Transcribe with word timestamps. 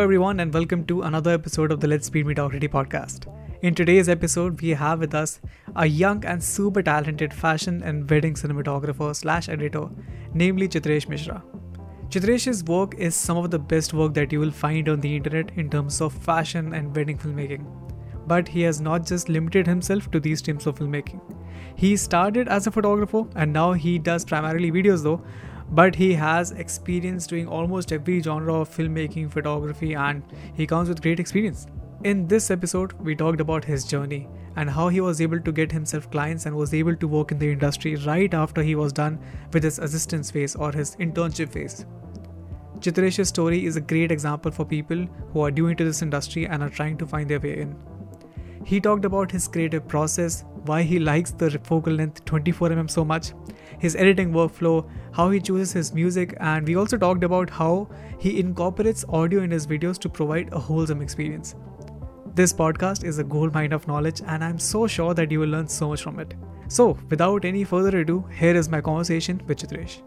everyone, 0.00 0.40
and 0.40 0.54
welcome 0.54 0.82
to 0.86 1.02
another 1.02 1.30
episode 1.30 1.70
of 1.70 1.80
the 1.80 1.86
Let's 1.86 2.06
Speed 2.06 2.24
Mediocrity 2.24 2.68
podcast. 2.68 3.26
In 3.60 3.74
today's 3.74 4.08
episode, 4.08 4.58
we 4.62 4.70
have 4.70 4.98
with 4.98 5.14
us 5.14 5.40
a 5.76 5.84
young 5.84 6.24
and 6.24 6.42
super 6.42 6.82
talented 6.82 7.34
fashion 7.34 7.82
and 7.82 8.08
wedding 8.08 8.32
cinematographer 8.32 9.14
slash 9.14 9.50
editor, 9.50 9.90
namely 10.32 10.68
Chitresh 10.68 11.06
Mishra. 11.06 11.42
Chitresh's 12.08 12.64
work 12.64 12.94
is 12.94 13.14
some 13.14 13.36
of 13.36 13.50
the 13.50 13.58
best 13.58 13.92
work 13.92 14.14
that 14.14 14.32
you 14.32 14.40
will 14.40 14.50
find 14.50 14.88
on 14.88 15.00
the 15.00 15.14
internet 15.14 15.50
in 15.56 15.68
terms 15.68 16.00
of 16.00 16.14
fashion 16.14 16.72
and 16.72 16.96
wedding 16.96 17.18
filmmaking. 17.18 17.66
But 18.26 18.48
he 18.48 18.62
has 18.62 18.80
not 18.80 19.04
just 19.04 19.28
limited 19.28 19.66
himself 19.66 20.10
to 20.12 20.18
these 20.18 20.38
streams 20.38 20.66
of 20.66 20.78
filmmaking. 20.78 21.20
He 21.76 21.94
started 21.98 22.48
as 22.48 22.66
a 22.66 22.70
photographer 22.70 23.24
and 23.36 23.52
now 23.52 23.74
he 23.74 23.98
does 23.98 24.24
primarily 24.24 24.72
videos 24.72 25.02
though, 25.02 25.22
but 25.70 25.94
he 25.94 26.12
has 26.12 26.50
experience 26.52 27.26
doing 27.26 27.46
almost 27.46 27.92
every 27.92 28.20
genre 28.20 28.60
of 28.60 28.68
filmmaking, 28.68 29.30
photography, 29.30 29.94
and 29.94 30.22
he 30.54 30.66
comes 30.66 30.88
with 30.88 31.02
great 31.02 31.20
experience. 31.20 31.66
In 32.02 32.26
this 32.26 32.50
episode, 32.50 32.92
we 32.94 33.14
talked 33.14 33.40
about 33.40 33.64
his 33.64 33.84
journey 33.84 34.26
and 34.56 34.68
how 34.68 34.88
he 34.88 35.00
was 35.00 35.20
able 35.20 35.40
to 35.40 35.52
get 35.52 35.70
himself 35.70 36.10
clients 36.10 36.46
and 36.46 36.56
was 36.56 36.74
able 36.74 36.96
to 36.96 37.06
work 37.06 37.30
in 37.30 37.38
the 37.38 37.52
industry 37.52 37.94
right 37.96 38.32
after 38.34 38.62
he 38.62 38.74
was 38.74 38.92
done 38.92 39.18
with 39.52 39.62
his 39.62 39.78
assistance 39.78 40.30
phase 40.30 40.56
or 40.56 40.72
his 40.72 40.96
internship 40.96 41.52
phase. 41.52 41.86
Chitresh's 42.80 43.28
story 43.28 43.66
is 43.66 43.76
a 43.76 43.80
great 43.80 44.10
example 44.10 44.50
for 44.50 44.64
people 44.64 45.06
who 45.32 45.42
are 45.42 45.50
new 45.50 45.66
into 45.66 45.84
this 45.84 46.02
industry 46.02 46.46
and 46.46 46.62
are 46.62 46.70
trying 46.70 46.96
to 46.96 47.06
find 47.06 47.28
their 47.28 47.38
way 47.38 47.60
in. 47.60 47.76
He 48.64 48.80
talked 48.80 49.04
about 49.04 49.30
his 49.30 49.46
creative 49.46 49.86
process, 49.86 50.44
why 50.64 50.82
he 50.82 50.98
likes 50.98 51.30
the 51.30 51.50
focal 51.62 51.92
length 51.92 52.24
24mm 52.24 52.90
so 52.90 53.04
much, 53.04 53.32
his 53.80 53.96
editing 53.96 54.30
workflow, 54.32 54.88
how 55.12 55.30
he 55.30 55.40
chooses 55.40 55.72
his 55.72 55.92
music, 55.92 56.36
and 56.38 56.66
we 56.66 56.76
also 56.76 56.96
talked 56.96 57.24
about 57.24 57.50
how 57.50 57.88
he 58.18 58.38
incorporates 58.38 59.04
audio 59.08 59.42
in 59.42 59.50
his 59.50 59.66
videos 59.66 59.98
to 59.98 60.08
provide 60.08 60.52
a 60.52 60.58
wholesome 60.58 61.02
experience. 61.02 61.54
This 62.34 62.52
podcast 62.52 63.04
is 63.04 63.18
a 63.18 63.24
gold 63.24 63.52
mine 63.54 63.72
of 63.72 63.88
knowledge, 63.88 64.22
and 64.26 64.44
I'm 64.44 64.58
so 64.58 64.86
sure 64.86 65.14
that 65.14 65.30
you 65.30 65.40
will 65.40 65.48
learn 65.48 65.66
so 65.68 65.88
much 65.88 66.02
from 66.02 66.20
it. 66.20 66.34
So, 66.68 66.96
without 67.08 67.44
any 67.44 67.64
further 67.64 67.98
ado, 67.98 68.24
here 68.38 68.54
is 68.54 68.68
my 68.68 68.80
conversation 68.80 69.42
with 69.48 69.58
Chitresh. 69.58 70.00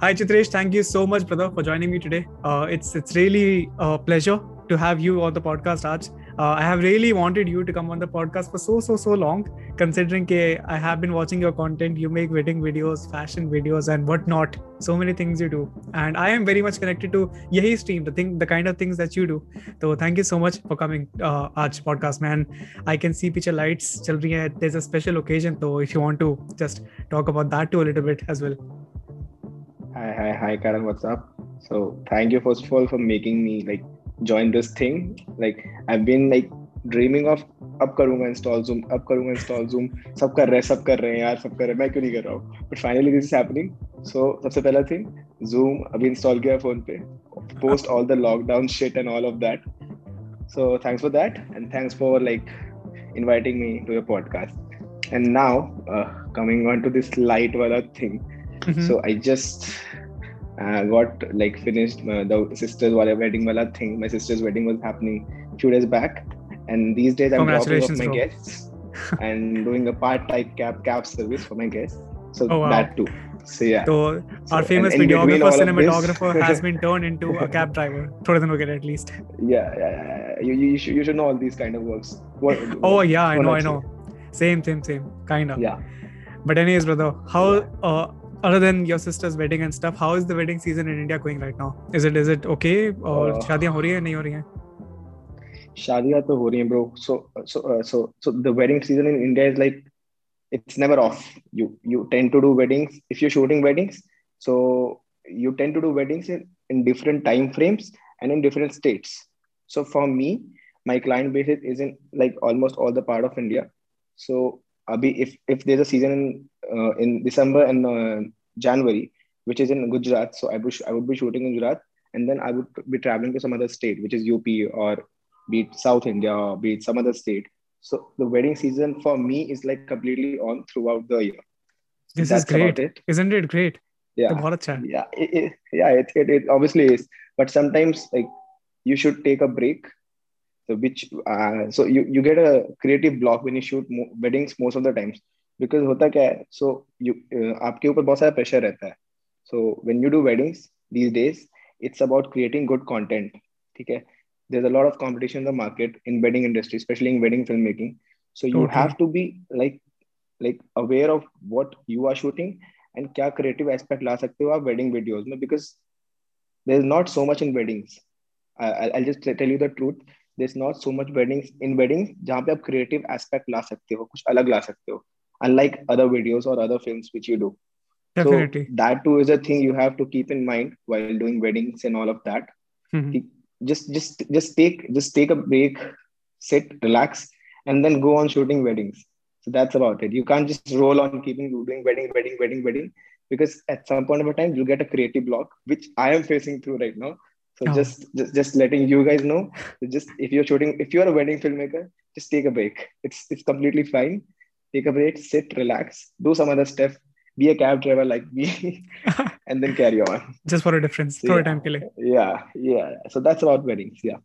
Hi, 0.00 0.14
Chitresh. 0.14 0.48
Thank 0.48 0.74
you 0.74 0.82
so 0.82 1.06
much, 1.06 1.26
brother, 1.26 1.50
for 1.50 1.62
joining 1.62 1.90
me 1.90 1.98
today. 1.98 2.26
Uh, 2.44 2.66
it's 2.70 2.94
it's 2.94 3.16
really 3.16 3.70
a 3.78 3.98
pleasure 3.98 4.38
to 4.68 4.76
have 4.76 5.00
you 5.00 5.22
on 5.22 5.32
the 5.32 5.40
podcast, 5.40 5.84
Raj. 5.84 6.08
Uh, 6.38 6.54
I 6.58 6.62
have 6.62 6.80
really 6.80 7.12
wanted 7.12 7.48
you 7.48 7.62
to 7.64 7.72
come 7.72 7.90
on 7.90 7.98
the 7.98 8.08
podcast 8.08 8.50
for 8.50 8.58
so 8.58 8.80
so 8.80 8.96
so 8.96 9.14
long. 9.14 9.48
Considering 9.76 10.26
I 10.66 10.76
have 10.76 11.00
been 11.00 11.12
watching 11.12 11.40
your 11.40 11.52
content, 11.52 11.98
you 11.98 12.08
make 12.08 12.30
wedding 12.30 12.60
videos, 12.60 13.10
fashion 13.10 13.50
videos, 13.50 13.92
and 13.92 14.06
whatnot. 14.06 14.56
So 14.78 14.96
many 14.96 15.12
things 15.12 15.40
you 15.40 15.48
do, 15.48 15.70
and 15.94 16.16
I 16.16 16.30
am 16.30 16.44
very 16.44 16.62
much 16.62 16.80
connected 16.80 17.12
to 17.12 17.30
yahi 17.50 17.76
stream, 17.76 18.04
the 18.04 18.10
thing, 18.10 18.38
the 18.38 18.46
kind 18.46 18.66
of 18.66 18.78
things 18.78 18.96
that 18.96 19.16
you 19.16 19.26
do. 19.26 19.42
So 19.80 19.94
thank 19.94 20.18
you 20.18 20.24
so 20.24 20.38
much 20.38 20.60
for 20.62 20.76
coming, 20.76 21.08
uh, 21.20 21.48
Aaj 21.50 21.82
podcast, 21.82 22.20
man. 22.20 22.46
I 22.86 22.96
can 22.96 23.14
see 23.14 23.30
picture 23.30 23.52
lights. 23.52 24.00
There's 24.06 24.74
a 24.74 24.80
special 24.80 25.18
occasion, 25.18 25.58
though. 25.60 25.78
If 25.78 25.94
you 25.94 26.00
want 26.00 26.20
to 26.20 26.38
just 26.56 26.82
talk 27.10 27.28
about 27.28 27.50
that 27.50 27.70
too 27.70 27.82
a 27.82 27.86
little 27.90 28.02
bit 28.02 28.22
as 28.28 28.42
well. 28.42 28.56
Hi, 29.94 30.12
hi, 30.18 30.32
hi, 30.32 30.56
Karan. 30.56 30.84
What's 30.84 31.04
up? 31.04 31.28
So 31.68 32.02
thank 32.10 32.32
you 32.32 32.40
first 32.40 32.64
of 32.64 32.72
all 32.72 32.88
for 32.88 32.98
making 32.98 33.44
me 33.44 33.62
like 33.62 33.84
join 34.23 34.51
this 34.51 34.71
thing 34.79 34.95
like 35.37 35.59
i've 35.89 36.05
been 36.05 36.29
like 36.35 36.55
dreaming 36.87 37.25
of 37.27 37.39
अब 37.81 37.93
करूंगा 37.97 38.27
install 38.27 38.61
zoom 38.63 38.81
अब 38.91 39.05
करूंगा 39.07 39.31
install 39.31 39.65
zoom 39.67 39.87
सब 40.19 40.33
कर 40.35 40.49
रहे 40.49 40.59
हैं 40.59 40.67
सब 40.67 40.83
कर 40.83 40.99
रहे 40.99 41.11
हैं 41.11 41.19
यार 41.19 41.37
सब 41.37 41.57
कर 41.57 41.63
रहे 41.63 41.73
हैं 41.73 41.79
मैं 41.79 41.89
क्यों 41.91 42.03
नहीं 42.03 42.13
कर 42.13 42.23
रहा 42.23 42.33
हूँ 42.33 42.67
but 42.69 42.79
finally 42.79 43.11
this 43.11 43.25
is 43.25 43.33
happening 43.33 43.69
so 44.11 44.39
सबसे 44.43 44.61
पहला 44.61 44.81
थिंग 44.91 45.05
जूम 45.51 45.81
अभी 45.93 46.07
इंस्टॉल 46.07 46.39
किया 46.39 46.57
फोन 46.57 46.81
पे 46.89 46.97
post 47.61 47.87
all 47.95 48.05
the 48.07 48.11
lockdown 48.11 48.67
shit 48.77 48.97
and 48.97 49.09
all 49.09 49.25
of 49.25 49.33
that 49.43 49.63
so 50.49 50.65
thanks 50.83 51.01
for 51.01 51.09
that 51.09 51.37
and 51.55 51.71
thanks 51.71 51.93
for 51.93 52.19
like 52.19 52.51
inviting 53.15 53.59
me 53.59 53.83
to 53.87 53.93
your 53.93 54.01
podcast 54.01 54.53
and 55.11 55.33
now 55.33 55.71
uh, 55.93 56.05
coming 56.33 56.67
on 56.67 56.81
to 56.81 56.89
this 56.89 57.09
light 57.17 57.57
wala 57.61 57.81
thing 57.97 58.15
mm-hmm. 58.61 58.87
so 58.87 59.01
i 60.58 60.80
uh, 60.80 60.84
got 60.84 61.34
like 61.34 61.58
finished 61.60 62.00
uh, 62.00 62.24
the 62.24 62.50
sister's 62.54 62.92
wedding 62.92 63.44
wala 63.44 63.66
thing. 63.70 63.98
My 63.98 64.08
sister's 64.08 64.42
wedding 64.42 64.66
was 64.66 64.80
happening 64.82 65.50
a 65.54 65.58
few 65.58 65.70
days 65.70 65.86
back, 65.86 66.26
and 66.68 66.94
these 66.94 67.14
days 67.14 67.32
I'm 67.32 67.46
dropping 67.46 67.82
off 67.82 67.90
my 67.90 68.04
bro. 68.04 68.14
guests 68.14 68.70
and 69.20 69.64
doing 69.64 69.88
a 69.88 69.92
part-time 69.92 70.52
cab 70.56 70.84
cab 70.84 71.06
service 71.06 71.44
for 71.44 71.54
my 71.54 71.68
guests. 71.68 71.98
So 72.32 72.48
oh, 72.50 72.58
wow. 72.60 72.70
that 72.70 72.96
too. 72.96 73.06
So 73.44 73.64
yeah. 73.64 73.84
So, 73.84 74.22
so 74.44 74.56
our 74.56 74.62
famous 74.62 74.94
videographer, 74.94 75.52
cinematographer 75.52 76.40
has 76.48 76.60
been 76.60 76.78
turned 76.78 77.04
into 77.04 77.30
a 77.38 77.48
cab 77.48 77.72
driver. 77.78 78.10
Ho 78.26 78.34
at 78.34 78.84
least. 78.84 79.12
Yeah, 79.42 79.74
yeah, 79.76 80.36
yeah. 80.38 80.40
You, 80.40 80.52
you, 80.54 80.78
should, 80.78 80.94
you 80.94 81.04
should 81.04 81.16
know 81.16 81.26
all 81.26 81.36
these 81.36 81.56
kind 81.56 81.74
of 81.74 81.82
works. 81.82 82.20
What, 82.40 82.58
oh 82.82 83.00
yeah, 83.00 83.26
I 83.26 83.38
know, 83.38 83.54
I 83.54 83.60
know. 83.60 83.82
Same, 84.32 84.62
same, 84.62 84.82
same. 84.82 85.10
Kind 85.26 85.50
of. 85.50 85.58
Yeah. 85.58 85.80
But 86.44 86.58
anyways, 86.58 86.84
brother, 86.84 87.14
how 87.28 87.54
yeah. 87.54 87.66
uh, 87.82 88.12
other 88.43 88.59
than 88.59 88.85
your 88.85 88.99
sister's 88.99 89.35
wedding 89.37 89.63
and 89.63 89.73
stuff 89.73 89.97
how 89.97 90.13
is 90.13 90.25
the 90.25 90.35
wedding 90.35 90.59
season 90.59 90.87
in 90.87 91.01
india 91.01 91.17
going 91.19 91.39
right 91.39 91.57
now 91.57 91.75
is 91.93 92.05
it 92.05 92.15
is 92.15 92.27
it 92.27 92.45
okay 92.45 92.77
or 93.13 93.33
uh, 93.33 93.39
शादियां 93.47 93.73
हो 93.73 93.81
रही 93.81 93.91
है 93.91 94.01
नहीं 94.07 94.15
हो 94.15 94.21
रही 94.27 94.33
हैं 94.33 94.45
शादियां 95.85 96.21
तो 96.27 96.35
हो 96.41 96.49
रही 96.49 96.59
हैं 96.59 96.69
bro 96.69 96.81
so 97.05 97.15
so 97.53 97.61
uh, 97.71 97.81
so 97.91 98.13
so 98.25 98.31
the 98.47 98.53
wedding 98.59 98.81
season 98.89 99.09
in 99.13 99.17
india 99.29 99.47
is 99.53 99.57
like 99.63 99.79
it's 100.57 100.77
never 100.83 100.99
off 101.05 101.23
you 101.61 101.67
you 101.93 102.07
tend 102.11 102.31
to 102.35 102.41
do 102.45 102.51
weddings 102.61 102.99
if 103.15 103.21
you're 103.21 103.35
shooting 103.37 103.61
weddings 103.67 103.97
so 104.45 104.53
you 105.43 105.51
tend 105.59 105.73
to 105.73 105.81
do 105.81 105.89
weddings 105.99 106.29
in, 106.29 106.47
in 106.69 106.83
different 106.83 107.25
time 107.25 107.51
frames 107.57 107.91
and 108.21 108.31
in 108.31 108.41
different 108.45 108.73
states 108.73 109.27
so 109.67 109.83
for 109.83 110.05
me 110.07 110.29
my 110.85 110.99
client 110.99 111.33
base 111.33 111.49
is 111.71 111.79
in 111.85 111.97
like 112.13 112.35
almost 112.41 112.77
all 112.77 112.93
the 112.99 113.05
part 113.11 113.25
of 113.29 113.37
india 113.43 113.63
so 114.25 114.61
abhi 114.93 115.11
if 115.25 115.31
if 115.55 115.65
there's 115.67 115.83
a 115.85 115.91
season 115.93 116.11
in 116.17 116.23
uh, 116.70 116.92
in 116.96 117.22
December 117.22 117.64
and 117.64 117.86
uh, 117.86 118.28
January, 118.58 119.12
which 119.44 119.60
is 119.60 119.70
in 119.70 119.90
Gujarat. 119.90 120.36
So 120.36 120.52
I 120.52 120.58
would, 120.58 120.74
I 120.86 120.92
would 120.92 121.06
be 121.08 121.16
shooting 121.16 121.46
in 121.46 121.54
Gujarat 121.54 121.80
and 122.14 122.28
then 122.28 122.40
I 122.40 122.50
would 122.50 122.66
be 122.88 122.98
traveling 122.98 123.32
to 123.32 123.40
some 123.40 123.52
other 123.52 123.68
state, 123.68 124.02
which 124.02 124.14
is 124.14 124.28
UP 124.30 124.46
or 124.72 125.04
be 125.50 125.60
it 125.60 125.74
South 125.74 126.06
India 126.06 126.32
or 126.34 126.56
be 126.56 126.74
it 126.74 126.82
some 126.82 126.98
other 126.98 127.12
state. 127.12 127.46
So 127.80 128.12
the 128.18 128.26
wedding 128.26 128.54
season 128.54 129.00
for 129.00 129.18
me 129.18 129.50
is 129.50 129.64
like 129.64 129.86
completely 129.86 130.38
on 130.38 130.64
throughout 130.72 131.08
the 131.08 131.18
year. 131.18 131.40
This 132.14 132.30
is 132.30 132.44
great. 132.44 132.78
Isn't 133.08 133.32
it 133.32 133.48
great? 133.48 133.78
Yeah. 134.14 134.28
Yeah. 134.84 135.04
It, 135.12 135.34
it, 135.34 135.52
yeah. 135.72 135.88
It, 135.88 136.12
it, 136.14 136.30
it 136.30 136.48
obviously 136.48 136.92
is. 136.94 137.08
But 137.36 137.50
sometimes 137.50 138.08
like 138.12 138.26
you 138.84 138.94
should 138.96 139.24
take 139.24 139.40
a 139.40 139.48
break. 139.48 139.86
So 140.68 140.76
which 140.76 141.10
uh, 141.26 141.70
so 141.70 141.86
you, 141.86 142.06
you 142.08 142.22
get 142.22 142.38
a 142.38 142.66
creative 142.80 143.18
block 143.18 143.42
when 143.42 143.56
you 143.56 143.62
shoot 143.62 143.86
mo- 143.90 144.10
weddings 144.20 144.54
most 144.60 144.76
of 144.76 144.84
the 144.84 144.92
times 144.92 145.20
because 145.60 145.84
होता 145.84 146.08
क्या 146.08 146.22
है 146.22 146.44
so 146.50 146.70
you 147.02 147.14
आपके 147.68 147.88
ऊपर 147.88 148.02
बहुत 148.02 148.18
सारा 148.18 148.32
pressure 148.34 148.62
रहता 148.62 148.86
है 148.86 148.96
so 149.50 149.82
when 149.86 150.02
you 150.04 150.10
do 150.10 150.22
weddings 150.22 150.68
these 150.92 151.12
days 151.14 151.46
it's 151.86 152.02
about 152.02 152.32
creating 152.32 152.66
good 152.68 152.84
content 152.84 153.38
ठीक 153.76 153.90
है 153.90 154.04
there's 154.50 154.64
a 154.64 154.74
lot 154.76 154.86
of 154.86 154.98
competition 154.98 155.40
in 155.40 155.44
the 155.44 155.58
market 155.58 155.94
in 156.04 156.20
wedding 156.20 156.44
industry 156.44 156.76
especially 156.76 157.10
in 157.14 157.20
wedding 157.20 157.44
filmmaking 157.50 157.96
so 158.36 158.46
you 158.46 158.62
okay. 158.64 158.74
have 158.74 158.96
to 158.98 159.06
be 159.16 159.22
like 159.50 159.80
like 160.40 160.60
aware 160.76 161.10
of 161.10 161.24
what 161.54 161.74
you 161.86 162.06
are 162.06 162.14
shooting 162.22 162.50
and 162.94 163.12
kya 163.18 163.28
creative 163.38 163.70
aspect 163.76 164.02
la 164.08 164.16
sakte 164.22 164.46
ho 164.46 164.50
aap 164.56 164.66
wedding 164.70 164.90
videos 164.96 165.30
mein 165.32 165.42
because 165.44 165.68
there's 166.66 166.88
not 166.94 167.14
so 167.14 167.24
much 167.30 167.44
in 167.46 167.54
weddings 167.58 167.94
I, 168.58 168.90
I'll 168.94 169.08
just 169.10 169.22
tell 169.40 169.54
you 169.54 169.60
the 169.64 169.70
truth 169.78 170.02
there's 170.38 170.56
not 170.64 170.82
so 170.84 170.92
much 170.98 171.14
weddings 171.20 171.48
in 171.68 171.78
weddings 171.80 172.12
जहाँ 172.30 172.42
पे 172.48 172.52
आप 172.52 172.62
creative 172.68 173.08
aspect 173.16 173.50
ला 173.56 173.60
सकते 173.70 173.94
हो 173.94 174.04
कुछ 174.04 174.22
अलग 174.34 174.48
ला 174.48 174.60
सकते 174.68 174.92
हो 174.92 175.04
unlike 175.42 175.84
other 175.88 176.06
videos 176.08 176.46
or 176.46 176.58
other 176.60 176.78
films 176.78 177.10
which 177.12 177.28
you 177.28 177.36
do. 177.36 177.56
Definitely. 178.14 178.66
So 178.66 178.70
that 178.74 179.04
too 179.04 179.18
is 179.18 179.30
a 179.30 179.38
thing 179.38 179.62
you 179.62 179.74
have 179.74 179.96
to 179.96 180.06
keep 180.06 180.30
in 180.30 180.44
mind 180.44 180.76
while 180.86 181.18
doing 181.18 181.40
weddings 181.40 181.84
and 181.84 181.96
all 181.96 182.08
of 182.08 182.20
that. 182.24 182.48
Mm-hmm. 182.94 183.26
Just 183.64 183.92
just 183.92 184.22
just 184.30 184.56
take 184.56 184.92
just 184.92 185.14
take 185.14 185.30
a 185.30 185.36
break, 185.36 185.78
sit, 186.38 186.72
relax, 186.82 187.28
and 187.66 187.84
then 187.84 188.00
go 188.00 188.16
on 188.16 188.28
shooting 188.28 188.62
weddings. 188.62 189.04
So 189.42 189.50
that's 189.50 189.74
about 189.74 190.02
it. 190.02 190.12
You 190.12 190.24
can't 190.24 190.46
just 190.46 190.70
roll 190.72 191.00
on 191.00 191.22
keeping 191.22 191.50
doing 191.50 191.82
wedding, 191.84 192.10
wedding, 192.14 192.36
wedding, 192.38 192.62
wedding, 192.64 192.92
because 193.30 193.62
at 193.68 193.88
some 193.88 194.06
point 194.06 194.20
of 194.20 194.28
a 194.28 194.34
time 194.34 194.54
you'll 194.54 194.66
get 194.66 194.82
a 194.82 194.84
creative 194.84 195.26
block, 195.26 195.50
which 195.64 195.86
I 195.96 196.14
am 196.14 196.22
facing 196.22 196.60
through 196.60 196.78
right 196.78 196.96
now. 196.96 197.16
So 197.58 197.66
oh. 197.68 197.74
just, 197.74 198.06
just 198.16 198.34
just 198.34 198.56
letting 198.56 198.88
you 198.88 199.04
guys 199.04 199.24
know. 199.24 199.50
Just 199.88 200.08
if 200.18 200.32
you're 200.32 200.46
shooting, 200.46 200.76
if 200.80 200.92
you're 200.92 201.08
a 201.08 201.12
wedding 201.12 201.40
filmmaker, 201.40 201.90
just 202.14 202.30
take 202.30 202.44
a 202.44 202.50
break. 202.50 202.88
It's 203.02 203.26
it's 203.30 203.42
completely 203.42 203.84
fine 203.84 204.22
take 204.73 204.85
a 204.85 204.91
break, 204.91 205.17
sit, 205.17 205.53
relax, 205.57 206.11
do 206.21 206.35
some 206.35 206.49
other 206.49 206.65
stuff, 206.65 206.95
be 207.37 207.49
a 207.49 207.55
cab 207.55 207.81
driver 207.81 208.05
like 208.05 208.31
me, 208.33 208.85
and 209.47 209.63
then 209.63 209.75
carry 209.75 210.01
on. 210.01 210.35
Just 210.45 210.63
for 210.63 210.75
a 210.75 210.81
difference. 210.81 211.21
So, 211.21 211.35
yeah, 211.35 211.43
time 211.43 211.61
killing. 211.61 211.89
Yeah, 211.97 212.43
yeah. 212.55 212.91
So 213.09 213.19
that's 213.19 213.43
about 213.43 213.63
weddings. 213.63 213.99
Yeah. 214.03 214.17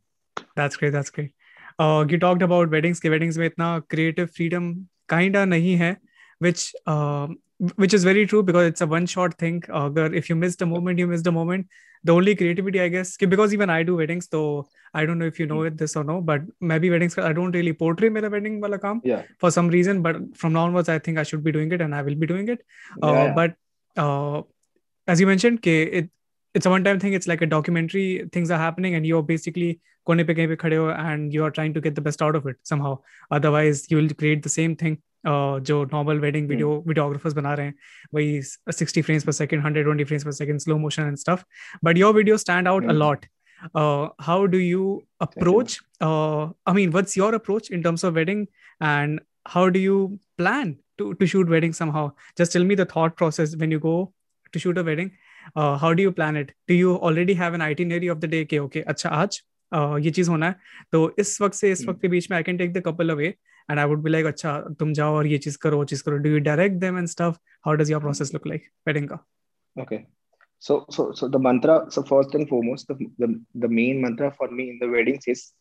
That's 0.56 0.76
great. 0.76 0.92
That's 0.92 1.10
great. 1.10 1.32
Uh, 1.78 2.04
you 2.08 2.18
talked 2.18 2.42
about 2.42 2.70
weddings. 2.70 3.00
के 3.00 3.08
weddings 3.08 3.38
में 3.38 3.46
इतना 3.46 3.82
creative 3.88 4.30
freedom 4.30 4.88
kinda 5.10 5.44
नहीं 5.46 5.76
है. 5.76 5.96
which 6.39 6.73
uh, 6.85 7.27
which 7.75 7.93
is 7.93 8.03
very 8.03 8.25
true 8.25 8.43
because 8.43 8.67
it's 8.67 8.81
a 8.81 8.87
one 8.87 9.05
shot 9.05 9.37
thing. 9.37 9.63
Uh, 9.69 9.89
if 10.21 10.29
you 10.29 10.35
miss 10.35 10.55
the 10.55 10.65
moment 10.65 10.99
you 10.99 11.07
miss 11.07 11.21
the 11.21 11.31
moment. 11.31 11.67
The 12.03 12.13
only 12.13 12.35
creativity 12.35 12.79
i 12.79 12.87
guess 12.87 13.17
because 13.17 13.53
even 13.53 13.71
i 13.71 13.81
do 13.83 13.95
weddings 13.95 14.27
so 14.31 14.69
i 14.93 15.03
don't 15.05 15.17
know 15.17 15.25
if 15.25 15.39
you 15.39 15.47
know 15.47 15.63
it, 15.63 15.77
this 15.77 15.95
or 15.95 16.03
no 16.03 16.21
but 16.21 16.41
maybe 16.61 16.91
weddings 16.91 17.17
i 17.17 17.33
don't 17.33 17.51
really 17.51 17.73
portray 17.73 18.07
my 18.07 18.21
wedding 18.27 18.61
wala 18.61 18.77
kaam 18.83 19.01
yeah. 19.03 19.23
for 19.39 19.49
some 19.49 19.67
reason 19.67 20.03
but 20.03 20.15
from 20.37 20.53
now 20.53 20.65
onwards 20.65 20.89
i 20.89 20.99
think 20.99 21.17
i 21.17 21.23
should 21.23 21.43
be 21.43 21.51
doing 21.51 21.71
it 21.71 21.81
and 21.81 21.95
i 21.95 22.01
will 22.03 22.15
be 22.15 22.27
doing 22.27 22.47
it. 22.47 22.61
Uh, 23.03 23.11
yeah, 23.11 23.23
yeah. 23.23 23.33
but 23.33 23.55
uh, 23.97 24.41
as 25.07 25.19
you 25.19 25.27
mentioned 25.27 25.61
ke 25.61 25.75
it 26.01 26.09
it's 26.53 26.65
a 26.65 26.69
one 26.69 26.83
time 26.83 26.99
thing. 26.99 27.13
It's 27.13 27.27
like 27.27 27.41
a 27.41 27.45
documentary 27.45 28.27
things 28.31 28.49
are 28.49 28.57
happening 28.57 28.95
and 28.95 29.05
you're 29.05 29.23
basically 29.23 29.79
kone 30.07 30.25
pe 30.29 30.33
kahin 30.33 30.49
pe 30.53 30.57
khade 30.63 30.77
ho 30.77 30.87
and 30.89 31.33
you 31.33 31.43
are 31.47 31.51
trying 31.51 31.73
to 31.73 31.81
get 31.87 31.95
the 31.99 32.05
best 32.07 32.23
out 32.27 32.35
of 32.39 32.47
it 32.47 32.57
somehow. 32.63 32.97
Otherwise 33.29 33.85
you 33.91 33.97
will 33.97 34.09
create 34.21 34.41
the 34.47 34.53
same 34.53 34.75
thing 34.75 34.97
जो 35.25 35.83
normal 35.93 36.19
wedding 36.19 36.47
video 36.49 36.75
videographers 36.87 37.33
बना 37.33 37.53
रहे 37.53 37.65
हैं 37.65 37.73
वही 38.13 38.41
60 38.73 39.01
frames 39.01 39.23
per 39.25 39.31
second 39.31 39.63
120 39.63 40.05
frames 40.05 40.25
per 40.25 40.31
second 40.31 40.63
slow 40.65 40.77
motion 40.83 41.09
and 41.11 41.19
stuff 41.19 41.43
but 41.87 41.97
your 41.97 42.13
videos 42.19 42.45
stand 42.45 42.67
out 42.67 42.83
mm. 42.83 42.89
a 42.89 42.97
lot 43.01 43.25
uh, 43.75 44.09
how 44.19 44.45
do 44.47 44.57
you 44.57 45.03
approach 45.19 45.79
uh, 46.01 46.49
i 46.65 46.73
mean 46.73 46.91
what's 46.91 47.17
your 47.17 47.33
approach 47.35 47.69
in 47.69 47.83
terms 47.83 48.03
of 48.03 48.15
wedding 48.15 48.47
and 48.81 49.19
how 49.45 49.69
do 49.69 49.79
you 49.79 50.19
plan 50.37 50.77
to, 50.97 51.13
to 51.15 51.25
shoot 51.25 51.49
wedding 51.49 51.73
somehow 51.73 52.11
just 52.37 52.51
tell 52.51 52.63
me 52.63 52.75
the 52.75 52.85
thought 52.85 53.15
process 53.15 53.55
when 53.55 53.71
you 53.71 53.79
go 53.79 54.13
to 54.53 54.59
shoot 54.59 54.77
a 54.77 54.83
wedding 54.83 55.11
uh, 55.55 55.77
how 55.77 55.93
do 55.93 56.03
you 56.03 56.11
plan 56.11 56.35
it 56.35 56.53
do 56.67 56.73
you 56.73 56.95
already 57.09 57.33
have 57.33 57.53
an 57.53 57.61
itinerary 57.61 58.07
of 58.07 58.21
the 58.21 58.27
day 58.27 58.45
के 58.45 58.59
okay 58.59 58.83
अच्छा 58.87 59.09
आज 59.09 59.41
uh, 59.71 59.99
ये 59.99 60.11
चीज़ 60.11 60.29
होना 60.29 60.45
है 60.45 60.55
तो 60.91 61.15
इस 61.19 61.39
वक्त 61.41 61.55
से 61.55 61.71
इस 61.71 61.85
वक्त 61.87 62.01
के 62.01 62.07
बीच 62.07 62.29
में 62.31 62.37
I 62.37 62.43
can 62.43 62.57
take 62.57 62.73
the 62.73 62.83
couple 62.85 63.09
away 63.09 63.33
and 63.69 63.79
i 63.79 63.85
would 63.85 64.03
be 64.03 64.11
like 64.15 64.27
acha 64.31 64.51
tum 64.79 64.93
jao 64.99 65.09
aur 65.15 65.25
ye 65.31 65.39
cheez 65.45 65.57
karo 65.63 65.79
wo 65.79 65.85
cheez 65.91 66.03
karo. 66.03 66.19
Do 66.25 66.29
you 66.35 66.39
direct 66.51 66.79
them 66.83 66.97
and 67.01 67.09
stuff? 67.15 67.39
How 67.65 67.75
does 67.75 67.89
your 67.93 67.99
process 68.05 68.33
look 68.33 68.45
like? 68.45 68.71
Wedding 68.85 69.07
ka. 69.07 69.19
Okay. 69.83 70.05
So 70.59 70.85
so 70.89 71.11
so 71.17 71.27
the 71.33 71.41
mantra 71.47 71.75
so 71.95 72.03
first 72.11 72.33
and 72.37 72.47
foremost 72.51 72.87
the, 72.87 72.95
the, 73.23 73.27
the 73.63 73.67
main 73.79 74.01
mantra 74.01 74.31
for 74.37 74.49
me 74.49 74.69
in 74.71 74.79
the 74.79 74.89
weddings 74.95 75.27
is 75.27 75.51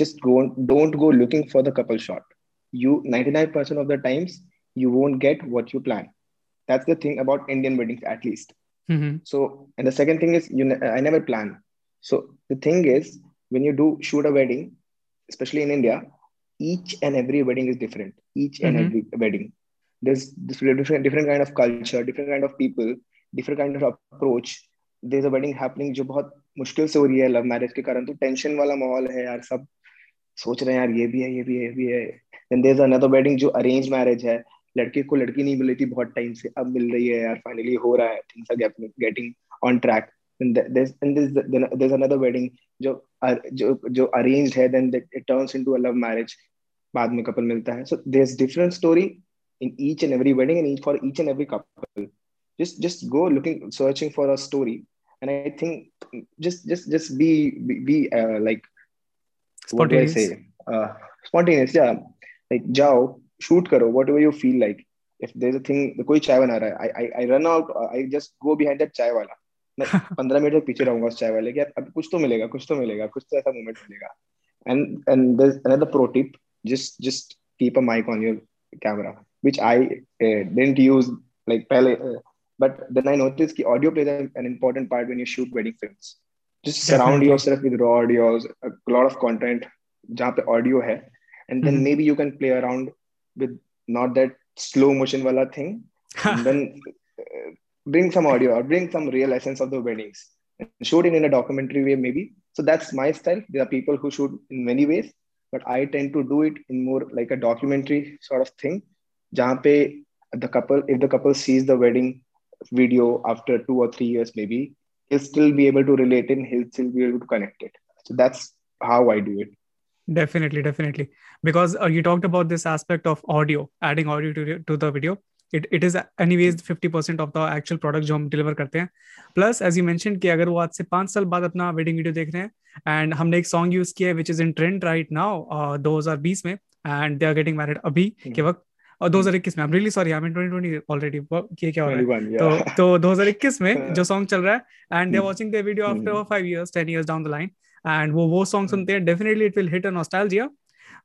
just 0.00 0.20
go 0.20 0.48
don't 0.72 0.96
go 1.04 1.10
looking 1.22 1.48
for 1.48 1.62
the 1.62 1.72
couple 1.72 1.98
shot. 1.98 2.22
You 2.72 3.02
99% 3.06 3.80
of 3.80 3.86
the 3.86 3.98
times 3.98 4.40
you 4.74 4.90
won't 4.90 5.20
get 5.20 5.46
what 5.46 5.72
you 5.72 5.80
plan. 5.80 6.08
That's 6.66 6.86
the 6.86 6.96
thing 6.96 7.20
about 7.20 7.48
indian 7.48 7.76
weddings 7.76 8.02
at 8.14 8.24
least. 8.24 8.52
Mm-hmm. 8.90 9.12
so 9.24 9.68
and 9.78 9.86
the 9.88 9.92
second 9.98 10.18
thing 10.20 10.34
is 10.38 10.48
you 10.50 10.64
i 10.96 11.00
never 11.00 11.20
plan. 11.20 11.52
So 12.00 12.16
the 12.50 12.56
thing 12.56 12.84
is 12.96 13.18
when 13.48 13.62
you 13.64 13.72
do 13.72 13.86
shoot 14.08 14.26
a 14.26 14.32
wedding 14.32 14.64
especially 15.30 15.62
in 15.66 15.70
india 15.70 16.02
each 16.60 16.96
and 17.02 17.16
every 17.16 17.42
wedding 17.42 17.68
is 17.68 17.76
different 17.76 18.14
each 18.34 18.60
and 18.60 18.76
mm-hmm. 18.76 18.86
every 18.86 19.02
wedding 19.18 19.52
there's 20.02 20.32
this 20.34 20.58
different 20.58 21.02
different 21.02 21.28
kind 21.28 21.42
of 21.42 21.54
culture 21.54 22.04
different 22.04 22.30
kind 22.30 22.44
of 22.44 22.56
people 22.58 22.94
different 23.32 23.60
kind 23.60 23.76
of 23.76 23.82
approach 23.82 24.68
there's 25.02 25.24
a 25.24 25.30
wedding 25.30 25.54
happening 25.54 25.92
जो 25.94 26.04
बहुत 26.04 26.32
मुश्किल 26.58 26.86
से 26.86 26.98
हो 26.98 27.06
रही 27.06 27.18
है 27.18 27.28
love 27.28 27.44
marriage 27.44 27.72
के 27.72 27.82
कारण 27.82 28.04
तो 28.06 28.12
टेंशन 28.12 28.54
वाला 28.56 28.74
माहौल 28.76 29.08
है 29.10 29.24
यार 29.24 29.40
सब 29.42 29.66
सोच 30.36 30.62
रहे 30.62 30.74
हैं 30.74 30.80
यार 30.80 30.90
ये 30.90 31.06
भी 31.06 31.20
है 31.22 31.34
ये 31.34 31.42
भी 31.42 31.56
है 31.56 31.62
ये 31.62 31.70
भी 31.70 31.86
है 31.86 32.04
then 32.52 32.62
there 32.62 32.74
is 32.74 32.82
another 32.82 33.08
wedding 33.08 33.38
जो 33.38 33.48
अरेंज 33.48 33.88
मैरिज 33.90 34.24
है 34.26 34.42
लड़के 34.78 35.02
को 35.02 35.16
लड़की 35.16 35.42
नहीं 35.42 35.56
मिल 35.56 35.74
थी 35.80 35.84
बहुत 35.84 36.12
टाइम 36.16 36.32
से 36.32 36.50
अब 36.58 36.66
मिल 36.66 36.92
रही 36.92 37.06
है 37.06 37.20
यार 37.22 37.40
फाइनली 37.44 37.74
हो 37.84 37.94
रहा 37.96 38.08
है 38.08 38.20
things 38.30 38.50
are 38.50 38.88
getting 39.00 39.32
on 39.64 39.78
track 39.78 40.10
and 40.44 40.62
there's 40.76 40.94
and 41.02 41.16
there's 41.18 41.32
then 41.56 41.68
there's 41.82 41.98
another 41.98 42.18
wedding 42.24 42.48
जो 42.82 42.94
जो 43.60 43.76
जो 43.98 44.10
arranged 44.20 44.58
है 44.62 44.70
then 44.72 44.90
it 44.94 45.26
turns 45.32 45.54
into 45.60 45.76
a 45.76 45.82
love 45.84 46.00
marriage 46.06 46.36
बाद 46.96 47.12
में 47.12 47.24
couple 47.28 47.52
मिलता 47.52 47.72
है 47.74 47.84
so 47.92 48.02
there's 48.16 48.36
different 48.42 48.76
story 48.80 49.06
in 49.60 49.74
each 49.78 50.02
and 50.02 50.18
every 50.18 50.34
wedding 50.40 50.60
and 50.62 50.82
for 50.86 50.96
each 51.08 51.20
and 51.24 51.34
every 51.34 51.46
couple 51.54 52.06
just 52.62 52.80
just 52.86 53.08
go 53.10 53.26
looking 53.36 53.70
searching 53.70 54.10
for 54.16 54.30
a 54.32 54.38
story 54.38 54.76
and 55.20 55.30
I 55.30 55.50
think 55.58 55.90
just 56.40 56.66
just 56.68 56.90
just 56.90 57.18
be 57.18 57.50
be, 57.50 57.78
be 57.80 58.12
uh, 58.12 58.38
like 58.40 58.64
what 59.70 59.90
do 59.90 59.98
I 59.98 60.06
say 60.06 60.46
uh, 60.66 60.88
spontaneous 61.24 61.74
yeah 61.74 61.94
like 62.50 62.66
जाओ 62.80 62.98
shoot 63.40 63.70
करो 63.70 63.92
whatever 63.92 64.20
you 64.20 64.32
feel 64.32 64.60
like 64.66 64.84
if 65.20 65.32
there's 65.34 65.56
a 65.56 65.64
thing 65.70 66.04
कोई 66.10 66.20
चाय 66.28 66.40
बना 66.40 66.56
रहा 66.64 66.70
है 66.70 66.76
I 66.84 67.02
I 67.02 67.22
I 67.22 67.30
run 67.32 67.46
out 67.54 67.72
I 67.88 68.04
just 68.16 68.34
go 68.46 68.56
behind 68.62 68.84
that 68.84 68.94
चाय 69.00 69.10
वाला 69.18 69.40
मैं 69.78 69.86
पंद्रह 70.16 70.40
मिनट 70.40 70.66
पीछे 70.66 70.84
रहूँगा 70.84 71.06
उस 71.06 71.18
चाय 71.18 71.30
वाले 71.32 71.52
कि 71.52 71.60
अब 71.60 71.90
कुछ 71.94 72.08
तो 72.12 72.18
मिलेगा 72.18 72.46
कुछ 72.46 72.66
तो 72.68 72.76
मिलेगा 72.76 73.06
कुछ 73.14 73.24
तो 73.30 73.38
ऐसा 73.38 73.50
मोमेंट 73.50 73.78
मिलेगा। 73.78 74.14
And 74.66 75.02
and 75.08 75.36
there 75.38 75.50
another 75.66 75.86
pro 75.92 76.06
tip 76.14 76.32
just 76.64 77.02
just 77.04 77.32
keep 77.60 77.78
a 77.78 77.80
mic 77.82 78.08
on 78.08 78.22
your 78.24 78.34
camera 78.82 79.10
which 79.44 79.60
I 79.60 79.84
didn't 80.22 80.78
use 80.80 81.10
like 81.48 81.66
पहले 81.70 81.94
बट 82.60 82.80
देन 82.92 83.08
आई 83.08 83.16
नोटिस 83.16 83.52
कि 83.52 83.62
audio 83.74 83.90
plays 83.90 84.08
an 84.08 84.46
important 84.46 84.88
part 84.90 85.06
when 85.06 85.20
you 85.20 85.26
shoot 85.34 85.56
wedding 85.56 85.74
films 85.80 86.16
just 86.64 86.82
surround 86.82 87.24
yourself 87.24 87.62
with 87.62 87.74
raw 87.80 87.88
audios 87.96 88.46
a 88.64 88.68
lot 88.90 89.04
of 89.04 89.16
content 89.22 89.66
जहाँ 90.08 90.30
पे 90.32 90.42
audio 90.52 90.80
है। 90.80 90.94
And 91.50 91.64
then 91.64 91.82
maybe 91.96 92.04
you 92.04 92.14
can 92.14 92.30
play 92.36 92.50
around 92.50 92.90
with 93.36 93.58
not 93.88 94.14
that 94.14 94.36
slow 94.60 94.92
motion 94.94 95.22
वाला 95.22 95.44
thing 95.56 95.68
and 96.26 96.44
then 96.44 96.64
bring 97.86 98.10
some 98.10 98.26
audio 98.26 98.54
or 98.54 98.62
bring 98.62 98.90
some 98.90 99.08
real 99.08 99.32
essence 99.32 99.60
of 99.60 99.70
the 99.70 99.80
weddings 99.80 100.26
and 100.58 100.68
shoot 100.82 101.06
it 101.06 101.14
in 101.14 101.24
a 101.24 101.28
documentary 101.28 101.84
way 101.84 101.94
maybe. 101.94 102.32
So 102.52 102.62
that's 102.62 102.92
my 102.92 103.12
style. 103.12 103.42
There 103.48 103.62
are 103.62 103.66
people 103.66 103.96
who 103.96 104.10
shoot 104.10 104.40
in 104.50 104.64
many 104.64 104.86
ways 104.86 105.12
but 105.54 105.66
i 105.74 105.84
tend 105.94 106.12
to 106.12 106.24
do 106.30 106.42
it 106.42 106.54
in 106.68 106.84
more 106.84 107.02
like 107.18 107.30
a 107.30 107.36
documentary 107.36 108.18
sort 108.28 108.42
of 108.44 108.48
thing 108.62 108.82
jahan 109.38 109.60
the 110.42 110.48
couple 110.48 110.82
if 110.88 111.00
the 111.00 111.10
couple 111.14 111.34
sees 111.42 111.66
the 111.66 111.76
wedding 111.82 112.08
video 112.72 113.22
after 113.32 113.58
two 113.66 113.76
or 113.84 113.90
three 113.96 114.06
years 114.06 114.32
maybe 114.38 114.60
he'll 115.08 115.18
still 115.18 115.52
be 115.52 115.66
able 115.66 115.84
to 115.84 115.96
relate 115.96 116.30
and 116.30 116.46
he'll 116.46 116.68
still 116.70 116.90
be 116.90 117.04
able 117.04 117.20
to 117.20 117.26
connect 117.26 117.62
it. 117.62 117.72
So 118.06 118.14
that's 118.14 118.52
how 118.82 119.10
i 119.10 119.20
do 119.20 119.40
it. 119.40 119.50
Definitely 120.12 120.62
definitely. 120.62 121.10
Because 121.42 121.76
uh, 121.76 121.86
you 121.86 122.02
talked 122.02 122.24
about 122.24 122.48
this 122.48 122.66
aspect 122.66 123.06
of 123.06 123.24
audio 123.28 123.68
adding 123.82 124.08
audio 124.08 124.32
to, 124.32 124.58
to 124.58 124.76
the 124.76 124.90
video 124.90 125.18
it 125.52 125.66
it 125.72 125.84
is 125.84 125.96
anyways 126.20 126.62
fifty 126.62 126.88
percent 126.88 127.20
of 127.20 127.30
the 127.30 127.48
actual 127.56 127.78
product 127.78 128.04
जो 128.04 128.14
हम 128.14 128.28
deliver 128.28 128.54
करते 128.54 128.78
हैं। 128.78 128.88
Plus 129.34 129.62
as 129.62 129.78
you 129.78 129.84
mention 129.84 130.16
कि 130.16 130.28
अगर 130.28 130.48
वो 130.48 130.58
आज 130.58 130.68
से 130.72 130.84
पाँच 130.84 131.10
साल 131.10 131.24
बाद 131.34 131.42
अपना 131.42 131.70
वेडिंग 131.70 131.96
वीडियो 131.96 132.14
देख 132.14 132.34
रहे 132.34 132.42
हैं 132.42 133.00
एंड 133.00 133.14
हमने 133.14 133.38
एक 133.38 133.46
सॉन्ग 133.46 133.74
यूज़ 133.74 133.94
किया 133.96 134.08
है 134.08 134.14
which 134.14 134.30
is 134.30 134.42
in 134.42 134.52
trend 134.52 134.84
right 134.84 135.12
now 135.12 135.76
दो 135.78 135.96
हज़ार 135.98 136.16
बीस 136.18 136.44
में 136.46 136.52
and 136.52 137.18
they 137.18 137.26
are 137.26 137.34
getting 137.34 137.56
married 137.56 137.78
अभी 137.84 138.12
के 138.34 138.42
वक्त। 138.42 138.62
और 139.00 139.08
2021 139.10 139.56
में 139.58 139.66
really 139.66 139.90
sorry 139.90 140.12
I 140.12 140.20
mean 140.20 140.32
2020 140.34 140.80
already 140.90 141.18
ये 141.62 141.70
क्या 141.72 141.84
हो 141.84 141.90
रहा 141.90 142.16
है? 142.16 142.36
तो 142.36 142.74
तो 142.76 142.98
2021 142.98 143.60
में 143.60 143.94
जो 143.94 144.04
सॉन्ग 144.04 144.26
चल 144.28 144.40
रहा 144.40 144.54
है 144.54 145.00
and 145.00 145.12
they 145.12 145.18
are 145.18 145.24
watching 145.24 145.52
the 145.52 145.64
video 145.64 145.86
after 145.86 146.22
5 146.32 146.44
years 146.44 146.72
10 146.76 146.88
years 146.88 147.06
down 147.06 147.24
the 147.24 147.28
line 147.28 147.50
and 147.84 148.12
वो 148.12 148.26
वो 148.28 148.44
सॉन्ग 148.44 148.68
सुनते 148.70 148.92
हैं 148.92 149.04
definitely 149.04 149.46
it 149.46 149.56
will 149.56 149.68
hit 149.68 149.86
a 149.86 149.90
nostalgia 149.90 150.48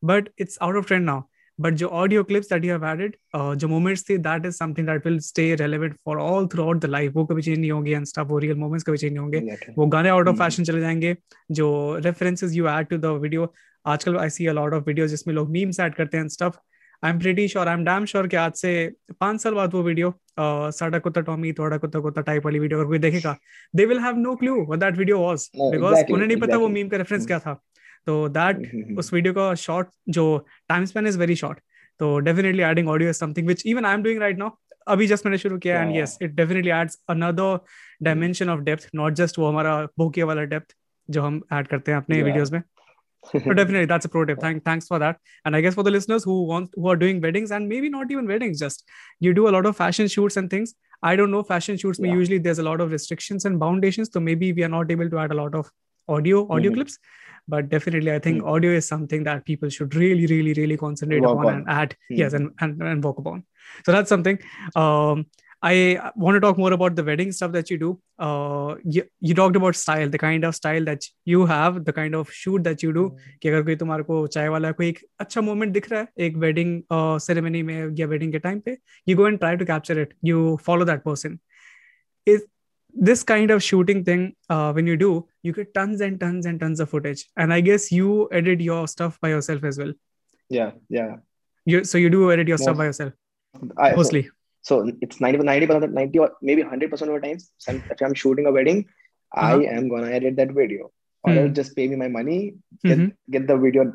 but 0.03 0.29
it's 0.39 0.57
out 0.61 0.75
of 0.75 0.87
trend 0.87 1.05
now 1.05 1.21
but 1.59 1.73
जो 1.73 1.87
audio 2.01 2.23
clips 2.23 2.49
that 2.53 2.65
you 2.65 2.71
have 2.71 2.85
added 2.85 3.15
जो 3.35 3.67
moments 3.67 4.09
थे 4.09 4.17
that 4.17 4.45
is 4.45 4.55
something 4.55 4.87
that 4.87 5.05
will 5.05 5.19
stay 5.19 5.53
relevant 5.55 5.95
for 6.05 6.17
all 6.19 6.47
throughout 6.63 6.81
the 6.81 6.85
life 6.85 7.13
वो 7.15 7.25
कभी 7.25 7.41
change 7.41 7.57
नहीं 7.59 7.71
होंगे 7.71 7.95
and 7.95 8.05
stuff 8.05 8.27
वो 8.27 8.37
real 8.39 8.57
moments 8.57 8.83
कभी 8.87 8.97
change 8.97 9.11
नहीं 9.11 9.19
होंगे। 9.19 9.73
वो 9.77 9.85
गाने 9.87 10.09
आउट 10.09 10.27
ऑफ़ 10.27 10.37
फ़ैशन 10.37 10.63
चले 10.63 10.81
जाएँगे। 10.81 11.15
जो 11.51 11.97
references 12.05 12.57
you 12.57 12.67
add 12.67 12.87
to 12.87 12.97
the 12.97 13.19
video 13.21 13.53
आजकल 13.87 14.17
I 14.17 14.29
see 14.29 14.45
a 14.45 14.53
lot 14.53 14.73
of 14.73 14.83
videos 14.87 15.09
जिसमें 15.09 15.35
लोग 15.35 15.49
मीम्स 15.51 15.79
ऐड 15.79 15.95
करते 15.95 16.17
हैं 16.17 16.27
स्टफ़ 16.27 16.57
आई 17.03 17.11
एम 17.11 17.17
ब्रिटिश 17.19 17.55
और 17.57 17.67
आई 17.67 17.73
एम 17.73 17.83
डैम 17.85 18.05
श्योर 18.05 18.27
कि 18.27 18.37
आज 18.37 18.53
से 18.53 18.71
पाँच 19.19 19.41
साल 19.41 19.53
बाद 19.53 19.73
वो 19.73 19.81
वीडियो 19.83 20.09
uh, 20.09 20.71
साडा 20.75 20.99
कुत्ता 20.99 21.21
टॉमी 21.21 21.51
थोड़ा 21.53 21.77
कुत्ता 21.77 21.99
कुत्ता 21.99 22.21
टाइप 22.21 22.45
वाली 22.45 22.59
वीडियो 22.59 22.79
अगर 22.79 22.87
कोई 22.87 22.99
देखेगा 22.99 23.35
they 23.75 23.85
will 23.85 23.99
have 23.99 24.17
no 24.17 24.35
clue 24.35 24.55
that 24.75 24.97
video 24.97 25.19
was 25.19 25.49
because 25.57 26.11
उन्हें 26.13 26.27
नहीं 26.27 26.37
पता 26.37 26.57
वो 26.57 26.67
मीम 26.67 26.87
का 26.87 26.97
रेफरेंस 26.97 27.21
hmm. 27.21 27.29
क्या 27.29 27.39
था। 27.39 27.61
तो 28.05 28.27
दैट 28.37 28.97
उस 28.99 29.13
वीडियो 29.13 29.33
का 29.33 29.53
शॉर्ट 29.65 29.87
जो 30.17 30.25
time 30.69 30.85
span 30.85 31.07
is 31.07 31.19
very 31.19 31.35
short 31.35 31.59
तो 31.99 32.17
definitely 32.29 32.63
adding 32.63 32.89
audio 32.89 33.09
is 33.09 33.17
something 33.17 33.47
which 33.47 33.63
even 33.65 33.85
I 33.85 33.93
am 33.93 34.03
doing 34.03 34.19
right 34.21 34.37
now 34.37 34.49
अभी 34.87 35.07
जस्ट 35.07 35.25
मैंने 35.25 35.37
शुरू 35.37 35.57
किया 35.57 35.81
and 35.81 35.95
yes 35.95 36.17
it 36.21 36.31
definitely 36.35 36.71
adds 36.71 36.99
another 37.09 37.59
dimension 38.03 38.49
of 38.49 38.59
depth 38.69 38.89
not 38.95 39.13
just 39.21 39.39
वो 39.39 39.47
हमारा 39.47 39.77
बोके 39.97 40.23
वाला 40.31 40.43
डेप्थ 40.55 40.75
जो 41.09 41.21
हम 41.21 41.41
ऐड 41.53 41.67
करते 41.67 41.91
हैं 41.91 41.97
अपने 41.97 42.21
वीडियोस 42.23 42.51
में 42.51 42.61
so 43.23 43.53
definitely 43.53 43.85
that's 43.85 44.05
a 44.05 44.09
pro 44.09 44.25
tip 44.25 44.39
Thank, 44.39 44.63
thanks 44.63 44.87
for 44.87 44.99
that 44.99 45.17
and 45.45 45.55
i 45.55 45.61
guess 45.61 45.73
for 45.73 45.83
the 45.83 45.91
listeners 45.91 46.23
who 46.23 46.43
want 46.43 46.69
who 46.75 46.87
are 46.87 46.95
doing 46.95 47.21
weddings 47.21 47.51
and 47.51 47.67
maybe 47.67 47.89
not 47.89 48.11
even 48.11 48.27
weddings 48.27 48.59
just 48.59 48.83
you 49.19 49.33
do 49.33 49.47
a 49.49 49.53
lot 49.55 49.65
of 49.65 49.75
fashion 49.75 50.07
shoots 50.07 50.37
and 50.37 50.49
things 50.49 50.73
i 51.03 51.15
don't 51.15 51.31
know 51.31 51.43
fashion 51.43 51.77
shoots 51.77 51.99
yeah. 51.99 52.13
usually 52.13 52.37
there's 52.37 52.59
a 52.59 52.63
lot 52.63 52.81
of 52.81 52.91
restrictions 52.91 53.45
and 53.45 53.59
foundations 53.59 54.09
so 54.11 54.19
maybe 54.19 54.53
we 54.53 54.63
are 54.63 54.69
not 54.69 54.89
able 54.89 55.09
to 55.09 55.19
add 55.19 55.31
a 55.31 55.39
lot 55.41 55.53
of 55.53 55.69
audio 56.07 56.47
audio 56.49 56.71
mm-hmm. 56.71 56.75
clips 56.75 56.97
but 57.48 57.68
definitely 57.68 58.12
i 58.12 58.18
think 58.18 58.42
mm. 58.42 58.48
audio 58.48 58.72
is 58.72 58.86
something 58.86 59.24
that 59.24 59.44
people 59.44 59.68
should 59.68 59.94
really 59.94 60.26
really 60.26 60.52
really 60.54 60.76
concentrate 60.76 61.20
work 61.20 61.38
upon 61.38 61.46
on. 61.46 61.54
and 61.54 61.68
add 61.68 61.96
mm. 62.10 62.18
yes 62.18 62.32
and, 62.32 62.50
and 62.60 62.82
and 62.82 63.04
work 63.04 63.18
upon 63.18 63.44
so 63.84 63.92
that's 63.92 64.08
something 64.08 64.38
um 64.76 65.26
I 65.66 66.10
want 66.14 66.34
to 66.36 66.40
talk 66.40 66.58
more 66.58 66.72
about 66.74 66.94
the 66.94 67.02
wedding 67.02 67.32
stuff 67.32 67.52
that 67.52 67.70
you 67.70 67.78
do. 67.78 67.98
Uh, 68.18 68.74
you, 68.84 69.04
you 69.20 69.34
talked 69.34 69.56
about 69.56 69.74
style, 69.74 70.10
the 70.10 70.18
kind 70.18 70.44
of 70.44 70.54
style 70.54 70.84
that 70.84 71.06
you 71.24 71.46
have, 71.46 71.86
the 71.86 71.92
kind 71.92 72.14
of 72.14 72.30
shoot 72.30 72.62
that 72.64 72.82
you 72.82 72.92
do. 72.92 73.04
कि 73.42 73.48
अगर 73.48 73.62
कोई 73.64 73.76
तुम्हारे 73.82 74.02
को 74.04 74.26
चाय 74.34 74.48
वाला 74.54 74.72
कोई 74.80 74.88
एक 74.88 74.98
अच्छा 75.20 75.40
मोमेंट 75.40 75.72
दिख 75.72 75.90
रहा 75.92 76.00
है 76.00 76.26
एक 76.26 76.36
वेडिंग 76.44 76.82
सेरेमनी 77.26 77.62
में 77.62 77.94
या 77.98 78.06
वेडिंग 78.06 78.32
के 78.32 78.38
टाइम 78.38 78.60
पे 78.66 78.76
you 79.08 79.16
go 79.20 79.30
and 79.30 79.40
try 79.44 79.54
to 79.62 79.68
capture 79.72 79.98
it. 80.02 80.12
You 80.30 80.58
follow 80.68 80.88
that 80.92 81.02
person. 81.08 81.38
Is 82.26 82.44
this 82.93 83.24
kind 83.24 83.51
of 83.51 83.63
shooting 83.63 84.03
thing 84.03 84.36
uh, 84.50 84.72
when 84.74 84.88
you 84.88 84.98
do 84.98 85.27
you 85.43 85.53
get 85.53 85.74
tons 85.74 86.01
and 86.01 86.19
tons 86.19 86.46
and 86.46 86.60
tons 86.60 86.79
of 86.79 86.89
footage. 86.89 87.25
And 87.38 87.53
i 87.53 87.62
guess 87.62 87.91
you 87.91 88.27
edit 88.31 88.62
your 88.62 88.88
stuff 88.88 89.19
by 89.22 89.29
yourself 89.29 89.63
as 89.63 89.77
well. 89.77 89.93
Yeah 90.50 90.72
yeah. 90.89 91.17
You 91.65 91.84
so 91.84 91.98
you 91.98 92.10
do 92.10 92.31
edit 92.31 92.48
your 92.48 92.58
Most, 92.58 92.63
stuff 92.63 92.77
by 92.77 92.86
yourself? 92.86 93.13
I, 93.77 93.96
mostly. 93.96 94.24
So, 94.62 94.86
so 94.86 94.91
it's 95.01 95.22
90 95.22 95.39
90 95.39 95.67
percent 95.67 95.93
90 95.93 96.19
or 96.19 96.31
maybe 96.41 96.63
100 96.63 96.89
percent 96.89 97.12
of 97.12 97.22
the 97.22 97.27
times 97.27 97.51
if 97.67 98.01
i'm 98.01 98.13
shooting 98.13 98.46
a 98.46 98.51
wedding 98.51 98.86
uh-huh. 99.36 99.60
i 99.60 99.63
am 99.63 99.89
gonna 99.89 100.12
edit 100.12 100.36
that 100.38 100.51
video. 100.51 100.91
Or 101.22 101.34
mm-hmm. 101.34 101.53
just 101.53 101.75
pay 101.75 101.86
me 101.88 101.98
my 101.98 102.08
money 102.08 102.55
get, 102.84 102.98
mm-hmm. 102.98 103.10
get 103.29 103.46
the 103.46 103.58
video 103.58 103.93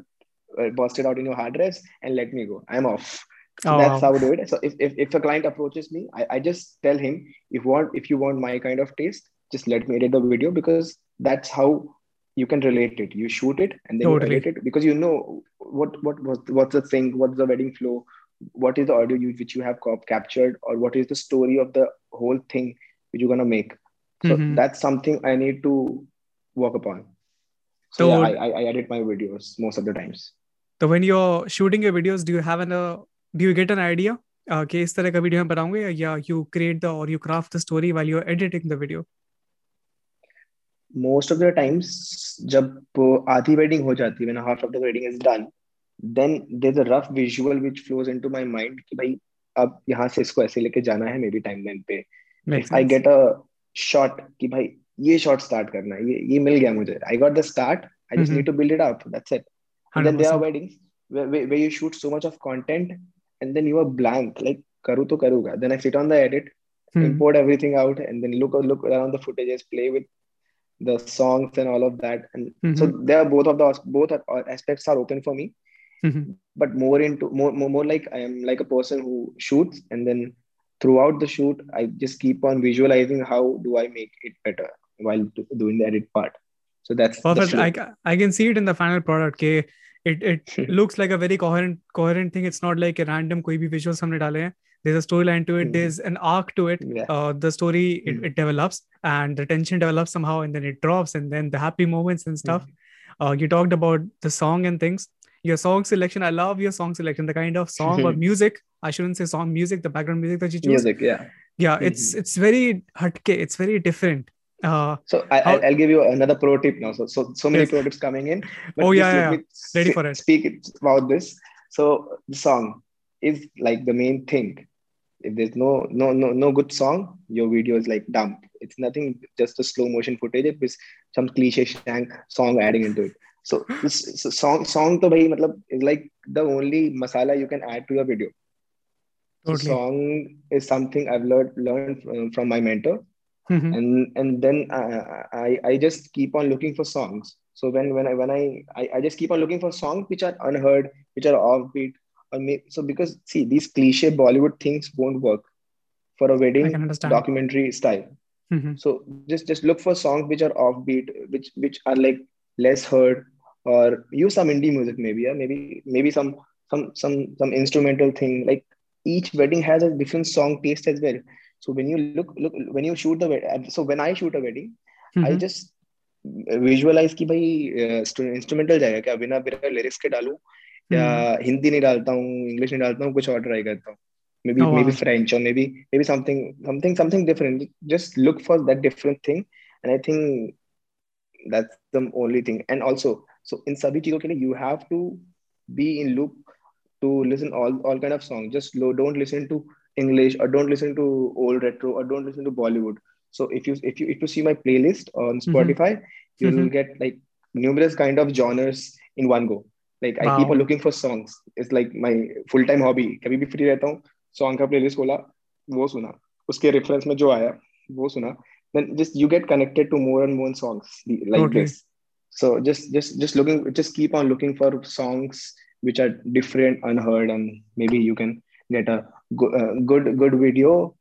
uh, 0.61 0.69
busted 0.71 1.07
out 1.07 1.19
in 1.19 1.25
your 1.25 1.35
hard 1.35 1.55
drives 1.55 1.83
and 2.03 2.15
let 2.15 2.33
me 2.33 2.45
go. 2.45 2.63
I'm 2.69 2.87
off 2.87 3.25
so 3.61 3.75
oh, 3.75 3.79
that's 3.79 4.03
wow. 4.03 4.13
how 4.13 4.15
I 4.15 4.19
do 4.19 4.33
it. 4.33 4.49
So 4.49 4.59
if, 4.63 4.75
if, 4.79 4.95
if 4.99 5.15
a 5.15 5.21
client 5.21 5.47
approaches 5.47 5.93
me, 5.93 6.09
I, 6.15 6.27
I 6.31 6.41
just 6.41 6.79
tell 6.83 6.99
him 6.99 7.27
if 7.51 7.65
want 7.65 7.91
if 7.95 8.11
you 8.11 8.19
want 8.19 8.39
my 8.39 8.59
kind 8.59 8.81
of 8.81 8.95
taste, 8.97 9.29
just 9.53 9.69
let 9.69 9.89
me 9.89 9.97
edit 9.97 10.13
the 10.13 10.21
video 10.21 10.51
because 10.51 10.97
that's 11.21 11.49
how 11.49 11.95
you 12.37 12.47
can 12.47 12.61
relate 12.61 12.99
it. 12.99 13.15
You 13.15 13.29
shoot 13.29 13.61
it 13.61 13.73
and 13.89 14.01
then 14.01 14.09
totally. 14.09 14.33
you 14.33 14.37
edit 14.39 14.57
it 14.57 14.65
because 14.65 14.85
you 14.85 14.95
know 14.95 15.43
what 15.59 16.03
what 16.03 16.21
was 16.23 16.39
what's 16.49 16.73
the 16.73 16.83
thing, 16.83 17.17
what's 17.17 17.37
the 17.37 17.47
wedding 17.47 17.73
flow, 17.75 18.05
what 18.53 18.77
is 18.79 18.89
the 18.89 18.95
audio 18.95 19.17
you, 19.17 19.35
which 19.39 19.55
you 19.55 19.63
have 19.63 19.79
captured, 20.09 20.59
or 20.63 20.77
what 20.77 20.97
is 20.97 21.07
the 21.07 21.15
story 21.15 21.59
of 21.59 21.73
the 21.73 21.87
whole 22.13 22.41
thing 22.51 22.77
which 23.13 23.21
you're 23.21 23.29
gonna 23.29 23.45
make. 23.45 23.73
So 24.25 24.37
mm-hmm. 24.37 24.55
that's 24.57 24.81
something 24.81 25.25
I 25.25 25.37
need 25.37 25.63
to 25.63 26.07
work 26.55 26.75
upon. 26.75 27.05
So, 27.93 28.11
so 28.11 28.27
yeah, 28.27 28.41
I, 28.41 28.49
I 28.49 28.63
edit 28.65 28.91
my 28.91 28.99
videos 28.99 29.55
most 29.59 29.79
of 29.79 29.85
the 29.85 29.93
times. 29.93 30.33
So 30.81 30.89
when 30.89 31.05
you're 31.05 31.49
shooting 31.49 31.83
your 31.83 31.93
videos, 31.93 32.25
do 32.25 32.33
you 32.33 32.41
have 32.41 32.59
an 32.59 32.73
uh, 32.73 32.97
do 33.35 33.45
you 33.45 33.55
get 33.55 33.71
an 33.71 33.79
idea 33.79 34.17
कि 34.65 34.81
इस 34.83 34.97
तरह 34.97 35.11
का 35.11 35.19
video 35.19 35.41
हम 35.41 35.49
बनाऊँगे 35.49 35.89
या 35.89 36.17
you 36.31 36.43
create 36.53 36.81
the 36.81 36.85
और 36.85 37.11
you 37.11 37.19
craft 37.19 37.57
the 37.57 37.61
story 37.61 37.93
while 37.93 38.09
you 38.09 38.19
are 38.19 38.31
editing 38.31 38.71
the 38.71 38.79
video 38.79 39.05
most 40.95 41.33
of 41.33 41.39
the 41.39 41.45
times 41.57 42.37
जब 42.51 42.75
uh, 42.99 43.25
आधी 43.29 43.57
वेडिंग 43.57 43.85
हो 43.85 43.95
जाती 43.95 44.25
है 44.25 44.31
when 44.31 44.45
half 44.49 44.65
of 44.65 44.73
the 44.73 44.83
wedding 44.83 45.07
is 45.07 45.19
done 45.25 45.47
then 46.19 46.39
there 46.53 46.73
is 46.73 46.81
a 46.81 46.85
rough 46.89 47.09
visual 47.13 47.61
which 47.61 47.81
flows 47.87 48.09
into 48.09 48.29
my 48.29 48.45
mind 48.45 48.81
कि 48.81 48.97
भाई 48.97 49.17
अब 49.57 49.81
यहाँ 49.91 50.09
से 50.09 50.21
इसको 50.23 50.43
ऐसे 50.45 50.61
लेके 50.61 50.81
जाना 50.91 51.07
है 51.07 51.19
मे 51.19 51.31
बी 51.31 51.41
टाइमलाइन 51.41 51.83
पे 51.89 52.05
आई 52.75 52.85
गेट 52.85 53.09
अ 53.09 53.19
शॉट 53.77 54.21
कि 54.41 54.49
भाई 54.49 54.69
ये 55.01 55.19
शॉट 55.19 55.41
स्टार्ट 55.41 55.71
करना 55.71 55.95
है 55.95 56.09
ये 56.11 56.19
ये 56.33 56.39
मिल 56.39 56.55
गया 56.55 56.73
मुझे। 56.73 56.99
I 57.09 57.17
got 57.17 57.33
the 57.33 57.41
start 57.51 57.85
I 57.85 58.23
just 58.23 58.33
need 58.33 58.47
to 58.47 58.53
build 58.53 58.73
it 58.73 58.81
up 58.81 59.09
that's 59.09 59.33
it 59.33 59.45
and 59.93 60.07
then 60.07 60.17
there 60.17 60.33
are 60.33 60.39
weddings 60.39 60.79
where, 61.11 61.29
where 61.29 61.55
you 61.55 61.71
shoot 61.71 61.95
so 61.95 62.11
much 62.11 62.25
of 62.25 62.39
content 62.41 62.93
and 63.41 63.57
then 63.57 63.67
you 63.67 63.79
are 63.83 63.91
blank 64.03 64.41
like 64.41 64.61
karu 64.87 65.05
to 65.11 65.17
karuga 65.23 65.59
then 65.61 65.73
i 65.73 65.79
sit 65.85 65.97
on 66.01 66.09
the 66.13 66.19
edit 66.27 66.47
hmm. 66.93 67.05
import 67.09 67.37
everything 67.43 67.75
out 67.83 67.99
and 68.09 68.23
then 68.23 68.35
look 68.43 68.55
look 68.73 68.85
around 68.91 69.13
the 69.13 69.23
footages 69.27 69.65
play 69.75 69.89
with 69.97 70.07
the 70.81 70.99
songs 70.99 71.57
and 71.59 71.69
all 71.69 71.85
of 71.89 71.99
that 71.99 72.29
and 72.35 72.53
mm-hmm. 72.65 72.75
so 72.75 72.87
there 73.09 73.21
are 73.23 73.29
both 73.35 73.47
of 73.47 73.59
the 73.59 73.81
both 73.87 74.13
aspects 74.49 74.89
are 74.89 74.99
open 74.99 75.23
for 75.23 75.35
me 75.35 75.53
mm-hmm. 76.05 76.33
but 76.57 76.75
more 76.75 77.01
into 77.01 77.29
more, 77.31 77.53
more 77.53 77.71
more 77.71 77.85
like 77.85 78.09
i 78.13 78.19
am 78.19 78.43
like 78.43 78.61
a 78.61 78.71
person 78.77 79.01
who 79.01 79.33
shoots 79.39 79.81
and 79.91 80.07
then 80.07 80.33
throughout 80.81 81.21
the 81.21 81.27
shoot 81.27 81.61
i 81.75 81.87
just 81.87 82.19
keep 82.21 82.45
on 82.45 82.61
visualizing 82.61 83.21
how 83.33 83.59
do 83.63 83.79
i 83.79 83.87
make 83.89 84.13
it 84.23 84.35
better 84.45 84.69
while 84.99 85.25
doing 85.57 85.79
the 85.79 85.87
edit 85.87 86.13
part 86.13 86.33
so 86.83 86.95
that's 86.95 87.21
perfect 87.21 87.55
I, 87.55 87.73
I 88.05 88.17
can 88.17 88.33
see 88.33 88.49
it 88.49 88.59
in 88.59 88.65
the 88.65 88.75
final 88.75 89.01
product 89.01 89.37
okay 89.37 89.67
it 90.05 90.23
it 90.23 90.69
looks 90.69 90.99
like 90.99 91.11
a 91.11 91.19
very 91.19 91.37
coherent 91.37 91.79
coherent 91.93 92.33
thing. 92.33 92.45
It's 92.45 92.63
not 92.63 92.79
like 92.79 92.99
a 92.99 93.05
random 93.05 93.43
koi 93.43 93.57
bhi 93.59 93.71
visuals 93.75 94.01
humne 94.05 94.19
dale 94.19 94.41
hain. 94.41 94.53
There's 94.85 95.03
a 95.03 95.07
storyline 95.07 95.47
to 95.47 95.57
it. 95.57 95.69
Mm. 95.69 95.73
there's 95.73 95.99
an 95.99 96.17
arc 96.19 96.55
to 96.57 96.69
it. 96.69 96.83
Yeah. 96.87 97.05
uh, 97.09 97.33
the 97.33 97.51
story 97.51 98.03
mm. 98.07 98.19
it, 98.19 98.27
it, 98.27 98.37
develops 98.37 98.83
and 99.03 99.37
the 99.37 99.47
tension 99.47 99.79
develops 99.79 100.11
somehow 100.11 100.41
and 100.41 100.55
then 100.55 100.65
it 100.65 100.81
drops 100.83 101.15
and 101.15 101.33
then 101.33 101.51
the 101.51 101.59
happy 101.59 101.87
moments 101.87 102.27
and 102.27 102.39
stuff. 102.39 102.67
Mm. 102.67 103.27
uh, 103.27 103.33
you 103.33 103.49
talked 103.49 103.73
about 103.73 104.03
the 104.21 104.31
song 104.31 104.67
and 104.67 104.79
things. 104.79 105.09
Your 105.43 105.57
song 105.63 105.85
selection 105.85 106.23
i 106.23 106.31
love 106.31 106.61
your 106.61 106.73
song 106.73 106.95
selection. 106.95 107.27
The 107.27 107.35
kind 107.35 107.57
of 107.63 107.71
song 107.71 108.05
or 108.05 108.13
music 108.27 108.61
i 108.83 108.91
shouldn't 108.91 109.17
say 109.17 109.27
song 109.33 109.53
music 109.53 109.83
the 109.83 109.91
background 109.97 110.21
music 110.21 110.41
that 110.41 110.55
you 110.55 110.61
choose. 110.61 110.85
Music 110.85 111.01
yeah. 111.01 111.27
Yeah 111.65 111.79
it's 111.89 112.15
it's 112.21 112.37
very 112.45 112.63
hatke 113.01 113.35
it's 113.47 113.57
very 113.57 113.79
different 113.79 114.31
uh, 114.65 114.97
so 115.05 115.27
I, 115.31 115.57
will 115.57 115.75
give 115.75 115.91
you 115.91 116.03
another 116.03 116.35
pro 116.35 116.57
tip 116.59 116.77
now. 116.79 116.93
So 116.93 117.07
so, 117.07 117.33
so 117.35 117.51
many 117.51 117.63
yes. 117.63 117.71
pro 117.71 117.83
tips 117.83 117.99
coming 117.99 118.29
in. 118.29 118.43
oh 118.81 118.93
yeah, 118.93 119.33
yeah. 119.33 119.39
ready 119.75 119.93
for 119.93 120.07
it. 120.07 120.17
Speak 120.17 120.65
about 120.81 121.09
this. 121.09 121.39
So 121.71 122.19
the 122.29 122.37
song 122.37 122.83
is 123.21 123.47
like 123.59 123.85
the 123.85 123.93
main 123.93 124.25
thing. 124.27 124.67
If 125.21 125.37
there's 125.37 125.57
no 125.57 125.87
no 125.91 126.13
no 126.13 126.33
no 126.33 126.53
good 126.53 126.73
song, 126.73 127.19
your 127.29 127.49
video 127.49 127.77
is 127.77 127.87
like 127.87 128.07
dumb. 128.11 128.39
It's 128.61 128.79
nothing, 128.79 129.21
just 129.39 129.61
a 129.61 129.65
slow 129.65 129.89
motion 129.89 130.17
footage 130.17 130.57
with 130.61 130.75
some 131.15 131.29
cliche 131.29 131.67
song 132.29 132.61
adding 132.63 132.85
into 132.85 133.03
it. 133.03 133.13
So 133.43 133.65
this 133.83 134.23
so 134.23 134.31
song 134.31 134.65
song 134.65 135.01
to 135.01 135.11
bhai, 135.11 135.29
matlab, 135.29 135.61
is 135.69 135.83
like 135.83 136.11
the 136.27 136.41
only 136.41 136.91
masala 136.91 137.39
you 137.39 137.47
can 137.47 137.63
add 137.63 137.87
to 137.89 137.95
your 137.95 138.05
video. 138.05 138.29
Totally. 139.45 139.65
So 139.65 139.75
song 139.75 140.37
is 140.51 140.67
something 140.67 141.11
I've 141.11 141.25
learned 141.25 141.53
learned 141.57 142.35
from 142.35 142.49
my 142.49 142.61
mentor 142.61 143.05
mm-hmm. 143.51 143.73
and 143.73 144.13
and 144.17 144.43
then 144.43 144.69
I, 144.71 145.25
I 145.33 145.59
I 145.65 145.77
just 145.77 146.13
keep 146.13 146.35
on 146.35 146.49
looking 146.49 146.75
for 146.75 146.85
songs. 146.85 147.37
So 147.55 147.71
when 147.71 147.95
when 147.95 148.07
I 148.07 148.15
when 148.15 148.31
I, 148.31 148.65
I 148.75 148.89
I 148.97 149.01
just 149.01 149.19
keep 149.19 149.31
on 149.31 149.41
looking 149.41 149.61
for 149.61 149.73
songs 149.73 150.07
which 150.09 150.23
are 150.23 150.37
unheard, 150.41 150.91
which 151.15 151.27
are 151.27 151.35
offbeat, 151.35 151.95
or 152.33 152.39
may, 152.41 152.63
so 152.69 152.83
because 152.83 153.19
see 153.25 153.45
these 153.45 153.69
cliche 153.69 154.11
Bollywood 154.11 154.59
things 154.61 154.91
won't 154.97 155.21
work 155.21 155.45
for 156.19 156.31
a 156.31 156.39
wedding 156.39 156.89
documentary 157.01 157.71
style. 157.73 158.05
Mm-hmm. 158.53 158.77
So 158.77 159.05
just 159.29 159.47
just 159.47 159.65
look 159.65 159.81
for 159.81 159.95
songs 159.95 160.29
which 160.29 160.43
are 160.43 160.51
offbeat, 160.51 161.11
which 161.31 161.51
which 161.55 161.81
are 161.87 161.97
like 161.97 162.19
less 162.59 162.85
heard, 162.85 163.27
or 163.65 164.05
use 164.11 164.35
some 164.35 164.49
indie 164.49 164.73
music 164.73 164.99
maybe, 164.99 165.23
yeah, 165.23 165.33
maybe 165.33 165.83
maybe 165.87 166.11
some 166.11 166.37
some 166.71 166.95
some 166.95 167.37
some 167.39 167.53
instrumental 167.53 168.11
thing. 168.11 168.47
Like 168.47 168.65
each 169.05 169.33
wedding 169.35 169.63
has 169.63 169.83
a 169.83 169.91
different 169.91 170.27
song 170.27 170.63
taste 170.63 170.87
as 170.89 171.01
well. 171.01 171.19
so 171.67 171.73
when 171.73 171.89
you 171.91 171.99
look 172.17 172.35
look 172.39 172.57
when 172.73 172.85
you 172.85 172.95
shoot 172.95 173.19
the 173.19 173.29
uh, 173.29 173.69
so 173.77 173.85
when 173.91 174.01
i 174.01 174.15
shoot 174.15 174.35
a 174.35 174.43
wedding 174.47 174.67
mm-hmm. 174.67 175.25
i 175.25 175.39
just 175.39 175.63
uh, 176.53 176.59
visualize 176.59 177.15
की 177.15 177.25
भाई 177.25 177.73
uh, 177.77 178.21
instrumental 178.21 178.79
जाएगा 178.79 179.01
क्या? 179.01 179.15
बिना 179.15 179.39
बिना 179.39 179.69
lyrics 179.69 179.99
के 179.99 180.09
डालू? 180.09 180.41
या 180.93 181.29
mm-hmm. 181.29 181.47
Hindi 181.47 181.71
नहीं 181.71 181.81
डालता 181.81 182.13
हूँ 182.13 182.49
इंग्लिश 182.49 182.73
नहीं 182.73 182.81
डालता 182.81 183.05
हूँ 183.05 183.15
कुछ 183.15 183.29
और 183.29 183.41
ट्राई 183.41 183.63
करता 183.63 183.91
हूँ। 183.91 183.99
May 184.47 184.53
be 184.53 184.61
may 184.61 184.85
be 184.85 184.93
French 184.93 185.35
और 185.35 185.41
maybe 185.53 185.67
maybe 185.99 186.05
something 186.05 186.67
something 186.67 186.97
something 186.97 187.27
different 187.27 187.69
just 187.85 188.19
look 188.19 188.41
for 188.41 188.65
that 188.65 188.79
different 188.79 189.19
thing 189.29 189.39
and 189.85 189.91
I 189.91 189.99
think 189.99 190.55
that's 191.51 191.79
the 191.97 192.13
only 192.15 192.43
thing 192.43 192.61
and 192.71 192.83
also 192.83 193.27
so 193.45 193.65
in 193.69 193.75
सभी 193.75 194.01
चीज़ों 194.01 194.19
के 194.19 194.29
लिए 194.29 194.37
you 194.37 194.55
have 194.55 194.77
to 194.77 195.21
be 195.71 196.01
in 196.01 196.09
look 196.09 196.53
to 197.01 197.25
listen 197.25 197.49
all 197.49 197.83
all 197.87 197.99
kind 197.99 198.15
of 198.15 198.21
song 198.21 198.53
just 198.53 198.77
don't 198.77 199.17
listen 199.17 199.47
to 199.47 199.69
English 199.96 200.36
or 200.40 200.48
don't 200.48 200.70
listen 200.70 200.96
to 200.96 201.34
old 201.36 201.64
retro 201.64 201.92
or 201.92 202.04
don't 202.04 202.26
listen 202.26 202.44
to 202.46 202.52
Bollywood. 202.52 202.98
So 203.32 203.48
if 203.50 203.68
you 203.68 203.76
if 203.84 204.00
you 204.00 204.08
if 204.08 204.22
you 204.22 204.28
see 204.28 204.42
my 204.42 204.54
playlist 204.54 205.10
on 205.14 205.40
mm-hmm. 205.40 205.56
Spotify, 205.56 205.92
mm-hmm. 205.94 206.40
you 206.40 206.48
will 206.48 206.58
mm-hmm. 206.58 206.68
get 206.68 207.00
like 207.00 207.18
numerous 207.54 207.96
kind 207.96 208.20
of 208.20 208.34
genres 208.36 208.98
in 209.18 209.28
one 209.28 209.48
go. 209.48 209.66
Like 210.02 210.22
wow. 210.22 210.36
I 210.36 210.38
keep 210.38 210.50
on 210.50 210.58
looking 210.58 210.80
for 210.80 210.92
songs. 210.92 211.38
It's 211.56 211.72
like 211.72 211.94
my 211.94 212.14
full 212.50 212.66
time 212.66 212.82
hobby. 212.82 213.20
कभी 213.26 213.38
भी 213.38 213.52
free 213.52 213.68
रहता 213.70 213.88
हूँ 213.88 214.02
song 214.40 214.58
का 214.58 214.70
playlist 214.70 214.96
खोला 214.96 215.16
वो 215.78 215.88
सुना 215.88 216.14
उसके 216.50 216.72
reference 216.80 217.08
में 217.08 217.16
जो 217.16 217.32
आया 217.32 217.58
वो 217.92 218.10
सुना 218.10 218.36
then 218.74 218.96
just 218.96 219.16
you 219.16 219.28
get 219.28 219.48
connected 219.48 219.90
to 219.92 219.98
more 219.98 220.24
and 220.24 220.36
more 220.36 220.54
songs 220.54 220.90
like 221.08 221.42
okay. 221.42 221.62
this 221.62 221.84
so 222.30 222.60
just 222.60 222.92
just 222.94 223.20
just 223.20 223.36
looking 223.36 223.64
just 223.74 223.96
keep 223.96 224.14
on 224.20 224.30
looking 224.30 224.56
for 224.56 224.70
songs 224.84 225.54
which 225.82 226.00
are 226.00 226.10
different 226.38 226.80
unheard 226.84 227.32
and 227.36 227.62
maybe 227.76 227.98
you 227.98 228.16
can 228.16 228.42
get 228.72 228.88
a 228.88 228.98
good 229.37 229.55
uh, 229.55 229.75
good, 229.85 230.17
good 230.19 230.35
video. 230.35 230.95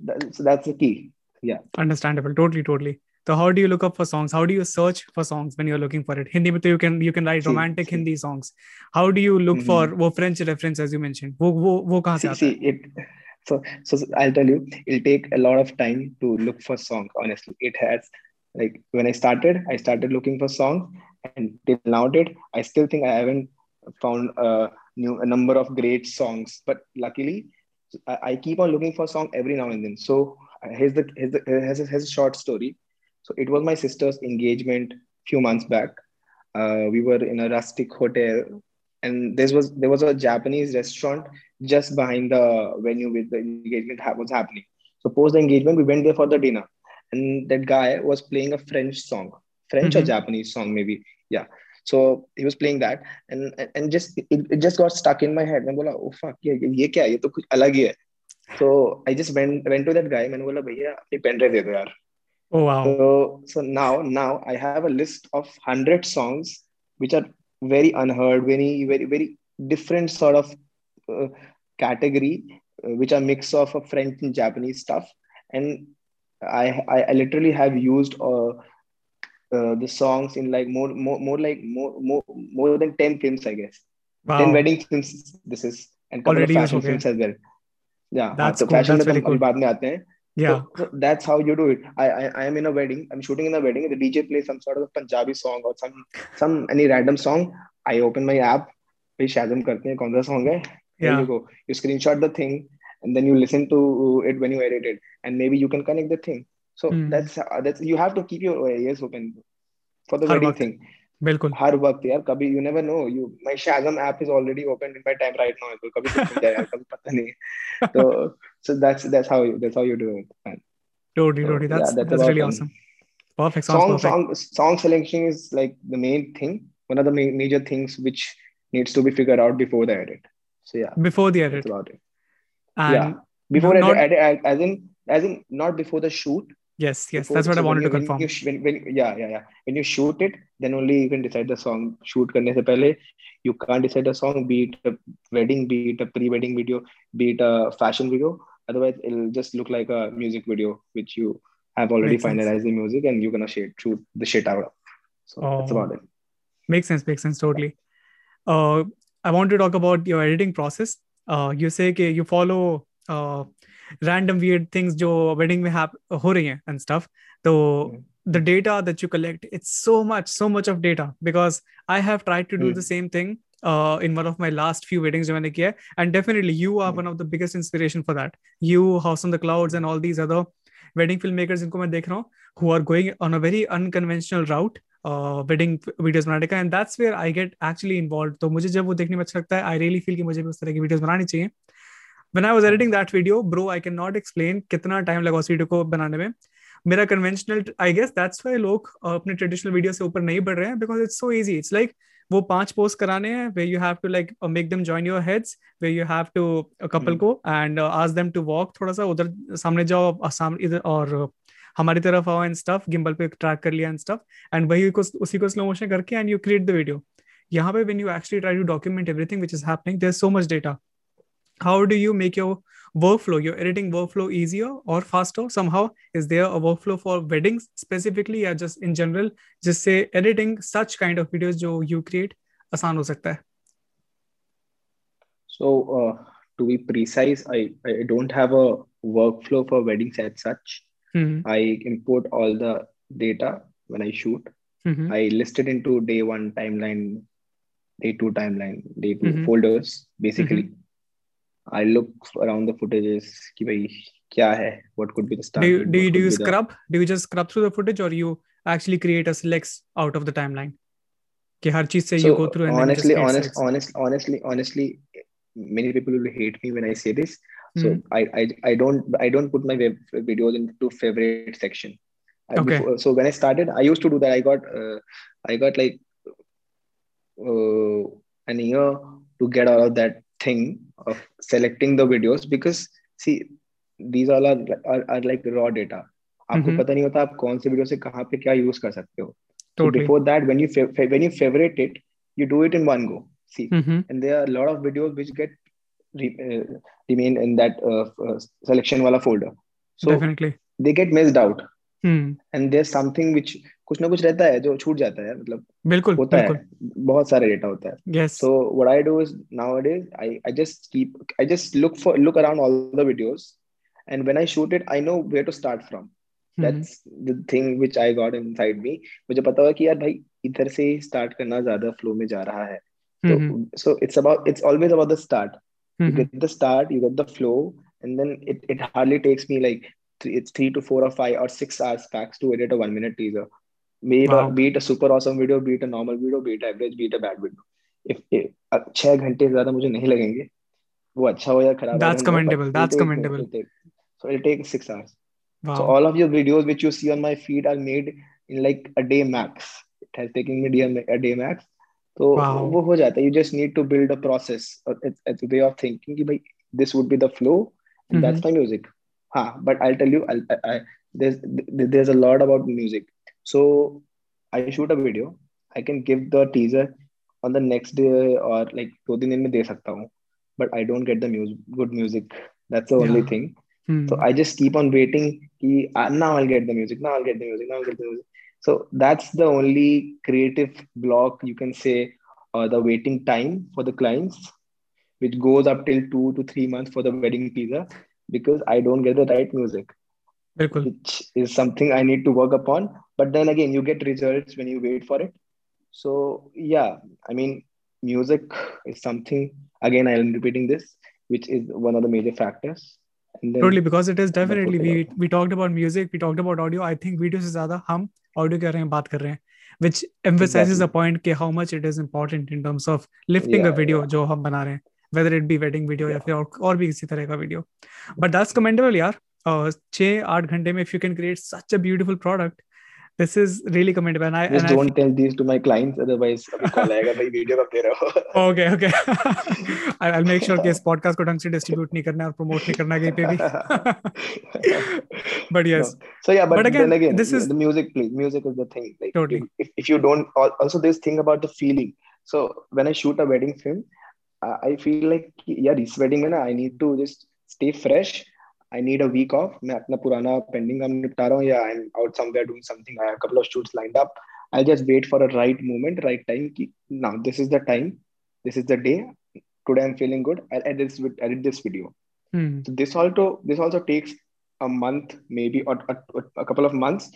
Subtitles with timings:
[0.00, 1.12] That, so that's the key.
[1.42, 1.58] Yeah.
[1.78, 2.34] Understandable.
[2.34, 3.00] Totally totally.
[3.26, 4.32] So how do you look up for songs?
[4.32, 6.28] How do you search for songs when you're looking for it?
[6.32, 8.52] Hindi but you can you can write romantic see, hindi songs.
[8.92, 9.66] How do you look mm-hmm.
[9.66, 11.34] for wo french reference as you mentioned?
[11.38, 12.80] Wo wo, wo kahan see, see it
[13.48, 17.10] so so i'll tell you it'll take a lot of time to look for songs
[17.22, 17.54] honestly.
[17.60, 18.10] It has
[18.54, 20.96] like when i started i started looking for songs
[21.36, 23.48] and till now date i still think i haven't
[24.02, 24.68] found uh
[25.02, 27.38] new a number of great songs but luckily
[28.06, 29.96] I, I keep on looking for a song every now and then.
[29.96, 32.76] So here's the here's, the, here's, a, here's a short story.
[33.22, 35.90] So it was my sister's engagement a few months back.
[36.54, 38.62] Uh, we were in a rustic hotel,
[39.02, 41.26] and this was there was a Japanese restaurant
[41.62, 44.64] just behind the venue with the engagement ha- was happening.
[45.00, 46.64] So post the engagement, we went there for the dinner,
[47.12, 49.32] and that guy was playing a French song,
[49.68, 50.02] French mm-hmm.
[50.02, 51.44] or Japanese song maybe, yeah
[51.83, 55.45] So he was playing that, and and just it, it just got stuck in my
[55.45, 55.65] head.
[55.65, 57.93] मैं बोला oh fuck ये ये क्या ये तो कुछ अलग ही है.
[58.59, 60.27] So I just went went to that guy.
[60.29, 61.93] मैंने बोला भैया अपनी पेन ड्राइव दे दो यार.
[62.51, 62.83] Oh wow.
[62.83, 63.07] So
[63.53, 66.59] so now now I have a list of hundred songs
[66.97, 67.25] which are
[67.61, 69.37] very unheard, very very very
[69.67, 70.53] different sort of
[71.09, 71.27] uh,
[71.79, 75.09] category, uh, which are mix of uh, French and Japanese stuff.
[75.51, 75.87] And
[76.41, 78.53] I I, literally have used uh,
[79.51, 83.45] uh, the songs in like more more more like more more more than ten films,
[83.45, 83.79] I guess.
[84.25, 84.39] Wow.
[84.39, 85.37] Ten wedding films.
[85.45, 86.87] This is and couple Already of fashion okay.
[86.87, 87.33] films as well.
[88.11, 88.69] Yeah, that's cool.
[88.69, 89.37] Fashion that's very cool.
[89.37, 90.03] बाद में आते हैं.
[90.37, 90.47] Yeah.
[90.47, 91.83] So, so, that's how you do it.
[91.97, 93.07] I, I I am in a wedding.
[93.11, 93.89] I'm shooting in a wedding.
[93.89, 95.93] The DJ plays some sort of a Punjabi song or some
[96.35, 97.53] some any random song.
[97.85, 98.71] I open my app.
[99.19, 100.61] पे Shazam करते हैं कौन सा song है.
[100.97, 101.19] Here yeah.
[101.19, 101.47] you go.
[101.67, 102.67] You screenshot the thing
[103.05, 106.09] and then you listen to it when you edit it, and maybe you can connect
[106.09, 106.45] the thing.
[106.79, 107.09] So hmm.
[107.09, 109.33] that's that's you have to keep your ears open
[110.09, 110.77] for the wedding thing.
[111.23, 114.95] बिल्कुल हर वक्त यार कभी you never know you my शैज़म app is already open
[114.95, 118.03] in my time right now तो कभी कुछ हो जाए यार कभी पता नहीं तो
[118.67, 120.61] so that's that's how you that's how you do it man.
[121.19, 122.69] totally totally that's yeah, that's, that's really awesome
[123.41, 124.05] perfect song perfect.
[124.05, 124.23] song
[124.59, 126.55] song selection is like the main thing
[126.93, 128.23] one of the ma- major things which
[128.77, 130.31] needs to be figured out before the edit
[130.71, 131.99] so yeah before the edit that's about it
[132.87, 133.13] and yeah
[133.57, 134.75] before not, edit, edit as in
[135.19, 138.20] as in not before the shoot yes yes that's what i wanted to confirm.
[138.20, 139.42] you, when, when, yeah yeah yeah.
[139.64, 142.88] When you shoot it then only you can decide the song shoot karne se pehle
[143.48, 144.92] you can't decide a song be it a
[145.38, 146.80] wedding be it a pre-wedding video
[147.16, 148.30] be it a fashion video.
[148.70, 151.28] Otherwise it'll just look like a music video which you
[151.76, 152.68] have already makes finalized sense.
[152.68, 154.72] the music and you're gonna shoot the shit out
[155.26, 155.94] so oh, that's about oh.
[155.94, 156.00] it.
[156.68, 157.70] Makes sense makes sense totally.
[158.46, 158.84] Uh,
[159.24, 160.96] i want to talk about your editing process.
[161.28, 161.88] Uh, you say
[162.20, 163.44] you follow uh,
[164.04, 165.70] random weird things जो wedding में
[166.24, 167.06] हो रही हैं and stuff
[167.44, 167.54] तो
[168.28, 172.18] the data that you collect it's so much so much of data because I have
[172.24, 173.36] tried to do the same thing
[174.04, 177.06] in one of my last few weddings जो मैंने किया and definitely you are one
[177.06, 180.44] of the biggest inspiration for that you house on the clouds and all these other
[180.96, 182.24] wedding film maker जिनको मैं देख रहा हूँ
[182.62, 184.78] who are going on a very unconventional route
[185.50, 188.94] wedding videos बनाने का and that's where I get actually involve तो मुझे जब वो
[188.94, 191.00] देखने में अच्छा लगता है आई रियली फील कि मुझे भी उस तरह की वीडियोस
[191.00, 191.48] बनानी चाहिए।
[192.34, 195.66] When I was editing that video, bro, I cannot explain कितना time लगा उस वीडियो
[195.66, 196.32] को बनाने में।
[196.86, 200.68] मेरा conventional I guess that's why लोग अपने ट्रेडिशनल वीडियो से ऊपर नहीं बढ़ रहे
[200.68, 201.92] हैं because it's so easy it's like
[202.30, 205.56] वो पाँच पोस्ट कराने हैं way you have to like make them join your heads
[205.82, 206.44] way you have to
[206.92, 211.28] couple को and ask them to walk थोड़ा सा उधर सामने जाओ सामने इधर और
[211.78, 215.02] हमारी तरफ़ आओ एंड स्टफ़ गिम्बल पे ट्रैक कर लिया एंड स्टफ़ एंड वही को
[215.20, 217.02] उसी को स्लो मोशन करके and you create the video
[217.52, 220.46] यहाँ पे when you actually try to document everything which is happening there so much
[220.48, 220.76] data
[221.60, 222.62] how do you make your
[222.96, 225.48] workflow your editing workflow easier or faster?
[225.48, 229.30] Somehow is there a workflow for weddings specifically or just in general?
[229.62, 232.34] Just say editing such kind of videos jo you create
[232.76, 233.40] asan ho sakta hai
[235.54, 236.12] so uh,
[236.58, 237.60] to be precise i
[237.92, 238.66] i don't have a
[239.18, 240.84] workflow for weddings as such.
[241.16, 241.38] Mm-hmm.
[241.52, 241.58] i
[241.90, 242.72] import all the
[243.22, 244.44] data when i shoot.
[244.88, 245.12] Mm-hmm.
[245.12, 247.00] i list it into day 1 timeline
[248.04, 249.44] day 2 timeline day 2 mm-hmm.
[249.46, 250.62] folders basically.
[250.62, 250.79] Mm-hmm.
[251.71, 253.25] I look around the footages
[253.57, 253.87] कि भाई
[254.31, 254.71] क्या है
[255.01, 256.75] what could be the start do you, do you, do you scrub the...
[256.93, 258.39] do you just scrub through the footage or you
[258.73, 260.73] actually create a selects out of the timeline
[261.63, 264.87] कि हर चीज से so, you go through and honestly honest honest honestly honestly
[265.77, 267.37] many people will hate me when I say this
[267.77, 268.01] so mm.
[268.17, 269.77] I, I I don't I don't put my
[270.31, 271.97] videos into favorite section
[272.51, 272.77] okay.
[272.77, 274.99] Before, so when I started I used to do that I got uh,
[275.53, 275.99] I got like
[277.39, 278.03] uh,
[278.53, 278.89] an year
[279.39, 283.36] to get out of that thing of selecting the videos because see
[283.98, 286.02] these all are are, are like raw data
[286.52, 286.78] आपको mm-hmm.
[286.82, 289.34] पता नहीं होता आप कौन से video से कहाँ पे क्या यूज़ कर सकते हो
[289.76, 289.86] totally.
[289.86, 291.98] so before that when you fa- when you favorite it
[292.36, 293.18] you do it in one go
[293.56, 294.00] see mm-hmm.
[294.08, 295.50] and there are a lot of videos which get
[296.22, 296.64] re- uh,
[297.08, 298.38] remain in that uh, uh,
[298.70, 299.52] selection wala folder
[299.96, 301.62] so definitely they get missed out
[302.02, 302.32] hmm.
[302.52, 303.56] and there's something which
[303.90, 306.90] कुछ ना कुछ रहता है जो छूट जाता है मतलब बिल्कुल होता बिल्कुल.
[307.04, 310.96] बहुत सारे डेटा होता है। So what I do is now I I just
[311.40, 313.46] I just look for look around all the videos
[314.08, 316.08] and when shoot it know where to start from
[316.58, 318.92] that's the thing which I got inside me
[319.30, 322.64] मुझे पता हुआ कि यार भाई इधर से start करना ज़्यादा फ्लो में जा रहा
[322.64, 322.78] है।
[323.24, 325.56] तो so it's about it's always about the start
[326.00, 327.54] you get the start you get the flow
[328.04, 329.94] and then it it hardly takes me like
[330.38, 333.14] it's three to four or five or six hours packs to edit a one minute
[333.20, 333.44] teaser.
[334.02, 334.46] made wow.
[334.46, 336.96] or be it a super awesome video be it a normal video be it average
[336.96, 337.62] be it a bad video
[338.06, 338.48] if
[338.96, 340.46] छह घंटे से ज़्यादा मुझे नहीं लगेंगे
[341.16, 343.46] वो अच्छा हो या खराब that's commendable that's commendable
[344.22, 345.16] so it'll take six hours
[345.64, 345.74] wow.
[345.74, 348.12] so all of your videos which you see on my feed are made
[348.48, 350.82] in like a day max it has taken me
[351.18, 351.66] a day max
[352.16, 352.56] तो wow.
[352.72, 356.24] वो हो जाता है you just need to build a process way of thinking कि
[356.24, 356.40] भाई
[356.74, 357.52] this would be the flow
[358.10, 358.86] that's my music
[359.32, 360.24] हाँ but I tell you
[361.14, 363.06] there is a lot about music
[363.43, 364.01] So
[364.53, 365.35] I shoot a video.
[365.75, 366.93] I can give the teaser
[367.43, 370.09] on the next day or like दो तीन दिन में दे सकता हूँ.
[370.57, 372.31] But I don't get the music, good music.
[372.69, 373.29] That's the only Yeah.
[373.31, 373.53] thing.
[373.87, 374.07] Hmm.
[374.09, 375.27] So I just keep on waiting.
[375.61, 377.01] Ki, uh, now I'll get the music.
[377.01, 377.67] Now I'll get the music.
[377.69, 378.25] Now I'll get the music.
[378.67, 382.13] So that's the only creative block you can say,
[382.53, 384.51] or the waiting time for the clients,
[385.19, 387.85] which goes up till two to three months for the wedding teaser,
[388.29, 389.91] because I don't get the right music,
[390.57, 392.89] बिल्कुल which is something I need to work upon.
[393.21, 395.33] But then again, you get results when you wait for it.
[395.91, 396.13] So
[396.73, 396.97] yeah,
[397.29, 397.53] I mean,
[398.03, 398.55] music
[398.93, 399.45] is something.
[399.89, 400.85] Again, I am repeating this,
[401.35, 402.83] which is one of the major factors.
[403.41, 406.13] And then totally because it is That would definitely be we we talked about music
[406.15, 408.07] we talked about audio i think video से ज्यादा हम
[408.43, 409.39] audio के बारे में बात कर रहे हैं
[409.85, 409.99] which
[410.31, 410.81] emphasizes Exactly.
[410.81, 413.99] the point कि how much it is important in terms of lifting a Yeah, video
[414.01, 414.07] yeah.
[414.13, 414.81] जो हम बना रहे हैं
[415.17, 416.25] whether it be wedding video या Yeah.
[416.25, 417.63] फिर और, और भी किसी तरह का video
[418.23, 421.78] but that's commendable यार uh, छः आठ घंटे में if you can create such a
[421.78, 422.60] beautiful product
[423.18, 425.98] this is really commendable and I Just and I don't tell these to my clients,
[426.00, 428.90] otherwise call आएगा भाई वीडियो कब दे रहे हो okay okay
[430.00, 432.68] I'll make sure कि इस podcast को ढंग से distribute नहीं करना है और promote
[432.68, 433.36] नहीं करना कहीं पे भी
[435.56, 436.08] but yes No.
[436.22, 437.92] So yeah, but, But again, then again, this is- the music.
[437.94, 438.88] Please, music is the thing.
[439.00, 439.42] Like Totally.
[439.58, 440.28] if, if you don't,
[440.64, 441.94] also this thing about the feeling.
[442.24, 443.84] So when I shoot a wedding film,
[444.42, 448.24] uh, I feel like yeah, this wedding ना I need to just stay fresh.
[448.71, 449.51] I need a week off.
[449.63, 452.97] मैं अपना पुराना pending काम निपटा रहा हूँ या I'm out somewhere doing something.
[453.03, 454.17] I have a couple of shoots lined up.
[454.53, 456.49] I'll just wait for a right moment, right time.
[456.57, 456.69] कि
[457.05, 457.93] now this is the time.
[458.45, 458.97] This is the day.
[459.67, 460.41] Today I'm feeling good.
[460.51, 461.93] I'll edit this, vid- edit this video.
[462.33, 462.61] Hmm.
[462.65, 464.13] So this also this also takes
[464.61, 465.95] a month maybe or a,
[466.37, 467.11] a couple of months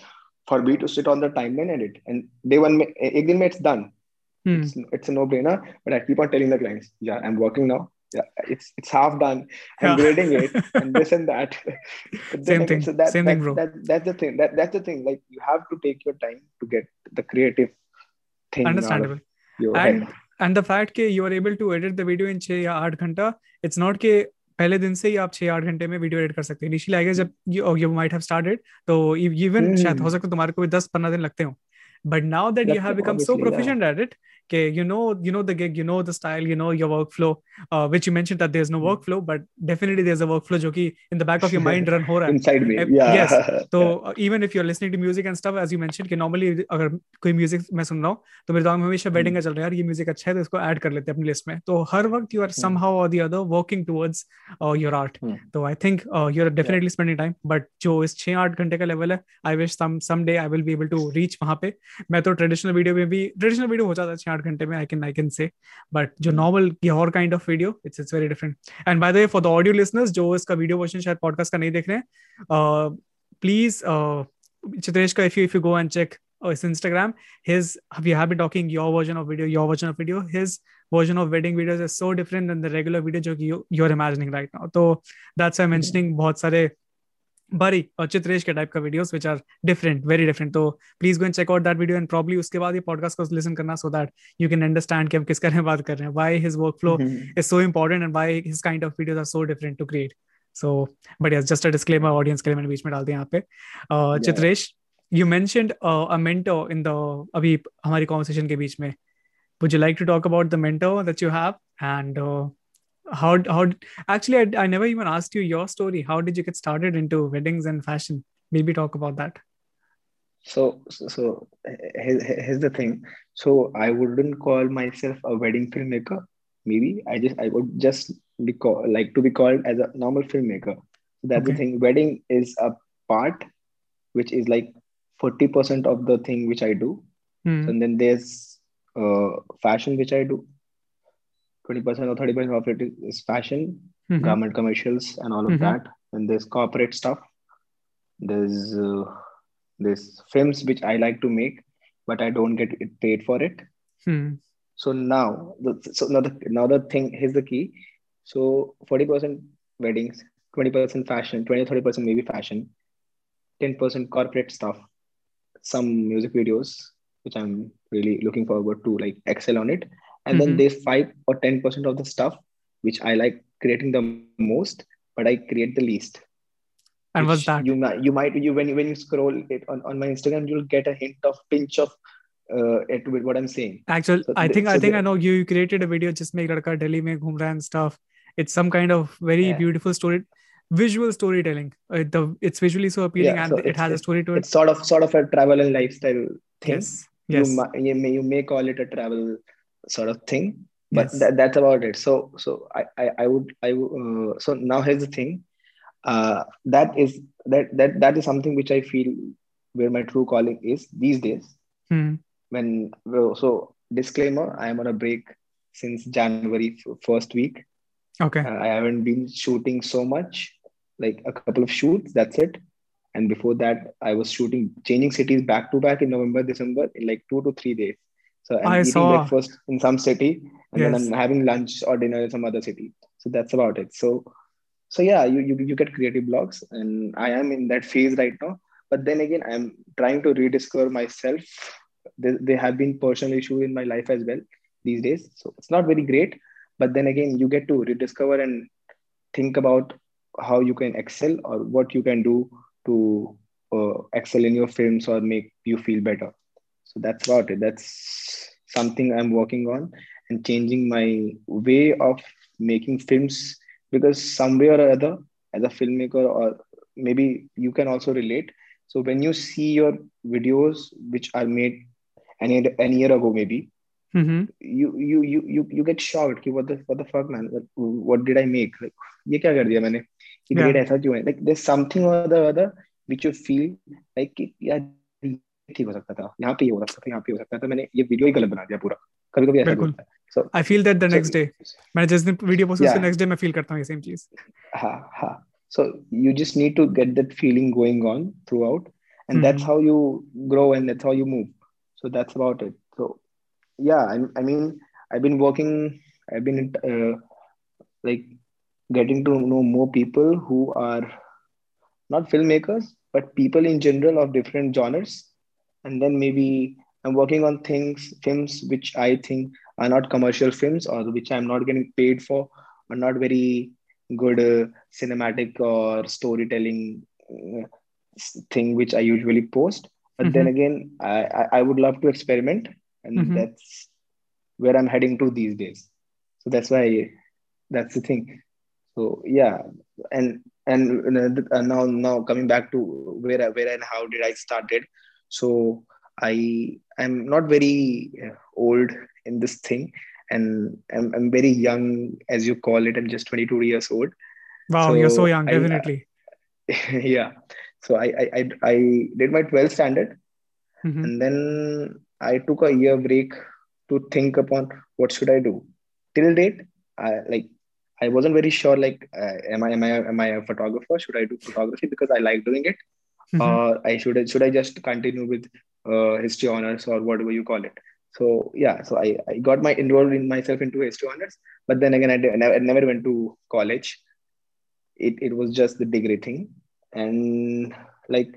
[0.48, 3.38] for me to sit on the timeline and edit and day one में एक दिन
[3.38, 3.84] में it's done
[4.46, 4.62] Hmm.
[4.62, 5.54] it's, it's a no brainer
[5.86, 7.86] but I keep on telling the clients yeah I'm working now yeah
[8.55, 9.97] It's it's half done I'm Yeah.
[10.01, 12.83] grading it and this and that Same again, thing.
[12.83, 13.55] so that, Same that, thing, bro.
[13.61, 16.39] that, that's the thing that, that's the thing like you have to take your time
[16.61, 16.87] to get
[17.21, 17.71] the creative
[18.53, 19.19] thing Understandable.
[19.85, 22.63] And head and the fact कि you are able to edit the video in छः
[22.63, 23.33] या आठ घंटा
[23.69, 24.15] it's not कि
[24.59, 26.97] पहले दिन से ही आप छः आठ घंटे में वीडियो एडिट कर सकते हैं इनिशियली
[26.99, 29.83] आई गेस जब you you might have started तो इवन Hmm.
[29.83, 31.55] शायद हो सकता है तुम्हारे को भी दस पंद्रह दिन लगते हो
[32.05, 33.89] but now that you have become so proficient yeah.
[33.89, 34.15] at it
[34.47, 37.37] okay you know you know the gig you know the style you know your workflow
[37.73, 40.73] uh, which you mentioned that there's no workflow but definitely there's a workflow jo
[41.13, 43.35] in the back of your mind run ho raha inside me yeah yes
[43.75, 44.25] so yeah.
[44.27, 46.89] even if you're listening to music and stuff as you mentioned ki normally agar
[47.27, 49.71] koi music मैं सुन रहा हूँ तो मेरे दिमाग में हमेशा batting चल रहा है
[49.71, 52.03] यार ye music acha hai to isko add kar lete apni list mein to har
[52.17, 54.23] waqt you are somehow or the other working towards
[54.65, 55.19] uh, your art
[55.57, 56.97] so I think uh, you're definitely yeah.
[56.99, 59.21] spending time but jo is 6 8 ghante ka level hai
[59.53, 61.73] I wish some someday I will be able to reach वहाँ पे
[62.11, 64.87] मैं तो traditional video में भी traditional video हो जाता है छह घंटे में I
[64.87, 65.51] can I can say
[65.95, 68.57] but जो नॉर्मल की और kind of video it's it's very different
[68.89, 71.59] and by the way for the audio listeners जो इसका वीडियो वर्जन शायद पॉडकास्ट का
[71.59, 71.99] नहीं देख रहे
[73.43, 73.83] प्लीज़
[74.65, 76.15] चित्रेश का if you if you go and check
[76.47, 77.13] Instagram
[77.49, 80.59] his you have be talking your version of video your version of video his
[80.93, 83.93] version of wedding video is so different than the regular video जो कि you are
[83.93, 85.03] imagining right now तो
[85.39, 86.69] that's I mentioning बहुत सारे
[87.53, 91.25] बारी और चित्रेश के type का videos which are different very different तो please go
[91.25, 93.91] and check out that video and probably उसके बाद ये पॉडकास्ट को लिसन करना so
[93.91, 96.15] that you can understand कि हम किस करें बात कर रहे हैं.
[96.15, 99.79] Why his workflow is so important and why his kind of videos are so different
[99.79, 100.15] to create
[100.57, 100.73] so
[101.23, 103.41] but yes just a disclaimer audience के लिए मैंने बीच में डाल दिया यहाँ पे.
[104.27, 104.73] Chitresh
[105.13, 106.89] you mentioned a mentor in the
[107.35, 108.93] अभी हमारी कन्वर्सेशन के बीच में.
[109.61, 112.19] Would you like to talk about the mentor that you have and
[113.13, 113.67] how how
[114.09, 116.03] actually I, I never even asked you your story.
[116.03, 118.25] How did you get started into weddings and fashion?
[118.51, 119.39] Maybe talk about that.
[120.45, 123.03] So, so, so here- here- here's the thing.
[123.35, 126.25] So I wouldn't call myself a wedding filmmaker.
[126.67, 128.13] Maybe I just I would just
[128.45, 130.77] be call, like to be called as a normal filmmaker.
[131.23, 131.53] That's Okay.
[131.53, 131.79] the thing.
[131.81, 132.73] Wedding is a
[133.09, 133.45] part
[134.13, 134.73] which is like
[135.19, 137.03] forty percent of the thing which I do,
[137.45, 137.69] Hmm.
[137.69, 138.59] and then there's
[138.97, 139.31] uh,
[139.63, 140.47] fashion which I do.
[141.67, 144.23] Twenty percent or thirty percent of it is, fashion, Mhm.
[144.23, 145.61] garment commercials, and all of Mhm.
[145.61, 145.87] that.
[146.13, 147.19] And there's corporate stuff.
[148.21, 149.05] There's uh,
[149.79, 151.63] there's films which I like to make,
[152.07, 153.61] but I don't get it paid for it.
[154.05, 154.35] Hmm.
[154.77, 157.73] So now, the, so now the now the thing here's the key.
[158.25, 159.41] So 40%
[159.79, 160.23] weddings,
[160.57, 162.71] 20% fashion, 20 30% maybe fashion,
[163.61, 164.79] 10% corporate stuff,
[165.63, 166.71] some music videos,
[167.23, 169.85] which I'm really looking forward to like excel on it.
[170.27, 170.45] And Mhm.
[170.45, 172.37] then there's five or 10% of the stuff
[172.83, 174.03] which I like creating the
[174.39, 174.85] most,
[175.17, 176.21] but I create the least.
[177.15, 177.65] And what's that?
[177.67, 180.49] You might you might you when you when you scroll it on, on my Instagram,
[180.49, 181.93] you'll get a hint of pinch of
[182.53, 183.77] uh at with what I'm saying.
[183.89, 186.35] actually So I think I so think I know you you created a video just
[186.41, 187.99] make ladka Delhi mein ghum raha and stuff.
[188.37, 189.59] It's some kind of very Yeah.
[189.63, 190.23] beautiful story,
[190.83, 191.73] visual storytelling.
[191.99, 194.43] Uh, the it's visually so appealing Yeah, and so it has a story to it.
[194.45, 196.23] It's sort of sort of a travel and lifestyle
[196.61, 196.75] thing.
[196.75, 197.09] Yes,
[197.39, 199.23] yes, mi- you may you may call it a travel
[199.89, 201.19] sort of thing, but yes.
[201.21, 201.97] that, that's about it.
[201.97, 205.45] So so I I, I would I uh, so now here's the thing.
[206.05, 209.15] Uh, that is that that that is something which I feel
[209.73, 211.47] where my true calling is these days.
[211.89, 212.17] Hmm.
[212.51, 215.29] When so disclaimer, I am on a break
[215.73, 217.65] since January f- first week.
[218.21, 218.41] Okay.
[218.41, 220.55] Uh, I haven't been shooting so much,
[220.99, 222.13] like a couple of shoots.
[222.13, 222.57] That's it.
[223.15, 227.07] And before that, I was shooting, changing cities back to back in November, December, in
[227.07, 227.97] like two to three days.
[228.45, 229.09] So I'm I eating saw.
[229.09, 232.93] breakfast in some city, and then I'm having lunch or dinner in some other city.
[233.19, 233.95] So that's about it.
[233.95, 234.25] So,
[234.89, 238.35] so yeah, you you, you get creative blocks, and I am in that phase right
[238.43, 238.61] now.
[238.91, 241.41] But then again, I'm trying to rediscover myself.
[242.19, 244.41] There, there have been personal issues in my life as well
[244.85, 246.39] these days, so it's not very great.
[246.79, 248.69] But then again, you get to rediscover and
[249.33, 249.93] think about
[250.41, 252.51] how you can excel or what you can do
[252.87, 253.39] to
[253.73, 256.33] uh, excel in your films or make you feel better
[256.95, 257.61] so that's about it.
[257.61, 259.93] That's something i'm working on
[260.31, 262.21] and changing my way of
[262.59, 263.57] making films
[263.91, 265.19] because somewhere or other
[265.53, 266.59] as a filmmaker or
[266.97, 268.51] maybe you can also relate.
[268.89, 269.93] So when you see your
[270.27, 271.87] videos which are made
[272.41, 273.71] an, an year ago maybe
[274.15, 274.45] mm-hmm.
[274.61, 277.49] you, you you you you get shocked ki, what the what the fuck man?
[277.51, 278.75] What, what did i make?
[278.81, 278.95] Like
[279.27, 280.07] what did I diya
[280.51, 281.23] yeah.
[281.27, 282.75] like there's something or the other
[283.07, 283.77] which you feel
[284.17, 284.81] like yeah
[285.77, 287.67] ठीक हो सकता था यहाँ पे ये हो सकता था यहाँ पे हो सकता था
[287.67, 288.97] मैंने ये वीडियो ही गलत बना दिया पूरा
[289.35, 290.13] कभी कभी ऐसा होता है
[290.59, 291.45] I feel that the so- next day.
[291.97, 294.27] मैंने जिस दिन वीडियो पोस्ट उसके नेक्स्ट डे मैं फील करता हूँ ये सेम चीज़
[294.83, 295.29] ha ha
[295.77, 295.85] so
[296.25, 299.45] you just need to get that feeling going on throughout and mm-hmm.
[299.47, 299.69] that's Mhm.
[299.71, 299.97] how you
[300.55, 301.49] grow and that's how you move
[302.03, 303.09] so that's about it so
[303.79, 304.61] yeah i, I mean
[305.11, 305.71] i've been working
[306.33, 307.13] i've been uh,
[308.09, 308.25] like
[308.91, 311.05] getting to know more people who are
[312.11, 315.17] not filmmakers but people in general of different genres
[315.85, 320.87] and then maybe i'm working on things films which i think are not commercial films
[320.87, 322.49] or which i'm not getting paid for
[322.91, 323.71] or not very
[324.17, 324.67] good uh,
[325.01, 327.67] cinematic or storytelling uh,
[328.51, 329.89] thing which i usually post.
[330.19, 332.69] But then again I, I would love to experiment
[333.05, 333.35] and Mhm.
[333.35, 333.89] that's
[334.57, 335.89] where i'm heading to these days.
[336.41, 337.11] So that's why
[337.71, 338.41] that's the thing.
[338.97, 339.59] So yeah.
[340.13, 341.19] And and
[341.53, 342.79] uh, now now coming back to
[343.23, 344.85] where where and how did i started
[345.37, 345.49] so
[346.29, 346.33] i
[346.99, 348.35] i'm not very uh,
[348.67, 348.91] old
[349.27, 349.91] in this thing
[350.31, 354.11] and I'm, I'm very young as you call it i'm just 22 years old.
[354.69, 356.07] Wow, So, you're so young, I- definitely.
[357.15, 357.31] yeah.
[357.83, 358.75] So I, I i i
[359.21, 360.11] did my 12th standard
[360.85, 361.05] Mhm.
[361.05, 361.37] and then
[362.21, 363.33] i took a year break
[363.91, 365.55] to think upon what should i do.
[366.15, 366.59] Till date
[366.99, 367.47] i like
[368.03, 370.99] i wasn't very sure like uh, am i am i am i a photographer?
[370.99, 371.87] Should i do photography?
[371.95, 372.77] Because i like doing it
[373.35, 373.41] Mhm.
[373.47, 375.47] or i should should i just continue with
[375.93, 377.73] uh, history honors or whatever you call it?
[378.19, 381.37] So yeah so i, I got my enrolled in myself into history honors
[381.69, 384.01] but then again i, did, I, never, went to college.
[384.97, 386.49] It, it was just the degree thing.
[386.93, 387.75] And
[388.09, 388.29] like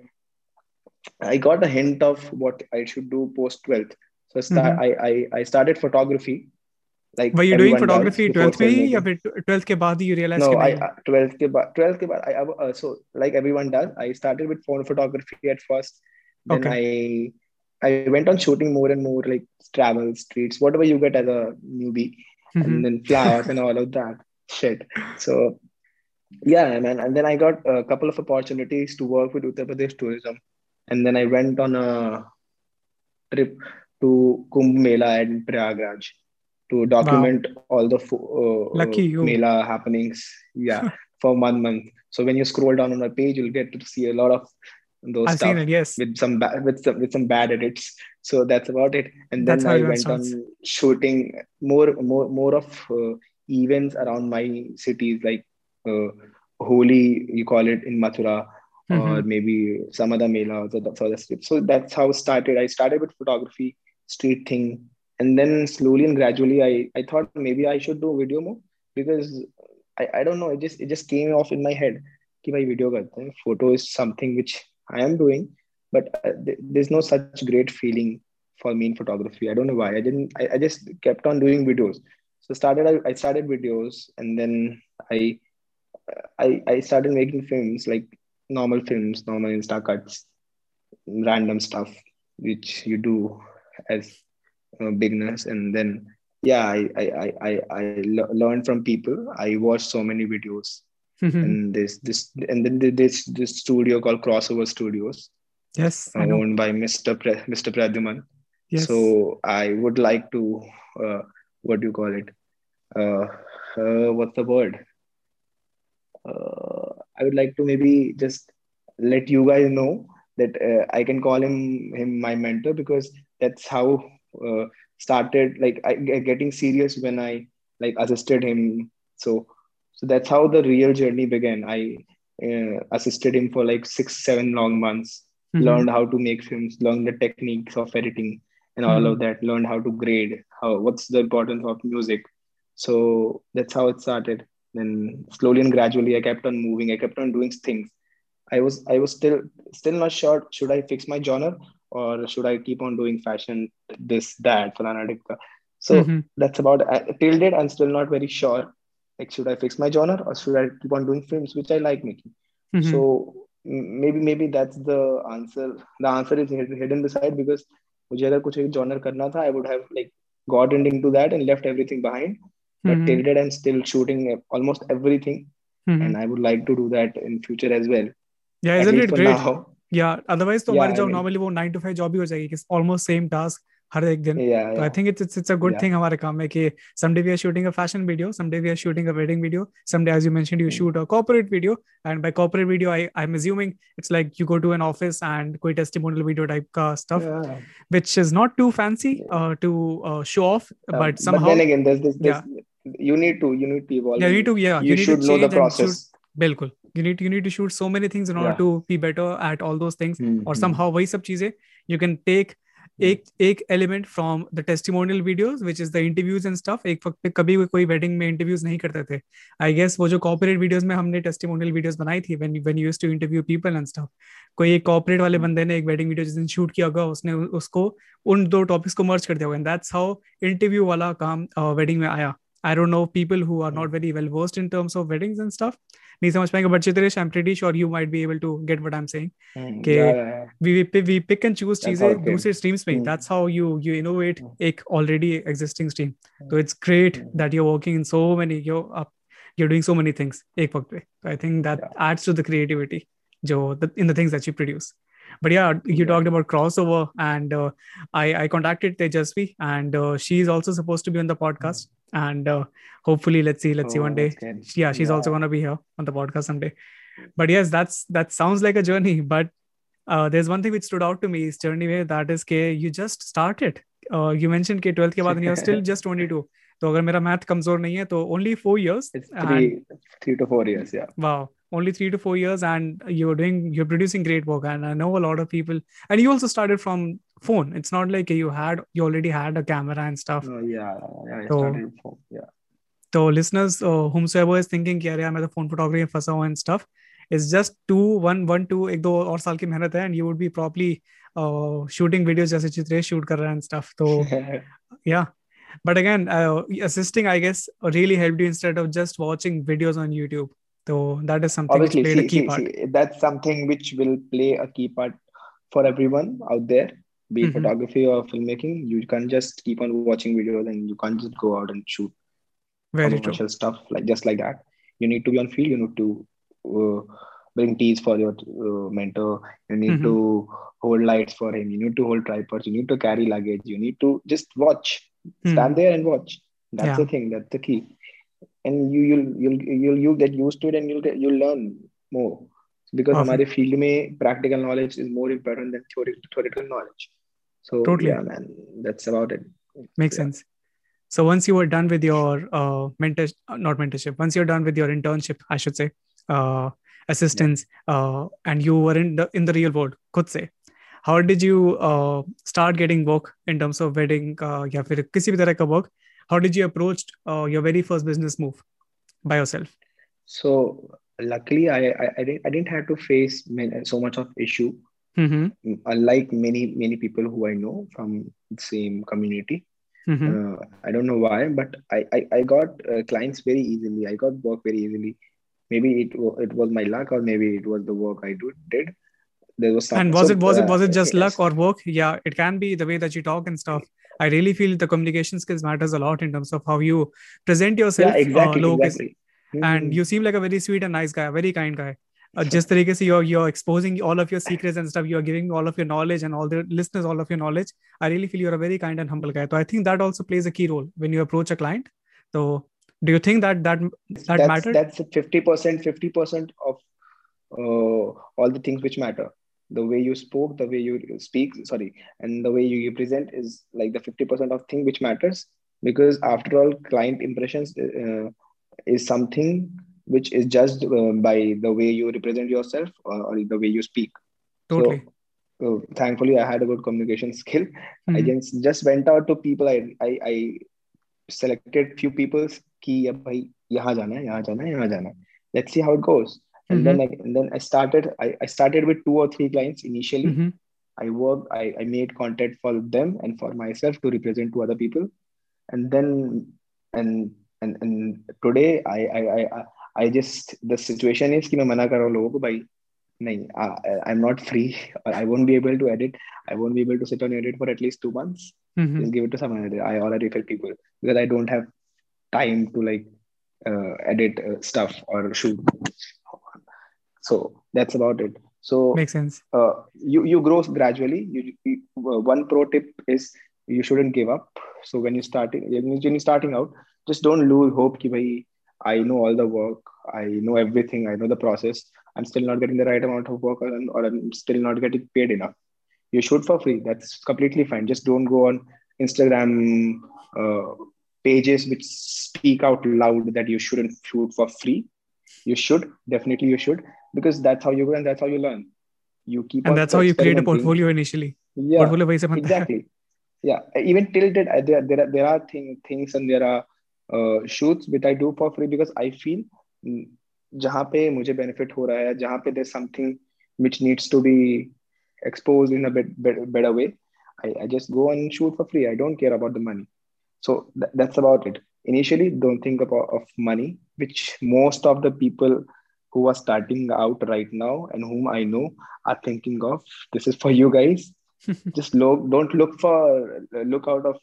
[1.22, 3.96] i got a hint of what i should do post 12th
[4.30, 4.82] so start, Mhm.
[4.86, 6.50] I, I i started photography
[7.21, 9.33] like Were you doing everyone does photography before 12th में ही या filmmaking.
[9.35, 11.73] फिर 12th के बाद ही you realized no कि i नहीं uh, 12th ke baad
[11.79, 12.35] 12th ke baad i
[12.67, 12.91] uh, so
[13.25, 16.01] like everyone does i started with phone photography at first
[16.53, 16.77] then Okay.
[17.83, 19.45] i i went on shooting more and more like
[19.79, 21.41] travel streets whatever you get as a
[21.83, 22.07] newbie
[22.55, 22.65] Mhm.
[22.65, 24.17] and then flowers and all of that
[24.57, 24.81] shit
[25.27, 25.37] so
[26.55, 29.95] yeah man and then i got a couple of opportunities to work with uttar pradesh
[30.03, 30.37] tourism
[30.89, 31.89] and then i went on a
[33.35, 33.53] trip
[34.05, 34.11] to
[34.57, 36.11] kumbh mela in prayagraj
[36.70, 39.24] to document all the fo- uh, Lucky you.
[39.24, 40.26] mela happenings
[40.56, 40.90] yeah
[41.22, 44.10] for one month so when you scroll down on a page you'll get to see
[44.10, 44.48] a lot of
[45.04, 45.98] those I've stuff seen it, yes.
[45.98, 47.96] with some ba- with some with some bad edits.
[48.24, 49.12] So that's about it.
[49.32, 50.22] And then I went on
[50.66, 53.14] shooting more more more of uh,
[53.48, 55.46] events around my cities, like
[55.88, 56.08] uh,
[56.60, 58.48] Holi, you call it in Mathura,
[58.90, 59.26] or Mhm.
[59.26, 59.56] maybe
[59.92, 61.44] some other mela or the further strip.
[61.46, 62.58] So that's how started.
[62.58, 63.78] I started with photography,
[64.08, 68.41] street thing, and then slowly and gradually, I I thought maybe I should do video
[68.41, 68.59] more
[68.95, 69.45] because
[69.99, 72.03] I, I don't know it just it just came off in my head
[72.45, 74.55] कि भाई video करते हैं photo is something which
[74.91, 75.49] I am doing
[75.93, 78.21] but uh, th- there's no such great feeling
[78.63, 81.41] for me in photography I don't know why I didn't I, I just kept on
[81.45, 82.01] doing videos
[82.41, 85.39] so started I, I started videos and then I
[86.39, 88.07] I I started making films like
[88.49, 90.27] normal films normal insta cuts
[91.07, 91.95] random stuff
[92.49, 93.17] which you do
[93.89, 94.13] as
[94.82, 95.46] uh, beginners.
[95.46, 96.06] And then
[96.44, 99.14] yeah i i i i, I le- learned from people.
[99.38, 100.82] I watched so many videos.
[101.22, 101.44] Mhm.
[101.46, 102.20] and this this
[102.54, 105.30] and then this this studio called crossover studios
[105.78, 106.40] yes i know.
[106.40, 108.22] owned by mr Pre- mr Pradhuman.
[108.70, 108.88] yes.
[108.88, 110.42] So i would like to
[111.06, 111.22] uh,
[111.64, 112.30] what do you call it?
[112.96, 113.26] Uh,
[113.84, 114.78] uh what's the word?
[116.30, 118.52] Uh, i would like to maybe just
[119.00, 120.06] let you guys know
[120.38, 121.56] that uh, i can call him
[122.00, 123.86] him my mentor because that's how
[124.48, 124.66] uh,
[124.98, 127.48] started like I, getting serious when i
[127.80, 128.90] like assisted him.
[129.18, 129.48] So
[129.94, 131.64] so that's how the real journey began.
[131.68, 131.98] I
[132.44, 135.24] uh, assisted him for like six seven long months.
[135.56, 135.64] Mhm.
[135.66, 138.42] learned how to make films learned the techniques of editing
[138.76, 139.42] and all of that.
[139.44, 142.22] Learned how to grade how what's the importance of music.
[142.76, 144.46] So that's how it started.
[144.74, 146.92] Then slowly and gradually i kept on moving.
[146.92, 147.90] I kept on doing things.
[148.52, 149.42] I was i was still
[149.74, 151.58] still not sure should i fix my genre
[151.91, 153.69] or should i keep on doing fashion
[153.99, 155.37] this that falana dhimka.
[155.79, 156.25] so Mhm.
[156.37, 158.63] that's about uh, till date i'm still not very sure
[159.19, 161.79] like should i fix my genre or should i keep on doing films which i
[161.79, 162.33] like making
[162.73, 162.83] Mhm.
[162.91, 163.01] so
[163.67, 165.01] m- maybe maybe that's the
[165.33, 165.69] answer
[166.01, 167.65] the answer is hid- hidden beside because
[168.13, 170.11] मुझे अगर कुछ एक genre करना था I would have like
[170.55, 172.37] got into that and left everything behind
[172.91, 173.07] but Mhm.
[173.07, 174.23] till date I'm still shooting
[174.59, 175.39] almost everything
[175.87, 176.01] Mhm.
[176.07, 178.09] and I would like to do that in future as well
[178.63, 179.67] yeah at isn't least it for great now
[179.97, 182.19] yeah otherwise तो Yeah, हमारी I job mean- normally वो 9 to 5 job ही
[182.19, 185.23] हो जाएगी कि almost same task हर एक दिन yeah तो आई yeah think it's
[185.23, 185.83] it's it's a good Yeah.
[185.83, 186.61] Thing हमारे काम में कि
[187.03, 190.15] someday we are shooting a fashion video someday we are shooting a wedding video someday
[190.21, 190.77] as you mentioned you Hmm.
[190.79, 191.75] shoot a corporate video
[192.13, 195.59] and by corporate video I I'm assuming it's like you go to an office and
[195.67, 197.53] कोई testimonial video type का stuff yeah.
[197.99, 199.75] which is not too fancy uh, to
[200.13, 202.41] uh, show off Uh, but somehow then again there's this, this
[203.11, 205.05] you need to you need to evolve yeah you and need to yeah you, need
[205.11, 208.14] should to know the change and process shoot बिल्कुल you need to shoot so many
[208.14, 208.62] things in order Yeah.
[208.62, 210.64] to be better at all those things Hmm, और hmm.
[210.64, 211.52] somehow वही सब चीज़ें
[211.92, 212.56] you can take
[213.00, 217.18] एक एक element from the testimonial videos which is the interviews and stuff एक वक्त
[217.24, 219.20] पे कभी कोई वेडिंग में इंटरव्यूज़ नहीं करते थे।
[219.62, 222.86] आई गेस वो जो कॉर्पोरेट वीडियोस में हमने टेस्टिमोनियल वीडियोस बनाई थी when when you
[222.86, 224.08] used to interview people and stuff
[224.58, 227.34] कोई एक कॉर्पोरेट वाले बंदे ने एक वेडिंग वीडियो जिस दिन शूट किया होगा उसने
[227.34, 227.86] उसको
[228.26, 231.48] उन दो टॉपिक्स को मर्ज कर दिया होगा। एंड दैट्स हाउ इंटरव्यू वाला काम
[231.78, 232.34] वेडिंग में आया।
[232.65, 235.51] आई don't know people who are not very well versed in terms of weddings and
[235.51, 235.77] stuff
[236.23, 238.81] नहीं समझ पाएंगे but Chitresh I am pretty sure you might be able to get
[238.81, 240.51] what I am saying Hmm, के yeah, yeah, yeah.
[240.67, 242.31] we we, we pick and choose That's how चीजें it came.
[242.31, 243.03] दूसरे streams में Hmm.
[243.09, 244.53] that's how you you innovate Hmm.
[244.69, 246.53] एक already existing stream Hmm.
[246.53, 247.33] so it's great Hmm.
[247.43, 249.11] that you're working in so many you're up
[249.61, 251.99] you're doing so many things एक वक्त पे so I think that Yeah.
[252.11, 253.01] adds to the creativity
[253.53, 254.89] जो the, in the things that you produce
[255.47, 256.09] but yeah you Yeah.
[256.13, 257.67] talked about crossover and uh,
[258.23, 262.49] I I contacted Tejasvi and uh, she's also supposed to be on the podcast and
[262.55, 262.65] uh,
[263.11, 264.77] hopefully let's see let's see Oh, one day that's good.
[264.83, 265.37] yeah she's also Yeah.
[265.37, 266.73] gonna be here on the podcast someday
[267.43, 269.49] but yes that's that sounds like a journey but
[270.07, 272.61] uh, there's one thing which stood out to me is journey में that is के
[272.85, 273.81] you just started
[274.19, 276.43] uh, you mentioned के 12th के बाद and you're still just 22
[276.81, 279.67] तो अगर मेरा math कमजोर नहीं है तो only four years It's and three,
[280.25, 280.95] three to four years.
[281.01, 281.11] Yeah.
[281.27, 281.41] wow
[281.79, 285.11] only three to four years and you're doing you're producing great work and i know
[285.19, 285.79] a lot of people
[286.11, 287.05] and you also started from
[287.47, 290.91] phone it's not like you had you already had a camera and stuff No, yeah,
[291.29, 291.39] yeah.
[291.39, 292.51] I So- started from, yeah.
[293.15, 296.33] तो listeners uh, whomsoever is thinking कि अरे यार मैं तो phone photography में फंसा
[296.33, 296.87] हूँ and stuff
[297.39, 300.29] is just two one one two एक दो और साल की मेहनत है and you
[300.29, 300.89] would be properly
[301.43, 304.09] uh, shooting videos जैसे चित्रेश shoot कर रहा है and stuff तो
[305.13, 305.27] yeah
[305.89, 307.63] but again uh, assisting I guess
[307.99, 310.51] really helped you instead of just watching videos on YouTube
[310.91, 310.97] so
[311.31, 313.95] that is something Obviously, which played see, a key see, part see, that's something which
[314.01, 315.15] will play a key part
[315.73, 316.91] for everyone out there,
[317.33, 317.53] be it Mhm.
[317.55, 318.89] photography or filmmaking.
[318.89, 322.03] You can't just keep on watching videos and you can't just go out and shoot
[322.93, 324.63] very true commercial stuff like just like that.
[324.99, 325.69] You need to be on field.
[325.69, 326.27] You need to
[326.81, 327.01] uh,
[327.55, 328.35] bring teas for your
[328.67, 329.41] uh, mentor.
[329.71, 330.03] You need Mhm.
[330.03, 330.49] to
[330.81, 331.71] hold lights for him.
[331.71, 332.67] You need to hold tripods.
[332.67, 333.63] You need to carry luggage.
[333.65, 334.93] You need to just watch.
[335.45, 335.53] Hmm.
[335.53, 336.39] Stand there and watch.
[336.73, 336.97] That's Yeah.
[336.97, 337.31] the thing.
[337.31, 337.81] That's the key.
[338.65, 341.65] And you you'll you'll you'll you get used to it and you'll get you'll learn
[342.11, 342.33] more.
[342.95, 343.27] Because Perfect.
[343.27, 347.09] हमारे field में practical knowledge is more important than theoretical theoretical knowledge.
[347.67, 348.11] So Totally.
[348.11, 348.49] yeah, man,
[348.83, 349.45] that's about it.
[349.97, 350.25] makes Yeah.
[350.25, 350.45] sense
[351.09, 354.65] so once you were done with your uh, mentor uh, not mentorship once you're done
[354.69, 355.87] with your internship i should say
[356.37, 356.71] uh,
[357.15, 357.65] assistance
[357.95, 360.49] uh, and you were in the in the real world खुद से
[361.09, 362.23] how did you uh,
[362.53, 365.91] start getting work in terms of wedding uh, या फिर किसी भी तरह का work
[366.33, 368.63] how did you approach uh, your very first business move
[369.33, 369.75] by yourself
[370.39, 370.55] so
[371.35, 373.43] luckily I, I i didn't i didn't have to face
[373.95, 374.73] so much of issue
[375.18, 375.74] mm-hmm.
[375.86, 379.66] unlike many many people who i know from the same community
[380.08, 380.30] mm-hmm.
[380.30, 384.16] uh, i don't know why but i i, I got uh, clients very easily i
[384.16, 385.18] got work very easily
[385.70, 386.12] maybe it,
[386.46, 388.96] it was my luck or maybe it was the work i do, did
[389.58, 391.22] there was some, and was so, it was uh, it was it just yes.
[391.22, 393.84] luck or work yeah it can be the way that you talk and stuff
[394.20, 397.12] i really feel the communication skills matters a lot in terms of how you
[397.46, 399.18] present yourself yeah, exactly, uh, exactly
[399.54, 399.64] mm-hmm.
[399.64, 401.96] and you seem like a very sweet and nice guy, a very kind guy.
[402.38, 405.52] Uh, just the legacy you're you're exposing all of your secrets and stuff you're giving
[405.52, 407.72] all of your knowledge and all the listeners all of your knowledge.
[408.00, 409.48] I really feel you're a very kind and humble guy.
[409.50, 411.90] So i think that also plays a key role when you approach a client.
[412.32, 412.68] So
[413.04, 413.80] do you think that that
[414.28, 416.78] that that's, that's 50% 50% of
[417.58, 419.30] uh, all the things which matter.
[419.72, 423.64] The way you spoke the way you speak sorry and the way you present is
[423.74, 425.48] like the 50% of thing which matters.
[425.82, 428.30] Because after all client impressions uh,
[428.86, 429.72] is something
[430.08, 433.82] which is judged uh, by the way you represent yourself or, or the way you
[433.82, 434.12] speak.
[434.70, 435.04] Totally.
[435.60, 437.64] So, uh, thankfully, I had a good communication skill.
[437.64, 438.16] Mm-hmm.
[438.16, 439.68] I just, just went out to people.
[439.68, 440.60] I, I, I
[441.30, 442.48] selected few people
[445.06, 445.14] hai.
[445.54, 446.40] Let's see how it goes.
[446.70, 446.98] And mm-hmm.
[446.98, 450.26] then I, and then I started I, I started with two or three clients initially.
[450.26, 450.50] Mm-hmm.
[451.00, 454.76] I worked, I, I made content for them and for myself to represent to other
[454.76, 455.08] people.
[455.70, 456.54] And then
[456.94, 457.32] and
[457.62, 459.64] and and today I I I I
[460.11, 462.63] just the situation is कि मैं मना कर रहा हूँ लोगों को भाई
[463.23, 463.69] नहीं I,
[464.11, 464.77] I'm not free
[465.07, 466.17] or I won't be able to edit
[466.49, 469.01] I won't be able to sit on edit for at least two months mm-hmm.
[469.01, 470.73] just give it to someone else I already tell people
[471.03, 471.67] because I don't have
[472.33, 473.07] time to like
[473.67, 475.61] uh, edit uh, stuff or shoot
[477.21, 482.21] so that's about it so makes sense uh, you you grow gradually you, you uh,
[482.33, 483.33] one pro tip is
[483.67, 484.49] you shouldn't give up
[484.85, 486.73] so when you starting when you're starting out
[487.09, 488.47] just don't lose hope ki bhai,
[488.94, 489.84] I know all the work,
[490.14, 491.84] I know everything, I know the process.
[492.16, 495.08] I'm still not getting the right amount of work or, or I'm still not getting
[495.14, 495.54] paid enough.
[496.12, 496.82] You shoot for free.
[496.84, 497.86] That's completely fine.
[497.86, 498.62] Just don't go on
[499.02, 500.00] Instagram
[500.42, 500.74] uh,
[501.24, 504.86] pages which speak out loud that you shouldn't shoot for free.
[505.44, 506.84] You should definitely you should
[507.14, 508.68] because that's how you go and that's how you learn.
[509.26, 511.36] You keep and that's how you create a portfolio initially.
[511.56, 512.10] Yeah, portfolio
[512.44, 512.86] exactly.
[513.44, 513.60] Yeah,
[513.92, 516.66] even till that there there are, there are thing, things and there are
[517.13, 519.45] uh, shoots which I do for free because I feel
[520.55, 523.13] जहाँ पे मुझे benefit हो रहा है जहाँ पे there's something
[523.61, 524.71] which needs to be
[525.27, 526.93] exposed in a bit, bit better way
[527.45, 529.87] I, I just go and shoot for free I don't care about the money
[530.41, 535.11] so th- that's about it initially don't think about of money which most of the
[535.11, 535.65] people
[536.13, 538.75] who are starting out right now and whom I know
[539.07, 541.13] are thinking of this is for you guys
[541.77, 544.17] just look don't look for look out of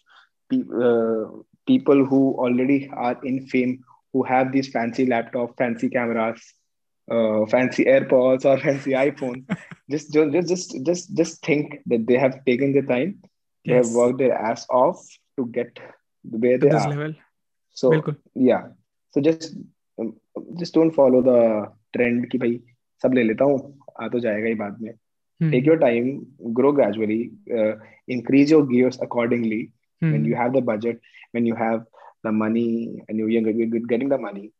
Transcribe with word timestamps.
uh, 0.53 1.25
people 1.66 2.04
who 2.04 2.34
already 2.38 2.90
are 2.92 3.18
in 3.24 3.46
fame 3.46 3.82
who 4.12 4.22
have 4.22 4.52
these 4.52 4.68
fancy 4.68 5.06
laptop 5.06 5.56
fancy 5.58 5.88
cameras 5.88 6.54
uh, 7.10 7.44
fancy 7.46 7.84
airpods 7.84 8.44
or 8.44 8.58
fancy 8.66 8.92
iphone 8.92 9.44
just, 9.90 10.12
just 10.12 10.48
just 10.48 10.86
just 10.86 11.16
just 11.16 11.44
think 11.44 11.78
that 11.86 12.06
they 12.06 12.18
have 12.24 12.44
taken 12.44 12.72
the 12.72 12.82
time 12.82 13.18
yes. 13.18 13.24
they 13.64 13.74
have 13.74 13.90
worked 13.94 14.18
their 14.18 14.34
ass 14.34 14.66
off 14.70 15.04
to 15.36 15.46
get 15.46 15.78
where 16.22 16.58
they 16.58 16.70
are 16.70 16.88
level. 16.88 17.14
so 17.72 17.90
Bilkul. 17.90 18.16
yeah 18.34 18.68
so 19.10 19.20
just 19.20 19.56
um, 19.98 20.14
just 20.58 20.74
don't 20.74 20.92
follow 21.00 21.22
the 21.22 21.40
trend 21.96 22.30
ki 22.30 22.38
bhai 22.38 22.52
sab 23.02 23.14
le 23.18 23.24
leta 23.30 23.50
hu 23.52 23.56
aa 23.98 24.08
to 24.14 24.22
jayega 24.26 24.50
hi 24.52 24.58
baad 24.62 24.78
mein 24.84 24.96
hmm. 25.40 25.50
take 25.54 25.70
your 25.70 25.80
time 25.86 26.08
grow 26.58 26.72
gradually 26.80 27.20
uh, 27.58 27.74
increase 28.16 28.54
your 28.54 28.64
gears 28.72 29.00
accordingly 29.08 29.62
mm. 30.03 30.11
when 30.11 30.25
you 30.25 30.35
have 30.35 30.53
the 30.53 30.61
budget 30.61 30.99
when 31.31 31.45
you 31.45 31.55
have 31.55 31.85
the 32.23 32.31
money 32.31 33.01
and 33.07 33.17
you're 33.17 33.87
getting 33.93 34.09
the 34.09 34.17
money 34.17 34.51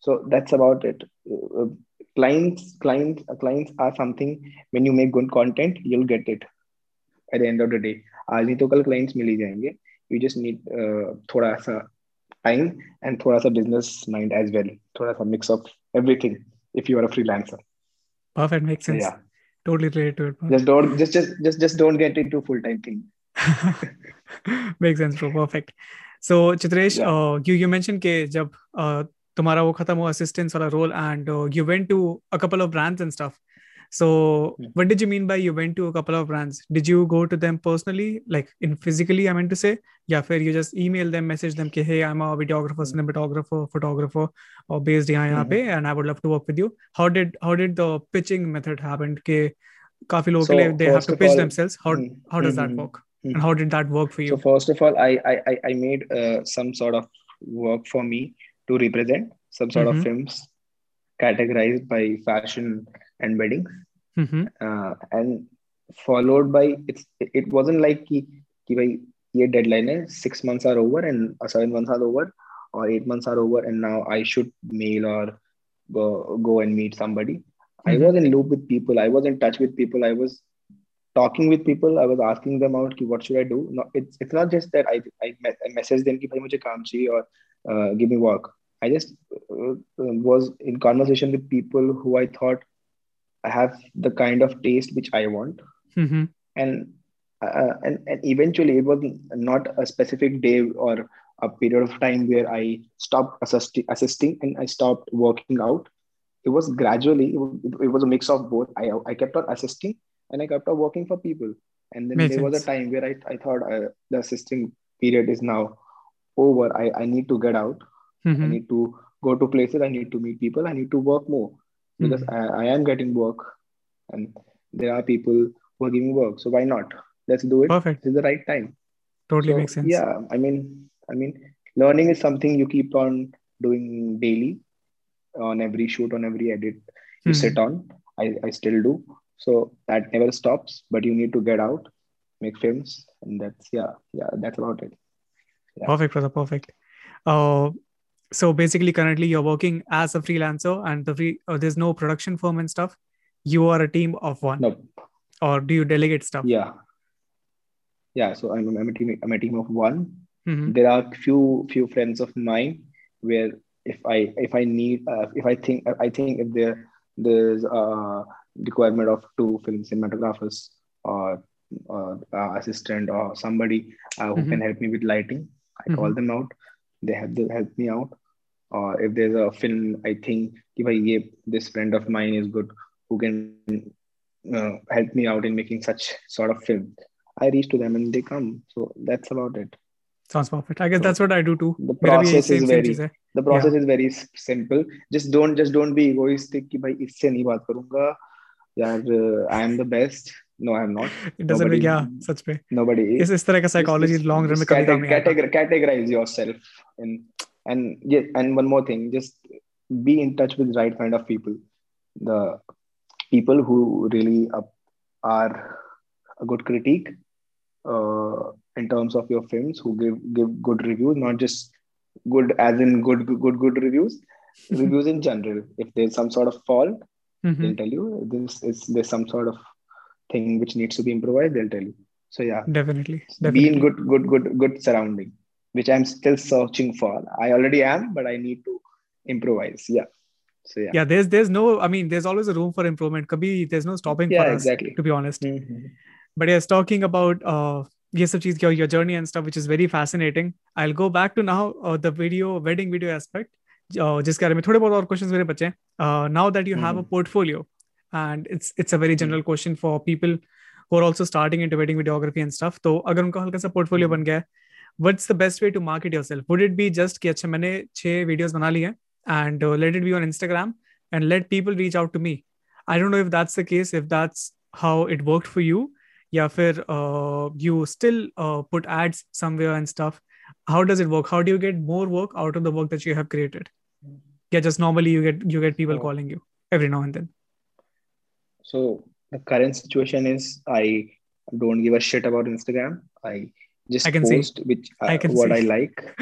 so 0.00 0.24
that's 0.28 0.52
about 0.52 0.84
it 0.84 1.02
uh, 1.30 1.66
clients 2.14 2.76
clients 2.80 3.22
uh, 3.28 3.34
clients 3.34 3.72
are 3.78 3.94
something 3.96 4.30
when 4.70 4.84
you 4.84 4.92
make 4.92 5.12
good 5.12 5.30
content 5.30 5.78
you'll 5.82 6.10
get 6.14 6.28
it 6.28 6.44
at 7.32 7.40
the 7.40 7.48
end 7.52 7.60
of 7.60 7.70
the 7.70 7.82
day 7.88 7.96
आज 8.34 8.44
नहीं 8.46 8.56
तो 8.60 8.66
कल 8.68 8.82
clients 8.86 9.16
मिल 9.16 9.28
ही 9.28 9.36
जाएंगे 9.36 9.70
you 10.12 10.18
just 10.24 10.38
need 10.44 10.72
uh, 10.78 11.14
थोड़ा 11.32 11.54
सा 11.66 11.76
time 12.46 12.66
and 13.02 13.20
थोड़ा 13.24 13.38
सा 13.44 13.52
business 13.58 13.90
mind 14.14 14.34
as 14.40 14.50
well 14.56 14.70
थोड़ा 15.00 15.12
सा 15.18 15.26
mix 15.34 15.52
of 15.56 15.68
everything 16.00 16.36
if 16.82 16.90
you 16.90 16.98
are 17.00 17.04
a 17.08 17.12
freelancer 17.16 17.58
perfect 18.40 18.66
makes 18.70 18.90
sense 18.90 19.04
yeah 19.04 19.16
totally 19.68 19.90
related 19.96 20.16
to 20.20 20.28
it 20.30 20.54
just 20.54 20.68
don't 20.70 20.96
just 21.02 21.18
just 21.18 21.38
just 21.48 21.62
just 21.66 21.78
don't 21.82 22.02
get 22.04 22.18
into 22.24 22.42
full 22.48 22.62
time 22.66 22.80
thing 22.88 22.98
Makes 24.79 24.99
sense, 24.99 25.15
bro. 25.19 25.31
Perfect. 25.31 25.73
So, 26.19 26.53
Chitresh, 26.53 26.97
yeah. 26.99 27.09
uh, 27.09 27.39
you 27.45 27.53
you 27.53 27.67
mentioned 27.67 28.01
कि 28.01 28.27
जब 28.37 28.51
uh, 28.77 29.03
तुम्हारा 29.37 29.61
वो 29.63 29.71
खत्म 29.73 29.97
हुआ 29.97 30.11
assistance 30.11 30.55
वाला 30.55 30.71
role 30.71 30.93
and 30.93 31.29
uh, 31.29 31.45
you 31.45 31.65
went 31.65 31.89
to 31.89 32.21
a 32.31 32.39
couple 32.39 32.61
of 32.61 32.71
brands 32.71 33.01
and 33.01 33.13
stuff. 33.13 33.39
So, 33.93 34.55
yeah. 34.57 34.69
what 34.73 34.87
did 34.87 35.01
you 35.01 35.07
mean 35.07 35.27
by 35.27 35.35
you 35.35 35.53
went 35.53 35.75
to 35.77 35.87
a 35.87 35.93
couple 35.93 36.15
of 36.15 36.27
brands? 36.27 36.61
Did 36.71 36.87
you 36.87 37.05
go 37.07 37.25
to 37.25 37.35
them 37.35 37.57
personally, 37.57 38.21
like 38.27 38.53
in 38.61 38.75
physically? 38.75 39.27
I 39.27 39.33
meant 39.33 39.49
to 39.49 39.55
say, 39.55 39.79
yeah, 40.07 40.21
फिर 40.21 40.43
you 40.43 40.53
just 40.53 40.77
email 40.85 41.11
them, 41.11 41.27
message 41.27 41.55
them 41.55 41.69
कि 41.69 41.85
hey, 41.85 42.03
I'm 42.03 42.21
a 42.21 42.37
videographer, 42.37 42.87
cinematographer, 42.93 43.69
photographer, 43.71 44.27
or 44.69 44.81
based 44.81 45.09
यहाँ 45.09 45.27
यहाँ 45.29 45.49
पे, 45.49 45.61
and 45.77 45.87
I 45.87 45.93
would 45.93 46.05
love 46.05 46.21
to 46.21 46.29
work 46.29 46.47
with 46.47 46.57
you. 46.57 46.73
How 46.93 47.09
did 47.09 47.37
how 47.43 47.55
did 47.55 47.75
the 47.75 47.99
pitching 48.13 48.49
method 48.51 48.79
happen? 48.79 49.15
कि 49.29 49.51
काफ़ी 50.09 50.31
लोगों 50.31 50.45
के 50.45 50.53
लिए 50.61 50.77
they 50.77 50.91
have 50.93 51.07
to 51.07 51.17
pitch 51.17 51.31
all, 51.31 51.37
themselves. 51.37 51.77
How 51.83 51.95
how 52.31 52.41
does 52.47 52.55
that 52.55 52.71
work? 52.83 53.01
And 53.23 53.41
how 53.41 53.53
did 53.53 53.71
that 53.71 53.89
work 53.89 54.11
for 54.11 54.21
you? 54.21 54.29
So 54.29 54.37
first 54.37 54.69
of 54.69 54.81
all, 54.81 54.97
I 54.97 55.19
I 55.25 55.57
I 55.69 55.73
made 55.73 56.11
uh, 56.11 56.43
some 56.43 56.73
sort 56.73 56.95
of 56.95 57.07
work 57.41 57.87
for 57.87 58.03
me 58.03 58.35
to 58.67 58.77
represent 58.77 59.31
some 59.49 59.71
sort 59.71 59.87
mm-hmm. 59.87 59.97
of 59.97 60.03
films 60.03 60.47
categorized 61.21 61.87
by 61.87 62.17
fashion 62.25 62.87
and 63.19 63.37
weddings, 63.37 63.69
mm-hmm. 64.17 64.45
uh, 64.59 64.95
and 65.11 65.45
followed 66.05 66.51
by 66.51 66.75
it's 66.87 67.05
it 67.19 67.47
wasn't 67.47 67.81
like 67.81 68.05
ki, 68.05 68.25
ki 68.67 68.75
bhai, 68.75 68.99
ये 69.35 69.47
deadline 69.51 69.87
है 69.89 70.09
six 70.09 70.43
months 70.43 70.65
are 70.65 70.77
over 70.79 70.99
and 70.99 71.35
uh, 71.41 71.47
seven 71.47 71.71
months 71.71 71.89
are 71.89 72.03
over 72.03 72.33
or 72.73 72.89
eight 72.89 73.07
months 73.07 73.27
are 73.27 73.39
over 73.39 73.59
and 73.59 73.79
now 73.81 74.03
I 74.03 74.23
should 74.23 74.51
mail 74.63 75.05
or 75.05 75.39
go 75.91 76.37
go 76.49 76.59
and 76.61 76.75
meet 76.75 76.95
somebody. 76.95 77.35
Mm-hmm. 77.35 77.89
I 77.89 77.97
was 78.05 78.15
in 78.15 78.31
loop 78.31 78.47
with 78.47 78.67
people. 78.67 78.99
I 78.99 79.07
was 79.07 79.25
in 79.25 79.39
touch 79.39 79.59
with 79.59 79.77
people. 79.77 80.03
I 80.05 80.13
was 80.13 80.41
talking 81.15 81.49
with 81.49 81.65
people 81.65 81.99
i 81.99 82.05
was 82.05 82.19
asking 82.19 82.59
them 82.59 82.75
out 82.75 82.95
ki, 82.97 83.05
what 83.05 83.23
should 83.23 83.37
i 83.37 83.43
do 83.43 83.67
no 83.71 83.83
it's 83.93 84.17
it's 84.21 84.33
not 84.33 84.51
just 84.51 84.71
that 84.71 84.87
i 84.87 85.01
i, 85.23 85.33
I 85.65 85.69
message 85.73 86.03
them 86.03 86.19
ki 86.19 86.27
bhai 86.33 86.39
mujhe 86.47 86.59
kaam 86.65 86.89
chahiye 86.91 87.09
or 87.17 87.21
uh, 87.71 87.93
give 87.93 88.09
me 88.09 88.17
work 88.17 88.51
I 88.81 88.89
just 88.89 89.13
uh, 89.33 89.75
was 89.97 90.51
in 90.59 90.79
conversation 90.79 91.31
with 91.31 91.49
people 91.49 91.93
who 91.93 92.17
I 92.17 92.27
thought 92.27 92.63
i 93.43 93.49
have 93.49 93.75
the 93.95 94.11
kind 94.11 94.43
of 94.43 94.61
taste 94.61 94.95
which 94.95 95.09
I 95.13 95.27
want, 95.27 95.61
mm-hmm. 95.97 96.25
and 96.55 96.93
uh, 97.41 97.73
and 97.83 97.99
and 98.07 98.25
eventually 98.33 98.77
it 98.77 98.85
was 98.85 98.99
not 99.33 99.67
a 99.83 99.85
specific 99.85 100.41
day 100.41 100.61
or 100.61 101.09
a 101.41 101.49
period 101.49 101.81
of 101.81 101.99
time 101.99 102.27
where 102.27 102.51
I 102.53 102.81
stopped 102.97 103.39
assisting, 103.41 103.85
assisting 103.89 104.37
and 104.43 104.57
I 104.59 104.67
stopped 104.67 105.09
working 105.11 105.59
out. 105.59 105.89
It 106.43 106.49
was 106.49 106.69
gradually, 106.69 107.33
it, 107.33 107.91
was 107.95 108.03
a 108.03 108.07
mix 108.07 108.29
of 108.29 108.49
both. 108.51 108.69
I, 108.77 108.91
I 109.07 109.15
kept 109.15 109.35
on 109.35 109.45
assisting 109.49 109.95
and 110.31 110.41
I 110.41 110.47
kept 110.47 110.67
on 110.67 110.77
working 110.77 111.05
for 111.05 111.17
people. 111.17 111.53
And 111.93 112.09
then 112.09 112.17
Makes 112.17 112.35
there 112.35 112.39
sense. 112.39 112.53
was 112.53 112.63
a 112.63 112.65
time 112.65 112.91
where 112.91 113.05
I, 113.05 113.15
I 113.27 113.37
thought 113.37 113.63
uh, 113.63 113.89
the 114.09 114.19
assisting 114.19 114.71
period 114.99 115.29
is 115.29 115.41
now 115.41 115.77
over. 116.37 116.75
I, 116.75 116.91
I 117.01 117.05
need 117.05 117.27
to 117.29 117.39
get 117.39 117.55
out. 117.55 117.81
Mm-hmm. 118.25 118.43
I 118.43 118.47
need 118.47 118.69
to 118.69 118.97
go 119.23 119.35
to 119.35 119.47
places. 119.47 119.81
I 119.81 119.89
need 119.89 120.11
to 120.11 120.19
meet 120.19 120.39
people. 120.39 120.67
I 120.67 120.73
need 120.73 120.91
to 120.91 120.99
work 120.99 121.27
more 121.27 121.51
because 121.99 122.21
mm-hmm. 122.21 122.55
I, 122.55 122.63
I 122.63 122.65
am 122.73 122.83
getting 122.83 123.13
work 123.13 123.37
and 124.11 124.33
there 124.73 124.95
are 124.95 125.03
people 125.03 125.49
who 125.77 125.85
are 125.85 125.89
giving 125.89 126.13
work. 126.13 126.39
So 126.39 126.49
why 126.49 126.63
not? 126.63 126.93
Let's 127.27 127.43
do 127.43 127.63
it. 127.63 127.69
Perfect. 127.69 128.03
This 128.03 128.11
is 128.11 128.15
the 128.15 128.21
right 128.21 128.45
time. 128.47 128.75
Totally 129.29 129.53
so, 129.53 129.57
makes 129.57 129.73
sense. 129.73 129.87
Yeah. 129.87 130.21
I 130.31 130.37
mean, 130.37 130.89
I 131.09 131.13
mean, 131.13 131.53
learning 131.75 132.09
is 132.09 132.19
something 132.19 132.57
you 132.57 132.67
keep 132.67 132.95
on 132.95 133.33
doing 133.61 134.19
daily 134.19 134.59
on 135.39 135.61
every 135.61 135.87
shoot, 135.87 136.13
on 136.13 136.25
every 136.25 136.51
edit 136.51 136.75
you 137.25 137.31
mm-hmm. 137.31 137.33
sit 137.33 137.57
on. 137.57 137.89
I, 138.17 138.35
I 138.43 138.49
still 138.51 138.81
do. 138.81 139.03
So 139.41 139.73
that 139.87 140.11
never 140.13 140.31
stops, 140.31 140.83
but 140.91 141.03
you 141.03 141.13
need 141.13 141.33
to 141.33 141.41
get 141.41 141.59
out, 141.59 141.87
make 142.39 142.57
films. 142.59 143.05
And 143.23 143.41
that's, 143.41 143.69
yeah, 143.71 143.93
yeah, 144.13 144.29
that's 144.33 144.57
about 144.57 144.81
it. 144.83 144.93
Yeah. 145.75 145.87
Perfect, 145.87 146.13
brother. 146.13 146.29
Perfect. 146.29 146.71
Uh, 147.25 147.71
so 148.31 148.53
basically, 148.53 148.93
currently 148.93 149.27
you're 149.27 149.41
working 149.41 149.83
as 149.91 150.15
a 150.15 150.21
freelancer 150.21 150.75
and 150.87 151.05
the 151.05 151.15
free, 151.15 151.39
uh, 151.47 151.57
there's 151.57 151.77
no 151.77 151.93
production 151.93 152.37
firm 152.37 152.59
and 152.59 152.69
stuff. 152.69 152.95
You 153.43 153.67
are 153.67 153.81
a 153.81 153.91
team 153.91 154.15
of 154.21 154.41
one. 154.41 154.61
No. 154.61 154.77
Or 155.41 155.59
do 155.59 155.73
you 155.73 155.85
delegate 155.85 156.23
stuff? 156.23 156.45
Yeah. 156.45 156.73
Yeah. 158.13 158.33
So 158.33 158.55
I'm, 158.55 158.77
I'm 158.77 158.89
a 158.89 158.93
team, 158.93 159.19
I'm 159.23 159.31
a 159.31 159.39
team 159.39 159.59
of 159.59 159.69
one 159.69 160.21
Mm-hmm. 160.47 160.71
There 160.73 160.89
are 160.89 161.11
few 161.13 161.67
few 161.69 161.87
friends 161.87 162.19
of 162.19 162.35
mine 162.35 162.83
where 163.21 163.51
if 163.85 163.99
I 164.05 164.33
if 164.37 164.55
I 164.55 164.63
need 164.63 165.07
uh, 165.07 165.27
if 165.35 165.45
I 165.45 165.55
think 165.55 165.85
I 165.99 166.09
think 166.09 166.39
if 166.39 166.51
there 166.53 166.89
there's 167.17 167.63
a 167.63 168.23
requirement 168.56 169.08
of 169.08 169.24
two 169.36 169.60
film 169.64 169.84
cinematographers 169.84 170.68
or, 171.04 171.42
or 171.86 172.20
uh, 172.32 172.54
assistant 172.58 173.10
or 173.10 173.34
somebody 173.36 173.94
uh, 174.18 174.28
who 174.28 174.36
mm-hmm. 174.36 174.50
can 174.50 174.60
help 174.60 174.80
me 174.80 174.88
with 174.88 175.02
lighting, 175.02 175.48
I 175.78 175.82
mm-hmm. 175.82 175.94
call 176.00 176.14
them 176.14 176.30
out. 176.30 176.52
They 177.02 177.12
have 177.14 177.34
to 177.34 177.48
help 177.48 177.68
me 177.76 177.88
out. 177.88 178.10
Or 178.70 179.00
if 179.00 179.14
there's 179.14 179.34
a 179.34 179.52
film, 179.52 180.02
I 180.04 180.14
think 180.14 180.54
if 180.76 180.86
I 180.86 181.28
this 181.46 181.68
friend 181.68 181.94
of 181.94 182.08
mine 182.08 182.34
is 182.34 182.48
good 182.48 182.70
who 183.08 183.18
can 183.18 183.54
uh, 184.52 184.72
help 184.90 185.14
me 185.14 185.26
out 185.26 185.44
in 185.44 185.54
making 185.54 185.82
such 185.82 186.14
sort 186.28 186.50
of 186.50 186.62
film. 186.64 186.96
I 187.38 187.48
reach 187.48 187.68
to 187.68 187.78
them 187.78 187.96
and 187.96 188.12
they 188.12 188.22
come. 188.22 188.62
So 188.68 188.92
that's 188.96 189.30
about 189.30 189.56
it. 189.56 189.76
Sounds 190.28 190.48
perfect. 190.48 190.80
I 190.80 190.88
guess 190.88 190.98
so 190.98 191.02
that's 191.04 191.20
what 191.20 191.32
I 191.32 191.42
do 191.42 191.56
too. 191.56 191.76
The 191.78 191.94
process 191.94 192.50
is 192.50 192.64
very 192.64 192.94
the 193.34 193.42
process 193.42 193.72
yeah. 193.72 193.80
is 193.80 193.84
very 193.84 194.10
simple. 194.10 194.84
Just 195.12 195.30
don't 195.30 195.56
just 195.56 195.72
don't 195.72 195.94
be 195.94 196.06
egoistic 196.12 196.68
कि 196.70 196.78
भाई 196.78 196.96
इससे 197.06 197.30
नहीं 197.30 197.44
बात 197.44 197.64
करूँगा 197.70 198.16
यार 198.78 199.48
I 199.50 199.62
am 199.62 199.76
the 199.76 199.84
best. 199.84 200.32
No, 200.58 200.72
I 200.72 200.82
am 200.84 200.94
not. 200.94 201.10
It 201.38 201.46
doesn't 201.46 201.70
make 201.70 201.82
yeah 201.82 202.06
सच 202.26 202.40
पे. 202.42 202.58
Nobody 202.72 203.06
is. 203.14 203.22
इस 203.22 203.30
इस 203.30 203.46
तरह 203.46 203.60
का 203.60 203.68
psychology 203.68 204.18
long 204.32 204.46
run 204.50 204.58
में 204.58 204.66
कभी 204.66 204.86
काम 204.86 205.00
नहीं 205.00 205.10
categorize, 205.10 205.52
categorize 205.56 206.10
yourself 206.10 206.56
and 206.98 207.20
and 207.72 208.12
yeah 208.14 208.40
and 208.40 208.56
one 208.60 208.70
more 208.74 208.84
thing 208.90 209.10
just 209.16 209.36
be 210.08 210.20
in 210.20 210.36
touch 210.36 210.56
with 210.56 210.74
right 210.76 210.98
kind 210.98 211.18
of 211.18 211.26
people 211.26 211.56
the 212.30 212.40
people 213.30 213.62
who 213.62 214.08
really 214.12 214.48
are 215.22 215.78
a 216.40 216.44
good 216.44 216.64
critique 216.64 217.08
uh, 217.84 218.52
in 218.76 218.88
terms 218.88 219.14
of 219.14 219.30
your 219.30 219.42
films 219.48 219.78
who 219.78 219.96
give 219.96 220.34
give 220.34 220.62
good 220.62 220.86
reviews, 220.86 221.16
not 221.16 221.36
just 221.38 221.72
good 222.28 222.54
as 222.58 222.80
in 222.80 223.02
good 223.02 223.26
good 223.26 223.58
good 223.58 223.82
reviews, 223.82 224.20
reviews 224.70 225.06
in 225.06 225.22
general. 225.22 225.62
If 225.78 225.92
there's 225.94 226.14
some 226.14 226.30
sort 226.30 226.48
of 226.48 226.62
fault, 226.64 227.02
Mm-hmm. 227.45 227.61
They'll 227.61 227.75
tell 227.75 227.87
you 227.87 228.27
this 228.31 228.63
is 228.63 228.81
there's 228.87 229.09
some 229.09 229.27
sort 229.27 229.47
of 229.47 229.57
thing 230.31 230.59
which 230.59 230.75
needs 230.75 230.95
to 230.97 231.03
be 231.03 231.11
improvised. 231.11 231.55
They'll 231.55 231.69
tell 231.69 231.81
you. 231.81 231.95
So 232.29 232.43
yeah, 232.43 232.63
definitely, 232.71 233.23
definitely. 233.41 233.51
being 233.51 233.79
good, 233.79 234.07
good, 234.07 234.27
good, 234.27 234.57
good 234.57 234.83
surrounding, 234.83 235.33
which 235.73 235.89
I'm 235.89 236.05
still 236.05 236.37
searching 236.37 236.93
for. 236.93 237.23
I 237.41 237.51
already 237.51 237.83
am, 237.83 238.13
but 238.13 238.25
I 238.25 238.37
need 238.37 238.63
to 238.65 238.79
improvise. 239.27 239.85
Yeah. 239.89 240.05
So 240.65 240.79
yeah. 240.79 240.91
Yeah, 240.93 241.03
there's 241.03 241.27
there's 241.27 241.49
no. 241.49 241.79
I 241.79 241.87
mean, 241.87 242.07
there's 242.07 242.25
always 242.25 242.47
a 242.47 242.53
room 242.53 242.71
for 242.73 242.85
improvement. 242.85 243.27
Kabhi, 243.27 243.69
there's 243.69 243.85
no 243.85 243.95
stopping 243.95 244.31
yeah, 244.31 244.43
for 244.43 244.49
us. 244.51 244.61
Exactly. 244.61 244.93
To 244.95 245.03
be 245.03 245.09
honest. 245.09 245.41
Mm-hmm. 245.41 245.87
But 246.37 246.47
yes, 246.47 246.65
talking 246.65 247.03
about 247.03 247.43
uh, 247.43 247.83
yes, 248.13 248.33
your 248.45 248.71
your 248.71 248.87
journey 248.87 249.15
and 249.15 249.27
stuff, 249.27 249.43
which 249.43 249.57
is 249.57 249.65
very 249.65 249.87
fascinating. 249.87 250.53
I'll 250.75 250.93
go 250.93 251.09
back 251.09 251.35
to 251.35 251.43
now 251.43 251.73
uh, 251.83 251.97
the 251.97 252.11
video 252.11 252.59
wedding 252.59 252.91
video 252.91 253.13
aspect 253.13 253.49
जिसके 253.93 254.45
बारे 254.45 254.55
में 254.55 254.63
थोड़े 254.67 254.79
बहुत 254.79 254.93
और 254.93 255.05
question 255.05 255.27
मेरे 255.27 255.43
बच्चे 255.45 255.71
now 256.31 256.51
that 256.51 256.67
you 256.67 256.77
have 256.77 256.99
a 256.99 257.01
portfolio 257.09 257.65
and 258.13 258.47
it's 258.51 258.73
it's 258.79 258.93
a 258.93 258.97
very 258.97 259.15
general 259.15 259.41
question 259.41 259.75
for 259.75 259.99
people 260.05 260.37
who 260.91 260.97
are 260.97 261.03
also 261.03 261.25
starting 261.25 261.61
and 261.61 261.71
debating 261.71 261.97
videography 261.97 262.41
and 262.41 262.51
stuff 262.51 262.79
तो 262.83 262.97
अगर 263.05 263.23
उनका 263.23 263.41
हल्का 263.41 263.59
सा 263.59 263.69
पोर्टफोलियो 263.69 264.07
हम्म। 264.07 264.17
बन 264.17 264.23
गया 264.23 264.35
है 264.35 264.45
what's 264.99 265.31
the 265.31 265.35
best 265.35 265.63
way 265.63 265.69
to 265.71 265.79
market 265.81 266.13
yourself 266.23 266.45
would 266.49 266.61
it 266.61 266.71
be 266.75 266.89
just 266.91 267.17
कि 267.17 267.29
अच्छा 267.29 267.47
मैंने 267.47 267.71
छह 267.95 268.23
वीडियोज़ 268.25 268.53
बना 268.53 268.69
लिए 268.69 268.87
and 269.27 269.63
let 269.75 269.95
it 269.95 270.03
be 270.03 270.11
on 270.13 270.23
Instagram 270.23 270.73
and 271.11 271.23
let 271.23 271.47
people 271.49 271.75
reach 271.75 271.95
out 271.95 272.13
to 272.13 272.19
me 272.19 272.41
I 272.87 272.99
don't 272.99 273.11
know 273.11 273.17
if 273.17 273.27
that's 273.29 273.59
the 273.59 273.63
case 273.65 273.93
if 273.95 274.05
that's 274.07 274.51
how 274.75 275.07
it 275.09 275.21
work 275.23 275.45
for 275.45 275.63
you 275.63 275.89
या 276.33 276.47
फिर 276.49 276.83
you 277.61 277.85
still 277.87 278.27
put 278.39 278.85
ads 278.91 279.25
somewhere 279.33 279.75
and 279.75 279.87
stuff 279.87 280.19
how 280.69 280.83
does 280.83 281.01
it 281.01 281.07
work 281.07 281.27
how 281.31 281.41
do 281.41 281.51
you 281.51 281.59
get 281.59 281.75
more 281.85 282.07
work 282.09 282.35
out 282.35 282.57
of 282.57 282.63
the 282.63 282.73
work 282.75 282.89
that 282.89 283.07
you 283.07 283.15
have 283.15 283.25
created 283.31 283.69
yeah 284.51 284.59
just 284.59 284.79
normally 284.79 285.11
you 285.11 285.21
get 285.21 285.51
you 285.51 285.61
get 285.61 285.77
people 285.77 285.95
oh. 285.95 285.99
calling 285.99 286.29
you 286.29 286.41
every 286.71 286.89
now 286.89 287.01
and 287.01 287.13
then 287.13 287.29
so 288.63 289.03
the 289.31 289.39
current 289.39 289.75
situation 289.75 290.27
is 290.27 290.61
i 290.67 291.09
don't 291.57 291.83
give 291.83 291.93
a 291.93 291.99
shit 291.99 292.25
about 292.25 292.45
instagram 292.45 293.01
i 293.23 293.51
just 293.89 294.07
I 294.07 294.11
post 294.11 294.57
see. 294.57 294.63
which 294.63 294.89
uh, 295.01 295.07
I 295.07 295.19
what 295.27 295.49
see. 295.49 295.55
I 295.55 295.59
like. 295.61 296.15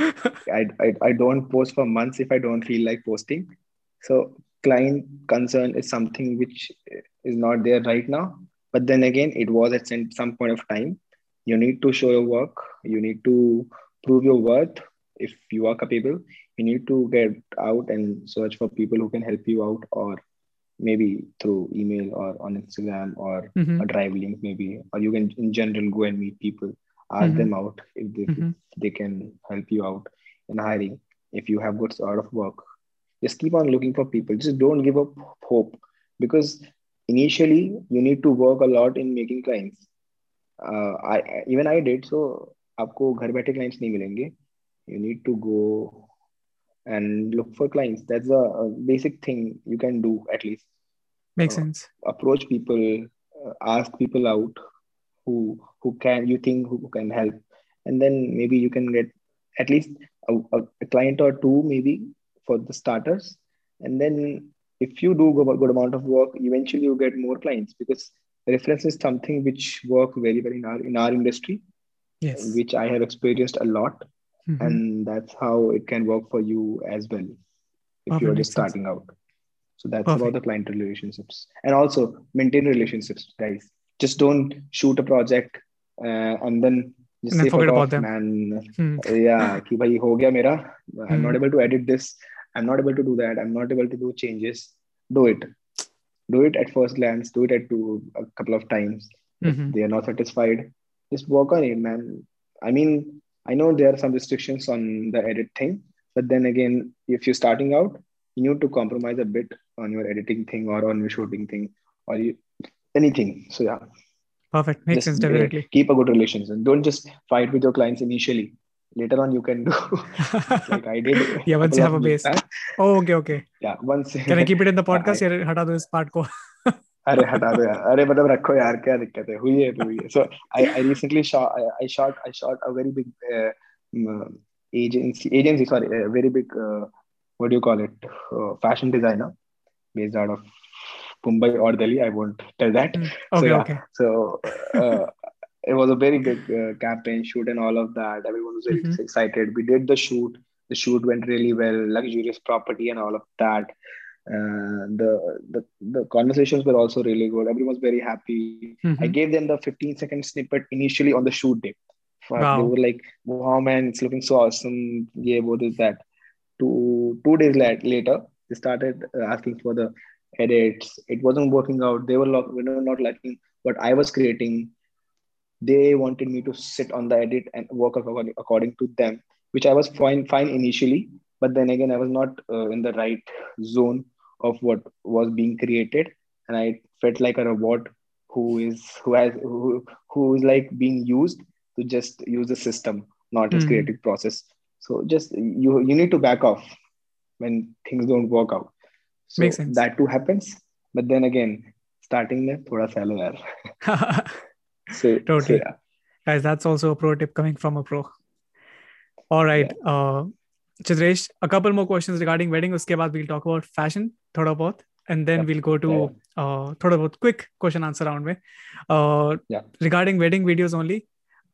I, 0.51 0.65
I 0.80 0.93
I 1.07 1.11
don't 1.11 1.49
post 1.51 1.75
for 1.75 1.86
months 1.86 2.19
if 2.19 2.32
I 2.32 2.39
don't 2.39 2.63
feel 2.63 2.84
like 2.84 3.03
posting. 3.05 3.55
So 4.01 4.38
client 4.63 5.05
concern 5.27 5.75
is 5.75 5.89
something 5.89 6.38
which 6.38 6.71
is 7.23 7.36
not 7.36 7.63
there 7.63 7.82
right 7.82 8.07
now 8.09 8.38
but 8.71 8.86
then 8.86 9.03
again 9.03 9.32
it 9.36 9.49
was 9.49 9.73
at 9.73 9.88
some 9.88 10.36
point 10.38 10.51
of 10.51 10.67
time 10.67 10.99
you 11.45 11.57
need 11.57 11.82
to 11.82 11.91
show 11.91 12.11
your 12.11 12.23
work 12.23 12.55
you 12.84 13.01
need 13.01 13.23
to 13.23 13.65
prove 14.05 14.23
your 14.23 14.36
worth 14.36 14.82
if 15.18 15.32
you 15.51 15.66
are 15.66 15.76
capable 15.76 16.18
you 16.57 16.64
need 16.64 16.87
to 16.87 17.09
get 17.11 17.32
out 17.59 17.89
and 17.89 18.28
search 18.28 18.57
for 18.57 18.68
people 18.68 18.99
who 18.99 19.09
can 19.11 19.22
help 19.22 19.47
you 19.47 19.64
out 19.64 19.85
or 19.93 20.16
maybe 20.78 21.24
through 21.41 21.70
email 21.74 22.12
or 22.14 22.37
on 22.41 22.61
instagram 22.61 23.12
or 23.16 23.51
mm-hmm. 23.57 23.80
a 23.80 23.87
drive 23.87 24.12
link 24.12 24.39
maybe 24.43 24.80
or 24.93 24.99
you 24.99 25.12
can 25.12 25.30
in 25.39 25.53
general 25.53 25.91
go 25.91 26.03
and 26.05 26.18
meet 26.18 26.39
people 26.41 26.72
ask 27.12 27.26
mm-hmm. 27.26 27.39
them 27.39 27.55
out 27.55 27.80
if 27.95 28.12
they, 28.12 28.24
mm-hmm. 28.24 28.49
if 28.49 28.82
they 28.82 28.91
can 28.91 29.32
help 29.49 29.64
you 29.70 29.85
out 29.87 30.07
in 30.49 30.59
hiring 30.59 31.01
if 31.32 31.49
you 31.49 31.61
have 31.61 31.78
good 31.78 31.93
sort 31.93 32.18
of 32.18 32.32
work 32.32 32.57
just 33.22 33.39
keep 33.39 33.55
on 33.55 33.68
looking 33.68 33.95
for 33.95 34.05
people 34.05 34.37
just 34.37 34.59
don't 34.59 34.82
give 34.82 34.99
up 34.99 35.12
hope 35.43 35.76
because 36.18 36.62
initially 37.09 37.76
you 37.89 38.03
need 38.03 38.22
to 38.22 38.30
work 38.30 38.61
a 38.61 38.66
lot 38.66 38.99
in 38.99 39.14
making 39.14 39.43
clients 39.43 39.87
uh, 40.62 40.95
I 41.03 41.45
even 41.47 41.66
I 41.66 41.80
did 41.80 42.05
so 42.07 42.51
आपको 42.80 43.12
घर 43.14 43.32
बैठे 43.32 43.53
clients 43.57 43.80
नहीं 43.80 43.91
मिलेंगे 43.91 44.30
you 44.90 45.00
need 45.00 45.24
to 45.26 45.36
go 45.38 46.08
and 46.86 47.34
look 47.36 47.56
for 47.56 47.68
clients 47.70 48.04
that's 48.08 48.30
a, 48.30 48.44
a 48.64 48.70
basic 48.92 49.24
thing 49.24 49.60
you 49.66 49.78
can 49.78 50.02
do 50.02 50.14
at 50.34 50.44
least 50.44 50.66
makes 51.38 51.56
uh, 51.56 51.62
sense 51.62 51.88
approach 52.06 52.48
people 52.48 52.84
uh, 53.46 53.54
ask 53.76 53.98
people 53.98 54.28
out 54.28 54.56
who 55.26 55.38
who 55.82 55.94
can 56.06 56.28
you 56.28 56.38
think 56.38 56.68
who 56.68 56.90
can 56.90 57.10
help 57.10 57.36
and 57.86 58.02
then 58.02 58.36
maybe 58.36 58.58
you 58.58 58.70
can 58.70 58.92
get 58.92 59.12
at 59.60 59.70
least 59.70 59.90
a, 60.30 60.34
a, 60.58 60.60
a 60.82 60.86
client 60.86 61.22
or 61.22 61.34
two 61.34 61.62
maybe 61.66 62.02
for 62.46 62.58
the 62.58 62.74
starters 62.74 63.38
and 63.82 64.00
then 64.02 64.50
if 64.80 65.04
you 65.04 65.14
do 65.14 65.30
a 65.42 65.58
good 65.58 65.70
amount 65.70 65.94
of 65.94 66.04
work, 66.04 66.30
eventually 66.36 66.84
you 66.84 66.96
get 66.96 67.18
more 67.18 67.38
clients 67.38 67.74
because 67.74 68.12
reference 68.48 68.86
is 68.86 68.98
something 69.02 69.44
which 69.44 69.82
work 69.88 70.12
very 70.16 70.42
well 70.42 70.54
in 70.54 70.66
our 70.66 70.80
in 70.80 70.98
our 70.98 71.12
industry. 71.12 71.62
Yes. 72.22 72.54
Which 72.56 72.74
I 72.74 72.88
have 72.88 73.02
experienced 73.02 73.58
a 73.62 73.66
lot. 73.66 74.04
Mm-hmm. 74.48 74.66
And 74.66 75.06
that's 75.06 75.34
how 75.40 75.72
it 75.72 75.88
can 75.88 76.06
work 76.06 76.30
for 76.30 76.42
you 76.42 76.82
as 76.90 77.08
well 77.10 77.28
if 78.06 78.22
you're 78.22 78.36
just 78.36 78.52
starting 78.52 78.86
out. 78.86 79.06
So 79.78 79.90
that's 79.90 80.06
Perfect. 80.06 80.22
about 80.22 80.34
the 80.34 80.42
client 80.42 80.70
relationships. 80.70 81.48
And 81.64 81.74
also 81.74 82.26
maintain 82.34 82.66
relationships, 82.66 83.34
guys. 83.40 83.70
Just 84.00 84.18
don't 84.18 84.54
shoot 84.72 85.00
a 85.00 85.04
project 85.04 85.58
uh, 86.04 86.36
and 86.46 86.64
then 86.64 86.94
just 87.24 87.36
and 87.36 87.44
say 87.44 87.50
forget 87.50 87.70
about 87.70 87.90
them. 87.90 88.04
man. 88.04 88.64
Hmm. 88.76 88.98
Yeah, 89.14 89.60
ki 89.60 89.76
bhai 89.76 89.98
ho 89.98 90.16
gaya 90.16 90.32
mera. 90.32 90.74
I'm 91.10 91.22
not 91.22 91.32
hmm. 91.32 91.36
able 91.36 91.52
to 91.52 91.62
edit 91.62 91.86
this 91.86 92.16
I'm 92.56 92.66
not 92.66 92.80
able 92.80 92.96
to 92.96 93.04
do 93.04 93.16
that. 93.18 93.38
I'm 93.40 93.54
not 93.54 93.72
able 93.72 93.88
to 93.88 93.98
do 93.98 94.14
changes. 94.14 94.70
Do 95.12 95.28
it. 95.28 95.44
Do 96.32 96.44
it 96.44 96.56
at 96.56 96.72
first 96.72 96.96
glance. 96.96 97.32
Do 97.32 97.44
it 97.44 97.52
at 97.52 97.70
two 97.70 98.04
a 98.16 98.26
couple 98.38 98.54
of 98.54 98.68
times. 98.70 99.10
Mhm. 99.44 99.74
They 99.74 99.84
are 99.84 99.94
not 99.96 100.06
satisfied. 100.06 100.72
Just 101.12 101.28
work 101.28 101.52
on 101.52 101.64
it, 101.64 101.78
man. 101.78 102.28
I 102.62 102.72
mean, 102.72 103.22
I 103.50 103.56
know 103.56 103.76
there 103.76 103.93
are 103.93 103.97
some 103.97 104.12
restrictions 104.12 104.70
on 104.70 105.12
the 105.12 105.22
edit 105.32 105.50
thing, 105.58 105.82
but 106.16 106.28
then 106.28 106.45
again, 106.45 106.93
if 107.08 107.26
you're 107.26 107.41
starting 107.43 107.74
out, 107.74 108.00
you 108.36 108.43
need 108.47 108.62
to 108.62 108.70
compromise 108.70 109.20
a 109.20 109.26
bit 109.26 109.52
on 109.78 109.91
your 109.91 110.10
editing 110.10 110.45
thing 110.45 110.68
or 110.68 110.89
on 110.89 111.00
your 111.00 111.10
shooting 111.10 111.47
thing 111.47 111.72
or 112.06 112.16
you, 112.16 112.38
anything. 112.95 113.47
So 113.50 113.64
yeah. 113.64 113.80
Perfect. 114.52 114.86
Makes 114.86 114.97
just 114.97 115.06
sense. 115.06 115.20
Definitely. 115.20 115.68
Keep 115.72 115.89
a 115.89 115.95
good 115.95 116.10
relations 116.10 116.50
and 116.50 116.64
don't 116.64 116.84
just 116.84 117.10
fight 117.28 117.52
with 117.52 117.64
your 117.64 117.72
clients 117.72 118.02
initially. 118.02 118.54
Later 118.95 119.22
on, 119.24 119.32
you 119.32 119.41
can 119.41 119.66
do 119.66 119.72
like 120.70 120.88
I 120.88 121.00
did. 121.00 121.43
yeah, 121.45 121.58
once 121.58 121.78
you 121.78 121.84
have 121.84 121.93
a 121.93 122.00
base. 122.00 122.26
Oh, 122.80 122.97
okay, 123.02 123.14
okay. 123.14 123.45
Yeah, 123.62 123.76
once. 123.82 124.14
Can 124.14 124.39
I 124.39 124.43
keep 124.43 124.62
it 124.62 124.68
in 124.68 124.76
the 124.76 124.84
podcast? 124.91 125.22
I, 125.22 125.43
yeah, 125.45 125.66
do 125.66 125.74
this 125.74 125.86
part 125.86 126.12
go? 126.12 126.28
अरे 127.12 127.24
हटा 127.30 127.53
दो 127.57 127.62
यार 127.64 127.80
अरे 127.93 128.05
मतलब 128.11 128.26
रखो 128.30 128.55
यार 128.57 128.76
क्या 128.85 128.97
दिक्कत 129.05 129.28
है 129.30 129.37
हुई 129.45 129.62
है 129.62 129.70
तो 129.78 129.85
हुई 129.85 129.99
है 130.03 130.09
so 130.16 130.22
I, 130.59 130.62
I 130.78 130.82
recently 130.91 131.22
shot 131.30 131.53
I, 131.61 131.64
I 131.85 131.87
shot 131.95 132.20
I 132.28 132.30
shot 132.41 132.66
a 132.68 132.72
very 132.78 132.93
big 132.99 133.09
uh, 133.37 133.51
um, 134.12 134.39
agency 134.85 135.30
agency 135.41 135.66
sorry 135.72 135.91
a 136.03 136.09
very 136.18 136.30
big 136.39 136.55
uh, 136.66 136.85
what 137.39 137.51
do 137.51 137.57
you 137.59 137.64
call 137.68 137.82
it 137.89 138.09
uh, 138.39 138.51
fashion 138.66 138.91
designer 138.97 139.28
based 140.01 140.16
out 140.22 140.30
of 140.37 140.41
Mumbai 141.26 141.51
or 141.66 141.72
Delhi 141.82 142.01
I 142.07 142.09
won't 142.20 142.43
tell 142.59 142.72
that 142.78 142.97
Mm. 143.01 143.11
so 143.11 143.43
Okay, 143.43 143.49
yeah 143.53 143.61
okay. 143.61 143.78
so 144.01 144.09
uh, 144.82 145.05
it 145.72 145.74
was 145.82 145.91
a 145.91 145.99
very 146.07 146.18
big 146.30 146.51
uh, 146.61 146.72
campaign 146.87 147.22
shoot 147.32 147.49
and 147.49 147.59
all 147.66 147.78
of 147.85 147.93
that 148.01 148.26
everyone 148.32 148.57
was 148.61 148.66
very 148.70 148.82
Mhm. 148.82 148.99
excited 149.05 149.55
we 149.61 149.62
did 149.70 149.87
the 149.93 149.97
shoot 150.07 150.32
the 150.72 150.78
shoot 150.85 151.07
went 151.12 151.26
really 151.35 151.53
well 151.62 151.78
luxurious 151.99 152.41
property 152.51 152.89
and 152.95 152.99
all 153.05 153.14
of 153.20 153.24
that 153.45 153.70
uh, 154.38 154.84
the, 155.01 155.11
the 155.51 155.63
the 155.95 156.05
conversations 156.11 156.65
were 156.65 156.75
also 156.75 157.03
really 157.03 157.30
good. 157.30 157.47
Everyone 157.49 157.73
was 157.75 157.80
very 157.89 157.99
happy. 158.01 158.77
I 159.01 159.07
Mhm. 159.07 159.13
gave 159.17 159.32
them 159.32 159.47
the 159.47 159.57
15 159.57 159.97
second 159.97 160.25
snippet 160.25 160.63
initially 160.71 161.13
on 161.13 161.23
the 161.23 161.32
shoot 161.32 161.61
day. 161.61 161.73
Wow. 162.30 162.55
they 162.55 162.63
were 162.71 162.77
like 162.88 163.01
wow 163.25 163.59
man 163.59 163.88
it's 163.89 164.01
looking 164.01 164.21
so 164.21 164.39
awesome. 164.41 165.07
Yeah 165.15 165.39
what 165.39 165.61
is 165.61 165.77
that? 165.77 165.97
Two 166.59 167.19
two 167.25 167.38
days 167.38 167.55
lat- 167.55 167.84
later 167.84 168.19
they 168.49 168.55
started 168.55 169.03
uh, 169.17 169.25
asking 169.34 169.59
for 169.63 169.73
the 169.75 169.93
edits. 170.39 170.99
It 171.07 171.23
wasn't 171.23 171.51
working 171.51 171.82
out. 171.84 172.07
They 172.07 172.17
were, 172.17 172.27
lo- 172.27 172.51
we 172.53 172.63
were 172.63 172.75
not 172.82 172.93
liking 172.93 173.30
what 173.63 173.71
i 173.73 173.93
was 173.93 174.03
creating. 174.11 174.69
They 175.61 175.95
wanted 175.95 176.27
me 176.30 176.41
to 176.41 176.53
sit 176.53 176.91
on 176.91 177.07
the 177.09 177.17
edit 177.17 177.45
and 177.53 177.67
work 177.69 177.95
according, 177.95 178.34
according 178.38 178.75
to 178.80 178.88
them 178.97 179.21
which 179.51 179.65
i 179.65 179.73
was 179.73 179.88
fine 179.89 180.25
fine 180.25 180.49
initially 180.49 181.09
but 181.39 181.53
then 181.53 181.69
again 181.69 181.91
i 181.91 181.97
was 181.97 182.09
not 182.09 182.30
uh, 182.53 182.67
in 182.75 182.82
the 182.82 182.91
right 182.93 183.23
zone 183.63 184.03
of 184.42 184.58
what 184.62 184.82
was 185.04 185.30
being 185.32 185.58
created. 185.58 186.12
And 186.48 186.58
i 186.58 186.82
felt 187.02 187.20
like 187.20 187.38
a 187.38 187.46
robot 187.46 187.88
who 188.30 188.60
is 188.60 188.84
who 189.04 189.14
has 189.14 189.34
who, 189.42 189.86
who 190.10 190.36
is 190.36 190.44
like 190.44 190.70
being 190.78 191.06
used 191.06 191.42
to 191.78 191.84
just 191.84 192.28
use 192.28 192.48
the 192.48 192.56
system 192.56 193.06
not 193.32 193.54
his 193.54 193.64
hmm. 193.64 193.70
creative 193.70 194.02
process. 194.02 194.44
So 194.80 195.04
just 195.06 195.32
you 195.34 195.80
you 195.80 195.96
need 195.96 196.12
to 196.12 196.20
back 196.20 196.44
off 196.44 196.64
when 197.38 197.76
things 197.90 198.06
don't 198.06 198.30
work 198.30 198.52
out. 198.54 198.72
So 199.28 199.44
Makes 199.44 199.58
sense. 199.58 199.76
that 199.76 199.98
too 199.98 200.06
happens. 200.06 200.56
But 200.94 201.08
then 201.08 201.24
again 201.24 201.74
starting 202.02 202.46
there, 202.48 202.58
thoda 202.58 202.92
salon 202.92 203.38
so 204.92 205.20
totally. 205.20 205.42
so, 205.42 205.54
yeah. 205.54 205.74
guys 206.26 206.42
that's 206.42 206.66
also 206.66 206.92
a 206.92 206.96
pro 206.96 207.14
tip 207.16 207.34
coming 207.34 207.56
from 207.56 207.78
a 207.78 207.84
pro. 207.84 208.10
All 209.30 209.46
right 209.46 209.72
yeah. 209.72 209.92
uh, 209.92 210.26
Chitresh, 210.86 211.30
a 211.41 211.47
couple 211.47 211.73
more 211.73 211.86
questions 211.86 212.19
regarding 212.19 212.49
wedding. 212.49 212.73
Uske 212.73 212.95
baad 213.01 213.13
we'll 213.13 213.27
talk 213.27 213.45
about 213.45 213.65
fashion, 213.80 214.11
thoda 214.34 214.55
bahut, 214.61 214.80
and 215.09 215.27
then 215.27 215.39
Yeah. 215.39 215.45
we'll 215.51 215.63
go 215.69 215.77
to 215.86 215.91
Yeah. 215.93 216.43
uh, 216.43 216.73
thoda 216.84 216.99
bahut 217.01 217.19
quick 217.25 217.47
question 217.65 217.84
answer 217.89 218.05
round. 218.09 218.25
Mein. 218.25 218.38
Uh, 218.97 219.38
Yeah. 219.55 219.63
Regarding 219.88 220.17
wedding 220.25 220.45
videos 220.51 220.73
only, 220.82 220.99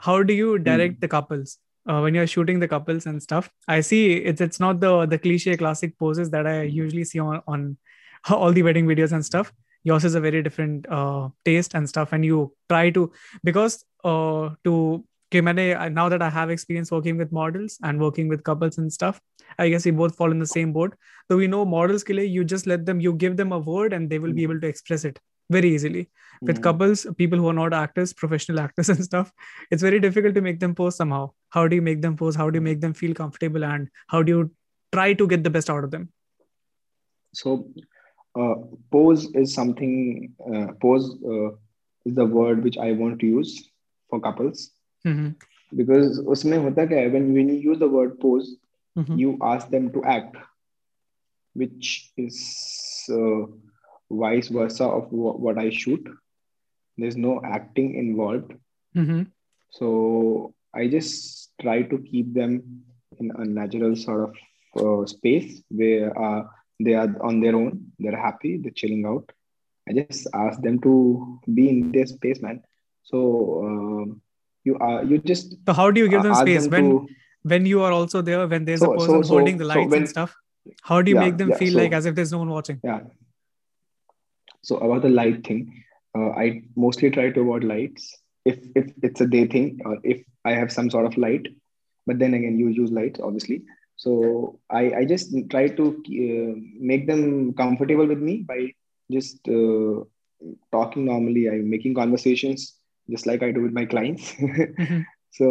how 0.09 0.17
do 0.32 0.34
you 0.41 0.51
Hmm. 0.57 0.63
direct 0.69 0.99
the 1.05 1.07
couples 1.15 1.57
uh, 1.89 1.99
when 2.05 2.13
you're 2.19 2.28
shooting 2.36 2.59
the 2.65 2.67
couples 2.76 3.07
and 3.11 3.23
stuff? 3.28 3.49
I 3.67 3.80
see 3.89 4.03
it's 4.34 4.41
it's 4.47 4.59
not 4.65 4.80
the 4.86 4.93
the 5.15 5.19
cliche 5.28 5.57
classic 5.63 5.97
poses 6.05 6.30
that 6.38 6.51
I 6.53 6.57
usually 6.84 7.05
see 7.13 7.19
on 7.28 7.41
on 7.55 7.65
all 8.39 8.51
the 8.59 8.63
wedding 8.69 8.88
videos 8.93 9.11
and 9.19 9.26
stuff. 9.32 9.51
Yours 9.89 10.05
is 10.11 10.15
a 10.15 10.21
very 10.28 10.39
different 10.45 10.88
uh, 10.99 11.30
taste 11.49 11.76
and 11.80 11.89
stuff, 11.95 12.13
and 12.17 12.26
you 12.32 12.39
try 12.76 12.86
to 12.99 13.09
because 13.49 13.76
uh, 14.13 14.49
to 14.69 14.78
okay, 15.32 15.41
Mene, 15.41 15.93
now 15.93 16.09
that 16.09 16.21
I 16.21 16.30
have 16.30 16.49
experience 16.49 16.91
working 16.91 17.17
with 17.17 17.32
models 17.32 17.78
and 17.84 17.99
working 17.99 18.28
with 18.28 18.43
couples 18.43 18.78
and 18.78 18.91
stuff, 18.91 19.19
I 19.57 19.69
guess 19.69 19.86
we 19.86 19.91
both 19.91 20.15
fall 20.15 20.32
in 20.32 20.39
the 20.39 20.45
same 20.45 20.73
boat. 20.73 20.95
So 21.30 21.38
we 21.38 21.47
know 21.47 21.65
models, 21.65 22.03
ke 22.03 22.09
you 22.09 22.43
just 22.43 22.67
let 22.67 22.86
them, 22.86 22.99
you 22.99 23.13
give 23.13 23.38
them 23.38 23.51
a 23.51 23.59
word 23.59 23.93
and 23.93 24.09
they 24.09 24.19
will 24.19 24.34
be 24.34 24.41
mm. 24.41 24.49
able 24.49 24.59
to 24.61 24.67
express 24.67 25.05
it 25.05 25.19
very 25.49 25.73
easily. 25.73 26.09
With 26.41 26.59
mm. 26.59 26.63
couples, 26.63 27.07
people 27.17 27.39
who 27.39 27.47
are 27.47 27.53
not 27.53 27.73
actors, 27.73 28.13
professional 28.13 28.59
actors 28.59 28.89
and 28.95 29.03
stuff, 29.03 29.32
it's 29.71 29.82
very 29.82 29.99
difficult 29.99 30.36
to 30.36 30.41
make 30.41 30.59
them 30.59 30.76
pose 30.76 30.95
somehow. 30.95 31.32
How 31.49 31.67
do 31.67 31.76
you 31.76 31.82
make 31.82 32.01
them 32.01 32.15
pose? 32.15 32.36
How 32.36 32.49
do 32.49 32.57
you 32.57 32.61
make 32.61 32.82
them 32.82 32.93
feel 32.93 33.13
comfortable? 33.13 33.63
And 33.63 33.89
how 34.07 34.21
do 34.21 34.32
you 34.32 34.51
try 34.93 35.13
to 35.13 35.28
get 35.28 35.43
the 35.43 35.49
best 35.49 35.69
out 35.69 35.84
of 35.84 35.91
them? 35.91 36.09
So, 37.34 37.69
uh, 38.39 38.55
pose 38.91 39.26
is 39.34 39.53
something, 39.53 40.34
uh, 40.53 40.67
pose 40.82 41.17
uh, 41.26 41.49
is 42.05 42.15
the 42.15 42.26
word 42.26 42.63
which 42.63 42.78
I 42.78 42.91
want 42.91 43.19
to 43.19 43.26
use 43.26 43.69
for 44.09 44.19
couples 44.19 44.71
Mhm. 45.07 45.35
because 45.76 46.18
उसमें 46.35 46.57
होता 46.59 46.85
क्या 46.87 46.99
है 46.99 47.11
when 47.12 47.33
when 47.35 47.49
you 47.53 47.59
use 47.72 47.78
the 47.78 47.89
word 47.97 48.18
pose, 48.20 48.57
Mhm. 48.97 49.24
you 49.24 49.37
ask 49.53 49.68
them 49.70 49.91
to 49.97 50.05
act, 50.05 50.37
which 51.55 52.11
is 52.16 52.39
uh, 53.11 53.47
vice 54.11 54.49
versa 54.49 54.85
of 54.85 55.05
wh- 55.11 55.39
what 55.41 55.59
I 55.59 55.70
shoot. 55.70 56.07
There's 56.99 57.16
no 57.16 57.41
acting 57.45 57.95
involved, 57.95 58.53
Mhm. 58.95 59.26
so 59.70 60.53
I 60.74 60.89
just 60.89 61.53
try 61.62 61.83
to 61.83 61.99
keep 61.99 62.33
them 62.35 62.62
in 63.18 63.31
a 63.37 63.45
natural 63.45 63.97
sort 63.97 64.31
of 64.31 64.35
uh, 64.83 65.07
space 65.07 65.62
where 65.70 66.11
uh, 66.18 66.43
they 66.81 66.95
are 66.95 67.14
on 67.22 67.41
their 67.41 67.57
own, 67.57 67.93
they're 67.99 68.16
happy, 68.20 68.57
they're 68.59 68.72
chilling 68.83 69.05
out. 69.07 69.31
I 69.89 69.93
just 69.95 70.20
ask 70.35 70.61
them 70.62 70.78
to 70.81 71.39
be 71.53 71.68
in 71.68 71.81
their 71.85 72.07
space, 72.07 72.41
man. 72.41 72.61
So 73.03 73.18
um 73.64 74.20
you 74.66 74.78
are 74.88 75.03
you 75.11 75.18
just 75.32 75.55
So 75.70 75.74
how 75.80 75.91
do 75.91 76.01
you 76.01 76.09
give 76.13 76.24
them 76.24 76.34
ask 76.38 76.41
space 76.47 76.68
when 76.76 76.89
to- 76.91 77.07
when 77.53 77.66
you 77.72 77.82
are 77.88 77.91
also 77.99 78.22
there? 78.30 78.47
When 78.53 78.66
there's 78.66 78.82
a 78.82 78.86
So- 78.86 78.91
so- 78.93 79.05
person 79.05 79.24
so- 79.24 79.34
holding 79.38 79.57
the 79.63 79.66
so 79.66 79.74
lights 79.74 79.91
when- 79.91 80.01
and 80.01 80.09
stuff, 80.16 80.36
how 80.91 81.01
do 81.01 81.11
you 81.13 81.18
Yeah, 81.18 81.26
make 81.26 81.38
them 81.43 81.49
yeah, 81.53 81.59
feel 81.63 81.74
so- 81.74 81.80
like 81.84 81.93
as 81.99 82.05
if 82.11 82.16
there's 82.20 82.32
no 82.36 82.39
one 82.43 82.49
watching? 82.57 82.80
yeah. 82.84 83.01
So 84.70 84.78
about 84.78 85.03
the 85.03 85.09
light 85.09 85.45
thing, 85.47 85.59
uh, 86.18 86.30
I 86.43 86.45
mostly 86.76 87.11
try 87.18 87.30
to 87.32 87.41
avoid 87.41 87.63
lights 87.74 88.07
if 88.53 88.57
if 88.82 88.88
it's 89.09 89.22
a 89.26 89.28
day 89.36 89.45
thing 89.55 89.68
or 89.86 89.97
if 90.16 90.24
I 90.43 90.53
have 90.59 90.72
some 90.78 90.89
sort 90.95 91.05
of 91.11 91.18
light. 91.26 91.47
But 92.07 92.20
then 92.20 92.34
again, 92.39 92.57
you 92.63 92.70
use 92.70 92.91
lights 92.91 93.20
obviously. 93.28 93.59
So 94.05 94.16
I 94.80 94.84
I 95.01 95.05
just 95.11 95.36
try 95.53 95.68
to 95.80 95.86
uh, 96.24 96.49
make 96.91 97.05
them 97.11 97.22
comfortable 97.61 98.07
with 98.13 98.20
me 98.30 98.36
by 98.53 98.59
just 99.18 99.47
uh, 99.59 100.03
talking 100.76 101.05
normally. 101.11 101.43
I'm 101.53 101.70
making 101.76 101.93
conversations 102.01 102.66
just 103.11 103.26
like 103.26 103.43
I 103.43 103.51
do 103.53 103.62
with 103.62 103.72
my 103.72 103.85
clients. 103.87 104.35
Mhm. 104.78 105.05
so 105.39 105.47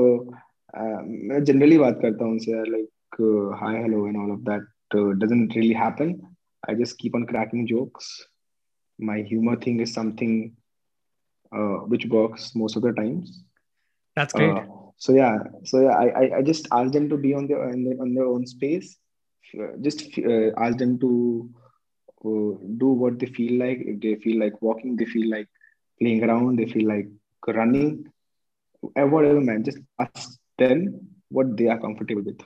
uh, 0.77 1.01
मैं 1.29 1.43
generally 1.49 1.77
बात 1.79 1.99
करता 2.01 2.25
हूँ 2.25 2.33
उनसे 2.33 2.63
like 2.75 3.19
uh, 3.27 3.55
hi 3.61 3.73
hello 3.83 4.05
and 4.07 4.17
all 4.23 4.31
of 4.37 4.43
that 4.49 4.67
uh, 4.99 5.13
doesn't 5.23 5.55
really 5.55 5.73
happen. 5.73 6.15
I 6.69 6.75
just 6.83 6.97
keep 6.99 7.15
on 7.15 7.25
cracking 7.25 7.67
jokes. 7.67 8.09
My 8.99 9.21
humor 9.21 9.55
thing 9.55 9.79
is 9.79 9.93
something 9.93 10.35
uh, 11.55 11.77
which 11.93 12.05
works 12.05 12.55
most 12.55 12.75
of 12.75 12.83
the 12.83 12.91
times. 12.93 13.43
That's 14.15 14.33
great. 14.33 14.57
Uh, 14.57 14.63
so 14.97 15.13
yeah, 15.13 15.37
so 15.63 15.81
yeah, 15.81 15.95
I, 15.97 16.07
I, 16.21 16.37
I 16.37 16.41
just 16.41 16.67
ask 16.71 16.91
them 16.91 17.09
to 17.09 17.17
be 17.17 17.33
on 17.33 17.47
their 17.47 17.61
on 17.63 17.83
their, 17.83 18.01
on 18.01 18.13
their 18.13 18.25
own 18.25 18.45
space. 18.45 18.97
Uh, 19.59 19.71
Just 19.81 20.17
uh, 20.19 20.51
ask 20.57 20.77
them 20.77 20.99
to 20.99 21.49
uh, 22.25 22.51
do 22.77 22.87
what 22.87 23.19
they 23.19 23.27
feel 23.27 23.59
like. 23.59 23.79
If 23.81 24.01
they 24.01 24.15
feel 24.15 24.39
like 24.39 24.61
walking, 24.61 24.95
they 24.95 25.05
feel 25.05 25.29
like 25.29 25.47
playing 25.99 26.23
around, 26.23 26.59
they 26.59 26.65
feel 26.65 26.87
like 26.87 27.07
running, 27.47 28.05
uh, 28.99 29.07
whatever, 29.07 29.41
man. 29.41 29.63
Just 29.63 29.79
ask 29.99 30.39
them 30.57 30.91
what 31.29 31.57
they 31.57 31.67
are 31.67 31.79
comfortable 31.79 32.23
with. 32.29 32.41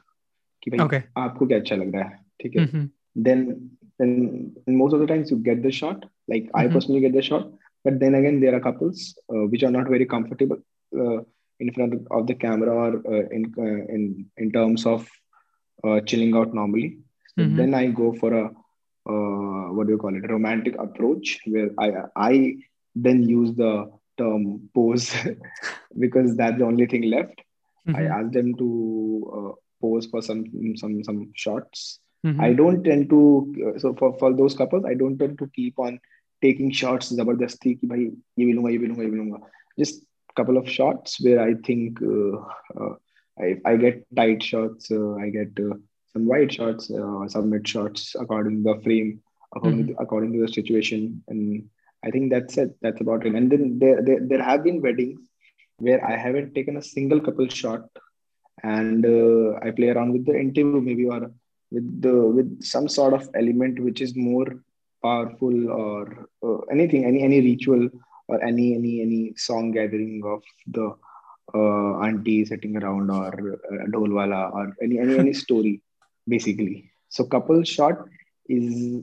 कि 0.64 0.72
भाई 0.72 0.84
Okay. 0.84 1.04
आपको 1.18 1.46
क्या 1.48 1.58
अच्छा 1.60 1.76
लग 1.76 1.94
रहा 1.96 2.04
है 2.10 2.18
ठीक 2.42 2.56
है 2.56 2.64
Mhm. 2.64 2.90
then 3.28 3.42
then 4.02 4.72
most 4.80 4.94
of 4.96 5.02
the 5.02 5.08
times 5.12 5.32
you 5.32 5.38
get 5.48 5.62
the 5.66 5.72
shot 5.80 6.06
like 6.34 6.46
i 6.62 6.64
Mhm. 6.66 6.74
personally 6.76 7.02
get 7.06 7.14
the 7.18 7.24
shot 7.28 7.44
but 7.88 8.00
then 8.04 8.16
again 8.20 8.40
there 8.44 8.54
are 8.58 8.62
couples 8.68 9.02
uh, 9.34 9.44
which 9.54 9.64
are 9.68 9.72
not 9.76 9.90
very 9.94 10.06
comfortable 10.14 10.60
uh, 11.02 11.20
in 11.66 11.72
front 11.78 11.94
of 12.20 12.28
the 12.30 12.36
camera 12.46 12.74
or 12.86 12.92
uh, 13.14 13.24
in 13.38 13.44
uh, 13.66 13.82
in 13.98 14.04
in 14.46 14.52
terms 14.58 14.86
of 14.94 15.06
uh, 15.86 16.00
chilling 16.12 16.34
out 16.42 16.54
normally 16.62 16.90
so 17.34 17.44
Mhm. 17.44 17.58
then 17.62 17.74
i 17.82 17.86
go 18.02 18.08
for 18.22 18.32
a 18.42 18.46
uh, 19.12 19.66
what 19.76 19.88
do 19.88 19.94
you 19.96 20.02
call 20.06 20.16
it 20.22 20.30
romantic 20.36 20.76
approach 20.88 21.36
where 21.56 21.70
i 21.88 21.90
i 22.32 22.34
then 23.08 23.24
use 23.38 23.52
the 23.64 23.74
term 24.18 24.70
pose 24.74 25.12
because 26.00 26.36
that's 26.38 26.58
the 26.60 26.66
only 26.66 26.86
thing 26.86 27.04
left 27.16 27.42
I 27.94 28.04
Mhm. 28.04 28.12
asked 28.18 28.34
them 28.34 28.54
to 28.56 28.68
uh, 29.38 29.52
pose 29.82 30.06
for 30.08 30.22
some 30.22 30.44
some 30.82 31.04
some 31.04 31.20
shots 31.34 32.00
Mhm. 32.26 32.40
I 32.40 32.54
don't 32.54 32.84
tend 32.84 33.10
to 33.10 33.22
uh, 33.68 33.78
so 33.80 33.94
for 34.00 34.14
for 34.20 34.34
those 34.34 34.56
couples 34.56 34.86
I 34.86 34.94
don't 34.96 35.18
tend 35.18 35.38
to 35.40 35.48
keep 35.56 35.80
on 35.88 36.00
taking 36.42 36.72
shots 36.82 37.12
जबरदस्ती 37.20 37.74
कि 37.82 37.88
भाई 37.88 38.04
ये 38.40 38.46
भी 38.46 38.54
लूंगा 38.54 38.70
ये 38.70 38.78
भी 38.78 38.88
लूंगा 38.88 39.04
ये 39.04 39.10
भी 39.10 39.18
लूंगा 39.18 39.40
just 39.82 40.04
couple 40.40 40.58
of 40.58 40.68
shots 40.76 41.20
where 41.26 41.40
I 41.42 41.54
think 41.68 42.00
uh, 42.02 42.38
uh, 42.80 42.94
I 43.46 43.50
I 43.72 43.76
get 43.84 44.00
tight 44.20 44.44
shots 44.52 44.92
uh, 44.98 45.14
I 45.26 45.30
get 45.36 45.60
uh, 45.66 45.76
some 46.14 46.26
wide 46.32 46.54
shots 46.58 46.90
uh, 47.02 47.28
some 47.36 47.50
mid 47.54 47.68
shots 47.74 48.08
according 48.24 48.58
to 48.58 48.64
the 48.70 48.76
frame 48.88 49.12
according 49.56 49.88
to, 49.88 49.96
according 50.06 50.34
to 50.34 50.40
the 50.46 50.52
situation 50.58 51.06
and 51.28 51.64
I 52.05 52.11
think 52.11 52.31
that's 52.31 52.57
it. 52.57 52.77
That's 52.81 53.01
about 53.01 53.27
it. 53.27 53.35
And 53.35 53.51
then 53.51 53.79
there 53.79 54.03
there, 54.03 54.21
there 54.21 54.43
have 54.43 54.65
been 54.65 54.81
weddings 54.81 55.21
where 55.79 56.05
I 56.05 56.17
haven't 56.17 56.55
taken 56.55 56.77
a 56.77 56.83
single 56.83 57.21
couple 57.21 57.49
shot. 57.49 57.89
And 58.63 59.07
uh, 59.07 59.59
I 59.63 59.71
play 59.71 59.89
around 59.89 60.13
with 60.13 60.27
the 60.27 60.39
interview 60.39 60.81
maybe 60.81 61.07
or 61.07 61.31
with 61.71 62.03
the 62.03 62.15
with 62.37 62.63
some 62.63 62.89
sort 62.89 63.15
of 63.15 63.29
element 63.35 63.79
which 63.81 64.01
is 64.01 64.17
more 64.17 64.47
powerful 65.03 65.71
or 65.71 66.29
uh, 66.43 66.59
anything 66.73 67.05
any 67.05 67.23
any 67.23 67.41
ritual 67.41 67.89
or 68.27 68.43
any 68.43 68.75
any 68.75 69.01
any 69.01 69.35
song 69.37 69.71
gathering 69.71 70.23
of 70.25 70.43
the 70.67 70.93
uh, 71.55 71.93
auntie 72.05 72.45
sitting 72.45 72.77
around 72.77 73.11
or 73.11 73.29
uh, 73.29 73.87
dolwala 73.93 74.53
or 74.53 74.77
any 74.83 74.99
any 74.99 75.19
any 75.19 75.33
story 75.45 75.81
basically. 76.27 76.91
So 77.11 77.25
couple 77.25 77.63
shot 77.63 78.05
is 78.49 79.03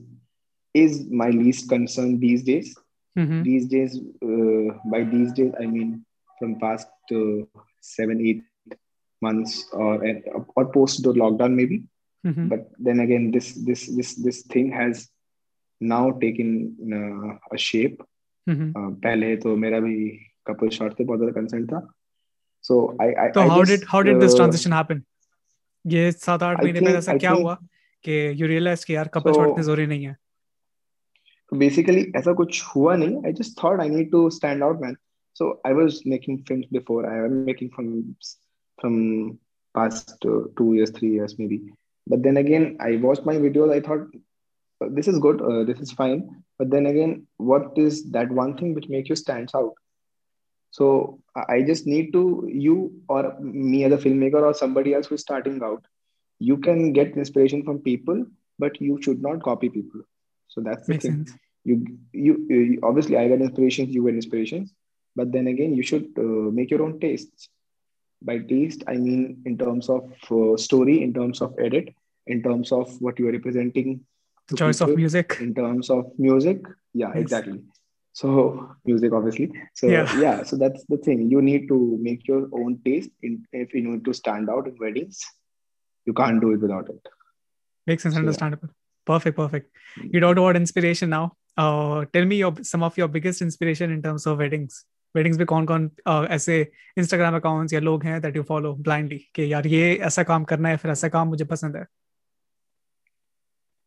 is 0.74 1.06
my 1.10 1.30
least 1.30 1.70
concern 1.70 2.20
these 2.20 2.44
days 2.44 2.76
Mhm. 3.22 3.44
these 3.48 3.66
days 3.74 3.94
uh, 4.30 4.68
by 4.94 5.00
these 5.12 5.30
days 5.40 5.52
i 5.64 5.66
mean 5.74 5.92
from 6.40 6.56
past 6.64 6.90
uh, 7.20 7.44
seven 7.90 8.22
eight 8.30 8.42
months 9.22 9.54
or 9.84 9.94
or 10.56 10.64
post 10.78 11.04
the 11.06 11.14
lockdown 11.22 11.54
maybe 11.60 11.78
Mhm. 12.30 12.48
but 12.54 12.66
then 12.88 13.00
again 13.06 13.30
this 13.36 13.48
this 13.70 13.84
this 14.00 14.10
this 14.26 14.42
thing 14.56 14.72
has 14.80 15.04
now 15.82 16.04
taken 16.24 16.50
uh, 16.98 17.32
a 17.58 17.62
shape 17.68 18.02
Mhm. 18.54 18.68
uh, 18.80 18.90
पहले 19.06 19.36
तो 19.46 19.56
मेरा 19.66 19.80
भी 19.86 19.96
couple 20.50 20.74
shot 20.80 20.98
थे 21.00 21.04
बहुत 21.12 21.20
ज़्यादा 21.20 21.36
consent 21.40 21.72
था 21.74 21.82
so 22.70 22.82
I 23.06 23.10
I 23.26 23.30
तो 23.38 23.48
did 23.72 23.88
how 23.94 24.02
did 24.10 24.22
this 24.26 24.36
uh, 24.36 24.40
transition 24.42 24.76
happen? 24.80 25.02
ये 25.96 26.12
सात 26.12 26.44
आठ 26.44 26.64
महीने 26.64 26.80
पहले 26.82 26.98
ऐसा 26.98 27.18
क्या 27.24 27.32
हुआ 27.40 27.54
कि 28.08 28.14
you 28.42 28.48
realized 28.54 28.86
कि 28.92 28.96
यार 28.96 29.10
So- 29.16 29.22
shot 29.34 29.50
इतने 29.50 29.64
ज़रूरी 29.64 29.88
नहीं 29.88 30.06
है 30.06 30.16
So 31.51 31.59
basically 31.59 32.13
ऐसा 32.17 32.33
कुछ 32.41 32.63
हुआ 32.75 32.97
नहीं 32.97 33.27
I 33.27 33.33
just 33.33 33.59
thought 33.61 33.81
I 33.81 33.89
need 33.89 34.11
to 34.13 34.31
stand 34.31 34.63
out 34.63 34.81
man 34.81 34.97
so 35.35 35.61
I 35.65 35.73
was 35.73 36.05
making 36.07 36.45
films 36.49 36.67
before 36.77 37.01
I 37.11 37.17
am 37.27 37.45
making 37.45 37.71
films 37.77 38.37
from 38.81 39.39
past 39.75 40.25
uh, 40.25 40.43
two 40.57 40.75
years 40.75 40.91
three 40.91 41.13
years 41.13 41.39
maybe 41.39 41.61
but 42.07 42.23
then 42.23 42.37
again 42.37 42.77
I 42.81 42.97
watched 42.97 43.27
my 43.31 43.37
videos 43.37 43.73
I 43.73 43.81
thought 43.81 44.07
uh, 44.81 44.89
this 44.91 45.09
is 45.09 45.19
good 45.19 45.43
uh, 45.43 45.65
this 45.65 45.81
is 45.81 45.93
fine 45.93 46.23
but 46.59 46.71
then 46.71 46.87
again 46.87 47.27
what 47.37 47.77
is 47.77 48.05
that 48.17 48.31
one 48.31 48.57
thing 48.57 48.75
which 48.75 48.89
makes 48.89 49.09
you 49.09 49.17
stands 49.17 49.55
out 49.55 49.75
so 50.79 50.91
I 51.37 51.47
I 51.57 51.63
just 51.71 51.87
need 51.95 52.13
to 52.19 52.23
you 52.67 52.77
or 53.17 53.23
me 53.41 53.85
as 53.89 53.97
a 53.97 54.03
filmmaker 54.05 54.43
or 54.51 54.55
somebody 54.63 54.95
else 54.99 55.11
who 55.11 55.19
is 55.21 55.27
starting 55.27 55.59
out 55.71 55.91
you 56.51 56.57
can 56.69 56.87
get 57.01 57.21
inspiration 57.25 57.65
from 57.69 57.85
people 57.91 58.25
but 58.65 58.81
you 58.89 59.01
should 59.07 59.23
not 59.29 59.43
copy 59.51 59.69
people 59.77 60.03
so 60.48 60.62
that's 60.62 60.86
the 60.88 60.94
makes 60.94 61.06
thing. 61.06 61.26
sense. 61.26 61.34
You, 61.64 61.76
you 62.14 62.34
you 62.50 62.80
obviously 62.84 63.18
i 63.18 63.28
get 63.28 63.42
inspirations 63.42 63.90
you 63.96 64.06
get 64.06 64.16
inspirations 64.16 64.74
but 65.16 65.32
then 65.32 65.48
again 65.48 65.74
you 65.74 65.84
should 65.84 66.08
uh, 66.18 66.50
make 66.60 66.70
your 66.72 66.84
own 66.84 67.00
tastes. 67.00 67.50
By 68.22 68.40
taste 68.40 68.84
i 68.88 68.96
mean 69.06 69.42
in 69.46 69.58
terms 69.58 69.90
of 69.96 70.04
uh, 70.32 70.58
story 70.58 71.02
in 71.06 71.14
terms 71.14 71.42
of 71.42 71.56
edit 71.60 71.90
in 72.28 72.42
terms 72.42 72.72
of 72.72 72.90
what 73.02 73.20
you 73.20 73.28
are 73.28 73.32
representing 73.32 73.90
choice 74.56 74.82
of 74.82 74.96
music. 74.96 75.38
in 75.42 75.54
terms 75.54 75.90
of 75.90 76.06
music. 76.18 76.60
Yeah 76.94 77.12
Yes. 77.14 77.22
exactly. 77.24 77.60
So 78.14 78.30
music 78.86 79.12
obviously. 79.12 79.52
So 79.74 79.88
Yeah. 79.88 80.20
yeah. 80.20 80.44
so 80.44 80.56
that's 80.56 80.86
the 80.86 80.98
thing. 80.98 81.30
You 81.30 81.42
need 81.42 81.68
to 81.68 81.98
make 82.08 82.28
your 82.28 82.44
own 82.60 82.80
taste 82.86 83.10
in, 83.22 83.46
if 83.52 83.74
you 83.74 83.82
need 83.88 84.06
to 84.06 84.14
stand 84.14 84.50
out 84.50 84.68
in 84.68 84.76
weddings 84.80 85.20
you 86.06 86.14
can't 86.14 86.40
do 86.40 86.52
it 86.52 86.62
without 86.62 86.88
it. 86.90 87.02
Makes 87.88 88.04
sense. 88.04 88.16
So, 88.16 88.22
yeah 88.22 88.58
understandable 89.05 89.33
perfect 89.33 89.37
perfect 89.37 89.71
you 90.15 90.21
talked 90.21 90.39
about 90.39 90.57
inspiration 90.57 91.09
now 91.09 91.33
uh 91.57 92.05
tell 92.13 92.25
me 92.25 92.37
your 92.37 92.55
some 92.63 92.83
of 92.83 92.99
your 92.99 93.09
biggest 93.09 93.43
inspiration 93.43 93.91
in 93.91 94.03
terms 94.03 94.27
of 94.27 94.39
weddings 94.39 94.85
weddings 95.15 95.39
में 95.39 95.47
कौन 95.47 95.67
कौन 95.67 95.91
uh, 96.09 96.31
ऐसे 96.31 96.73
Instagram 96.99 97.37
accounts 97.37 97.73
या 97.73 97.81
लोग 97.81 98.05
हैं 98.05 98.21
that 98.21 98.37
you 98.37 98.43
follow 98.43 98.75
blindly 98.75 99.19
कि 99.35 99.53
यार 99.53 99.67
ये 99.67 99.95
ऐसा 99.97 100.23
काम 100.23 100.45
करना 100.45 100.69
है 100.69 100.77
फिर 100.77 100.91
ऐसा 100.91 101.09
काम 101.09 101.29
मुझे 101.29 101.45
पसंद 101.45 101.77
है 101.77 101.87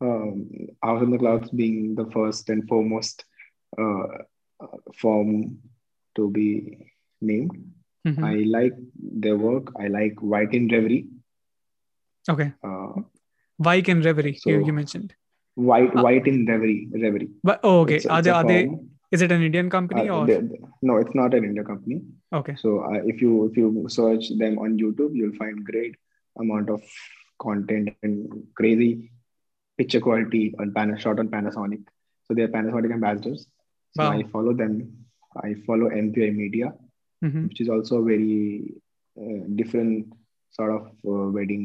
um, 0.02 0.50
House 0.84 1.04
in 1.04 1.12
the 1.12 1.18
Clouds 1.18 1.50
being 1.50 1.96
the 1.96 2.06
first 2.12 2.50
and 2.50 2.68
foremost 2.68 3.26
uh, 3.80 4.04
uh, 4.60 4.78
form 5.02 5.58
to 6.16 6.30
be 6.30 6.78
named. 7.22 7.74
Mhm. 8.08 8.24
I 8.24 8.36
like 8.60 8.74
their 8.98 9.38
work. 9.38 9.72
I 9.80 9.88
like 9.88 10.14
White 10.20 10.54
in 10.54 10.68
Reverie. 10.68 11.08
okay 12.32 12.54
Uh, 12.64 13.02
Vike 13.59 13.89
and 13.89 14.05
Reverie 14.05 14.33
you, 14.33 14.39
So- 14.45 14.51
you 14.69 14.73
mentioned 14.73 15.15
White 15.69 15.95
Uh, 15.97 16.03
White 16.03 16.27
in 16.29 16.47
Reverie. 16.47 16.89
Reverie. 17.05 17.31
but 17.43 17.61
oh, 17.65 17.81
okay 17.81 17.97
It's, 17.97 18.07
are 18.07 18.19
it's 18.21 18.27
they 18.27 18.31
are 18.39 18.45
they 18.45 18.61
is 19.11 19.23
it 19.23 19.33
an 19.33 19.43
Indian 19.43 19.69
company 19.75 20.09
Uh, 20.09 20.17
or 20.17 20.27
they- 20.27 20.61
no, 20.83 20.97
it's 21.03 21.15
not 21.21 21.35
an 21.35 21.45
India 21.51 21.65
company. 21.71 22.03
okay 22.41 22.55
So 22.63 22.81
uh, 22.89 23.01
if 23.13 23.21
you 23.23 23.33
if 23.51 23.57
you 23.61 23.69
search 23.89 24.29
them 24.43 24.59
on 24.65 24.77
YouTube, 24.83 25.15
you'll 25.21 25.39
find 25.43 25.65
great 25.71 25.95
amount 26.43 26.69
of 26.75 26.83
content 27.47 27.89
and 28.03 28.45
crazy 28.61 28.91
picture 29.79 30.01
quality 30.07 30.43
on 30.61 30.73
Pan- 30.77 30.97
shot 31.05 31.19
on 31.23 31.29
Panasonic. 31.35 31.83
So 32.27 32.35
they 32.35 32.43
are 32.47 32.53
Panasonic 32.57 32.93
ambassadors. 32.99 33.43
So 33.97 34.03
Wow. 34.05 34.13
I 34.19 34.23
follow 34.35 34.53
them. 34.63 34.73
I 35.49 35.55
follow 35.67 35.89
MPI 36.05 36.31
Media, 36.43 36.69
Mhm. 37.25 37.43
which 37.49 37.61
is 37.65 37.69
also 37.75 37.99
a 38.03 38.07
very 38.13 38.75
uh, 39.23 39.43
different 39.61 40.13
sort 40.57 40.71
of 40.77 40.83
uh, 41.13 41.27
wedding 41.37 41.65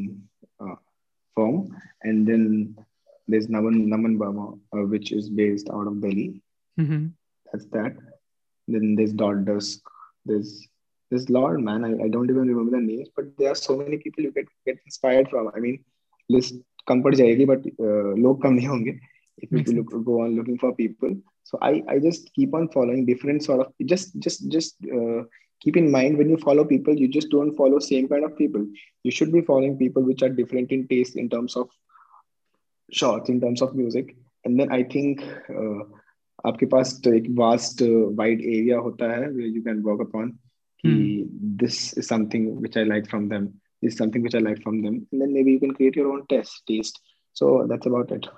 firm. 1.35 1.75
And 2.01 2.27
then 2.27 2.75
there's 3.27 3.47
Naman 3.47 3.87
Naman 3.87 4.17
Burma, 4.17 4.53
uh, 4.73 4.85
which 4.85 5.11
is 5.11 5.29
based 5.29 5.69
out 5.69 5.87
of 5.87 6.01
Delhi. 6.01 6.41
Mhm. 6.79 7.11
That's 7.51 7.65
that. 7.77 7.95
Then 8.67 8.95
there's 8.95 9.13
Dot 9.13 9.45
Dusk. 9.45 9.81
There's 10.25 10.67
there's 11.09 11.29
lot, 11.29 11.59
man. 11.59 11.83
I, 11.83 12.05
I 12.05 12.07
don't 12.07 12.29
even 12.29 12.47
remember 12.47 12.71
the 12.77 12.81
names, 12.81 13.09
but 13.15 13.35
there 13.37 13.51
are 13.51 13.55
so 13.55 13.77
many 13.77 13.97
people 13.97 14.23
you 14.23 14.31
get 14.31 14.47
get 14.65 14.79
inspired 14.85 15.29
from. 15.29 15.51
I 15.55 15.59
mean, 15.59 15.79
list 16.29 16.59
कम 16.87 17.01
पड़ 17.03 17.13
जाएगी, 17.15 17.45
but 17.47 17.65
uh, 17.65 18.13
लोग 18.25 18.41
कम 18.43 18.53
नहीं 18.53 18.67
होंगे. 18.67 18.99
If 19.41 19.51
Makes 19.51 19.71
you 19.71 19.77
look, 19.77 20.05
go 20.05 20.21
on 20.21 20.35
looking 20.35 20.57
for 20.57 20.75
people, 20.75 21.15
so 21.43 21.57
I 21.61 21.83
I 21.87 21.99
just 22.05 22.33
keep 22.33 22.53
on 22.53 22.67
following 22.69 23.05
different 23.05 23.43
sort 23.43 23.61
of 23.65 23.73
just 23.91 24.17
just 24.19 24.49
just 24.55 24.75
uh, 24.85 25.23
keep 25.61 25.77
in 25.77 25.91
mind 25.91 26.17
when 26.17 26.29
you 26.29 26.37
follow 26.37 26.65
people, 26.65 26.95
you 26.95 27.07
just 27.07 27.29
don't 27.29 27.55
follow 27.55 27.79
same 27.79 28.07
kind 28.07 28.23
of 28.23 28.37
people. 28.37 28.65
You 29.03 29.11
should 29.11 29.31
be 29.31 29.41
following 29.41 29.77
people 29.77 30.03
which 30.03 30.23
are 30.23 30.29
different 30.29 30.71
in 30.71 30.87
taste 30.87 31.15
in 31.15 31.29
terms 31.29 31.55
of 31.55 31.69
shots, 32.91 33.29
in 33.29 33.39
terms 33.41 33.61
of 33.61 33.75
music, 33.75 34.15
and 34.45 34.59
then 34.59 34.71
I 34.71 34.83
think. 34.83 35.21
Uh, 35.49 35.83
आपके 36.45 36.65
पास 36.71 36.99
तो 37.03 37.13
एक 37.13 37.25
vast 37.37 37.81
wide 38.17 38.41
area 38.41 38.77
होता 38.79 39.11
है 39.13 39.25
where 39.31 39.47
you 39.55 39.61
can 39.63 39.81
work 39.87 40.03
upon 40.03 40.29
कि 40.83 40.91
this 41.61 41.79
is 42.01 42.07
something 42.07 42.45
which 42.65 42.77
I 42.77 42.83
like 42.83 43.09
from 43.13 43.25
them 43.33 43.47
this 43.81 43.93
is 43.93 43.97
something 43.97 44.23
which 44.27 44.37
I 44.39 44.41
like 44.45 44.61
from 44.67 44.77
them 44.85 44.99
and 45.11 45.21
then 45.21 45.33
maybe 45.33 45.55
you 45.55 45.59
can 45.63 45.73
create 45.79 45.99
your 46.01 46.07
own 46.11 46.21
test 46.33 46.61
taste 46.71 47.01
so 47.41 47.49
that's 47.71 47.89
about 47.91 48.13
it 48.17 48.29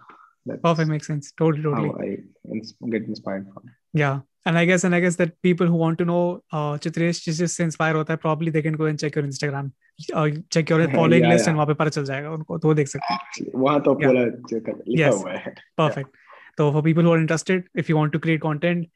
that's 0.45 0.61
perfect 0.63 0.89
makes 0.93 1.11
sense 1.11 1.31
totally 1.43 1.63
totally 1.67 1.89
how 1.89 2.07
I 2.07 2.09
ins- 2.57 2.73
get 2.95 3.03
inspired 3.03 3.47
from 3.53 3.69
Yeah. 3.93 4.21
And 4.49 4.57
I 4.59 4.61
guess 4.67 4.83
and 4.87 4.95
I 4.97 4.99
guess 5.01 5.17
that 5.17 5.33
people 5.45 5.67
who 5.71 5.79
want 5.79 5.97
to 6.01 6.05
know 6.09 6.21
uh 6.59 6.77
Chitresh 6.83 7.19
जिससे 7.25 7.63
inspire 7.63 7.95
होता 7.95 8.13
है 8.13 8.19
probably 8.21 8.53
they 8.55 8.63
can 8.67 8.77
go 8.81 8.87
and 8.91 9.01
check 9.03 9.17
your 9.19 9.23
Instagram 9.27 9.67
uh, 10.21 10.23
check 10.55 10.71
your 10.73 10.79
following 10.95 11.25
Yeah, 11.25 11.33
list 11.33 11.45
yeah. 11.45 11.51
and 11.51 11.57
वहाँ 11.59 11.65
पे 11.67 11.73
पता 11.81 11.89
चल 11.97 12.05
जाएगा 12.05 12.31
उनको 12.37 12.57
तो 12.57 12.67
वो 12.67 12.73
देख 12.79 12.87
सकते 12.93 13.13
हैं 13.13 13.51
वहां 13.55 13.79
तो 13.87 13.95
Yeah. 14.01 14.07
पूरा 14.07 14.23
लिखा 14.23 15.03
Yes. 15.03 15.21
हुआ 15.21 15.33
है 15.45 15.53
perfect 15.81 16.17
so 16.61 16.71
for 16.77 16.81
people 16.89 17.07
who 17.09 17.13
are 17.17 17.21
interested 17.25 17.69
if 17.83 17.91
you 17.93 17.97
want 18.01 18.15
to 18.17 18.23
create 18.27 18.41
content 18.47 18.89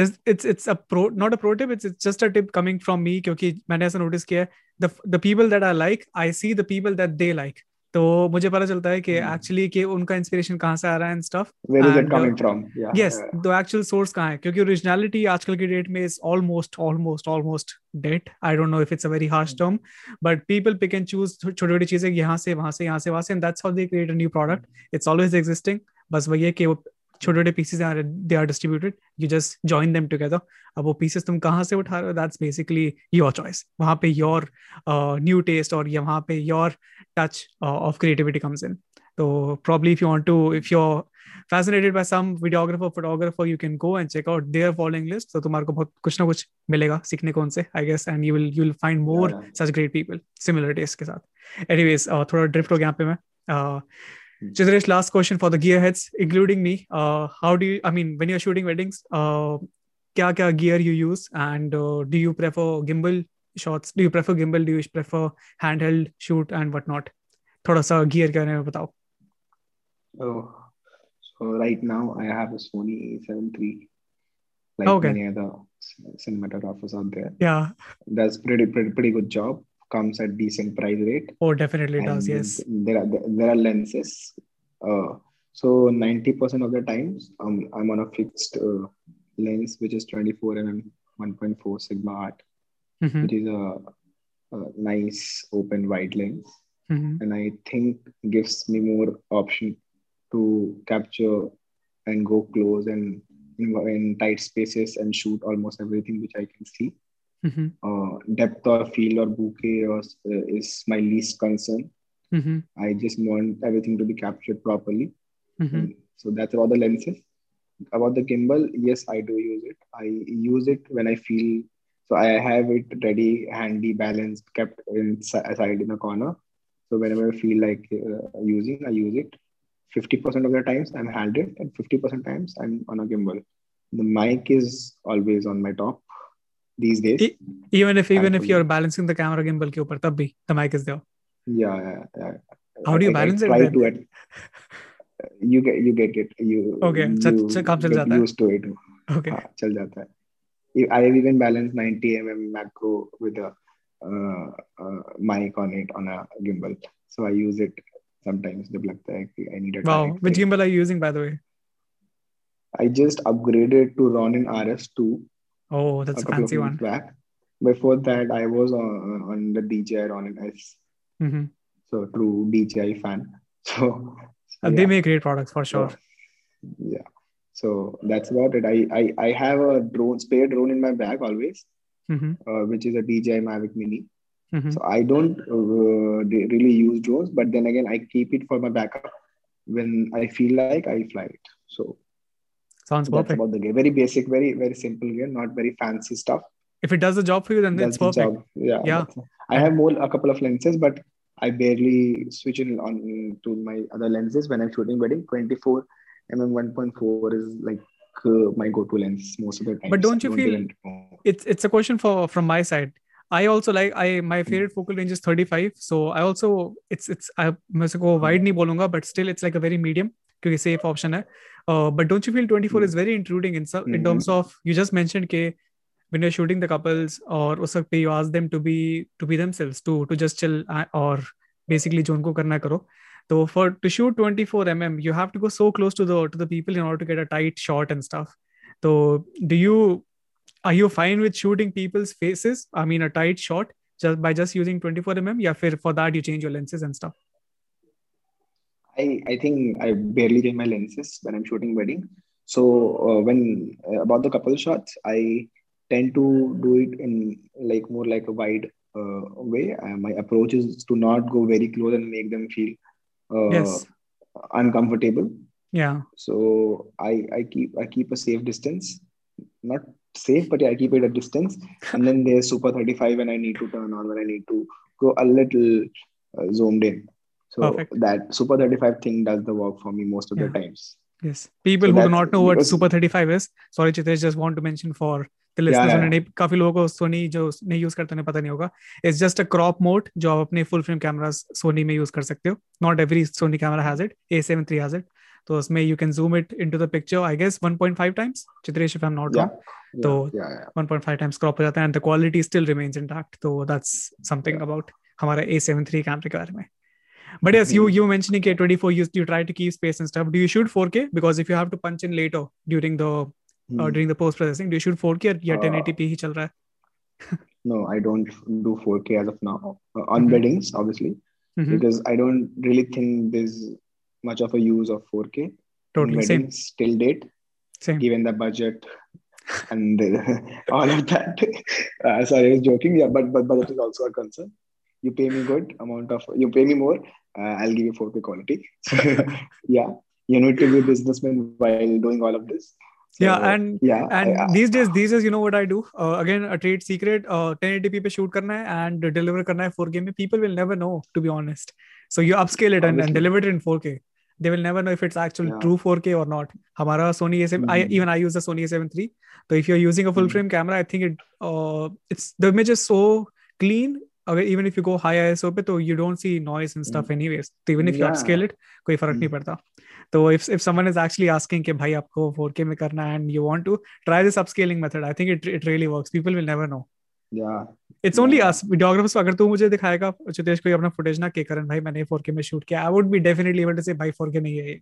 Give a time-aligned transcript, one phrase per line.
[0.00, 2.78] this it's it's a pro not a pro tip it's, it's just a tip coming
[2.88, 4.48] from me क्योंकि मैंने ऐसा notice किया है
[4.84, 8.49] the the people that I like I see the people that they like तो मुझे
[8.49, 11.49] पता चलता है कि एक्चुअली कि उनका इंस्पिरेशन कहाँ से आ रहा है and stuff
[11.71, 12.63] where is it coming from
[12.95, 14.37] yes the actual source कहाँ है?
[14.37, 18.93] क्योंकि ओरिजिनलिटी आजकल की डेट में is almost almost almost dead I don't know if
[18.93, 19.79] it's a very harsh term
[20.23, 23.21] but people pick and choose छोटी छोटी चीज़ें यहाँ से वहाँ से यहाँ से वहाँ
[23.21, 25.79] से and that's how they create a new product it's always existing
[26.11, 26.65] बस वही है कि
[27.21, 30.39] छोटे छोटे pieces uh they are distributed you just join them together
[30.77, 32.13] अब वो पीसेस तुम कहाँ से उठा रहे हो?
[32.13, 34.49] दैट्स बेसिकली योर चॉइस वहाँ पे योर
[34.89, 36.73] न्यू टेस्ट और वहाँ पे your
[37.17, 38.75] touch of creativity comes in
[39.17, 41.01] तो probably if you want to if you're
[41.51, 45.41] fascinated by some videographer photographer you can go and check out their following list तो
[45.41, 48.49] तुम्हारे को बहुत कुछ ना कुछ मिलेगा सीखने को उनसे I guess and you will
[48.53, 51.19] you will find more such great people similar taste के साथ.
[51.69, 53.17] एनी वेज uh, थोड़ा ड्रिफ्ट हो गया यहाँ पे मैं.
[53.51, 53.81] Uh,
[54.42, 56.86] Chitresh, last question for the gearheads, including me.
[56.90, 59.58] Uh, how do you, I mean, when you're shooting weddings, uh,
[60.16, 63.24] kya kya gear you use and uh, do you prefer gimbal
[63.56, 63.92] shots?
[63.92, 64.64] Do you prefer gimbal?
[64.64, 65.30] Do you prefer
[65.62, 67.10] handheld shoot and whatnot?
[67.68, 68.92] थोड़ा सा gear के बारे में बताओ.
[70.20, 70.54] Oh,
[71.28, 73.88] so right now I have a Sony A7 III,
[74.78, 75.12] like okay.
[75.12, 75.50] many other
[76.24, 77.32] cinematographers out there.
[77.40, 77.70] Yeah,
[78.20, 81.31] does pretty pretty pretty good job comes at decent price rate.
[81.41, 82.27] Oh, definitely and does.
[82.27, 82.61] Yes.
[82.67, 84.33] There are there are lenses.
[84.85, 85.15] Uh,
[85.53, 88.87] so ninety percent of the times, um, I'm on a fixed uh,
[89.37, 90.83] lens, which is twenty four mm
[91.17, 92.41] one point four sigma art,
[93.03, 93.21] mm-hmm.
[93.21, 96.47] which is a, a, nice open wide lens,
[96.91, 97.17] mm-hmm.
[97.21, 97.97] and I think
[98.31, 99.77] gives me more option
[100.31, 101.49] to capture
[102.07, 103.21] and go close and
[103.59, 106.93] in, in tight spaces and shoot almost everything which I can see.
[107.45, 107.67] Mm-hmm.
[107.83, 111.89] Uh, depth or feel or bokeh or, uh, is my least concern.
[112.33, 112.59] Mm-hmm.
[112.81, 115.11] I just want everything to be captured properly.
[115.61, 115.91] Mm-hmm.
[116.17, 117.17] So that's about the lenses.
[117.91, 119.77] About the gimbal, yes, I do use it.
[119.93, 121.63] I use it when I feel
[122.07, 122.15] so.
[122.15, 126.35] I have it ready, handy, balanced, kept inside in a corner.
[126.89, 129.35] So whenever I feel like uh, using, I use it.
[129.91, 133.43] Fifty percent of the times I'm handed, and fifty percent times I'm on a gimbal.
[133.91, 136.01] The mic is always on my top
[136.77, 137.21] these days.
[137.21, 137.37] E-
[137.71, 140.73] even if even if you're balancing the camera gimbal ke upar, tab bhi the mic
[140.73, 141.01] is there.
[141.45, 142.33] Yeah, yeah, yeah.
[142.85, 143.73] How do you I, balance I, I it?
[143.73, 144.05] Try to
[145.41, 146.33] you get you get it.
[146.39, 147.07] You okay.
[147.07, 148.21] You ch- काम चल जाता है.
[148.21, 148.65] Used to it.
[149.17, 149.31] Okay.
[149.31, 150.07] हाँ, चल जाता है.
[150.91, 153.53] I have even balanced 90 mm macro with a
[154.01, 154.45] uh,
[154.83, 156.75] uh, mic on it on a gimbal.
[157.09, 157.73] So I use it
[158.23, 158.69] sometimes.
[158.69, 159.87] जब लगता है कि I need a.
[159.89, 160.17] Wow.
[160.19, 161.39] Which gimbal are you using by the way?
[162.79, 165.21] I just upgraded to Ronin RS2
[165.73, 166.75] Oh, that's a, a fancy one.
[166.77, 167.15] Back.
[167.61, 170.75] Before that, I was on, on the DJI Ronin S.
[171.21, 171.45] Mm-hmm.
[171.89, 173.31] So true DJI fan.
[173.65, 174.17] So,
[174.61, 175.89] so they make great products for sure.
[175.89, 175.95] So,
[176.79, 177.07] yeah.
[177.53, 178.65] So that's about it.
[178.65, 181.65] I, I I have a drone, spare drone in my bag always,
[182.11, 182.33] mm-hmm.
[182.45, 184.03] uh, which is a DJI Mavic Mini.
[184.53, 184.71] Mm-hmm.
[184.71, 188.67] So I don't uh, really use drones, but then again, I keep it for my
[188.67, 189.09] backup.
[189.65, 191.45] When I feel like I fly it.
[191.67, 191.95] So
[192.86, 193.38] Sounds That's perfect.
[193.38, 193.74] about the game.
[193.74, 196.42] Very basic, very very simple game, not very fancy stuff.
[196.82, 198.36] If it does the job for you, then it's perfect.
[198.54, 198.80] Yeah.
[198.84, 199.04] Yeah.
[199.50, 201.00] I have more a couple of lenses, but
[201.40, 205.26] I barely switch in on to my other lenses when I'm shooting wedding.
[205.28, 205.86] 24
[206.34, 207.80] mm 1.4 is like
[208.24, 209.90] uh, my go-to lens most of the time.
[209.90, 210.66] But don't you don't feel
[211.24, 212.92] it's it's a question for from my side.
[213.30, 214.50] I also like I my hmm.
[214.50, 215.72] favorite focal range is 35.
[215.74, 219.54] So I also it's it's I मैं को wide नहीं बोलूँगा, but still it's like
[219.54, 220.10] a very medium
[220.42, 221.24] क्योंकि safe option है.
[221.67, 222.83] uh, but don't you feel 24 mm.
[222.83, 223.93] is very intruding in, mm-hmm.
[223.93, 225.55] in terms of you just mentioned ke
[226.09, 229.81] when you're shooting the couples or us you ask them to be to be themselves
[229.81, 231.19] to to just chill uh, or
[231.67, 232.85] basically unko karna karo.
[233.29, 236.37] So for to shoot 24 mm you have to go so close to the to
[236.37, 238.35] the people in order to get a tight shot and stuff.
[238.83, 240.05] So do you
[240.65, 242.67] are you fine with shooting people's faces?
[242.73, 246.21] I mean a tight shot just by just using 24 mm yeah for that you
[246.21, 247.13] change your lenses and stuff
[248.97, 252.07] I, I think I barely change my lenses when I'm shooting wedding.
[252.45, 252.63] So
[253.09, 255.47] uh, when uh, about the couple shots, I
[255.89, 259.75] tend to do it in like more like a wide uh, way.
[259.81, 262.75] Uh, my approach is to not go very close and make them feel
[263.33, 263.85] uh, yes.
[264.53, 265.29] uncomfortable.
[265.71, 266.01] Yeah.
[266.15, 268.99] So I I keep I keep a safe distance,
[269.63, 269.81] not
[270.15, 271.57] safe, but yeah, I keep it a distance.
[271.93, 274.67] and then there's super 35 when I need to turn on when I need to
[274.99, 275.85] go a little
[276.37, 277.07] uh, zoomed in.
[277.53, 277.99] So Perfect.
[277.99, 280.47] that Super 35 thing does the work for me most of yeah.
[280.47, 280.97] the times.
[281.23, 281.49] Yes.
[281.63, 284.61] People so who do not know what Super 35 is, sorry Chitesh, just want to
[284.61, 285.27] mention for
[285.57, 286.19] the listeners yeah, yeah.
[286.37, 288.69] काफ़ी लोगों को सोनी जो नहीं use करते उन्हें पता नहीं होगा
[289.05, 292.21] it's just a crop mode जो आप अपने फुल फ्रेम कैमरास सोनी में यूज़ कर
[292.29, 295.05] सकते हो not every Sony camera has it A7 III has it
[295.47, 299.05] तो उसमें you can zoom it into the picture I guess 1.5 times Chitresh if
[299.05, 300.15] I am not wrong तो
[300.81, 303.93] 1.5 टाइम्स क्रॉप हो जाता है and the quality still remains intact तो that's
[304.29, 304.91] something about
[305.21, 306.65] हमारे A7 III कैमरे के बारे में
[307.42, 310.30] but yes, you you mentioning K24, you you try to keep space and stuff.
[310.30, 311.08] Do you shoot 4K?
[311.12, 313.24] Because if you have to punch in later during the uh,
[313.68, 313.90] hmm.
[313.90, 316.50] during the post processing, do you shoot 4K or yeah 1080p ही चल रहा है?
[317.64, 318.30] no, I don't
[318.62, 319.80] do 4K as of now.
[319.96, 320.32] Uh, on mm-hmm.
[320.32, 321.16] weddings, obviously,
[321.58, 321.76] mm-hmm.
[321.76, 323.58] because I don't really think there's
[324.22, 325.52] much of a use of 4K.
[325.94, 326.40] Totally, in same.
[326.42, 327.24] weddings till date,
[327.80, 327.98] Same.
[327.98, 328.86] given the budget
[329.70, 331.38] and uh, all of that.
[332.04, 332.98] Uh, sorry, I was joking.
[332.98, 334.52] Yeah, but but budget is also a concern.
[335.02, 336.96] You pay me good amount of, you pay me more,
[337.38, 338.68] uh, I'll give you 4K quality.
[338.82, 338.96] So,
[339.68, 339.90] yeah,
[340.26, 342.74] you need to be a businessman while doing all of this.
[343.10, 345.64] So, yeah, and yeah, and I- I- these days these days you know what i
[345.64, 349.64] do uh, again a trade secret uh, 1080p पे shoot करना है and deliver करना
[349.68, 351.72] है 4k में people will never know to be honest
[352.16, 353.14] so you upscale it and, and Obviously.
[353.20, 353.94] deliver it in 4k
[354.46, 355.58] they will never know if it's actual Yeah.
[355.64, 356.52] true 4k or not
[356.82, 357.96] हमारा Sony A7 I Mhm.
[358.00, 359.08] even I use the Sony A7 III
[359.50, 360.36] so if you're using a full Mhm.
[360.36, 363.00] frame camera I think it uh, it's the image is so
[363.64, 363.96] clean
[364.27, 366.85] अगर even if you go high I ISO पे तो you don't see noise and
[366.85, 368.53] stuff anyways तो even if you upscale it
[368.85, 369.57] कोई फ़र्क नहीं पड़ता।
[370.13, 373.29] तो if if someone is actually asking कि भाई आपको 4K में करना है and
[373.31, 376.45] you want to try this upscaling method I think it it really works people will
[376.45, 376.85] never know
[378.05, 381.67] it's only us videographers अगर तू मुझे दिखाएगा चितेश कोई अपना फुटेज ना के करण
[381.67, 384.41] भाई मैंने 4K में शूट किया। I would be definitely able to say भाई 4K
[384.41, 384.75] नहीं है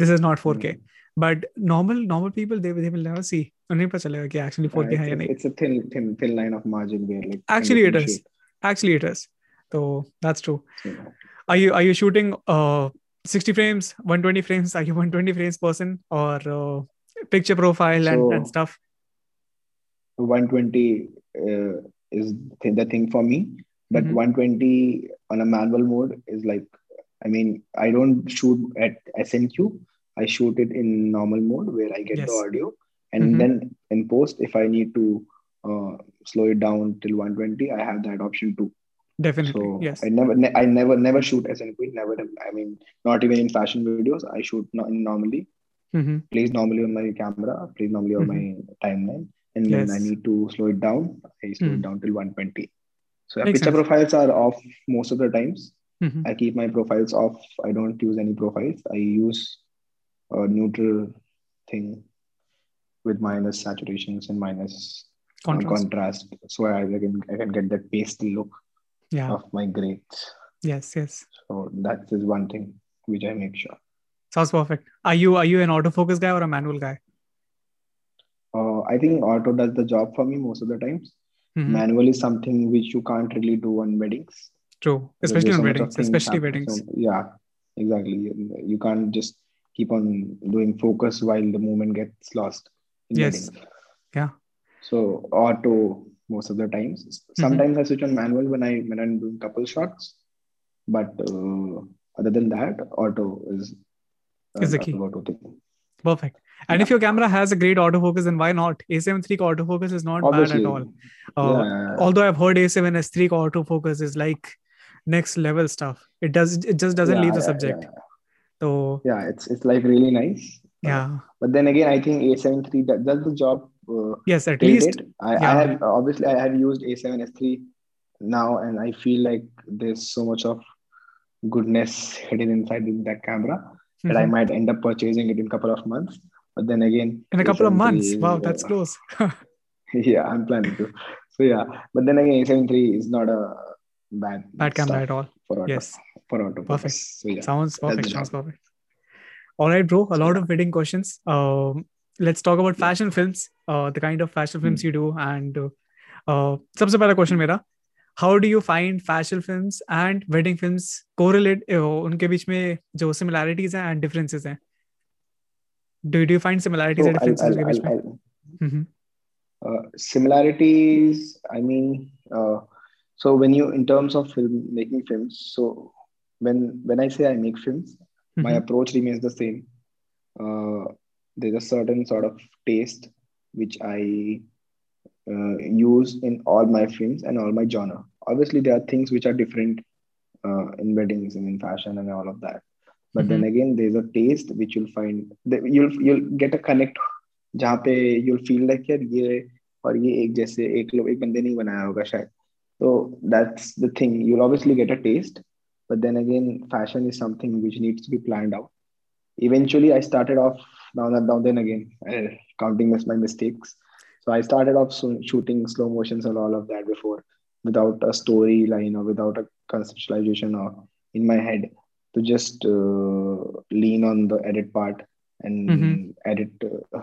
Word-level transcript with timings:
this 0.00 0.10
is 0.10 0.22
not 0.22 0.38
4K 0.38 0.74
but 1.16 1.46
normal 1.68 2.04
normal 2.06 2.30
people 2.30 2.58
they 2.60 2.72
they 2.72 2.88
will 2.88 3.02
never 3.02 3.22
see 3.22 3.40
उन्हें 3.70 3.88
पता 3.88 3.98
चलेगा 3.98 4.26
कि 4.26 4.38
एक्चुअली 4.38 4.68
4K 4.76 4.98
है 4.98 5.08
या 5.08 5.14
नहीं। 5.14 5.28
It's 5.28 5.46
a 5.46 5.50
thin 5.62 5.80
thin 5.94 6.14
thin 6.22 6.34
line 6.36 6.54
of 6.54 6.68
margin 6.68 7.04
where 7.06 7.24
like 7.24 7.42
actually 7.58 7.82
it 7.86 7.96
is 7.96 8.18
Actually, 8.62 8.94
it 8.94 9.04
is. 9.04 9.28
So 9.72 10.06
that's 10.20 10.40
true. 10.40 10.62
Are 11.48 11.56
you 11.56 11.72
are 11.72 11.82
you 11.82 11.94
shooting 11.94 12.34
uh 12.46 12.90
60 13.24 13.52
frames, 13.52 13.92
120 14.02 14.42
frames? 14.42 14.74
Are 14.74 14.82
you 14.82 14.94
120 14.94 15.32
frames 15.32 15.58
person 15.58 16.00
or 16.10 16.40
uh, 16.48 16.82
picture 17.30 17.56
profile 17.56 18.08
and, 18.08 18.32
and 18.32 18.46
stuff? 18.48 18.78
120 20.16 21.08
uh, 21.38 21.80
is 22.10 22.32
th- 22.62 22.74
the 22.74 22.84
thing 22.84 23.10
for 23.10 23.22
me 23.22 23.38
but 23.90 24.04
Mhm. 24.04 24.14
120 24.14 25.08
on 25.30 25.40
a 25.40 25.44
manual 25.44 25.84
mode 25.92 26.22
is 26.26 26.44
like 26.44 26.66
i 27.24 27.28
mean 27.28 27.62
i 27.76 27.90
don't 27.90 28.26
shoot 28.38 28.60
at 28.86 28.96
S&Q 29.16 29.80
i 30.16 30.26
shoot 30.26 30.58
it 30.58 30.72
in 30.72 31.10
normal 31.12 31.40
mode 31.40 31.68
where 31.76 31.92
i 31.94 32.02
get 32.02 32.18
the 32.26 32.32
audio 32.44 32.72
and 33.12 33.24
Mhm. 33.24 33.38
then 33.38 33.52
in 33.90 34.08
post 34.08 34.40
if 34.48 34.56
i 34.56 34.66
need 34.66 34.94
to 34.94 35.24
uh, 35.64 35.96
slow 36.26 36.44
it 36.54 36.60
down 36.60 36.96
till 37.02 37.16
120 37.16 37.70
i 37.72 37.82
have 37.84 38.02
that 38.02 38.20
option 38.20 38.54
too 38.56 38.70
Definitely. 39.20 39.52
so 39.60 39.78
yes. 39.82 40.02
i 40.04 40.08
never 40.08 40.34
ne- 40.34 40.52
i 40.54 40.64
never 40.64 40.96
never 40.96 41.22
shoot 41.22 41.46
S&Q 41.48 41.90
never 41.94 42.16
i 42.46 42.50
mean 42.52 42.78
not 43.04 43.24
even 43.24 43.38
in 43.38 43.48
fashion 43.48 43.84
videos 43.84 44.14
i 44.24 44.32
shoot 44.42 44.58
no- 44.72 44.78
normally 44.88 45.46
hmm 45.92 46.18
plays 46.30 46.52
normally 46.52 46.82
on 46.84 46.92
my 46.92 47.10
camera, 47.16 47.54
plays 47.76 47.90
normally 47.90 48.14
on 48.16 48.26
my 48.26 48.42
timeline. 48.84 49.26
And 49.54 49.70
when 49.70 49.88
Yes. 49.88 49.90
I 49.90 49.98
need 49.98 50.22
to 50.24 50.48
slow 50.54 50.66
it 50.66 50.80
down, 50.80 51.20
I 51.42 51.52
slow 51.54 51.68
Mm. 51.68 51.74
it 51.76 51.82
down 51.82 52.00
till 52.00 52.12
120. 52.12 52.70
So 53.28 53.40
Makes 53.44 53.60
picture 53.60 53.72
sense. 53.72 53.88
profiles 53.88 54.14
are 54.14 54.30
off 54.32 54.60
most 54.96 55.10
of 55.12 55.18
the 55.18 55.28
times. 55.36 55.72
hmm 56.02 56.22
I 56.26 56.34
keep 56.34 56.54
my 56.56 56.68
profiles 56.68 57.12
off. 57.14 57.36
I 57.64 57.72
don't 57.72 58.00
use 58.02 58.18
any 58.18 58.34
profiles. 58.34 58.82
I 58.92 58.96
use 58.96 59.58
a 60.30 60.46
neutral 60.46 61.08
thing 61.70 62.04
with 63.04 63.20
minus 63.20 63.62
saturations 63.64 64.28
and 64.28 64.38
minus 64.38 65.06
Contrast. 65.44 65.82
contrast. 65.82 66.34
So 66.48 66.66
I 66.66 66.82
can 66.82 67.22
I 67.32 67.36
can 67.36 67.52
get 67.52 67.68
that 67.70 67.90
pasty 67.92 68.34
look 68.34 68.50
Yeah. 69.10 69.32
of 69.32 69.44
my 69.52 69.66
grades. 69.66 70.34
Yes. 70.62 70.94
Yes. 70.96 71.24
So 71.46 71.70
that 71.88 72.00
is 72.10 72.24
one 72.24 72.48
thing 72.48 72.74
which 73.06 73.24
I 73.24 73.34
make 73.34 73.56
sure. 73.56 73.76
Sounds 74.34 74.50
perfect. 74.50 74.88
Are 75.04 75.14
you 75.14 75.36
are 75.36 75.44
you 75.44 75.62
an 75.62 75.70
autofocus 75.70 76.20
guy 76.20 76.30
or 76.32 76.42
a 76.42 76.48
manual 76.48 76.78
guy? 76.78 76.98
Uh, 78.54 78.80
I 78.82 78.98
think 78.98 79.22
auto 79.22 79.52
does 79.52 79.74
the 79.74 79.84
job 79.84 80.14
for 80.14 80.24
me 80.24 80.36
most 80.36 80.62
of 80.62 80.68
the 80.68 80.78
times. 80.78 81.12
Mhm. 81.58 81.68
manual 81.74 82.08
is 82.10 82.18
something 82.22 82.58
which 82.72 82.88
you 82.94 83.00
can't 83.02 83.32
really 83.36 83.54
do 83.62 83.70
on 83.82 83.98
weddings 84.00 84.50
True. 84.80 84.98
Especially 85.26 85.50
on 85.52 85.56
so 85.60 85.62
weddings. 85.68 85.96
Especially 85.98 86.34
happen. 86.36 86.42
weddings. 86.46 86.76
So, 86.78 86.84
yeah 87.06 87.22
exactly 87.76 88.16
you, 88.26 88.34
you 88.72 88.78
can't 88.84 89.10
just 89.16 89.38
keep 89.78 89.90
on 89.96 90.04
doing 90.56 90.76
focus 90.78 91.20
while 91.30 91.46
the 91.56 91.58
movement 91.64 91.94
gets 92.00 92.34
lost 92.40 92.68
in 93.10 93.16
Yes. 93.22 93.50
weddings. 93.50 93.66
Yeah. 94.18 94.28
So 94.80 95.28
auto 95.32 96.04
most 96.28 96.50
of 96.50 96.56
the 96.56 96.68
times 96.68 97.22
sometimes 97.38 97.78
i 97.78 97.82
switch 97.82 98.02
on 98.02 98.14
manual 98.14 98.44
when 98.44 98.62
i 98.62 98.78
when 98.80 98.98
i'm 98.98 99.18
doing 99.18 99.38
couple 99.38 99.64
shots 99.64 100.14
but 100.86 101.10
uh, 101.20 101.80
other 102.18 102.30
than 102.30 102.48
that 102.48 102.76
auto 102.96 103.40
is 103.54 103.74
uh, 104.56 104.62
Is 104.62 104.72
the 104.72 104.78
key. 104.78 104.92
go-to 104.92 105.22
thing. 105.22 105.56
Perfect. 106.02 106.40
And 106.68 106.80
if 106.82 106.90
your 106.90 106.98
camera 106.98 107.28
has 107.28 107.52
a 107.52 107.56
great 107.56 107.76
autofocus, 107.76 108.24
then 108.24 108.38
why 108.38 108.52
not? 108.52 108.82
A7 108.90 109.30
III 109.30 109.36
autofocus 109.38 109.92
is 109.92 110.04
not 110.04 110.24
obviously 110.24 110.58
bad 110.58 110.64
at 110.64 110.66
all. 110.66 110.92
Uh, 111.36 111.62
yeah, 111.62 111.96
Although 111.98 112.28
I've 112.28 112.36
heard 112.36 112.56
A7 112.56 112.96
S3 112.96 113.28
autofocus 113.30 114.00
is 114.00 114.16
like 114.16 114.54
next 115.06 115.36
level 115.36 115.68
stuff. 115.68 116.08
It 116.20 116.32
does 116.32 116.56
it 116.56 116.78
just 116.78 116.96
doesn't 116.96 117.16
yeah, 117.16 117.22
leave 117.22 117.34
the 117.34 117.40
yeah, 117.40 117.46
subject. 117.46 117.82
yeah. 117.82 117.90
So 118.60 119.02
yeah 119.04 119.28
it's 119.28 119.46
it's 119.46 119.64
like 119.64 119.84
really 119.84 120.10
nice 120.10 120.60
yeah. 120.82 121.18
but 121.40 121.52
then 121.52 121.68
again 121.68 121.88
i 121.88 122.00
think 122.00 122.22
a7 122.22 122.74
III 122.74 122.82
that, 122.82 123.04
does 123.04 123.22
the 123.22 123.32
job 123.32 123.70
uh, 123.88 124.14
Yes, 124.26 124.48
at 124.48 124.62
least 124.62 124.98
date. 124.98 125.06
I, 125.20 125.36
I 125.36 125.54
have 125.60 125.82
obviously 125.82 126.26
I 126.26 126.38
have 126.38 126.54
used 126.58 126.82
A7S3 126.82 127.62
now, 128.20 128.58
and 128.58 128.80
I 128.80 128.92
feel 128.92 129.22
like 129.22 129.44
there's 129.66 130.10
so 130.10 130.24
much 130.24 130.44
of 130.44 130.60
goodness 131.48 132.16
hidden 132.16 132.50
inside 132.50 132.84
that 133.04 133.22
camera 133.24 133.56
that 134.04 134.16
I 134.16 134.24
Mhm. 134.24 134.30
might 134.30 134.50
end 134.50 134.70
up 134.70 134.80
purchasing 134.82 135.30
it 135.30 135.38
in 135.38 135.46
a 135.46 135.50
couple 135.50 135.70
of 135.72 135.86
months. 135.86 136.18
But 136.56 136.66
then 136.66 136.82
again, 136.82 137.24
in 137.32 137.40
a 137.40 137.44
couple 137.44 137.66
of 137.66 137.72
A7 137.72 137.76
months. 137.84 138.14
Wow, 138.16 138.36
uh, 138.36 138.38
that's 138.40 138.64
close. 138.64 138.98
yeah, 139.94 140.24
I'm 140.24 140.46
planning 140.46 140.74
to. 140.76 140.92
So 141.30 141.42
yeah, 141.44 141.64
but 141.94 142.04
then 142.06 142.18
again, 142.18 142.44
A7 142.44 142.70
III 142.70 142.96
is 142.96 143.08
not 143.08 143.28
a 143.28 143.54
bad 144.10 144.44
Bad 144.54 144.74
camera 144.74 145.02
at 145.02 145.10
all. 145.10 145.28
for 145.46 145.60
auto, 145.60 145.72
Yes. 145.72 145.96
for 146.28 146.42
auto. 146.46 146.62
Perfect. 146.62 146.94
So 146.94 147.28
yeah, 147.28 147.40
Sounds 147.42 147.78
perfect. 147.78 148.10
Sounds 148.10 148.30
perfect. 148.30 148.58
All 149.56 149.68
right, 149.68 149.86
bro. 149.86 150.06
A 150.10 150.16
lot 150.16 150.36
of 150.36 150.48
wedding 150.48 150.70
questions. 150.70 151.20
Um, 151.26 151.86
let's 152.19 152.41
talk 152.41 152.59
about 152.59 152.77
Yeah. 152.77 152.85
fashion 152.85 153.11
films. 153.11 153.49
Uh, 153.67 153.89
the 153.91 154.01
kind 154.01 154.21
of 154.21 154.31
fashion 154.31 154.61
films 154.61 154.81
Hmm. 154.81 154.87
you 154.87 154.91
do, 154.91 155.03
and 155.27 155.57
uh, 156.27 156.57
सबसे 156.79 156.97
पहला 156.97 157.15
question 157.15 157.37
मेरा, 157.37 157.59
how 158.23 158.37
do 158.39 158.47
you 158.47 158.61
find 158.61 159.01
fashion 159.01 159.41
films 159.41 159.81
and 159.89 160.25
wedding 160.35 160.57
films 160.63 160.89
correlate? 161.21 161.63
Uh, 161.77 161.85
उनके 162.09 162.27
बीच 162.33 162.47
में 162.49 162.77
जो 163.03 163.13
similarities 163.21 163.75
हैं 163.75 163.85
and 163.91 164.01
differences 164.07 164.45
हैं. 164.45 164.57
Do 166.03 166.25
do 166.25 166.33
you 166.33 166.39
find 166.39 166.61
similarities 166.63 167.05
so 167.05 167.09
and 167.11 167.19
I'll, 167.19 167.29
differences 167.29 167.45
I'll, 167.45 167.53
उनके 167.53 167.65
बीच 167.71 167.85
I'll, 167.85 167.85
में? 167.85 167.91
I'll, 167.91 168.19
Mhm. 168.69 168.85
uh, 169.61 169.81
similarities 170.03 171.19
i 171.57 171.59
mean 171.67 171.85
uh, 172.37 172.57
so 173.23 173.31
when 173.43 173.53
you 173.57 173.67
in 173.77 173.85
terms 173.91 174.15
of 174.21 174.31
film 174.33 174.57
making 174.79 175.03
films 175.11 175.37
so 175.53 175.67
when 176.47 176.59
when 176.91 176.99
i 177.03 177.07
say 177.17 177.27
i 177.29 177.35
make 177.43 177.61
films 177.67 177.93
my 178.47 178.51
Mhm. 178.53 178.57
approach 178.61 178.93
remains 178.97 179.21
the 179.27 179.31
same 179.35 179.61
uh, 180.43 180.83
there's 181.37 181.55
a 181.55 181.67
certain 181.67 182.05
sort 182.05 182.25
of 182.25 182.39
taste 182.65 183.09
which 183.53 183.77
i 183.81 184.39
uh, 185.31 185.57
use 185.57 186.17
in 186.23 186.41
all 186.45 186.65
my 186.65 186.85
films 186.87 187.23
and 187.23 187.39
all 187.39 187.51
my 187.51 187.65
genre 187.67 188.03
obviously 188.27 188.59
there 188.59 188.75
are 188.75 188.85
things 188.91 189.11
which 189.11 189.25
are 189.25 189.33
different 189.33 189.79
uh, 190.45 190.67
in 190.79 190.95
weddings 190.95 191.35
and 191.35 191.47
in 191.47 191.59
fashion 191.59 191.97
and 191.97 192.11
all 192.11 192.27
of 192.27 192.39
that 192.41 192.61
but 193.13 193.27
then 193.27 193.43
again 193.43 193.75
there's 193.75 193.95
a 193.95 194.07
taste 194.13 194.49
which 194.55 194.75
you'll 194.75 194.91
find 194.91 195.35
that 195.45 195.61
you'll 195.65 195.93
you'll 196.01 196.25
get 196.43 196.53
a 196.55 196.57
connect 196.57 196.97
जहाँ 197.55 197.81
पे 197.85 197.93
you'll 198.25 198.45
feel 198.47 198.67
like 198.69 198.89
यार 198.89 199.01
ये 199.15 199.47
और 199.85 199.97
ये 199.97 200.13
एक 200.23 200.33
जैसे 200.35 200.65
एक 200.79 200.93
लोग 200.95 201.09
एक 201.09 201.19
बंदे 201.19 201.41
नहीं 201.41 201.55
बनाया 201.55 201.81
होगा 201.81 202.03
शायद 202.03 202.29
so 202.81 202.91
that's 203.33 203.73
the 203.81 203.89
thing 203.97 204.13
you'll 204.21 204.41
obviously 204.41 204.75
get 204.75 204.91
a 204.91 204.97
taste 205.01 205.41
but 205.89 206.01
then 206.01 206.17
again 206.17 206.47
fashion 206.71 207.07
is 207.09 207.17
something 207.17 207.61
which 207.65 207.77
needs 207.83 208.01
to 208.05 208.11
be 208.13 208.19
planned 208.27 208.55
out 208.59 208.71
eventually 209.37 209.91
i 209.97 209.99
started 210.07 210.37
off 210.45 210.63
now 210.95 211.09
that 211.09 211.23
now 211.31 211.39
then 211.39 211.57
again 211.57 211.83
uh, 212.13 212.29
counting 212.59 212.91
mis- 212.91 213.07
my 213.11 213.15
mistakes 213.15 213.75
so 214.21 214.31
i 214.31 214.41
started 214.41 214.75
off 214.75 214.91
so, 214.93 215.17
shooting 215.29 215.65
slow 215.67 215.89
motions 215.89 216.25
and 216.25 216.37
all 216.37 216.55
of 216.55 216.67
that 216.67 216.87
before 216.87 217.23
without 217.63 217.97
a 218.03 218.13
storyline 218.21 218.95
or 218.95 219.03
without 219.03 219.37
a 219.37 219.45
conceptualization 219.73 220.55
or 220.63 220.69
in 221.13 221.25
my 221.25 221.35
head 221.35 221.69
to 222.13 222.21
just 222.21 222.65
uh, 222.65 223.37
lean 223.71 224.03
on 224.03 224.27
the 224.27 224.39
edit 224.45 224.71
part 224.73 225.01
and 225.41 225.57
Mhm. 225.69 226.13
edit 226.25 226.51
uh, 226.95 227.01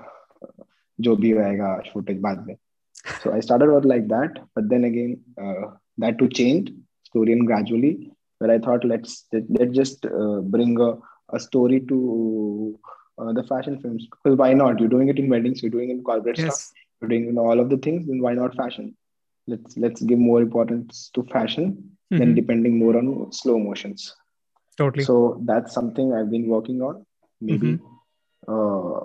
जो 1.05 1.15
भी 1.17 1.31
होएगा 1.31 1.69
footage 1.93 2.21
बाद 2.27 2.45
में 2.47 2.57
so 3.23 3.33
I 3.33 3.41
started 3.41 3.71
out 3.75 3.85
like 3.85 4.09
that, 4.09 4.39
but 4.55 4.69
then 4.69 4.85
again, 4.85 5.19
uh, 5.43 5.67
that 5.99 6.19
to 6.19 6.29
change 6.29 6.71
slowly 7.11 7.33
and 7.33 7.47
gradually. 7.47 8.11
Where 8.39 8.51
I 8.51 8.59
thought 8.59 8.85
let's 8.85 9.27
let, 9.33 9.45
let's 9.59 9.75
just 9.77 10.05
uh, 10.07 10.41
bring 10.55 10.81
a, 10.81 10.95
a 11.35 11.39
story 11.39 11.81
to 11.89 12.79
uh, 13.20 13.32
the 13.34 13.44
fashion 13.44 13.80
films. 13.80 14.08
Because 14.12 14.38
why 14.38 14.54
not? 14.54 14.80
You're 14.80 14.90
doing 14.90 15.10
it 15.10 15.20
in 15.20 15.30
weddings 15.30 15.62
you're 15.62 15.72
doing 15.72 15.90
it 15.90 15.94
in 15.94 16.04
corporate 16.04 16.38
yes. 16.38 16.46
stuff 16.46 16.74
you're 17.02 17.10
doing 17.10 17.26
you 17.26 17.34
know, 17.34 17.46
all 17.48 17.60
of 17.60 17.70
the 17.70 17.78
things 17.78 18.08
then 18.08 18.22
why 18.22 18.34
not 18.34 18.56
fashion? 18.56 18.96
Let's 19.48 19.78
let's 19.78 20.02
give 20.02 20.20
more 20.20 20.42
importance 20.42 21.10
to 21.16 21.24
fashion 21.24 21.66
than 22.16 22.34
Mhm. 22.34 22.36
depending 22.36 22.78
more 22.80 22.96
on 22.98 23.32
slow 23.32 23.60
motions. 23.60 24.16
Totally. 24.78 25.04
So 25.06 25.42
that's 25.46 25.74
something 25.74 26.14
i've 26.14 26.32
been 26.32 26.48
working 26.48 26.82
on. 26.82 27.06
Maybe 27.42 27.80
uh, 28.48 29.00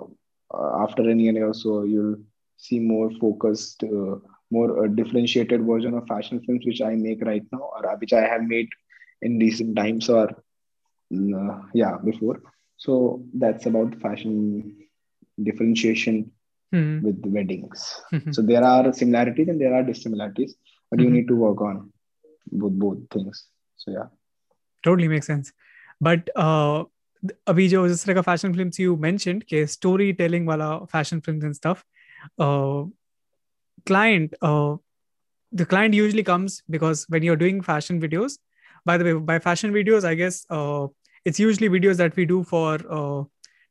uh, 0.53 0.71
after 0.83 1.09
a 1.09 1.15
year 1.15 1.47
or 1.47 1.53
so 1.53 1.83
you'll 1.83 2.17
see 2.57 2.79
more 2.79 3.09
focused 3.19 3.83
uh, 3.83 4.15
more 4.51 4.83
uh, 4.83 4.87
differentiated 4.87 5.65
version 5.65 5.93
of 5.93 6.07
fashion 6.07 6.39
films 6.45 6.65
which 6.65 6.81
i 6.81 6.93
make 6.95 7.21
right 7.31 7.43
now 7.51 7.63
or 7.75 7.81
uh, 7.91 7.95
which 8.01 8.13
i 8.13 8.21
have 8.33 8.43
made 8.55 8.67
in 9.21 9.37
recent 9.39 9.75
times 9.75 10.09
or 10.09 10.27
mm, 11.13 11.31
uh, 11.41 11.61
yeah 11.73 11.97
before 12.05 12.37
so 12.84 12.96
that's 13.42 13.66
about 13.70 13.94
fashion 14.06 14.34
differentiation 15.48 16.18
Mhm. 16.72 16.94
with 17.06 17.26
weddings 17.36 17.84
Mhm. 18.16 18.32
so 18.36 18.42
there 18.50 18.64
are 18.72 18.92
similarities 19.00 19.48
and 19.52 19.60
there 19.64 19.74
are 19.78 19.84
dissimilarities 19.90 20.52
but 20.90 21.00
you 21.04 21.08
Mhm. 21.08 21.16
need 21.16 21.28
to 21.32 21.36
work 21.44 21.62
on 21.68 21.78
both 22.62 22.76
both 22.84 23.00
things 23.16 23.40
so 23.84 23.94
yeah 23.96 24.08
totally 24.88 25.08
makes 25.14 25.32
sense 25.32 25.52
but 26.10 26.30
uh 26.48 26.84
अभी 27.48 27.66
जो 27.68 27.86
जिस 27.88 28.04
तरह 28.04 28.14
का 28.14 28.20
fashion 28.22 28.52
films 28.54 28.80
you 28.80 28.96
mentioned 29.04 29.42
के 29.52 29.66
story 29.74 30.12
telling 30.18 30.46
वाला 30.48 30.68
fashion 30.92 31.20
films 31.26 31.44
and 31.44 31.54
stuff 31.54 31.84
client 33.90 34.34
uh 34.48 34.76
the 35.52 35.64
client 35.72 35.94
usually 35.94 36.24
comes 36.28 36.62
because 36.74 37.02
when 37.14 37.26
you're 37.26 37.40
doing 37.42 37.60
fashion 37.70 38.00
videos 38.04 38.38
by 38.90 38.96
the 38.98 39.04
way 39.08 39.14
by 39.30 39.38
fashion 39.46 39.72
videos 39.76 40.06
i 40.10 40.14
guess 40.20 40.38
uh 40.50 40.86
it's 41.25 41.39
usually 41.39 41.69
videos 41.69 41.97
that 41.97 42.15
we 42.15 42.25
do 42.25 42.43
for 42.43 42.73
uh 42.89 43.23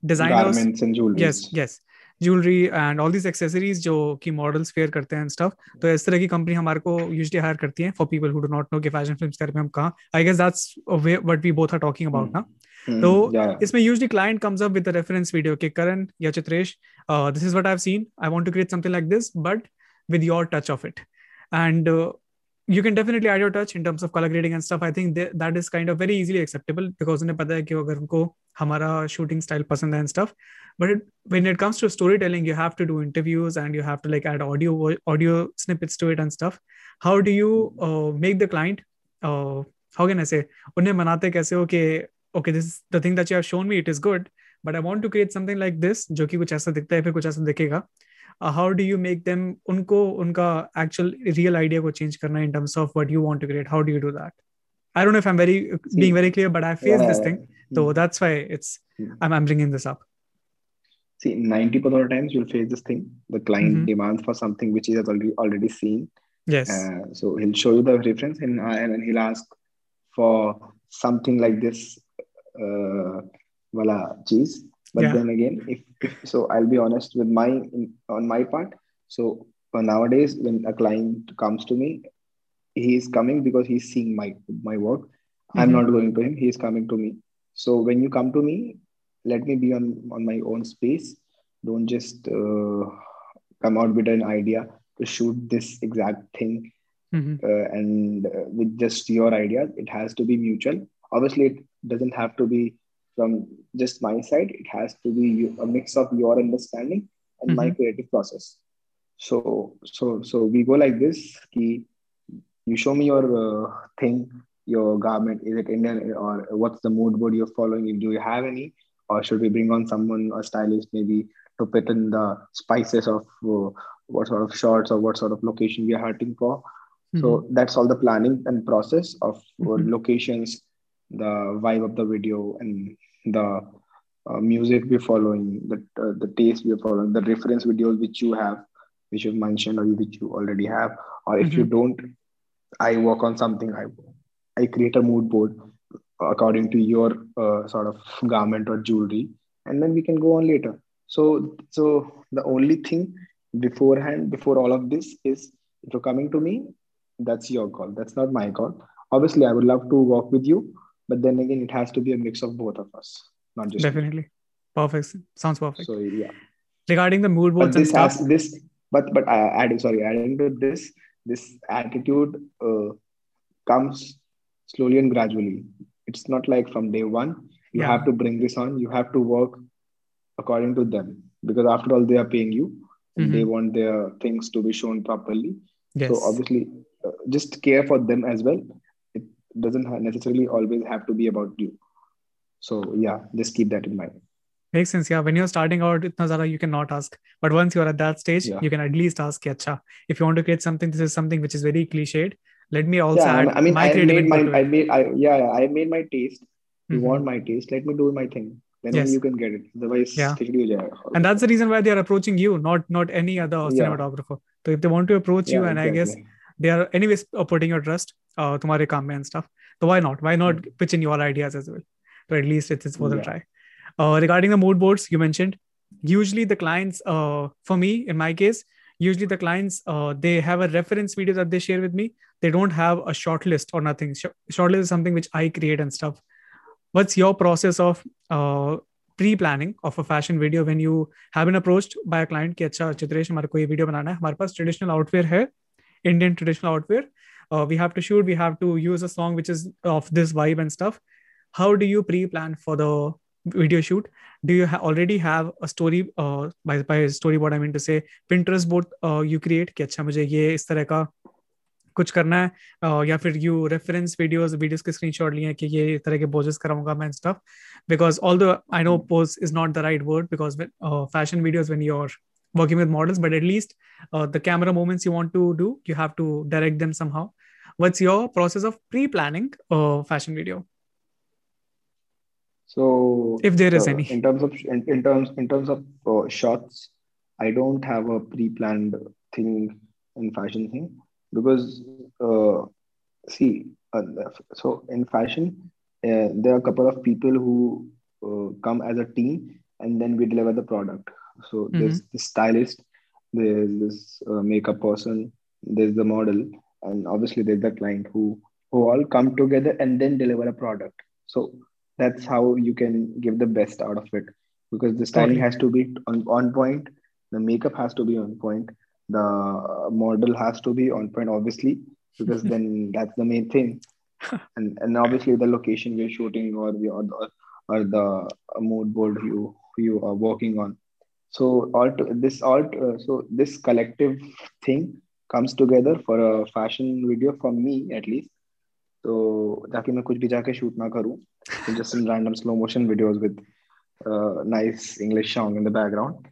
designers. 0.03 0.43
Garments 0.43 0.83
and 0.83 0.95
jewelry. 0.95 1.21
Yes 1.23 1.41
yes. 1.59 1.81
Jewelry 2.21 2.71
and 2.81 3.01
all 3.01 3.17
these 3.17 3.27
accessories 3.31 3.83
जो 3.83 3.95
कि 4.23 4.31
models 4.31 4.73
fair 4.75 4.91
करते 4.91 5.17
हैं 5.17 5.29
stuff 5.35 5.79
तो 5.83 5.89
इस 5.89 6.07
तरह 6.07 6.19
की 6.19 6.27
company 6.29 6.55
हमारे 6.55 6.81
को 6.81 6.99
यूजुअली 7.01 7.39
हायर 7.43 7.57
करती 7.57 7.83
है 7.83 7.91
for 7.99 8.07
people 8.11 8.31
who 8.31 8.41
do 8.41 8.49
not 8.55 8.67
know 8.73 8.81
कि 8.81 8.89
फ़ैशन 8.97 9.15
फिल्म्स 9.23 9.37
कर 9.43 9.51
में 9.55 9.61
हम 9.61 9.69
कहाँ 9.79 9.95
I 10.15 10.25
guess 10.25 10.37
that's 10.37 10.75
what 10.89 11.45
we 11.45 11.53
both 11.61 11.75
are 11.75 11.81
talking 11.81 12.11
about 12.11 12.33
ना? 12.35 12.45
Hmm, 12.89 13.01
तो 13.03 13.59
इसमें 13.63 13.81
usually 13.81 14.09
client 14.09 14.41
comes 14.41 14.63
up 14.63 14.71
with 14.71 14.89
the 14.89 14.97
reference 14.97 15.35
video 15.35 15.57
कि 15.57 15.71
करण 15.71 16.07
या 16.23 16.31
Chitresh 16.31 16.77
this 17.11 17.45
is 17.45 17.53
what 17.53 17.67
I 17.67 17.71
have 17.71 17.79
seen 17.89 18.07
I 18.25 18.31
want 18.31 18.47
to 18.47 18.53
create 18.53 18.71
something 18.71 18.93
like 18.93 19.09
this 19.09 19.33
but 19.37 19.69
with 20.09 20.25
your 20.27 20.45
touch 20.53 20.69
of 20.75 20.85
it. 20.87 21.01
And 21.53 21.89
uh, 21.89 22.13
you 22.68 22.82
can 22.82 22.96
definitely 22.96 23.30
add 23.30 23.40
your 23.40 23.52
touch 23.52 23.76
in 23.76 23.84
terms 23.84 24.02
of 24.02 24.12
color 24.12 24.28
grading 24.28 24.54
and 24.54 24.64
stuff 24.64 24.82
i 24.82 24.92
think 24.92 25.14
th- 25.16 25.32
that 25.34 25.56
is 25.56 25.70
kind 25.70 25.90
of 25.90 25.98
very 25.98 26.16
easily 26.16 26.40
acceptable 26.40 26.90
because 27.00 27.22
उन्हें 27.22 27.38
पता 27.38 27.54
है 27.56 27.64
कि 27.64 27.76
अगर 27.76 27.98
उनको 27.98 28.22
हमारा 28.60 28.90
shooting 29.16 29.42
style 29.48 29.64
पसंद 29.70 29.96
है 29.96 30.00
and 30.00 30.10
stuff 30.10 30.34
but 30.80 30.90
it, 30.90 31.04
when 31.34 31.46
it 31.46 31.58
comes 31.58 31.78
to 31.78 31.90
storytelling 31.90 32.46
you 32.46 32.56
have 32.56 32.76
to 32.76 32.86
do 32.86 33.02
interviews 33.02 33.58
and 33.58 33.76
you 33.76 33.84
have 33.90 34.02
to 34.02 34.10
like 34.10 34.26
add 34.26 34.42
audio 34.42 34.74
audio 35.08 35.48
snippets 35.66 35.98
to 35.98 36.10
it 36.10 36.20
and 36.20 36.34
stuff 36.34 36.60
how 37.08 37.22
do 37.22 37.32
you 37.32 37.52
uh, 37.80 38.12
make 38.26 38.40
the 38.40 38.48
client 38.56 38.82
uh, 39.22 39.62
how 39.96 40.08
can 40.08 40.20
i 40.20 40.28
say 40.34 40.44
उन्हें 40.78 40.94
मनाते 40.94 41.32
कैसे 41.32 41.56
हो 41.56 41.66
कि 41.74 41.84
okay 42.40 42.52
this 42.52 42.66
is 42.66 42.82
the 42.92 43.00
thing 43.00 43.16
that 43.16 43.30
you 43.30 43.36
have 43.36 43.46
shown 43.52 43.68
me 43.68 43.78
it 43.84 43.88
is 43.88 44.00
good 44.10 44.28
but 44.64 44.76
i 44.76 44.80
want 44.80 45.02
to 45.02 45.10
create 45.10 45.32
something 45.38 45.62
like 45.66 45.80
this 45.86 46.08
जो 46.12 46.28
कि 46.28 46.38
कुछ 46.38 46.54
ऐसा 46.54 46.72
दिखता 46.72 46.96
है 46.96 47.02
फिर 47.02 47.14
कुछ 47.14 47.26
ऐसा 47.26 47.46
दिखेगा 47.46 47.82
uh, 47.82 48.09
Uh, 48.41 48.51
how 48.51 48.73
do 48.73 48.83
you 48.83 48.97
make 48.97 49.25
them 49.25 49.59
unko 49.69 50.19
unka 50.19 50.69
actual 50.75 51.13
real 51.39 51.57
idea 51.57 51.83
ko 51.83 51.91
change 51.91 52.19
karna 52.21 52.41
in 52.41 52.53
terms 52.53 52.77
of 52.77 52.91
what 52.95 53.11
you 53.11 53.21
want 53.21 53.41
to 53.41 53.47
create? 53.47 53.69
How 53.69 53.83
do 53.83 53.93
you 53.93 54.01
do 54.01 54.13
that? 54.13 54.33
I 54.95 55.05
don't 55.05 55.13
know 55.13 55.19
if 55.19 55.27
i'm 55.27 55.37
very 55.37 55.73
being 55.95 56.15
very 56.15 56.31
clear 56.37 56.51
but 56.51 56.65
i 56.65 56.75
face 56.75 57.01
this 57.01 57.21
thing. 57.21 57.49
So 57.75 57.87
hmm. 57.87 57.93
that's 57.93 58.21
why 58.21 58.31
it's 58.57 58.79
hmm. 58.99 59.13
I'm, 59.21 59.33
I'm 59.33 59.45
bringing 59.45 59.71
this 59.71 59.87
up. 59.87 60.01
See 61.19 61.35
90% 61.37 61.85
of 61.85 61.93
the 61.93 62.09
times 62.09 62.33
you'll 62.33 62.47
face 62.47 62.71
this 62.71 62.81
thing. 62.81 63.11
The 63.29 63.41
client 63.41 63.77
mm-hmm. 63.77 63.85
demands 63.85 64.23
for 64.23 64.35
something 64.35 64.73
which 64.73 64.87
he 64.87 64.95
has 64.95 65.07
already 65.07 65.33
already 65.33 65.69
seen. 65.69 66.09
Yes. 66.47 66.71
Uh, 66.71 67.13
so 67.13 67.37
he'll 67.37 67.53
show 67.53 67.75
you 67.75 67.83
the 67.83 67.99
reference 67.99 68.41
uh, 68.41 68.47
and, 68.47 68.61
and 68.95 69.05
he'll 69.05 69.19
ask 69.19 69.45
for 70.15 70.73
something 70.89 71.39
like 71.39 71.61
this 71.61 71.99
uh, 72.61 73.21
voila 73.73 74.15
cheese. 74.27 74.65
But 74.95 75.05
Yeah. 75.05 75.13
then 75.13 75.29
again, 75.31 75.63
if, 75.67 75.81
if 76.03 76.13
so, 76.25 76.47
I'll 76.49 76.67
be 76.67 76.79
honest 76.79 77.15
with 77.17 77.29
my 77.29 77.49
in, 77.49 77.93
on 78.09 78.27
my 78.29 78.45
part. 78.45 78.75
So 79.09 79.47
uh, 79.75 79.83
nowadays, 79.83 80.37
when 80.41 80.65
a 80.67 80.73
client 80.73 81.37
comes 81.39 81.65
to 81.67 81.75
me, 81.75 82.03
he 82.75 82.97
is 82.97 83.09
coming 83.09 83.43
because 83.43 83.67
he's 83.67 83.93
seeing 83.93 84.15
my 84.17 84.35
my 84.63 84.77
work. 84.77 85.03
I'm 85.57 85.71
Mhm. 85.71 85.73
not 85.73 85.87
going 85.91 86.15
to 86.15 86.21
him. 86.21 86.37
He 86.37 86.49
is 86.49 86.57
coming 86.57 86.89
to 86.89 86.97
me. 86.97 87.15
So 87.55 87.81
when 87.81 88.03
you 88.03 88.11
come 88.11 88.33
to 88.33 88.43
me, 88.43 88.77
let 89.25 89.43
me 89.45 89.57
be 89.57 89.73
on 89.73 89.87
on 90.13 90.25
my 90.25 90.41
own 90.45 90.65
space. 90.65 91.17
Don't 91.65 91.87
just 91.87 92.29
uh, 92.29 92.85
come 93.63 93.79
out 93.79 93.95
with 93.95 94.09
an 94.09 94.23
idea 94.23 94.67
to 94.99 95.07
shoot 95.07 95.37
this 95.51 95.79
exact 95.83 96.23
thing 96.39 96.71
Mhm. 97.13 97.41
uh, 97.43 97.65
and 97.79 98.27
uh, 98.27 98.45
with 98.61 98.77
just 98.79 99.09
your 99.11 99.33
ideas. 99.35 99.71
It 99.77 99.89
has 99.89 100.15
to 100.15 100.25
be 100.25 100.37
mutual. 100.37 100.87
Obviously, 101.13 101.47
it 101.47 101.59
doesn't 101.87 102.15
have 102.15 102.37
to 102.37 102.47
be 102.47 102.75
from 103.21 103.49
just 103.85 104.03
my 104.03 104.21
side. 104.31 104.53
It 104.61 104.69
has 104.79 104.97
to 105.05 105.13
be 105.21 105.55
a 105.63 105.67
mix 105.67 105.97
of 106.05 106.09
your 106.25 106.39
understanding 106.41 107.09
and 107.43 107.57
my 107.57 107.71
Mhm. 107.71 107.77
creative 107.79 108.11
process. 108.11 108.59
So 109.19 109.73
so 109.85 110.23
so 110.23 110.45
we 110.45 110.65
go 110.65 110.73
like 110.85 110.99
this. 111.01 111.19
Ki 111.55 111.85
you 112.67 112.77
show 112.77 112.95
me 112.95 113.07
your 113.07 113.25
uh, 113.45 113.71
thing, 114.01 114.31
your 114.67 114.99
garment. 114.99 115.43
Is 115.45 115.57
it 115.57 115.69
Indian 115.69 116.13
or 116.15 116.47
what's 116.51 116.81
the 116.83 116.91
mood 116.91 117.19
board 117.19 117.35
you're 117.35 117.55
following? 117.57 117.99
Do 118.01 118.13
you 118.13 118.21
have 118.21 118.45
any, 118.45 118.73
or 119.09 119.23
should 119.25 119.41
we 119.41 119.49
bring 119.49 119.71
on 119.73 119.87
someone, 119.87 120.31
a 120.39 120.43
stylist, 120.43 120.89
maybe 120.93 121.27
to 121.61 121.67
put 121.67 121.91
in 121.91 122.11
the 122.11 122.37
spices 122.53 123.09
of 123.09 123.27
uh, 123.49 123.71
what 124.09 124.29
sort 124.29 124.43
of 124.43 124.57
shots 124.57 124.91
or 124.91 125.01
what 125.01 125.19
sort 125.19 125.33
of 125.33 125.43
location 125.43 125.87
we 125.87 125.95
are 125.95 126.05
hunting 126.07 126.35
for? 126.39 126.63
So 127.21 127.47
that's 127.51 127.77
all 127.77 127.89
the 127.89 127.97
planning 127.97 128.43
and 128.47 128.67
process 128.67 129.17
of 129.23 129.37
uh, 129.67 129.79
Mhm. 129.79 129.91
locations, 129.97 130.63
the 131.11 131.59
vibe 131.65 131.85
of 131.85 131.97
the 131.97 132.05
video, 132.05 132.57
and 132.61 132.97
the 133.25 133.61
uh, 134.27 134.41
music 134.41 134.85
we're 134.87 135.01
following, 135.01 135.61
the 135.69 135.77
uh, 136.01 136.13
the 136.19 136.33
taste 136.37 136.65
we're 136.67 136.79
following, 136.79 137.13
the 137.13 137.23
reference 137.23 137.65
videos 137.65 137.99
which 137.99 138.21
you 138.23 138.33
have, 138.35 138.65
which 139.11 139.25
you've 139.25 139.35
mentioned 139.35 139.79
or 139.79 139.87
which 139.87 140.19
you 140.21 140.33
already 140.33 140.67
have, 140.67 140.97
or 141.27 141.39
if 141.39 141.55
you 141.55 141.65
don't, 141.65 142.01
I 142.79 142.97
work 142.97 143.23
on 143.23 143.37
something. 143.37 143.75
I 143.75 143.85
I 144.61 144.67
create 144.67 144.97
a 144.97 145.03
mood 145.03 145.29
board 145.29 145.59
according 146.21 146.71
to 146.71 146.79
your 146.79 147.27
uh, 147.37 147.67
sort 147.67 147.87
of 147.87 147.99
garment 148.29 148.69
or 148.69 148.79
jewelry, 148.79 149.29
and 149.67 149.83
then 149.83 149.95
we 149.95 150.03
can 150.03 150.17
go 150.17 150.37
on 150.37 150.47
later. 150.47 150.81
So 151.07 151.57
so 151.71 152.25
the 152.33 152.45
only 152.45 152.77
thing 152.77 153.15
beforehand, 153.59 154.31
before 154.31 154.59
all 154.59 154.73
of 154.73 154.91
this, 154.91 155.17
is 155.25 155.53
if 155.83 155.93
you're 155.93 156.01
coming 156.01 156.31
to 156.31 156.41
me, 156.41 156.67
that's 157.19 157.51
your 157.51 157.69
call. 157.69 157.91
That's 157.91 158.17
not 158.17 158.33
my 158.33 158.51
call. 158.51 158.87
Obviously, 159.13 159.47
I 159.47 159.53
would 159.53 159.65
love 159.65 159.89
to 159.91 159.97
work 159.97 160.31
with 160.31 160.47
you, 160.47 160.75
but 161.11 161.23
then 161.27 161.39
again, 161.45 161.63
it 161.67 161.73
has 161.79 161.91
to 161.97 162.01
be 162.07 162.13
a 162.17 162.19
mix 162.27 162.43
of 162.47 162.57
both 162.63 162.79
of 162.85 162.89
us, 163.01 163.11
not 163.61 163.69
just 163.75 163.85
me. 163.85 163.91
definitely 163.91 164.25
perfect 164.81 165.17
sounds 165.45 165.59
perfect 165.65 165.87
So 165.91 165.99
yeah, 166.23 166.33
regarding 166.95 167.23
the 167.27 167.33
mood 167.37 167.55
but 167.55 167.59
boards 167.61 167.77
and 167.77 167.85
this 167.85 167.91
stuff 167.95 168.13
has 168.17 168.27
this, 168.33 168.47
but 168.97 169.13
but 169.19 169.29
uh, 169.37 169.51
adding 169.65 169.81
sorry, 169.87 170.03
adding 170.11 170.37
to 170.43 170.49
this, 170.65 170.93
this 171.33 171.45
attitude 171.81 172.37
uh, 172.69 172.89
comes 173.73 174.19
slowly 174.75 174.99
and 174.99 175.11
gradually. 175.17 175.65
It's 176.07 176.29
not 176.35 176.49
like 176.55 176.71
from 176.77 176.91
day 176.97 177.05
one. 177.21 177.35
You 177.73 177.83
Yeah. 177.83 177.91
have 177.93 178.05
to 178.07 178.13
bring 178.23 178.39
this 178.45 178.57
on. 178.63 178.79
You 178.85 178.91
have 178.99 179.13
to 179.17 179.21
work 179.35 179.59
according 180.39 180.75
to 180.77 180.85
them 180.85 181.23
because 181.45 181.67
after 181.75 181.95
all, 181.95 182.05
they 182.13 182.17
are 182.17 182.31
paying 182.37 182.53
you. 182.53 182.67
And 183.17 183.35
They 183.35 183.45
want 183.45 183.75
their 183.75 184.11
things 184.23 184.51
to 184.51 184.63
be 184.63 184.73
shown 184.73 185.03
properly. 185.09 185.51
yes 185.95 186.09
So 186.11 186.21
obviously, 186.29 186.61
uh, 187.05 187.11
just 187.37 187.61
care 187.67 187.83
for 187.91 187.99
them 188.11 188.25
as 188.25 188.43
well 188.49 188.61
doesn't 189.59 190.03
necessarily 190.03 190.47
always 190.47 190.83
have 190.89 191.07
to 191.07 191.15
be 191.15 191.27
about 191.27 191.53
you 191.59 191.77
so 192.61 192.95
yeah 192.95 193.21
just 193.35 193.55
keep 193.55 193.71
that 193.71 193.87
in 193.87 193.97
mind 193.97 194.13
makes 194.73 194.91
sense 194.91 195.11
yeah 195.11 195.21
when 195.21 195.35
you're 195.35 195.49
starting 195.49 195.83
out 195.83 196.03
with 196.03 196.15
Nazara, 196.17 196.49
you 196.49 196.59
cannot 196.59 196.93
ask 196.93 197.19
but 197.41 197.53
once 197.53 197.75
you're 197.75 197.89
at 197.89 197.99
that 197.99 198.21
stage 198.21 198.47
yeah. 198.47 198.59
you 198.63 198.71
can 198.71 198.81
at 198.81 198.93
least 198.93 199.19
ask 199.19 199.45
Yeah. 199.45 199.79
if 200.09 200.21
you 200.21 200.27
want 200.27 200.37
to 200.37 200.45
create 200.45 200.63
something 200.63 200.91
this 200.91 201.01
is 201.01 201.13
something 201.13 201.41
which 201.41 201.55
is 201.55 201.63
very 201.63 201.87
cliched 201.87 202.35
let 202.71 202.87
me 202.87 203.01
also 203.01 203.23
yeah, 203.23 203.39
add 203.39 203.49
i 203.49 203.61
mean 203.61 203.75
my 203.75 203.91
i 203.91 204.05
made 204.05 204.29
my 204.29 204.41
i 204.59 204.63
made 204.63 204.91
i 204.91 205.05
yeah 205.17 205.51
i 205.51 205.67
made 205.67 205.91
my 205.91 206.03
taste 206.13 206.43
you 206.89 206.97
mm-hmm. 206.97 207.07
want 207.07 207.25
my 207.25 207.39
taste 207.39 207.73
let 207.73 207.85
me 207.85 207.95
do 207.95 208.13
my 208.13 208.27
thing 208.27 208.61
then 208.83 208.95
yes. 208.95 209.13
you 209.13 209.21
can 209.21 209.37
get 209.37 209.53
it 209.53 209.63
otherwise 209.77 210.17
yeah. 210.17 210.35
and 211.15 211.25
that's 211.25 211.41
the 211.41 211.49
reason 211.49 211.69
why 211.69 211.81
they 211.81 211.91
are 211.91 211.99
approaching 211.99 212.39
you 212.39 212.59
not 212.59 212.89
not 212.89 213.11
any 213.11 213.39
other 213.39 213.57
yeah. 213.57 213.85
cinematographer 213.85 214.39
so 214.65 214.73
if 214.73 214.81
they 214.81 214.89
want 214.89 215.09
to 215.09 215.15
approach 215.15 215.49
yeah, 215.49 215.59
you 215.59 215.65
and 215.65 215.79
exactly. 215.79 216.01
i 216.01 216.05
guess 216.05 216.17
they 216.59 216.71
are 216.71 216.89
anyways 216.93 217.25
putting 217.49 217.71
your 217.71 217.81
trust 217.81 218.15
uh 218.38 218.58
तुम्हारे 218.62 218.86
काम 218.94 219.06
में 219.06 219.16
and 219.16 219.26
stuff 219.26 219.46
so 219.82 219.88
why 219.92 220.00
not 220.00 220.22
why 220.22 220.36
not 220.36 220.56
Mm. 220.56 220.78
pitch 220.80 220.94
in 220.94 221.02
your 221.02 221.20
ideas 221.26 221.56
as 221.56 221.70
well 221.70 221.82
so 222.30 222.36
at 222.36 222.46
least 222.46 222.72
it's, 222.72 222.86
it's 222.86 223.00
worth 223.00 223.14
a 223.14 223.18
Yeah. 223.18 223.24
try 223.24 223.44
uh 224.00 224.20
regarding 224.26 224.52
the 224.56 224.58
mood 224.58 224.80
boards 224.80 225.08
you 225.12 225.20
mentioned 225.20 225.58
usually 226.14 226.44
the 226.54 226.56
clients 226.64 227.02
uh 227.16 227.48
for 227.72 227.78
me 227.78 227.92
in 228.14 228.18
my 228.24 228.34
case 228.34 228.64
usually 229.00 229.26
the 229.34 229.38
clients 229.38 229.82
uh 229.96 230.14
they 230.26 230.34
have 230.50 230.62
a 230.62 230.68
reference 230.78 231.16
video 231.22 231.34
that 231.42 231.50
they 231.56 231.60
share 231.60 231.82
with 231.82 231.94
me 231.94 232.08
they 232.42 232.52
don't 232.58 232.72
have 232.80 233.02
a 233.14 233.14
short 233.14 233.46
list 233.46 233.72
or 233.74 233.82
nothing 233.82 234.14
Sh- 234.14 234.34
short 234.58 234.72
list 234.76 234.88
is 234.88 234.90
something 234.96 235.14
which 235.20 235.30
i 235.34 235.48
create 235.60 235.80
and 235.86 235.94
stuff 236.00 236.20
what's 237.00 237.18
your 237.18 237.34
process 237.44 237.80
of 237.80 238.04
uh 238.30 238.78
pre-planning 239.18 239.74
of 239.84 239.98
a 240.00 240.04
fashion 240.04 240.40
video 240.40 240.64
when 240.70 240.80
you 240.80 241.10
have 241.36 241.46
been 241.50 241.56
approached 241.56 241.94
by 242.14 242.22
a 242.22 242.26
client 242.32 242.56
कि 242.58 242.64
अच्छा 242.64 242.92
चित्रेश 243.02 243.32
हमारे 243.32 243.48
को 243.54 243.58
ये 243.60 243.68
video 243.68 243.88
बनाना 243.88 244.12
है 244.12 244.18
हमारे 244.18 244.36
पास 244.40 244.56
traditional 244.60 244.92
outfit 244.98 245.26
है 245.36 245.48
Indian 246.12 246.36
traditional 246.40 246.74
outfit 246.74 247.06
uh, 247.52 247.66
we 247.68 247.78
have 247.78 247.94
to 247.94 248.02
shoot 248.02 248.26
we 248.26 248.36
have 248.36 248.60
to 248.60 248.78
use 248.78 249.04
a 249.04 249.10
song 249.10 249.36
which 249.36 249.50
is 249.50 249.68
of 249.84 250.10
this 250.12 250.34
vibe 250.34 250.60
and 250.60 250.72
stuff 250.72 251.00
how 251.56 251.76
do 251.76 251.86
you 251.86 252.04
pre-plan 252.04 252.56
for 252.56 252.76
the 252.76 252.90
video 253.46 253.82
shoot 253.82 254.08
do 254.44 254.54
you 254.54 254.66
ha- 254.66 254.80
already 254.82 255.18
have 255.18 255.52
a 255.62 255.68
story 255.68 256.02
uh, 256.18 256.50
by 256.66 256.82
by 256.84 256.98
storyboard 257.18 257.54
i 257.54 257.60
mean 257.60 257.74
to 257.74 257.80
say 257.80 258.02
pinterest 258.32 258.70
board 258.70 258.86
uh, 259.04 259.22
you 259.34 259.40
create 259.48 259.74
कि 259.78 259.84
अच्छा 259.84 260.04
मुझे 260.04 260.24
ये 260.24 260.54
इस 260.54 260.68
तरह 260.68 260.84
का 260.92 261.06
कुछ 261.96 262.12
करना 262.12 262.42
है 262.42 262.52
uh, 262.86 263.06
या 263.10 263.18
फिर 263.18 263.38
यू 263.38 263.66
रेफरेंस 263.74 264.16
वीडियोस 264.20 264.54
वीडियोस 264.54 264.82
के 264.82 264.92
स्क्रीनशॉट 264.92 265.34
लिए 265.34 265.46
हैं 265.46 265.56
कि 265.56 265.66
ये 265.78 265.98
तरह 266.06 266.18
के 266.18 266.26
पोजेस 266.32 266.58
कराऊंगा 266.64 266.94
मैं 267.02 267.12
stuff 267.12 267.42
because 267.90 268.20
all 268.30 268.40
the 268.40 268.58
I 268.74 268.84
know 268.84 268.98
pose 269.10 269.38
is 269.44 269.54
not 269.54 269.74
the 269.74 269.86
right 269.88 270.02
word 270.06 270.26
because 270.32 270.62
fashion 270.86 271.42
videos 271.42 271.70
when 271.70 271.82
you 271.82 271.98
are 272.02 272.18
working 272.56 272.78
with 272.78 272.92
models 272.92 273.20
but 273.24 273.34
at 273.34 273.44
least 273.44 273.74
uh, 274.14 274.26
the 274.26 274.40
camera 274.40 274.74
moments 274.76 275.06
you 275.08 275.12
want 275.16 275.34
to 275.34 275.48
do 275.62 275.66
you 275.92 275.96
have 276.02 276.16
to 276.20 276.28
direct 276.54 276.80
them 276.84 276.94
somehow 277.00 277.24
what's 277.81 278.01
your 278.01 278.29
process 278.29 278.65
of 278.65 278.79
pre-planning 278.91 279.53
a 279.71 280.05
fashion 280.05 280.35
video? 280.35 280.67
So 282.67 283.39
if 283.43 283.57
there 283.57 283.75
is 283.75 283.89
uh, 283.89 283.93
any. 283.93 284.05
in 284.17 284.23
terms 284.23 284.43
of 284.43 284.53
in, 284.73 284.85
in 284.87 285.03
terms 285.03 285.31
in 285.37 285.49
terms 285.53 285.69
of 285.75 285.85
uh, 286.07 286.29
shots 286.29 286.91
i 287.45 287.51
don't 287.51 287.85
have 287.93 288.11
a 288.17 288.21
pre-planned 288.33 288.95
thing 289.35 289.81
in 290.17 290.27
fashion 290.39 290.71
thing 290.73 290.85
because 291.39 291.65
uh, 292.27 292.59
see 293.35 293.51
uh, 293.93 294.03
so 294.61 294.85
in 294.89 295.05
fashion 295.17 295.47
uh, 296.09 296.29
there 296.43 296.55
are 296.55 296.63
a 296.63 296.67
couple 296.69 296.89
of 296.93 297.03
people 297.09 297.35
who 297.45 297.57
uh, 298.29 298.49
come 298.67 298.83
as 298.93 298.99
a 298.99 299.11
team 299.19 299.41
and 299.81 300.01
then 300.01 300.17
we 300.17 300.27
deliver 300.27 300.53
the 300.53 300.63
product. 300.63 301.11
So 301.51 301.57
mm-hmm. 301.57 301.81
there's 301.81 302.03
the 302.13 302.19
stylist 302.19 302.83
there's 303.33 303.75
this 303.81 304.23
uh, 304.29 304.43
makeup 304.53 304.81
person 304.81 305.33
there's 305.63 305.95
the 305.95 306.05
model 306.05 306.41
and 306.83 307.07
obviously 307.07 307.43
there's 307.43 307.61
the 307.61 307.71
client 307.71 308.07
who 308.13 308.41
who 308.73 308.89
all 308.89 309.05
come 309.05 309.35
together 309.37 309.77
and 309.81 310.01
then 310.01 310.17
deliver 310.19 310.49
a 310.49 310.53
product. 310.53 311.01
So 311.27 311.53
that's 311.99 312.25
how 312.25 312.57
you 312.57 312.75
can 312.75 313.21
give 313.21 313.39
the 313.39 313.47
best 313.47 313.83
out 313.83 313.99
of 313.99 314.09
it 314.13 314.25
because 314.71 314.97
the 314.97 315.07
styling 315.07 315.39
has 315.39 315.57
to 315.57 315.71
be 315.71 315.95
on, 316.07 316.25
on 316.29 316.53
point 316.53 316.89
the 317.33 317.41
makeup 317.41 317.77
has 317.77 317.93
to 317.95 318.05
be 318.05 318.17
on 318.17 318.37
point 318.37 318.71
the 319.09 319.89
model 319.91 320.37
has 320.37 320.61
to 320.63 320.73
be 320.73 320.91
on 320.91 321.11
point 321.11 321.29
obviously 321.29 321.81
because 322.19 322.43
then 322.53 322.91
that's 322.95 323.13
the 323.17 323.25
main 323.25 323.49
thing. 323.49 323.81
And 324.57 324.79
and 324.81 324.97
obviously 324.99 325.37
the 325.37 325.47
location 325.47 325.97
you're 325.99 326.11
shooting 326.11 326.55
or 326.55 326.73
the 326.73 326.89
or, 326.89 327.03
the, 327.03 327.29
or 327.69 327.85
the 327.85 328.29
mood 328.61 328.93
board 328.95 329.19
you 329.23 329.57
you 329.79 330.03
are 330.03 330.15
working 330.15 330.59
on. 330.59 330.77
So 331.31 331.71
all 331.73 331.91
to, 331.91 332.07
this 332.11 332.43
all 332.43 332.65
to, 332.65 332.99
so 332.99 333.25
this 333.31 333.57
collective 333.57 334.19
thing 334.65 335.01
comes 335.34 335.54
together 335.54 335.96
for 336.06 336.20
a 336.20 336.46
fashion 336.48 337.08
video 337.08 337.34
for 337.42 337.52
me 337.52 337.76
at 338.00 338.08
least 338.08 338.30
so 339.06 339.14
ताकि 339.74 339.92
मैं 339.92 340.04
कुछ 340.04 340.18
भी 340.18 340.28
जाके 340.28 340.54
shoot 340.60 340.78
ना 340.78 340.90
करूँ 340.96 341.18
just 341.78 341.96
in 341.96 342.08
random 342.08 342.36
slow 342.36 342.56
motion 342.56 342.88
videos 342.88 343.20
with 343.26 343.38
uh, 344.06 344.44
nice 344.44 345.00
English 345.02 345.34
song 345.34 345.56
in 345.58 345.64
the 345.64 345.76
background 345.82 346.28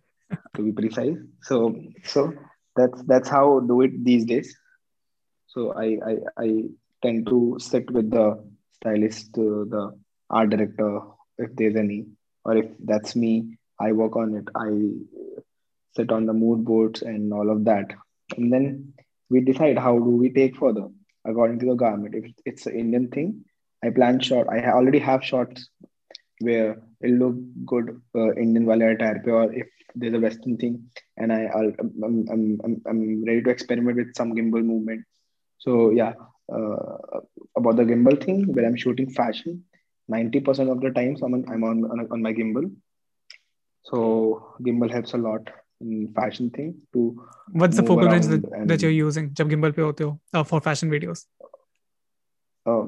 to 0.55 0.63
be 0.63 0.71
precise 0.71 1.17
so 1.49 1.75
so 2.15 2.31
that's 2.75 3.03
that's 3.03 3.29
how 3.29 3.59
I 3.59 3.67
do 3.67 3.81
it 3.81 4.03
these 4.03 4.25
days. 4.25 4.55
So 5.47 5.73
I 5.73 5.97
I, 6.11 6.17
I 6.37 6.63
tend 7.01 7.27
to 7.27 7.57
sit 7.59 7.89
with 7.91 8.09
the 8.09 8.43
stylist, 8.75 9.37
uh, 9.37 9.65
the 9.73 9.95
art 10.29 10.49
director, 10.49 11.01
if 11.37 11.55
there's 11.55 11.75
any, 11.75 12.05
or 12.45 12.57
if 12.57 12.65
that's 12.83 13.15
me, 13.15 13.57
I 13.79 13.91
work 13.91 14.15
on 14.15 14.35
it. 14.35 14.47
I 14.55 14.69
sit 15.95 16.11
on 16.11 16.25
the 16.25 16.33
mood 16.33 16.65
boards 16.65 17.01
and 17.03 17.31
all 17.33 17.51
of 17.51 17.65
that, 17.65 17.93
and 18.36 18.52
then 18.52 18.92
we 19.30 19.40
decide 19.40 19.78
how 19.78 19.98
do 19.98 20.10
we 20.22 20.30
take 20.30 20.56
further 20.56 20.88
according 21.24 21.58
to 21.60 21.66
the 21.66 21.74
garment. 21.74 22.14
If 22.14 22.32
it's 22.44 22.66
an 22.66 22.78
Indian 22.78 23.08
thing, 23.08 23.44
I 23.84 23.90
plan 23.90 24.20
short. 24.20 24.48
I 24.48 24.64
already 24.70 24.98
have 24.98 25.24
shots 25.24 25.68
where 26.40 26.82
it'll 27.00 27.16
look 27.16 27.36
good 27.66 28.00
uh, 28.14 28.34
Indian 28.34 28.66
wale 28.66 28.82
attire 28.82 29.22
or 29.26 29.52
if 29.52 29.68
there's 29.94 30.14
a 30.14 30.20
Western 30.20 30.56
thing, 30.56 30.90
and 31.16 31.32
I 31.32 31.44
I'll, 31.44 31.72
I'm, 31.80 32.26
I'm, 32.30 32.60
I'm, 32.64 32.82
I'm 32.86 33.24
ready 33.24 33.42
to 33.42 33.50
experiment 33.50 33.96
with 33.96 34.14
some 34.14 34.34
gimbal 34.34 34.64
movement. 34.64 35.04
So 35.58 35.90
yeah, 35.90 36.12
uh, 36.52 37.20
about 37.56 37.76
the 37.76 37.84
gimbal 37.84 38.22
thing, 38.24 38.52
when 38.52 38.64
I'm 38.64 38.76
shooting 38.76 39.10
fashion, 39.10 39.64
90% 40.10 40.70
of 40.70 40.80
the 40.80 40.90
times 40.90 41.22
I'm 41.22 41.34
on, 41.34 41.44
I'm 41.48 41.64
on, 41.64 41.84
on, 41.84 42.08
on 42.10 42.22
my 42.22 42.32
gimbal. 42.32 42.74
So 43.84 44.54
gimbal 44.60 44.90
helps 44.90 45.14
a 45.14 45.18
lot 45.18 45.48
in 45.81 46.13
fashion 46.13 46.49
thing 46.49 46.75
to 46.93 47.05
what's 47.51 47.75
the 47.77 47.83
focal 47.83 48.07
length 48.07 48.29
that, 48.29 48.67
that, 48.67 48.81
you're 48.81 48.91
using 48.91 49.29
जब 49.39 49.49
gimbal 49.49 49.73
पे 49.73 49.81
होते 49.81 50.03
हो 50.03 50.19
uh, 50.35 50.43
for 50.43 50.61
fashion 50.61 50.89
videos 50.89 51.25
uh, 52.67 52.85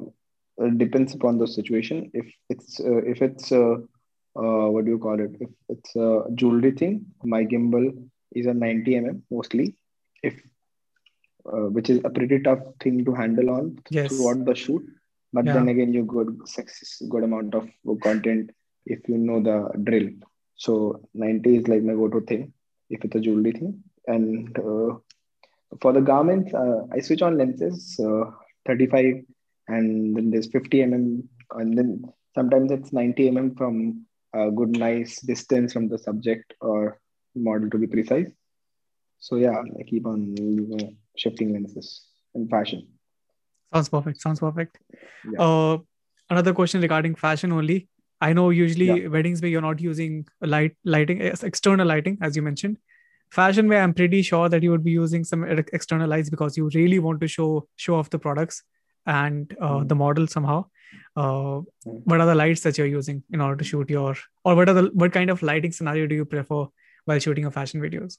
it 0.68 0.78
depends 0.78 1.14
upon 1.16 1.38
the 1.38 1.48
situation 1.48 2.10
if 2.14 2.32
it's 2.50 2.80
uh, 2.80 3.02
if 3.14 3.22
it's 3.22 3.52
uh, 3.52 3.76
uh, 4.36 4.68
what 4.70 4.86
do 4.86 4.92
you 4.92 5.00
call 5.00 5.20
it? 5.20 5.32
If 5.40 5.50
it's 5.70 5.96
a 5.96 6.24
jewelry 6.34 6.72
thing, 6.72 7.06
my 7.24 7.46
gimbal 7.46 7.86
is 8.34 8.46
a 8.46 8.54
90 8.54 8.96
mm 8.96 9.22
mostly. 9.32 9.76
If 10.24 10.42
uh, 11.46 11.70
which 11.76 11.90
is 11.90 12.02
a 12.04 12.10
pretty 12.10 12.40
tough 12.40 12.60
thing 12.82 13.06
to 13.06 13.14
handle 13.14 13.52
on 13.52 13.80
yes. 13.90 14.10
throughout 14.10 14.46
the 14.46 14.56
shoot. 14.56 14.84
But 15.32 15.46
yeah. 15.46 15.54
then 15.54 15.68
again, 15.70 15.94
you 15.94 16.04
got 16.04 16.28
good 17.10 17.24
amount 17.24 17.54
of 17.56 17.70
content 18.02 18.52
if 18.86 19.08
you 19.08 19.18
know 19.18 19.42
the 19.42 19.70
drill. 19.84 20.10
So 20.56 21.08
90 21.14 21.58
is 21.58 21.68
like 21.68 21.84
my 21.84 21.94
go-to 21.94 22.22
thing 22.22 22.54
if 22.91 23.05
it's 23.05 23.17
a 23.17 23.21
jewelry 23.21 23.53
thing. 23.53 23.83
And 24.07 24.57
uh, 24.59 24.97
for 25.81 25.93
the 25.93 26.01
garments, 26.01 26.53
uh, 26.53 26.87
I 26.93 27.01
switch 27.01 27.23
on 27.23 27.39
lenses, 27.39 27.99
uh, 28.01 28.31
35, 28.67 29.25
and 29.69 30.17
then 30.17 30.31
there's 30.31 30.49
50 30.49 30.79
mm, 30.79 31.23
and 31.53 31.79
then 31.79 32.05
sometimes 32.35 32.71
it's 32.71 32.93
90 32.93 33.31
mm 33.31 33.57
from 33.57 34.07
a 34.35 34.51
good 34.51 34.71
nice 34.71 35.21
distance 35.21 35.73
from 35.73 35.89
the 35.89 35.99
subject 35.99 36.55
or 36.61 37.01
model 37.35 37.71
to 37.71 37.79
be 37.79 37.87
precise 37.87 38.31
so 39.19 39.37
yeah 39.37 39.63
i 39.79 39.83
keep 39.83 40.07
on 40.07 40.35
shifting 41.17 41.53
lenses 41.53 42.07
in 42.35 42.49
fashion 42.49 42.87
sounds 43.73 43.89
perfect 43.89 44.21
sounds 44.21 44.41
perfect 44.41 44.79
yeah. 45.33 45.41
uh, 45.45 45.79
another 46.29 46.53
question 46.53 46.81
regarding 46.81 47.15
fashion 47.15 47.53
only 47.53 47.89
i 48.21 48.33
know 48.33 48.51
usually 48.51 48.87
yeah. 48.87 49.09
weddings 49.09 49.41
where 49.43 49.51
you're 49.51 49.67
not 49.67 49.81
using 49.81 50.27
light 50.41 50.77
lighting 50.85 51.21
external 51.21 51.87
lighting 51.87 52.19
as 52.21 52.37
you 52.37 52.43
mentioned. 52.43 52.79
Fashion 53.31 53.69
where 53.69 53.81
i'm 53.81 53.95
pretty 53.95 54.23
sure 54.23 54.49
that 54.49 54.65
you 54.65 54.71
would 54.73 54.83
be 54.83 54.91
using 54.91 55.23
some 55.23 55.45
external 55.73 56.09
lights 56.09 56.31
because 56.31 56.57
you 56.57 56.69
really 56.75 56.99
want 56.99 57.21
to 57.21 57.29
show 57.29 57.69
show 57.77 57.95
off 57.95 58.11
the 58.11 58.19
products 58.19 58.65
and 59.07 59.57
uh, 59.61 59.75
mm. 59.75 59.89
the 59.89 59.95
model 59.95 60.27
somehow. 60.27 60.65
Uh, 61.17 61.61
what 61.85 62.21
are 62.21 62.27
the 62.27 62.35
lights 62.35 62.63
that 62.63 62.77
you're 62.77 62.89
using 62.89 63.23
in 63.31 63.41
order 63.41 63.57
to 63.57 63.63
shoot 63.63 63.89
your 63.89 64.17
or 64.45 64.57
what 64.57 64.69
are 64.69 64.75
the 64.75 64.91
what 64.95 65.13
kind 65.13 65.31
of 65.31 65.45
lighting 65.51 65.71
scenario 65.71 66.09
do 66.09 66.17
you 66.17 66.25
prefer 66.25 66.67
while 67.05 67.21
shooting 67.21 67.43
your 67.43 67.53
fashion 67.53 67.81
videos? 67.81 68.19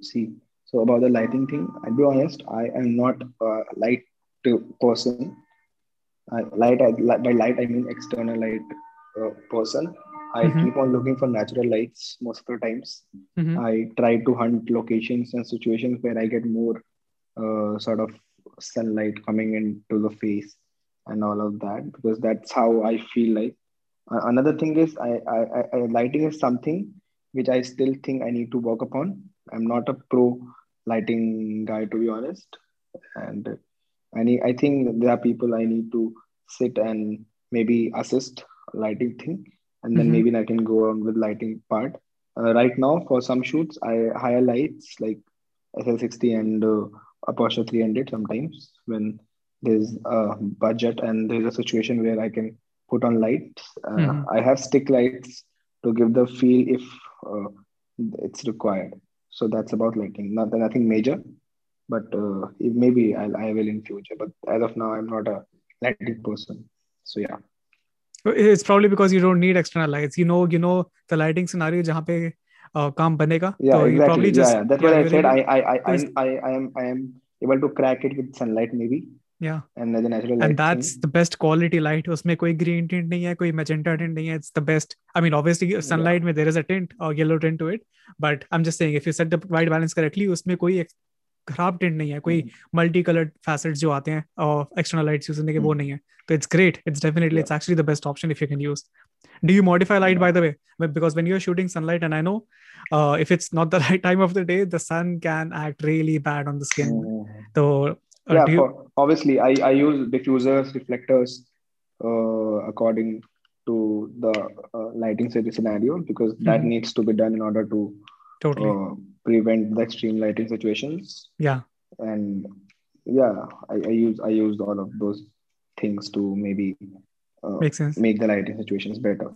See 0.00 0.30
so 0.70 0.80
about 0.80 1.00
the 1.00 1.08
lighting 1.08 1.46
thing 1.46 1.68
i'll 1.84 1.96
be 2.00 2.04
honest 2.10 2.42
i 2.60 2.64
am 2.80 2.96
not 2.96 3.22
a 3.48 3.52
light 3.84 4.02
to 4.44 4.52
person 4.80 5.36
I, 6.32 6.40
light 6.56 6.80
I, 6.82 6.92
by 6.92 7.32
light 7.32 7.58
i 7.60 7.66
mean 7.66 7.86
external 7.88 8.38
light 8.40 8.68
uh, 9.20 9.30
person 9.50 9.94
i 10.34 10.44
mm-hmm. 10.44 10.64
keep 10.64 10.76
on 10.76 10.92
looking 10.92 11.16
for 11.16 11.26
natural 11.26 11.68
lights 11.68 12.16
most 12.20 12.40
of 12.40 12.46
the 12.46 12.58
times 12.66 13.02
mm-hmm. 13.38 13.58
i 13.58 13.88
try 13.96 14.16
to 14.18 14.34
hunt 14.34 14.70
locations 14.70 15.34
and 15.34 15.46
situations 15.46 15.98
where 16.02 16.18
i 16.18 16.26
get 16.26 16.44
more 16.44 16.82
uh, 17.42 17.78
sort 17.78 18.00
of 18.00 18.10
sunlight 18.58 19.14
coming 19.26 19.54
into 19.54 20.02
the 20.02 20.14
face 20.16 20.56
and 21.06 21.24
all 21.24 21.40
of 21.40 21.58
that 21.60 21.90
because 21.92 22.18
that's 22.18 22.52
how 22.52 22.82
I 22.82 22.98
feel 22.98 23.34
like. 23.34 23.56
Uh, 24.10 24.26
another 24.26 24.56
thing 24.56 24.76
is 24.76 24.96
I, 24.96 25.20
I, 25.28 25.64
I, 25.72 25.76
lighting 25.88 26.24
is 26.24 26.38
something 26.38 26.92
which 27.32 27.48
I 27.48 27.62
still 27.62 27.94
think 28.02 28.22
I 28.22 28.30
need 28.30 28.50
to 28.52 28.58
work 28.58 28.82
upon. 28.82 29.22
I'm 29.52 29.66
not 29.66 29.88
a 29.88 29.94
pro 29.94 30.40
lighting 30.86 31.64
guy 31.64 31.84
to 31.84 31.98
be 31.98 32.08
honest, 32.08 32.46
and 33.14 33.58
I 34.16 34.22
need, 34.22 34.42
I 34.42 34.52
think 34.52 35.00
there 35.00 35.10
are 35.10 35.18
people 35.18 35.54
I 35.54 35.64
need 35.64 35.92
to 35.92 36.14
sit 36.48 36.78
and 36.78 37.24
maybe 37.50 37.92
assist 37.94 38.44
lighting 38.74 39.16
thing, 39.16 39.52
and 39.82 39.96
then 39.96 40.06
mm-hmm. 40.06 40.12
maybe 40.12 40.36
I 40.36 40.44
can 40.44 40.64
go 40.64 40.90
on 40.90 41.04
with 41.04 41.16
lighting 41.16 41.62
part. 41.68 41.96
Uh, 42.36 42.54
right 42.54 42.76
now, 42.78 43.04
for 43.06 43.20
some 43.20 43.42
shoots, 43.42 43.78
I 43.82 44.08
hire 44.16 44.40
lights 44.40 44.94
like 45.00 45.18
SL60 45.76 46.38
and 46.38 46.64
uh, 46.64 46.88
Aputure 47.28 47.68
300 47.68 48.10
sometimes 48.10 48.72
when 48.86 49.20
there's 49.62 49.96
a 50.04 50.36
budget 50.36 51.00
and 51.00 51.30
there's 51.30 51.46
a 51.46 51.52
situation 51.52 52.02
where 52.02 52.20
I 52.20 52.30
can 52.30 52.56
put 52.88 53.04
on 53.04 53.20
lights. 53.20 53.62
Uh, 53.84 53.90
mm-hmm. 53.90 54.28
I 54.28 54.40
have 54.40 54.58
stick 54.58 54.88
lights 54.88 55.44
to 55.84 55.92
give 55.92 56.14
the 56.14 56.26
feel 56.26 56.76
if 56.76 56.82
uh, 57.26 57.50
it's 58.18 58.46
required. 58.46 58.94
So 59.30 59.48
that's 59.48 59.72
about 59.72 59.96
lighting. 59.96 60.34
Not 60.34 60.52
nothing 60.52 60.88
major, 60.88 61.22
but 61.89 62.03
uh, 62.13 62.47
maybe 62.59 63.15
I'll, 63.15 63.35
I 63.37 63.51
will 63.53 63.67
in 63.67 63.81
future. 63.83 64.15
But 64.17 64.29
as 64.47 64.61
of 64.61 64.75
now, 64.77 64.93
I'm 64.93 65.07
not 65.07 65.27
a 65.27 65.43
lighting 65.81 66.21
person. 66.23 66.65
So 67.03 67.19
yeah. 67.19 67.37
It's 68.25 68.63
probably 68.63 68.89
because 68.89 69.13
you 69.13 69.19
don't 69.19 69.39
need 69.39 69.55
external 69.55 69.89
lights. 69.89 70.17
You 70.17 70.25
know, 70.25 70.45
you 70.47 70.57
know 70.59 70.89
the 71.09 71.17
lighting 71.17 71.47
scenario 71.47 71.83
जहाँ 71.83 72.05
पे 72.07 72.31
uh, 72.75 72.91
काम 72.91 73.17
बनेगा. 73.17 73.55
Yeah, 73.59 73.73
so 73.73 73.85
exactly. 73.85 73.93
you 73.93 74.05
probably 74.05 74.31
just 74.31 74.53
yeah, 74.53 74.59
yeah. 74.61 74.65
That's 74.69 74.81
yeah, 74.81 74.89
what 74.89 74.97
I 74.97 74.99
you're 75.01 75.09
said. 75.09 75.25
able- 75.25 75.29
I, 75.29 75.57
I, 75.57 75.59
I, 75.59 75.75
I, 75.75 75.97
There's- 75.97 76.11
I, 76.17 76.27
I 76.49 76.51
am, 76.55 76.71
I 76.75 76.85
am 76.85 77.13
able 77.43 77.59
to 77.61 77.69
crack 77.69 78.03
it 78.03 78.17
with 78.17 78.35
sunlight 78.35 78.73
maybe, 78.73 79.07
yeah. 79.39 79.61
and 79.75 79.93
the 79.95 80.01
natural 80.01 80.37
light. 80.39 80.49
and 80.49 80.57
that's 80.57 80.97
the 80.97 81.07
best 81.07 81.37
quality 81.37 81.79
light 81.79 82.07
उसमें 82.09 82.35
कोई 82.37 82.53
green 82.57 82.87
tint 82.87 83.09
नहीं 83.09 83.23
है 83.23 83.35
कोई 83.41 83.51
magenta 83.61 83.95
tint 84.01 84.15
नहीं 84.15 84.27
है 84.27 84.39
it's 84.39 84.51
the 84.59 84.61
best 84.61 84.95
I 85.13 85.21
mean 85.21 85.33
obviously 85.33 85.69
sunlight 85.81 86.23
में 86.23 86.33
there 86.35 86.47
is 86.47 86.55
a 86.55 86.63
tint 86.63 86.93
or 86.99 87.13
yellow 87.13 87.37
tint 87.37 87.59
to 87.59 87.67
it 87.67 87.85
but 88.27 88.45
I'm 88.51 88.63
just 88.63 88.79
saying 88.83 88.95
if 88.95 89.05
you 89.05 89.13
set 89.19 89.29
the 89.29 89.37
white 89.55 89.69
balance 89.75 89.93
correctly 89.93 90.27
उसमें 90.37 90.55
कोई 90.57 90.79
ex- 90.85 90.95
खराब 91.47 91.77
tint 91.79 91.97
नहीं 91.97 92.11
है 92.11 92.19
कोई 92.19 92.43
multi 92.75 93.01
coloured 93.09 93.31
facets 93.47 93.81
जो 93.81 93.89
आते 93.91 94.11
हैं 94.11 94.23
और 94.45 94.67
एक्सटर्नल 94.79 95.05
लाइट्स 95.05 95.29
यूज 95.29 95.39
करने 95.39 95.53
के 95.53 95.59
वो 95.59 95.73
Hmm. 95.73 95.77
नहीं 95.81 95.89
है 95.91 95.99
तो 96.29 96.35
it's 96.35 96.49
great 96.55 96.77
it's 96.89 97.03
definitely 97.05 97.39
Yeah. 97.39 97.45
it's 97.45 97.55
actually 97.57 97.75
the 97.81 97.87
best 97.89 98.07
option 98.11 98.31
if 98.35 98.39
you 98.43 98.47
can 98.53 98.63
use 98.67 98.81
do 99.49 99.57
you 99.57 99.65
modify 99.67 99.97
light 100.05 100.21
by 100.25 100.31
the 100.37 100.41
way 100.47 100.55
But 100.83 100.93
because 100.95 101.15
when 101.17 101.27
you're 101.31 101.41
shooting 101.43 101.67
sunlight 101.73 102.05
and 102.05 102.15
I 102.15 102.21
know 102.27 102.35
uh, 102.97 103.17
if 103.25 103.29
it's 103.35 103.53
not 103.59 103.69
the 103.75 103.79
right 103.83 104.01
time 104.07 104.23
of 104.27 104.33
the 104.37 104.43
day 104.53 104.57
the 104.73 104.79
sun 104.85 105.11
can 105.25 105.53
act 105.59 105.85
really 105.89 106.17
bad 106.29 106.49
on 106.53 106.57
the 106.63 106.67
skin 106.71 106.89
Mhm. 106.95 107.45
so 107.59 107.67
uh, 107.91 108.33
yeah, 108.37 108.45
do 108.49 108.51
you, 108.55 108.57
for, 108.63 108.87
obviously, 109.03 109.39
I, 109.39 109.49
I 109.69 109.71
use 109.77 109.97
diffusers, 110.15 110.73
reflectors, 110.77 111.35
uh, 112.03 112.55
according 112.71 113.21
to 113.67 113.75
the 114.25 114.31
uh, 114.73 114.89
lighting 115.03 115.29
scenario 115.31 115.99
because 116.09 116.33
that 116.49 116.61
Mhm. 116.61 116.71
needs 116.73 116.93
to 116.99 117.03
be 117.03 117.13
done 117.21 117.35
in 117.39 117.41
order 117.49 117.63
to 117.73 117.79
totally 118.45 118.69
uh, 118.69 118.95
prevent 119.24 119.74
the 119.74 119.82
extreme 119.82 120.18
lighting 120.18 120.48
situations. 120.48 121.30
yeah 121.38 121.60
And 121.98 122.46
yeah, 123.04 123.34
I, 123.68 123.74
I 123.74 123.92
use 124.06 124.20
I 124.20 124.28
used 124.28 124.60
all 124.60 124.78
of 124.78 124.90
those 124.98 125.22
things 125.80 126.10
to 126.10 126.34
maybe 126.36 126.76
uh, 127.42 127.58
makes 127.60 127.78
sense 127.78 127.96
make 127.96 128.20
the 128.20 128.26
lighting 128.26 128.56
situations 128.58 128.98
better. 128.98 129.30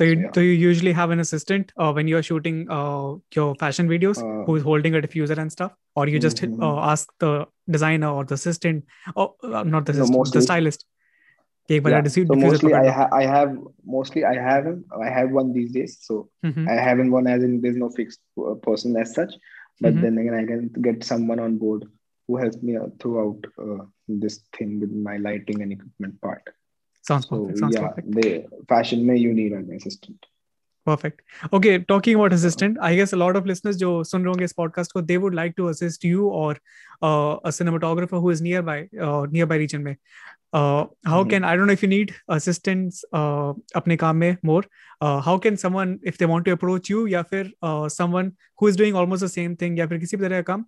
So 0.00 0.04
you, 0.04 0.18
Yeah. 0.20 0.30
so 0.34 0.40
you 0.40 0.52
usually 0.52 0.92
have 0.92 1.10
an 1.10 1.20
assistant 1.20 1.72
uh, 1.76 1.92
when 1.92 2.08
you're 2.08 2.22
shooting 2.22 2.66
uh, 2.70 3.16
your 3.38 3.54
fashion 3.62 3.88
videos 3.88 4.20
Uh, 4.22 4.44
who 4.46 4.56
is 4.56 4.62
holding 4.62 4.94
a 4.94 5.00
diffuser 5.06 5.36
and 5.42 5.52
stuff, 5.56 5.74
or 5.94 6.06
you 6.12 6.18
just 6.26 6.40
Mhm. 6.46 6.62
uh, 6.68 6.78
ask 6.92 7.12
the 7.24 7.32
designer 7.76 8.12
or 8.20 8.24
the 8.30 8.34
assistant, 8.34 8.84
or 9.14 9.26
uh, 9.42 9.62
not 9.74 9.84
the 9.90 9.92
No, 9.98 10.04
assistant, 10.06 10.32
the 10.38 10.42
stylist. 10.46 10.86
कि 11.69 11.75
एक 11.75 11.83
बार 11.83 11.93
yeah. 11.93 12.03
diffu- 12.07 12.25
So 12.27 12.35
diffuser 12.35 12.51
mostly 12.51 12.71
पकड़ 12.71 12.81
I 12.81 12.87
low. 12.87 12.93
ha- 12.93 13.09
I 13.13 13.23
have 13.33 13.53
mostly 13.97 14.23
I 14.31 14.33
have 14.47 14.69
I 15.07 15.09
have 15.17 15.31
one 15.39 15.51
these 15.57 15.71
days. 15.77 15.97
So 16.09 16.17
Mhm. 16.49 16.69
I 16.73 16.77
haven't 16.87 17.15
one 17.17 17.29
as 17.35 17.45
in 17.47 17.55
there's 17.65 17.79
no 17.83 17.89
fixed 17.99 18.21
uh, 18.43 18.55
person 18.67 18.99
as 19.03 19.13
such, 19.19 19.33
but 19.81 19.93
Mhm. 19.93 20.01
then 20.01 20.19
again 20.23 20.37
I 20.41 20.45
can 20.51 20.67
get 20.89 21.07
someone 21.11 21.43
on 21.47 21.57
board 21.65 21.87
who 22.27 22.37
helps 22.37 22.61
me 22.63 22.77
uh, 22.77 22.87
throughout 22.99 23.49
uh, 23.65 23.81
this 24.25 24.37
thing 24.59 24.79
with 24.83 24.93
my 25.09 25.17
lighting 25.17 25.61
and 25.61 25.71
equipment 25.71 26.21
part. 26.21 26.53
Sounds 27.09 27.27
So 27.27 27.37
perfect. 27.37 27.59
Sounds 27.59 27.75
yeah, 27.75 27.87
perfect. 27.87 28.15
the 28.15 28.45
fashion 28.69 29.05
may 29.05 29.17
you 29.17 29.33
need 29.33 29.53
an 29.53 29.67
assistant. 29.75 30.31
Perfect. 30.87 31.21
Okay, 31.53 31.79
talking 31.79 32.15
about 32.15 32.33
assistant, 32.33 32.77
I 32.79 32.95
guess 32.95 33.13
a 33.13 33.19
lot 33.21 33.35
of 33.35 33.45
listeners 33.45 33.75
जो 33.75 34.03
सुन 34.03 34.21
रहे 34.21 34.29
होंगे 34.29 34.43
इस 34.43 34.53
podcast 34.59 34.91
को, 34.91 35.01
they 35.01 35.17
would 35.23 35.33
like 35.33 35.55
to 35.59 35.69
assist 35.69 36.05
you 36.09 36.25
or 36.41 36.51
uh, 37.03 37.37
a 37.49 37.53
cinematographer 37.59 38.19
who 38.25 38.33
is 38.33 38.41
nearby, 38.41 38.77
uh, 39.07 39.25
nearby 39.37 39.57
region 39.63 39.83
में. 39.83 39.95
uh, 40.52 40.84
how 41.06 41.22
hmm. 41.22 41.30
can 41.30 41.44
i 41.44 41.56
don't 41.56 41.66
know 41.66 41.72
if 41.72 41.82
you 41.82 41.88
need 41.88 42.14
assistance 42.28 43.04
uh, 43.12 43.52
apne 43.80 43.96
kaam 44.04 44.16
mein 44.24 44.38
more. 44.42 44.62
Uh, 45.00 45.18
how 45.26 45.38
can 45.38 45.56
someone 45.56 45.98
if 46.02 46.18
they 46.18 46.26
want 46.26 46.44
to 46.44 46.52
approach 46.52 46.90
you 46.90 47.06
ya 47.06 47.22
fir 47.22 47.44
uh, 47.62 47.88
someone 47.88 48.32
who 48.58 48.66
is 48.66 48.76
doing 48.76 48.94
almost 49.02 49.26
the 49.26 49.34
same 49.34 49.56
thing 49.56 49.76
ya 49.82 49.86
fir 49.92 49.98
kisi 50.06 50.18
bhi 50.22 50.28
tarah 50.28 50.40
ka 50.48 50.52
kaam 50.52 50.64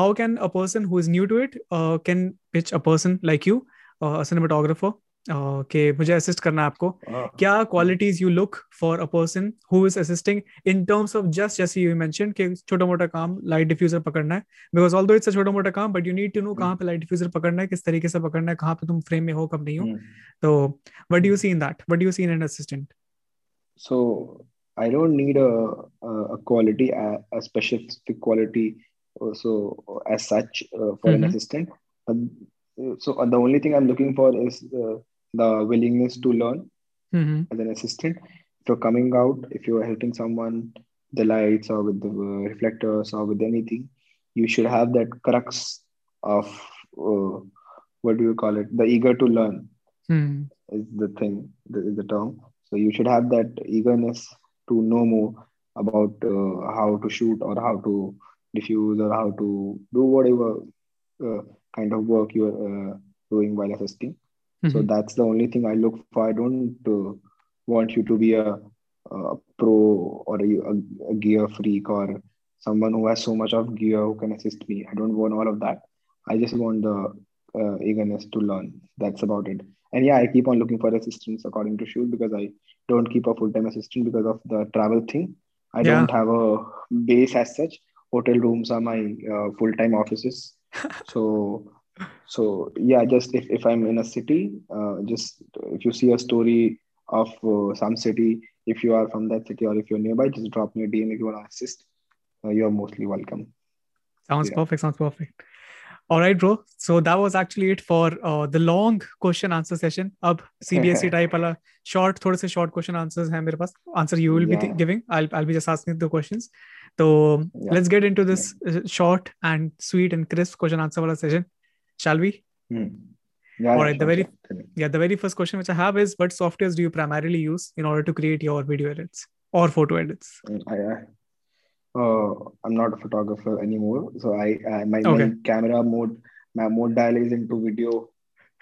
how 0.00 0.12
can 0.12 0.36
a 0.38 0.48
person 0.48 0.84
who 0.90 0.98
is 0.98 1.08
new 1.08 1.26
to 1.32 1.40
it 1.46 1.56
uh, 1.70 1.98
can 2.10 2.22
pitch 2.52 2.72
a 2.72 2.80
person 2.90 3.18
like 3.22 3.46
you 3.46 3.66
uh, 4.02 4.18
a 4.20 4.22
cinematographer? 4.22 4.92
Uh, 5.26 5.36
okay 5.36 5.82
okay, 5.82 5.98
मुझे 5.98 6.12
assist 6.12 6.40
करना 6.40 6.62
है 6.62 6.66
आपको। 6.66 6.88
uh, 6.88 7.26
क्या 7.38 7.52
qualities 7.64 8.20
you 8.22 8.28
look 8.30 8.56
for 8.80 9.00
a 9.00 9.04
person 9.12 9.52
who 9.72 9.86
is 9.86 9.98
assisting 10.00 10.40
in 10.66 10.84
terms 10.84 11.14
of 11.16 11.26
just 11.36 11.58
जैसे 11.58 11.80
you 11.80 11.94
mention 11.96 12.32
कि 12.32 12.48
छोटा 12.56 12.86
मोटा 12.86 13.06
काम 13.06 13.38
लाइट 13.44 13.68
डिफ्यूजर 13.68 14.00
पकड़ना 14.00 14.34
है। 14.34 14.40
बिकॉज़ 14.74 14.96
ऑल 14.96 15.14
इट्स 15.14 15.28
अ 15.28 15.32
छोटा 15.32 15.50
मोटा 15.50 15.70
काम 15.70 15.92
but 15.92 16.06
you 16.06 16.12
need 16.14 16.32
to 16.32 16.40
know 16.40 16.54
कहाँ 16.54 16.76
पे 16.76 16.84
लाइट 16.84 17.00
डिफ्यूजर 17.00 17.28
पकड़ना 17.36 17.62
है 17.62 17.68
किस 17.68 17.84
तरीके 17.84 18.08
से 18.08 18.20
पकड़ना 18.20 18.50
है 18.52 18.56
कहाँ 18.56 18.74
पे 18.74 18.86
तुम 18.86 19.00
फ्रेम 19.08 19.24
में 19.24 19.32
हो 19.32 19.46
कब 19.46 19.64
नहीं 19.64 19.78
हो। 19.78 19.86
तो 20.42 20.80
what 21.12 21.26
you 21.26 21.36
see 21.36 21.48
in 21.50 21.58
that 21.58 21.82
what 21.90 22.02
you 22.02 22.12
see 22.12 22.22
in 22.22 22.30
an 22.30 22.42
assistant 22.44 22.86
so 23.80 23.96
I 24.76 24.90
don't 24.90 25.16
need 25.16 25.38
a 25.38 26.36
quality 26.48 26.88
a 26.90 27.40
specific 27.44 28.20
quality 28.24 28.68
so 29.16 30.02
as 30.12 30.20
such 30.20 30.62
for 30.74 31.12
an 31.14 31.24
assistant 31.24 31.72
so 33.00 33.24
the 33.24 33.34
only 33.34 33.60
thing 33.60 33.74
I 33.74 33.80
am 33.80 33.88
looking 33.88 34.14
for 34.16 34.40
is 34.40 34.60
the 35.34 35.64
willingness 35.64 36.18
to 36.18 36.32
learn 36.32 36.70
mm-hmm. 37.14 37.42
as 37.52 37.58
an 37.58 37.70
assistant. 37.70 38.16
If 38.60 38.68
you're 38.68 38.84
coming 38.88 39.14
out, 39.14 39.44
if 39.50 39.66
you're 39.66 39.84
helping 39.84 40.14
someone 40.14 40.72
the 41.12 41.24
lights 41.24 41.70
or 41.70 41.82
with 41.82 42.00
the 42.00 42.08
reflectors 42.08 43.12
or 43.12 43.24
with 43.24 43.42
anything, 43.42 43.88
you 44.34 44.48
should 44.48 44.66
have 44.66 44.92
that 44.94 45.10
crux 45.22 45.80
of 46.22 46.46
uh, 46.98 47.38
what 48.02 48.18
do 48.18 48.24
you 48.24 48.34
call 48.34 48.56
it? 48.56 48.76
The 48.76 48.84
eager 48.84 49.14
to 49.14 49.26
learn 49.26 49.68
hmm 50.08 50.42
is 50.72 50.84
the 50.96 51.08
thing, 51.18 51.50
the, 51.68 51.88
is 51.88 51.96
the 51.96 52.04
term. 52.04 52.40
So 52.68 52.76
you 52.76 52.92
should 52.92 53.06
have 53.06 53.28
that 53.30 53.52
eagerness 53.66 54.26
to 54.68 54.82
know 54.82 55.04
more 55.04 55.46
about 55.76 56.14
uh, 56.24 56.72
how 56.78 56.98
to 57.02 57.10
shoot 57.10 57.38
or 57.42 57.54
how 57.60 57.80
to 57.84 58.14
diffuse 58.54 59.00
or 59.00 59.12
how 59.12 59.30
to 59.32 59.80
do 59.92 60.02
whatever 60.02 60.56
uh, 61.24 61.42
kind 61.76 61.92
of 61.92 62.04
work 62.06 62.34
you're 62.34 62.92
uh, 62.92 62.96
doing 63.30 63.56
while 63.56 63.72
assisting. 63.74 64.16
So 64.66 64.82
Mhm. 64.82 64.88
that's 64.88 65.14
the 65.14 65.22
only 65.24 65.46
thing 65.48 65.66
I 65.66 65.74
look 65.74 65.98
for. 66.04 66.28
I 66.28 66.32
don't 66.32 66.76
uh, 66.86 67.12
want 67.66 67.96
you 67.96 68.02
to 68.04 68.18
be 68.18 68.34
a, 68.34 68.54
a 69.10 69.36
pro 69.58 70.22
or 70.26 70.36
a, 70.40 71.10
a, 71.10 71.14
gear 71.14 71.48
freak 71.48 71.88
or 71.88 72.20
someone 72.58 72.92
who 72.92 73.06
has 73.08 73.22
so 73.22 73.34
much 73.34 73.52
of 73.54 73.74
gear 73.76 74.00
who 74.04 74.14
can 74.16 74.32
assist 74.32 74.68
me. 74.68 74.86
I 74.90 74.94
don't 74.94 75.16
want 75.16 75.34
all 75.34 75.48
of 75.48 75.60
that. 75.60 75.80
I 76.28 76.38
just 76.38 76.54
want 76.56 76.82
the 76.82 77.12
uh, 77.58 77.78
eagerness 77.78 78.26
to 78.32 78.38
learn. 78.40 78.72
That's 78.98 79.22
about 79.22 79.48
it. 79.48 79.60
And 79.92 80.04
yeah, 80.04 80.16
I 80.16 80.26
keep 80.26 80.48
on 80.48 80.58
looking 80.58 80.78
for 80.78 80.94
assistants 80.94 81.44
according 81.44 81.78
to 81.78 81.86
shoot 81.86 82.10
because 82.10 82.32
I 82.34 82.50
don't 82.88 83.06
keep 83.10 83.26
a 83.26 83.34
full 83.34 83.52
time 83.52 83.66
assistant 83.66 84.04
because 84.06 84.26
of 84.26 84.40
the 84.46 84.68
travel 84.74 85.02
thing. 85.10 85.34
I 85.74 85.82
Yeah. 85.82 85.84
don't 85.84 86.10
have 86.10 86.28
a 86.28 86.58
base 87.04 87.34
as 87.34 87.56
such. 87.56 87.78
Hotel 88.12 88.34
rooms 88.36 88.70
are 88.70 88.80
my 88.80 88.98
uh, 89.32 89.48
full 89.58 89.72
time 89.74 89.94
offices. 89.94 90.54
so 91.08 91.70
so 92.26 92.72
yeah 92.76 93.04
just 93.04 93.34
if, 93.34 93.48
if 93.50 93.64
i'm 93.66 93.86
in 93.86 93.98
a 93.98 94.04
city 94.04 94.52
uh, 94.70 94.96
just 95.04 95.42
if 95.76 95.84
you 95.84 95.92
see 95.92 96.12
a 96.12 96.18
story 96.18 96.80
of 97.08 97.28
uh, 97.44 97.74
some 97.74 97.96
city 97.96 98.40
if 98.66 98.82
you 98.82 98.94
are 98.94 99.08
from 99.08 99.28
that 99.28 99.46
city 99.46 99.66
or 99.66 99.76
if 99.76 99.90
you're 99.90 99.98
nearby 99.98 100.28
just 100.28 100.50
drop 100.50 100.74
me 100.74 100.84
a 100.84 100.88
dm 100.88 101.12
if 101.12 101.18
you 101.18 101.26
want 101.26 101.38
to 101.38 101.48
assist. 101.48 101.84
Uh, 102.44 102.50
you're 102.50 102.70
mostly 102.70 103.06
welcome. 103.06 103.46
Sounds 104.28 104.50
yeah. 104.50 104.54
perfect 104.54 104.80
sounds 104.80 104.96
perfect. 104.96 105.42
All 106.10 106.20
right 106.20 106.38
bro. 106.38 106.62
So 106.76 107.00
that 107.00 107.14
was 107.14 107.34
actually 107.34 107.70
it 107.70 107.80
for 107.80 108.12
uh, 108.22 108.46
the 108.46 108.58
long 108.58 109.00
question 109.20 109.52
answer 109.52 109.76
session. 109.76 110.12
Of 110.22 110.42
CBSE 110.62 111.10
type 111.16 111.32
wala 111.32 111.56
short 111.84 112.18
thode 112.18 112.38
se 112.38 112.48
short 112.48 112.72
question 112.72 112.96
answers 112.96 113.30
hain 113.30 113.44
mere 113.44 113.56
paas. 113.56 113.72
Answer 113.96 114.18
you 114.18 114.34
will 114.34 114.48
yeah. 114.48 114.56
be 114.56 114.66
th- 114.66 114.76
giving. 114.76 115.02
I'll 115.08 115.28
i'll 115.32 115.46
be 115.46 115.54
just 115.54 115.68
asking 115.68 115.98
the 115.98 116.08
questions. 116.08 116.50
So 116.98 117.08
yeah. 117.38 117.72
let's 117.72 117.88
get 117.88 118.04
into 118.04 118.24
this 118.24 118.54
uh, 118.66 118.80
short 118.86 119.30
and 119.42 119.72
sweet 119.78 120.12
and 120.12 120.28
crisp 120.28 120.58
question 120.58 120.80
answer 120.80 121.00
wala 121.00 121.16
session 121.16 121.46
shall 121.98 122.18
we 122.18 122.30
Hmm. 122.70 122.86
yeah, 123.60 123.72
All 123.76 123.84
right, 123.84 123.98
the 123.98 124.06
very- 124.06 124.22
sure. 124.22 124.32
Tell 124.48 124.56
me. 124.58 124.64
yeah 124.82 124.88
the 124.88 124.98
very 124.98 125.16
first 125.22 125.36
question 125.36 125.58
which 125.58 125.70
I 125.74 125.74
have 125.80 125.96
is 126.04 126.14
what 126.22 126.30
softwares 126.30 126.74
do 126.76 126.82
you 126.82 126.90
primarily 126.90 127.38
use 127.38 127.72
in 127.76 127.84
order 127.90 128.02
to 128.08 128.12
create 128.20 128.42
your 128.42 128.62
video 128.70 128.90
edits 128.94 129.26
or 129.52 129.68
photo 129.68 129.96
edits 129.96 130.40
Mm, 130.48 130.62
I, 130.74 130.76
I, 130.92 130.96
uh, 132.02 132.34
I'm 132.64 132.74
not 132.74 132.92
a 132.94 132.96
photographer 132.96 133.60
anymore, 133.62 134.10
so 134.18 134.34
I, 134.34 134.58
I 134.76 134.84
my, 134.84 135.00
Okay. 135.10 135.28
camera 135.44 135.82
mode, 135.82 136.16
my 136.54 136.68
mode 136.68 136.94
dial 136.96 137.16
is 137.16 137.32
into 137.32 137.60
video 137.64 138.08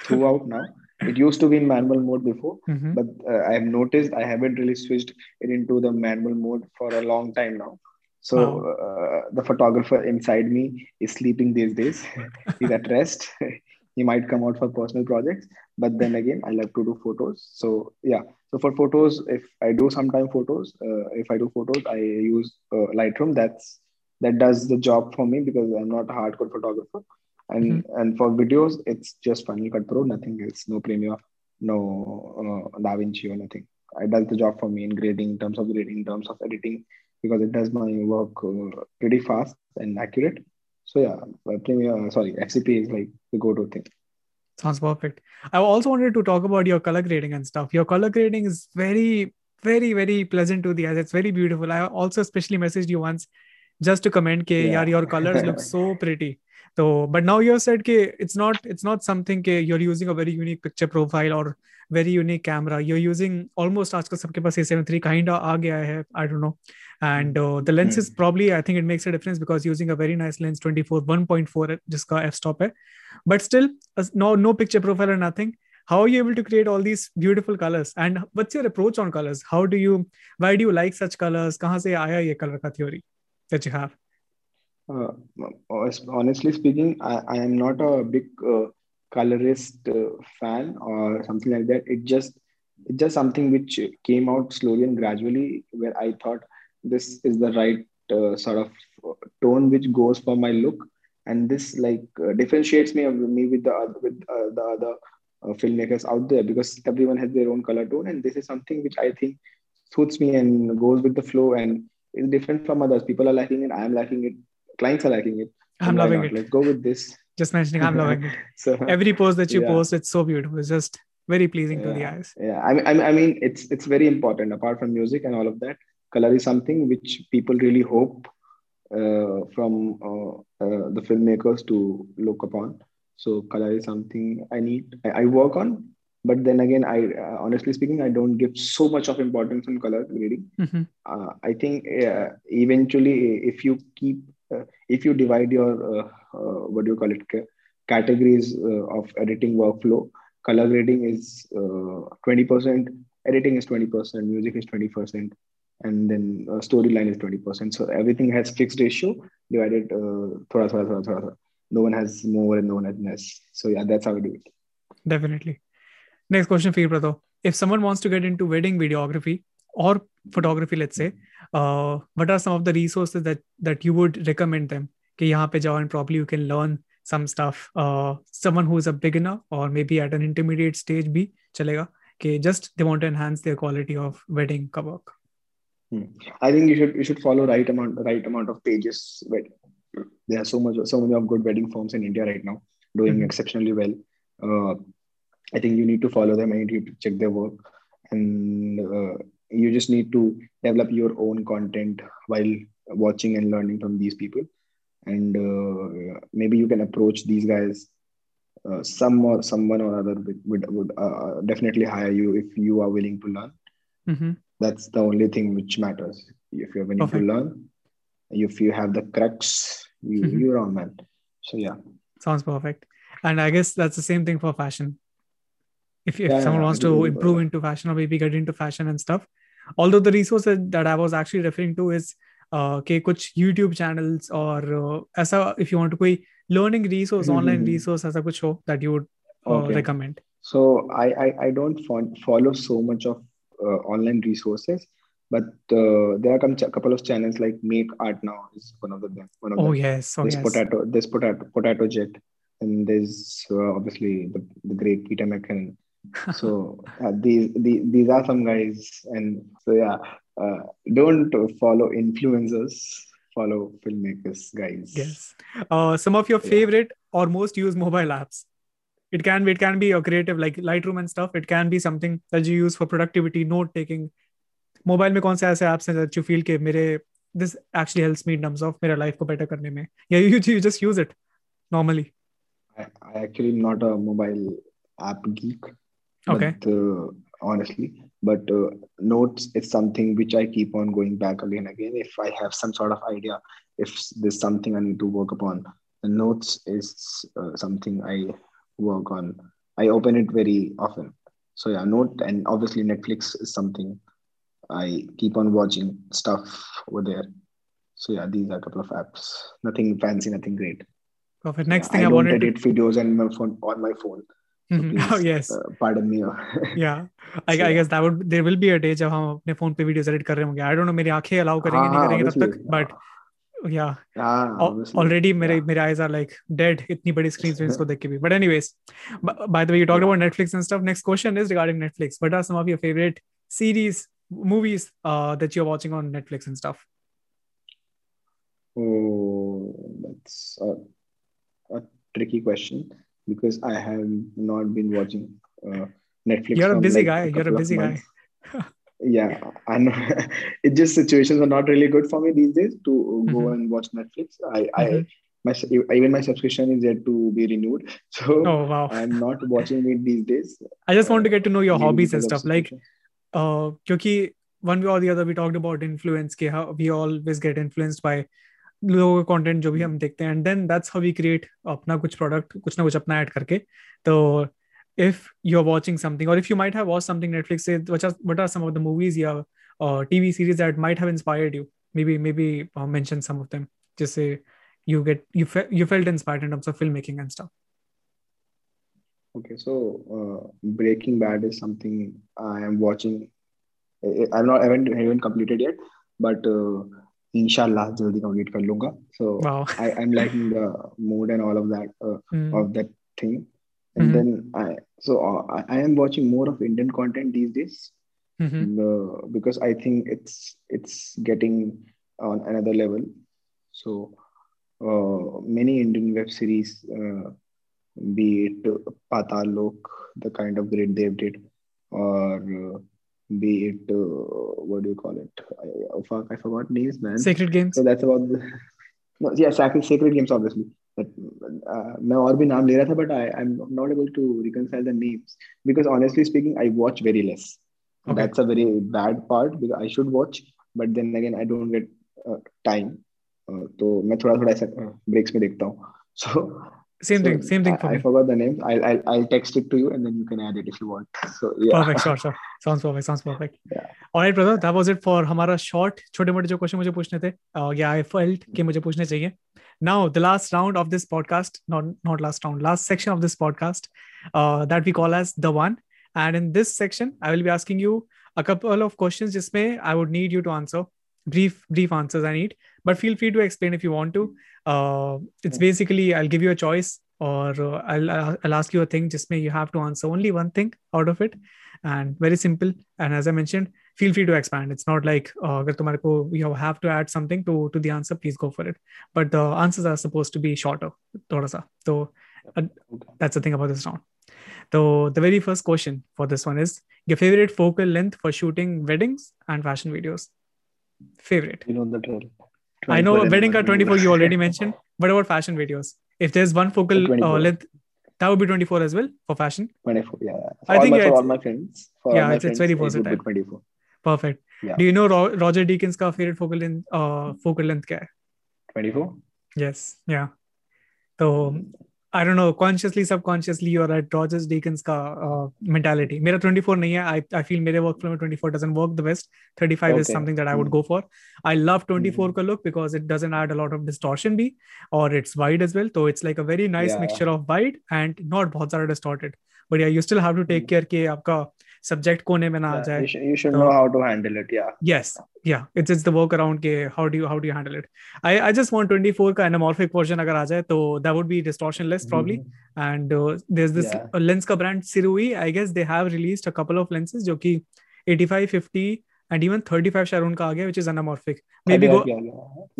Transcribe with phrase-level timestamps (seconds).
[0.05, 0.65] throughout now.
[1.01, 2.95] It used to be in manual mode before, Mhm.
[2.99, 6.93] but uh, I have noticed I haven't really switched it into the manual mode for
[6.95, 7.73] a long time now.
[8.23, 8.39] So
[8.71, 12.05] uh, the photographer inside me is sleeping these days.
[12.61, 13.29] He's at rest.
[13.97, 15.47] he might come out for personal projects,
[15.77, 17.47] but then again, I love to do photos.
[17.53, 21.83] So yeah, so for photos, if I do sometime photos, uh, if I do photos,
[21.87, 23.35] I use uh, Lightroom.
[23.35, 23.81] That's
[24.21, 27.03] that does the job for me because I'm not a hardcore photographer.
[27.49, 31.17] And and for videos, it's just Final Cut Pro, nothing else, no Premiere,
[31.61, 33.67] no uh, DaVinci or nothing.
[34.01, 36.39] It does the job for me in grading, in terms of grading, in terms of
[36.43, 36.85] editing,
[37.23, 40.45] because it does my work uh, pretty fast and accurate.
[40.85, 43.87] So yeah, Premiere, uh, sorry, FCP is like the go-to thing.
[44.59, 45.21] Sounds perfect.
[45.53, 47.73] I also wanted to talk about your color grading and stuff.
[47.73, 50.97] Your color grading is very, very, very pleasant to the eyes.
[50.97, 51.73] It's very beautiful.
[51.73, 53.27] I also especially messaged you once
[53.83, 54.85] just to comment ke, yeah.
[54.85, 56.39] your colors look so pretty.
[56.77, 60.09] So, but now you have said ke it's not it's not something ke you're using
[60.09, 61.57] a very unique picture profile or
[61.91, 62.81] very unique camera.
[62.81, 66.05] You're using almost आजकल सबके पास A73 kind of आ गया है.
[66.15, 66.57] I don't know
[67.03, 68.15] and uh, the lens is hmm.
[68.15, 71.73] probably i think it makes a difference because using a very nice lens 24 1.4
[71.75, 72.71] uh, jiska f-stop hai.
[73.27, 73.69] but still
[74.15, 75.55] no no picture profile or nothing.
[75.87, 77.93] How are you able to create all these beautiful colors?
[77.97, 79.43] And what's your approach on colors?
[79.49, 80.07] How do you
[80.39, 81.59] why do you like such colors?
[81.65, 83.01] Kahan se aaya ye color ka theory
[83.55, 83.97] that you have?
[84.89, 85.09] Uh,
[85.79, 88.67] uh honestly speaking I, I, am not a big uh,
[89.17, 90.09] colorist uh,
[90.39, 91.93] fan or something like that.
[91.97, 92.39] It just
[92.87, 96.43] it's just something which came out slowly and gradually where i thought
[96.85, 98.71] this is the right uh, sort of
[99.43, 100.85] tone which goes for my look,
[101.27, 104.95] and this like uh, differentiates me me with the with uh, the other
[105.55, 108.99] filmmakers out there because everyone has their own color tone, and this is something which
[108.99, 109.39] I think
[109.93, 111.85] suits me and goes with the flow and
[112.15, 113.03] is different from others.
[113.05, 113.73] People are liking it.
[113.73, 114.35] I am liking it
[114.79, 115.51] clients are liking it.
[115.81, 116.33] I'm loving it.
[116.33, 117.17] Let's go with this.
[117.39, 118.37] Just mentioning, I'm loving it.
[118.57, 119.69] so every post that you yeah.
[119.69, 120.59] post, it's so beautiful.
[120.59, 120.99] It's just
[121.29, 121.87] very pleasing yeah.
[121.87, 122.35] to the eyes.
[122.39, 124.53] Yeah, I mean, I mean, it's it's very important.
[124.53, 125.77] Apart from music and all of that,
[126.13, 128.27] color is something which people really hope
[128.95, 130.33] uh, from uh,
[130.65, 132.81] uh, the filmmakers to look upon.
[133.17, 134.95] So color is something I need.
[135.05, 135.89] I, I work on,
[136.25, 139.81] but then again, I uh, honestly speaking, I don't give so much of importance on
[139.81, 140.51] color grading.
[140.59, 140.83] Mm-hmm.
[141.07, 144.19] Uh, I think uh, eventually, if you keep
[144.53, 147.49] uh, if you divide your uh, uh, what do you call it
[147.89, 148.55] categories
[148.97, 150.09] of editing workflow
[150.47, 152.87] color grading is 20%
[153.27, 155.33] editing is 20% music is 20%
[155.84, 157.74] and then uh, storyline is 20%.
[157.74, 159.16] So everything has fixed ratio
[159.52, 161.36] divided uh, thoda, thoda, thoda, thoda.
[161.70, 163.42] No one has more and no one has less.
[163.54, 164.48] So yeah, that's how we do it.
[165.08, 165.60] Definitely.
[166.30, 167.16] Next question for you, brother.
[167.44, 169.44] If someone wants to get into wedding videography
[169.74, 170.02] or
[170.32, 171.14] photography, let's say,
[171.54, 174.90] uh, what are some of the resources that that you would recommend them
[175.20, 178.88] कि यहाँ पे जाओ and probably you can learn some stuff uh, someone who is
[178.88, 181.88] a beginner or maybe at an intermediate stage भी चलेगा
[182.22, 185.14] कि just they want to enhance their quality of wedding का work
[185.93, 186.07] hmm.
[186.41, 189.45] I think you should you should follow right amount right amount of pages but
[190.29, 192.63] there are so much so many of good wedding firms in India right now
[192.97, 193.29] doing mm-hmm.
[193.29, 193.95] exceptionally well
[194.47, 194.75] uh,
[195.55, 197.55] I think you need to follow them and you need to check their work
[198.11, 199.15] and uh,
[199.51, 202.53] you just need to develop your own content while
[202.89, 204.43] watching and learning from these people
[205.07, 207.89] and uh, maybe you can approach these guys
[208.69, 210.15] uh, some or someone or other
[210.45, 213.53] would, would uh, definitely hire you if you are willing to learn
[214.09, 217.28] mm-hmm that's the only thing which matters if you're willing Perfect.
[217.28, 217.66] to learn
[218.30, 220.40] if you have the crux you, mm-hmm.
[220.40, 220.96] you're on man
[221.42, 221.76] so yeah
[222.22, 222.86] sounds perfect
[223.24, 224.98] and i guess that's the same thing for fashion
[226.06, 229.00] if, if yeah, someone wants to improve into fashion or maybe get into fashion and
[229.00, 229.28] stuff
[229.78, 232.16] although the resources that I was actually referring to is
[232.52, 237.28] uh, कि कुछ YouTube channels और uh, ऐसा if you want to कोई learning resource
[237.28, 237.38] mm-hmm.
[237.38, 239.08] online resource ऐसा कुछ हो that you would
[239.46, 239.74] uh, okay.
[239.74, 241.80] recommend so I, I I don't
[242.26, 243.22] follow so much of uh,
[243.61, 244.87] online resources
[245.33, 245.45] but
[245.81, 249.29] uh, there are a couple of channels like make art now is one of them
[249.41, 249.77] one of oh them.
[249.87, 250.45] yes oh, this yes.
[250.47, 252.13] potato this potato potato jet
[252.61, 255.77] and there's uh, obviously the, the great peter mckinnon
[256.41, 259.99] so uh, these, these these are some guys and so yeah
[260.43, 260.61] uh,
[260.95, 262.75] don't follow influencers
[263.35, 265.35] follow filmmakers guys yes
[265.71, 267.21] uh, some of your favorite yeah.
[267.21, 268.45] or most used mobile apps
[269.12, 271.80] it can be it can be a creative like lightroom and stuff it can be
[271.80, 274.10] something that you use for productivity note taking
[274.88, 276.84] mobile में कौन से ऐसे apps हैं that you feel के मेरे
[277.42, 280.40] this actually helps me in terms of मेरा life को better करने में yeah you,
[280.54, 281.14] you just use it
[281.72, 282.06] normally
[282.78, 284.46] I, I actually am not a mobile
[285.12, 285.72] app geek
[286.28, 287.08] okay but, uh,
[287.42, 287.90] honestly
[288.24, 288.70] but uh,
[289.00, 292.54] notes is something which i keep on going back again and again if i have
[292.54, 293.40] some sort of idea
[293.78, 295.64] if there's something i need to work upon
[296.04, 298.18] the notes is uh, something i
[298.78, 299.36] work on
[299.78, 301.14] i open it very often
[301.56, 304.00] so yeah note and obviously netflix is something
[304.70, 306.62] i keep on watching stuff
[306.92, 307.26] over there
[307.96, 309.30] so yeah these are a couple of apps
[309.64, 310.84] nothing fancy nothing great
[311.44, 312.70] perfect next yeah, thing i, I wanted edit to...
[312.70, 314.24] videos on my phone on my phone
[314.72, 316.24] oh yes uh, pardon me
[316.76, 317.06] yeah
[317.48, 319.74] I, so, I guess that would there will be a day जब हम अपने phone
[319.74, 322.24] पे videos edit कर रहे होंगे आई don't no मेरी आंखें allow करेंगे नहीं करेंगे
[322.30, 322.92] तब तक but
[323.69, 323.95] yeah.
[324.17, 324.57] Ah,
[324.95, 325.85] already my yeah.
[325.85, 326.85] eyes are like dead.
[326.89, 328.71] itni badi screens pe isko dekh ke bhi but anyways
[329.57, 330.83] by the way you talked about netflix and stuff.
[330.83, 332.21] Next question is regarding netflix.
[332.21, 336.59] What are some of your favorite series movies uh, that you're watching on netflix and
[336.65, 336.85] stuff?
[338.77, 341.83] Oh that's a, a
[342.15, 342.91] tricky question
[343.29, 344.05] because i have
[344.37, 345.29] not been watching
[345.67, 345.87] uh,
[346.29, 347.21] netflix you're a busy like guy.
[347.21, 348.03] a you're a busy guy.
[349.02, 349.14] months.
[349.16, 349.94] yeah, I know.
[350.64, 352.94] it just situations are not really good for me these days to
[353.32, 353.54] go Mhm.
[353.54, 354.40] and watch Netflix.
[354.54, 354.70] I, Mhm.
[354.78, 355.06] I,
[355.50, 355.54] my
[355.96, 357.84] even my subscription is yet to be renewed,
[358.20, 358.88] so Oh wow.
[359.02, 360.58] I'm not watching it these days.
[360.88, 362.50] I just want to get to know your maybe hobbies and because of stuff.
[362.56, 362.82] Like, subscription.
[363.34, 364.16] uh, क्योंकि
[364.74, 368.04] one way or the other we talked about influence के how we always get influenced
[368.10, 368.16] by
[368.84, 371.46] लोगों का content जो भी हम देखते हैं and then that's how we create
[371.76, 373.58] अपना कुछ product कुछ ना कुछ अपना ऐड करके
[374.10, 374.16] तो
[374.97, 378.15] if you're watching something or if you might have watched something Netflix say what are
[378.21, 379.33] what are some of the movies या
[379.81, 383.69] uh, TV series that might have inspired you maybe maybe uh, mention some of them
[383.97, 384.41] just say
[384.87, 387.51] you get you fe- you felt inspired in terms of filmmaking and stuff
[389.35, 389.75] Okay, so
[390.17, 393.31] uh, Breaking Bad is something I am watching.
[394.05, 395.75] I- I'm not I haven't haven't completed yet,
[396.21, 396.83] but uh,
[397.33, 398.91] inshallah jaldi complete kar lunga.
[399.19, 400.67] So wow I I'm liking the
[400.99, 402.91] mood and all of that uh, Mm, of that
[403.23, 403.47] thing.
[403.97, 404.15] And Mhm.
[404.15, 407.93] then I so uh, I, I am watching more of Indian content these days
[408.39, 411.79] mhm, uh, because I think it's it's getting
[412.19, 413.01] on another level.
[413.73, 414.15] So
[414.81, 417.31] uh, many Indian web series, uh,
[418.15, 418.79] be it uh,
[419.13, 421.43] Patal Lok, the kind of grade they did,
[421.91, 422.79] or uh,
[423.39, 425.45] be it uh, what do you call it?
[425.63, 427.19] I, oh, fuck, I forgot names, man.
[427.19, 428.41] sacred games So that's about the
[429.21, 430.67] no, yeah, sacred, sacred games, obviously.
[430.97, 431.07] But
[431.75, 434.85] uh, मैं और भी नाम ले रहा था, but I I'm not able to reconcile
[434.89, 435.37] the names
[435.71, 437.47] because honestly speaking, I watch very less.
[438.09, 438.17] Okay.
[438.21, 438.67] That's a very
[438.99, 440.43] bad part because I should watch,
[440.75, 441.89] but then again I don't get
[442.29, 442.39] uh,
[442.71, 442.93] time.
[443.49, 444.67] Uh, तो मैं थोड़ा थोड़ा ऐसा
[445.11, 445.93] breaks में देखता हूँ.
[446.23, 446.43] So
[447.03, 448.59] same so thing same thing I, for I me forgot the names.
[448.63, 450.89] I'll, I'll I'll text it to you and then you can add it if you
[450.89, 451.09] want.
[451.39, 451.73] So yeah.
[451.77, 452.35] perfect sure sure
[452.67, 453.87] sounds perfect sounds perfect Yeah.
[454.15, 457.19] all right brother that was it for हमारा short छोटे मोटे जो question मुझे पूछने
[457.25, 459.33] थे uh, yeah I felt कि मुझे पूछने चाहिए
[459.83, 463.35] Now, the last round of this podcast, not not last round, last section of this
[463.35, 463.89] podcast,
[464.33, 465.79] uh, that we call as the one.
[466.15, 468.07] And in this section, I will be asking you
[468.37, 469.33] a couple of questions.
[469.33, 470.85] Just may I would need you to answer
[471.27, 472.23] brief brief answers.
[472.23, 472.55] I need,
[472.85, 474.37] but feel free to explain if you want to.
[474.65, 478.11] Uh, it's basically I'll give you a choice, or uh, I'll
[478.45, 479.09] I'll ask you a thing.
[479.09, 481.35] Just may you have to answer only one thing out of it,
[481.83, 482.73] and very simple.
[483.01, 484.73] And as I mentioned, feel free to expand.
[484.73, 485.65] It's not like uh,
[486.31, 488.77] you have to add something to to the answer please go for it.
[489.15, 490.91] But the answers are supposed to be shorter
[491.87, 492.13] so
[492.57, 492.63] uh,
[493.19, 494.01] that's the thing about this round.
[494.73, 498.87] So the very first question for this one is your favorite focal length for shooting
[498.87, 500.29] weddings and fashion videos?
[501.19, 501.65] Favorite.
[501.67, 502.21] You know the drill.
[502.89, 504.75] I know wedding car 24 you already mentioned.
[504.97, 505.95] What about fashion videos?
[506.19, 507.67] If there's one focal uh, length,
[508.19, 509.69] that would be 24 as well for fashion?
[509.85, 510.33] 24 yeah.
[510.69, 511.91] I think my, yeah, for all my friends.
[512.07, 513.17] Yeah it's, it's very versatile.
[513.17, 513.63] 24
[514.05, 514.43] perfect.
[514.63, 514.77] Yeah.
[514.77, 518.09] Do you know Ro- Roger Deakins का favorite focal length uh, focal length क्या है?
[518.77, 519.09] 24.
[519.57, 519.87] Yes.
[520.11, 520.29] Yeah.
[521.19, 521.29] तो
[522.13, 524.97] I don't know consciously subconsciously और eight Rogers Deakins का
[525.73, 528.93] mentality मेरा 24 नहीं है I I feel मेरे वर्क फ्लो में 24 doesn't work
[528.97, 529.31] the best
[529.63, 531.03] 35 is something that I would go for
[531.47, 534.51] I love 24 का look because it doesn't add a lot of distortion भी
[534.93, 538.21] और it's wide as well तो it's like a very nice mixture of wide and
[538.35, 539.37] not बहुत सारा distorted
[539.71, 541.43] but you still have to take care कि आपका
[541.85, 545.17] subject कोने में ना आ जाए you should know how to handle it yeah yes
[545.47, 547.87] yeah it's it's the work around के how do you how do you handle it
[548.25, 551.41] I I just want 24 का anamorphic version अगर आ जाए तो that would be
[551.43, 556.49] distortionless probably and there is this lens का brand Sirui I guess they have released
[556.49, 557.61] a couple of lenses जो कि
[558.07, 558.97] 85 50
[559.31, 561.41] and even 35 शायद उनका आ गया which is anamorphic
[561.79, 562.05] maybe go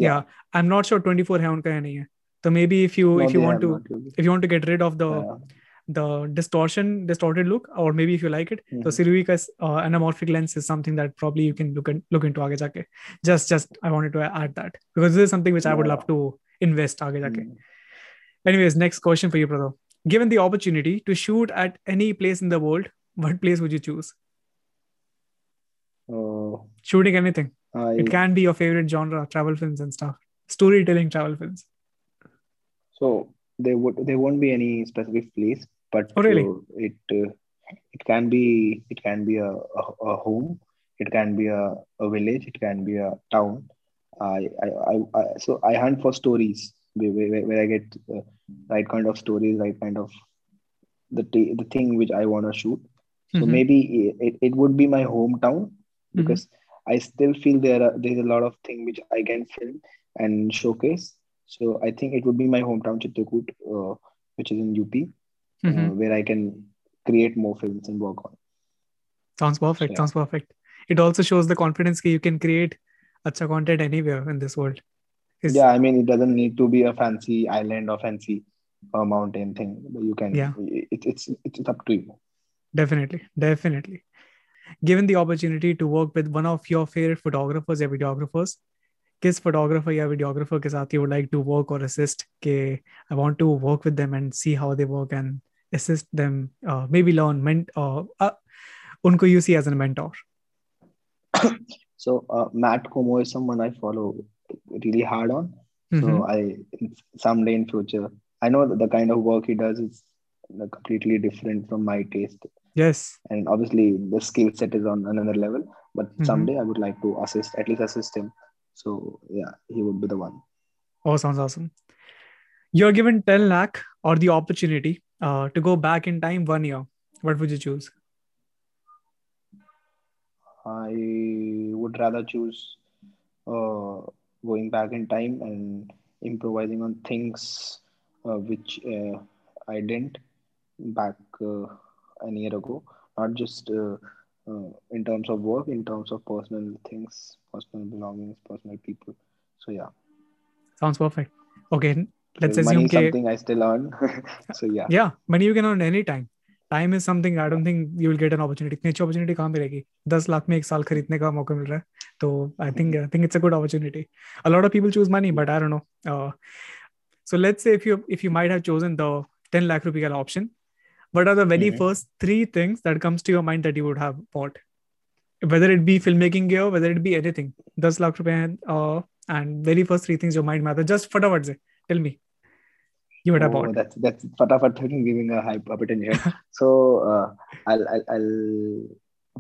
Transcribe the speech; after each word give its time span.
yeah 0.01 0.17
I 0.17 0.61
am 0.61 0.67
not 0.67 0.85
sure 0.85 1.03
24 1.09 1.41
है 1.41 1.49
उनका 1.49 1.71
है 1.71 1.81
नहीं 1.81 1.97
है. 1.97 2.07
तो 2.45 2.51
maybe 2.67 2.83
if 2.85 3.01
you 3.01 3.21
if 3.21 3.33
you 3.33 3.43
want 3.43 3.61
to 3.61 3.77
if 3.97 4.25
you 4.25 4.31
want 4.31 4.43
to 4.43 4.49
get 4.49 4.65
rid 4.67 4.83
of 4.83 4.95
the 4.95 5.03
the 5.89 6.31
distortion 6.33 7.07
distorted 7.07 7.49
look 7.49 7.69
or 7.77 7.93
maybe 7.93 8.15
if 8.15 8.23
you 8.23 8.29
like 8.29 8.53
it 8.53 8.61
mm-hmm. 8.73 8.89
so 8.89 8.89
Sirvika's 8.89 9.51
uh, 9.61 9.81
anamorphic 9.81 10.31
lens 10.31 10.57
is 10.57 10.65
something 10.65 10.95
that 10.97 11.17
probably 11.17 11.43
you 11.43 11.55
can 11.55 11.75
look 11.75 11.89
and 11.89 12.03
look 12.11 12.25
into 12.25 12.41
aage 12.41 12.59
jaake. 12.59 12.85
just 13.25 13.49
just 13.49 13.77
i 13.83 13.91
wanted 13.91 14.13
to 14.13 14.21
add 14.21 14.55
that 14.55 14.77
because 14.95 15.15
this 15.15 15.25
is 15.25 15.31
something 15.31 15.53
which 15.53 15.67
i 15.67 15.75
would 15.75 15.89
love 15.89 16.07
to 16.07 16.39
invest 16.61 17.01
aage 17.01 17.21
jaake. 17.25 17.37
Mm-hmm. 17.37 18.49
anyways 18.49 18.77
next 18.77 19.01
question 19.01 19.31
for 19.31 19.39
you 19.39 19.47
brother 19.47 19.71
given 20.07 20.29
the 20.29 20.39
opportunity 20.39 21.01
to 21.01 21.15
shoot 21.15 21.51
at 21.51 21.79
any 21.87 22.13
place 22.13 22.43
in 22.43 22.49
the 22.49 22.61
world 22.61 22.89
what 23.17 23.41
place 23.41 23.61
would 23.61 23.73
you 23.73 23.81
choose 23.81 24.15
uh, 26.13 26.57
shooting 26.83 27.17
anything 27.17 27.51
I... 27.75 27.93
it 28.05 28.11
can 28.11 28.35
be 28.35 28.43
your 28.43 28.55
favorite 28.55 28.89
genre 28.89 29.27
travel 29.27 29.57
films 29.57 29.81
and 29.81 29.93
stuff 29.93 30.17
storytelling 30.49 31.11
travel 31.11 31.37
films 31.37 31.67
so 32.93 33.35
there 33.59 33.77
would 33.79 33.97
there 34.07 34.19
won't 34.19 34.41
be 34.41 34.53
any 34.53 34.85
specific 34.87 35.35
place, 35.35 35.67
but 35.93 36.13
Oh, 36.17 36.23
really? 36.23 36.55
it 36.77 36.95
uh, 37.13 37.31
it 37.93 38.05
can 38.07 38.29
be 38.29 38.83
it 38.91 39.03
can 39.03 39.25
be 39.25 39.37
a, 39.37 39.51
a, 39.51 39.83
a 40.13 40.17
home, 40.17 40.59
it 40.99 41.11
can 41.11 41.37
be 41.37 41.47
a, 41.49 41.75
a 42.01 42.09
village, 42.11 42.47
it 42.47 42.59
can 42.61 42.85
be 42.85 42.97
a 42.97 43.13
town. 43.31 43.65
I 44.21 44.49
I, 44.65 44.69
I, 44.93 44.95
I 45.21 45.25
so 45.39 45.59
I 45.63 45.75
hunt 45.75 46.01
for 46.03 46.13
stories 46.13 46.73
where, 46.95 47.11
where, 47.11 47.43
where 47.47 47.63
I 47.63 47.67
get 47.67 47.87
uh, 48.15 48.21
right 48.69 48.89
kind 48.89 49.07
of 49.07 49.19
stories, 49.19 49.59
right 49.59 49.79
kind 49.81 49.99
of 49.99 50.11
the 51.11 51.23
t- 51.23 51.55
the 51.59 51.65
thing 51.65 51.97
which 51.97 52.11
I 52.11 52.27
want 52.27 52.47
to 52.47 52.59
shoot. 52.59 52.81
So 53.39 53.47
Mhm. 53.47 53.53
maybe 53.55 54.15
it, 54.21 54.37
it 54.41 54.55
would 54.57 54.77
be 54.77 54.87
my 54.87 55.05
hometown 55.05 55.71
because 56.15 56.47
I 56.87 56.99
still 56.99 57.35
feel 57.35 57.61
there 57.61 57.83
are 57.83 57.93
there's 57.97 58.19
a 58.19 58.29
lot 58.35 58.43
of 58.43 58.57
thing 58.65 58.85
which 58.85 59.01
I 59.13 59.23
can 59.23 59.45
film 59.47 59.81
and 60.17 60.53
showcase. 60.53 61.15
So 61.55 61.73
I 61.89 61.91
think 62.03 62.15
it 62.19 62.25
would 62.27 62.39
be 62.43 62.47
my 62.55 62.61
hometown 62.69 63.01
Chitrakoot, 63.05 63.51
uh, 63.73 63.95
which 64.37 64.53
is 64.53 64.59
in 64.65 64.75
UP, 64.81 65.01
uh, 65.65 65.71
Mhm. 65.71 65.97
where 66.03 66.13
I 66.19 66.23
can 66.31 66.45
create 67.11 67.37
more 67.47 67.57
films 67.65 67.89
and 67.95 68.01
work 68.09 68.25
on. 68.29 68.39
sounds 69.41 69.59
perfect 69.63 69.93
Yeah. 69.93 69.99
sounds 69.99 70.13
perfect 70.17 70.51
it 70.95 71.01
also 71.03 71.23
shows 71.29 71.47
the 71.51 71.55
confidence 71.61 72.01
that 72.03 72.11
you 72.15 72.19
can 72.25 72.35
create 72.43 72.75
acha 73.31 73.47
content 73.53 73.81
anywhere 73.85 74.19
in 74.33 74.41
this 74.43 74.57
world 74.61 74.81
It's- 75.47 75.55
Yeah, 75.59 75.71
I 75.77 75.79
mean 75.85 75.97
it 76.01 76.07
doesn't 76.11 76.35
need 76.41 76.53
to 76.59 76.67
be 76.75 76.83
a 76.91 76.93
fancy 76.99 77.39
island 77.61 77.93
or 77.95 77.97
fancy 78.03 78.37
a 79.01 79.05
mountain 79.13 79.55
thing 79.61 79.73
you 80.11 80.15
can 80.21 80.37
Yeah. 80.41 80.53
it, 80.99 81.09
it's 81.13 81.25
it's 81.51 81.73
up 81.75 81.81
to 81.89 81.97
you 81.97 82.19
definitely 82.83 83.21
definitely 83.47 83.99
given 84.91 85.11
the 85.13 85.17
opportunity 85.23 85.73
to 85.83 85.89
work 85.97 86.15
with 86.21 86.31
one 86.39 86.51
of 86.53 86.71
your 86.75 86.85
favorite 86.97 87.25
photographers 87.27 87.85
या 87.87 87.91
videographers 87.97 88.55
किस 89.23 89.41
photographer 89.43 89.93
या 89.93 90.07
videographer 90.07 90.59
के 90.61 90.69
साथ 90.69 90.95
you 90.95 91.01
would 91.01 91.15
like 91.15 91.31
to 91.37 91.45
work 91.53 91.73
or 91.77 91.83
assist? 91.89 92.27
के 92.43 92.59
I 92.73 93.17
want 93.17 93.37
to 93.39 93.49
work 93.65 93.87
with 93.87 93.95
them 93.95 94.15
and 94.15 94.33
see 94.43 94.55
how 94.55 94.75
they 94.75 94.85
work 94.85 95.13
and 95.15 95.39
assist 95.73 96.07
them 96.13 96.51
uh, 96.69 96.87
maybe 96.89 97.13
learn 97.13 97.43
ment 97.43 97.71
uh, 97.77 98.03
uh, 98.21 98.31
unko 99.05 99.29
you 99.29 99.39
as 99.59 99.67
a 99.67 99.75
mentor. 99.83 100.13
So 101.97 102.25
uh, 102.31 102.47
Matt 102.53 102.89
Komo 102.91 103.23
is 103.23 103.31
someone 103.31 103.61
i 103.61 103.71
follow 103.71 104.07
really 104.85 105.03
hard 105.03 105.31
on. 105.31 105.55
Mm-hmm. 105.95 106.07
so 106.09 106.27
i 106.33 106.37
someday 107.23 107.55
in 107.57 107.65
future 107.71 108.07
i 108.45 108.49
know 108.53 108.61
the 108.83 108.87
kind 108.95 109.11
of 109.15 109.19
work 109.27 109.49
he 109.51 109.55
does 109.63 109.81
is 109.83 109.99
completely 110.77 111.19
different 111.19 111.69
from 111.69 111.85
my 111.85 111.97
taste. 112.15 112.47
Yes. 112.75 113.19
And 113.29 113.47
obviously 113.47 113.99
the 114.15 114.21
skill 114.29 114.51
set 114.61 114.75
is 114.75 114.87
on 114.93 115.05
another 115.07 115.35
level 115.35 115.67
but 115.95 116.07
mm-hmm. 116.07 116.25
someday 116.31 116.57
i 116.63 116.63
would 116.63 116.81
like 116.85 116.99
to 117.03 117.11
assist 117.27 117.59
at 117.63 117.69
least 117.69 117.83
assist 117.89 118.17
him 118.17 118.33
so 118.75 119.21
yeah 119.31 119.53
he 119.69 119.83
would 119.83 120.01
be 120.01 120.07
the 120.07 120.17
one. 120.17 120.41
Oh 121.05 121.17
sounds 121.17 121.39
awesome. 121.39 121.71
You're 122.73 122.93
given 122.93 123.23
10 123.23 123.49
lakh 123.49 123.83
or 124.03 124.17
the 124.17 124.31
opportunity 124.31 125.03
uh, 125.21 125.49
to 125.51 125.61
go 125.61 125.77
back 125.77 126.07
in 126.07 126.21
time 126.21 126.45
one 126.45 126.65
year. 126.65 126.85
What 127.21 127.39
would 127.39 127.51
you 127.51 127.59
choose? 127.59 127.91
I 130.65 130.91
would 131.75 131.99
rather 131.99 132.23
choose 132.23 132.77
uh, 133.47 134.01
going 134.47 134.71
back 134.71 134.93
in 134.93 135.07
time 135.07 135.43
and 135.43 135.93
improvising 136.23 136.83
on 136.83 136.95
things 137.05 137.81
uh, 138.25 138.39
which 138.39 138.81
uh, 138.87 139.19
i 139.69 139.81
didn't 139.81 140.19
back 140.79 141.17
uh, 141.41 141.67
an 142.21 142.37
year 142.37 142.55
ago. 142.55 142.83
Not 143.19 143.35
just 143.35 143.71
uh, 144.48 144.52
uh, 144.52 144.70
in 144.92 145.04
terms 145.04 145.30
of 145.30 145.40
work 145.40 145.68
in 145.68 145.84
terms 145.86 146.12
of 146.12 146.24
personal 146.26 146.68
things 146.90 147.38
personal 147.54 147.86
belongings 147.86 148.38
personal 148.50 148.78
people 148.78 149.16
so 149.60 149.72
yeah 149.72 149.90
sounds 150.80 150.98
perfect 150.98 151.32
okay 151.72 152.08
let's 152.40 152.58
money 152.58 152.86
assume 152.86 152.86
is 152.86 152.92
ke, 152.92 152.94
something 152.94 153.28
i 153.28 153.36
still 153.36 153.64
earn 153.64 153.92
so 154.54 154.66
yeah 154.66 154.86
yeah 154.90 155.12
money 155.28 155.46
you 155.46 155.54
can 155.54 155.66
earn 155.66 155.82
anytime 155.82 156.30
time 156.72 156.94
is 156.94 157.04
something 157.04 157.40
i 157.40 157.50
don't 157.50 157.64
think 157.64 157.90
you 157.96 158.10
will 158.10 158.18
get 158.18 158.34
an 158.34 158.42
opportunity 158.42 158.76
इतनी 158.76 158.90
अच्छी 158.90 159.04
opportunity 159.04 159.36
कहाँ 159.36 159.50
मिलेगी 159.50 159.84
दस 160.08 160.30
लाख 160.30 160.50
में 160.50 160.58
एक 160.58 160.66
साल 160.66 160.84
खरीदने 160.84 161.20
का 161.20 161.32
मौका 161.32 161.56
मिल 161.56 161.66
रहा 161.66 161.78
है 161.78 161.84
तो 162.20 162.56
i 162.62 162.72
think 162.72 162.96
i 162.96 163.06
think 163.14 163.28
it's 163.28 163.40
a 163.40 163.42
good 163.46 163.54
opportunity 163.54 164.04
a 164.46 164.50
lot 164.50 164.66
of 164.66 164.72
people 164.72 164.92
choose 164.98 165.10
money 165.18 165.32
but 165.32 165.50
i 165.50 165.60
don't 165.64 165.74
know 165.76 165.84
uh, 166.14 166.32
so 167.32 167.38
let's 167.38 167.64
say 167.64 167.74
if 167.74 167.86
you 167.86 168.04
if 168.18 168.24
you 168.24 168.32
might 168.40 168.52
have 168.52 168.64
chosen 168.64 168.96
the 168.96 169.10
10 169.52 169.68
lakh 169.68 169.86
rupee 169.90 170.02
ka 170.02 170.12
option 170.20 170.50
what 171.18 171.28
are 171.32 171.36
the 171.40 171.46
very 171.52 171.68
Mhm. 171.72 171.78
first 171.82 172.08
three 172.24 172.40
things 172.58 172.82
that 172.88 173.00
comes 173.06 173.24
to 173.28 173.36
your 173.36 173.44
mind 173.50 173.68
that 173.68 173.78
you 173.82 173.86
would 173.90 174.02
have 174.06 174.18
bought 174.38 174.58
whether 175.54 175.70
it 175.76 175.84
be 175.90 175.96
filmmaking 176.08 176.48
gear 176.54 176.66
whether 176.76 176.90
it 176.96 177.02
be 177.08 177.14
anything 177.20 177.50
10 177.86 178.00
lakh 178.04 178.20
रुपए 178.22 178.36
हैं 178.40 178.50
uh, 178.76 178.98
and 179.38 179.66
very 179.70 179.84
first 179.92 180.08
three 180.10 180.18
things 180.24 180.38
your 180.40 180.46
mind 180.50 180.66
matter 180.70 180.86
just 180.94 181.10
फटाफट 181.16 181.46
से 181.50 181.56
tell 181.92 182.02
me 182.08 182.12
you 183.28 183.34
would 183.36 183.44
have 183.46 183.56
Oh, 183.56 183.62
bought 183.62 183.74
that's 183.78 183.96
that's 184.06 184.28
fatafat 184.42 184.78
thinking 184.82 185.02
giving 185.08 185.32
a 185.38 185.42
hype 185.48 185.66
hypertension. 185.72 186.20
so 186.60 186.68
uh, 187.14 187.26
I'll, 187.72 187.84
I'll 187.94 188.06
I'll 188.16 188.30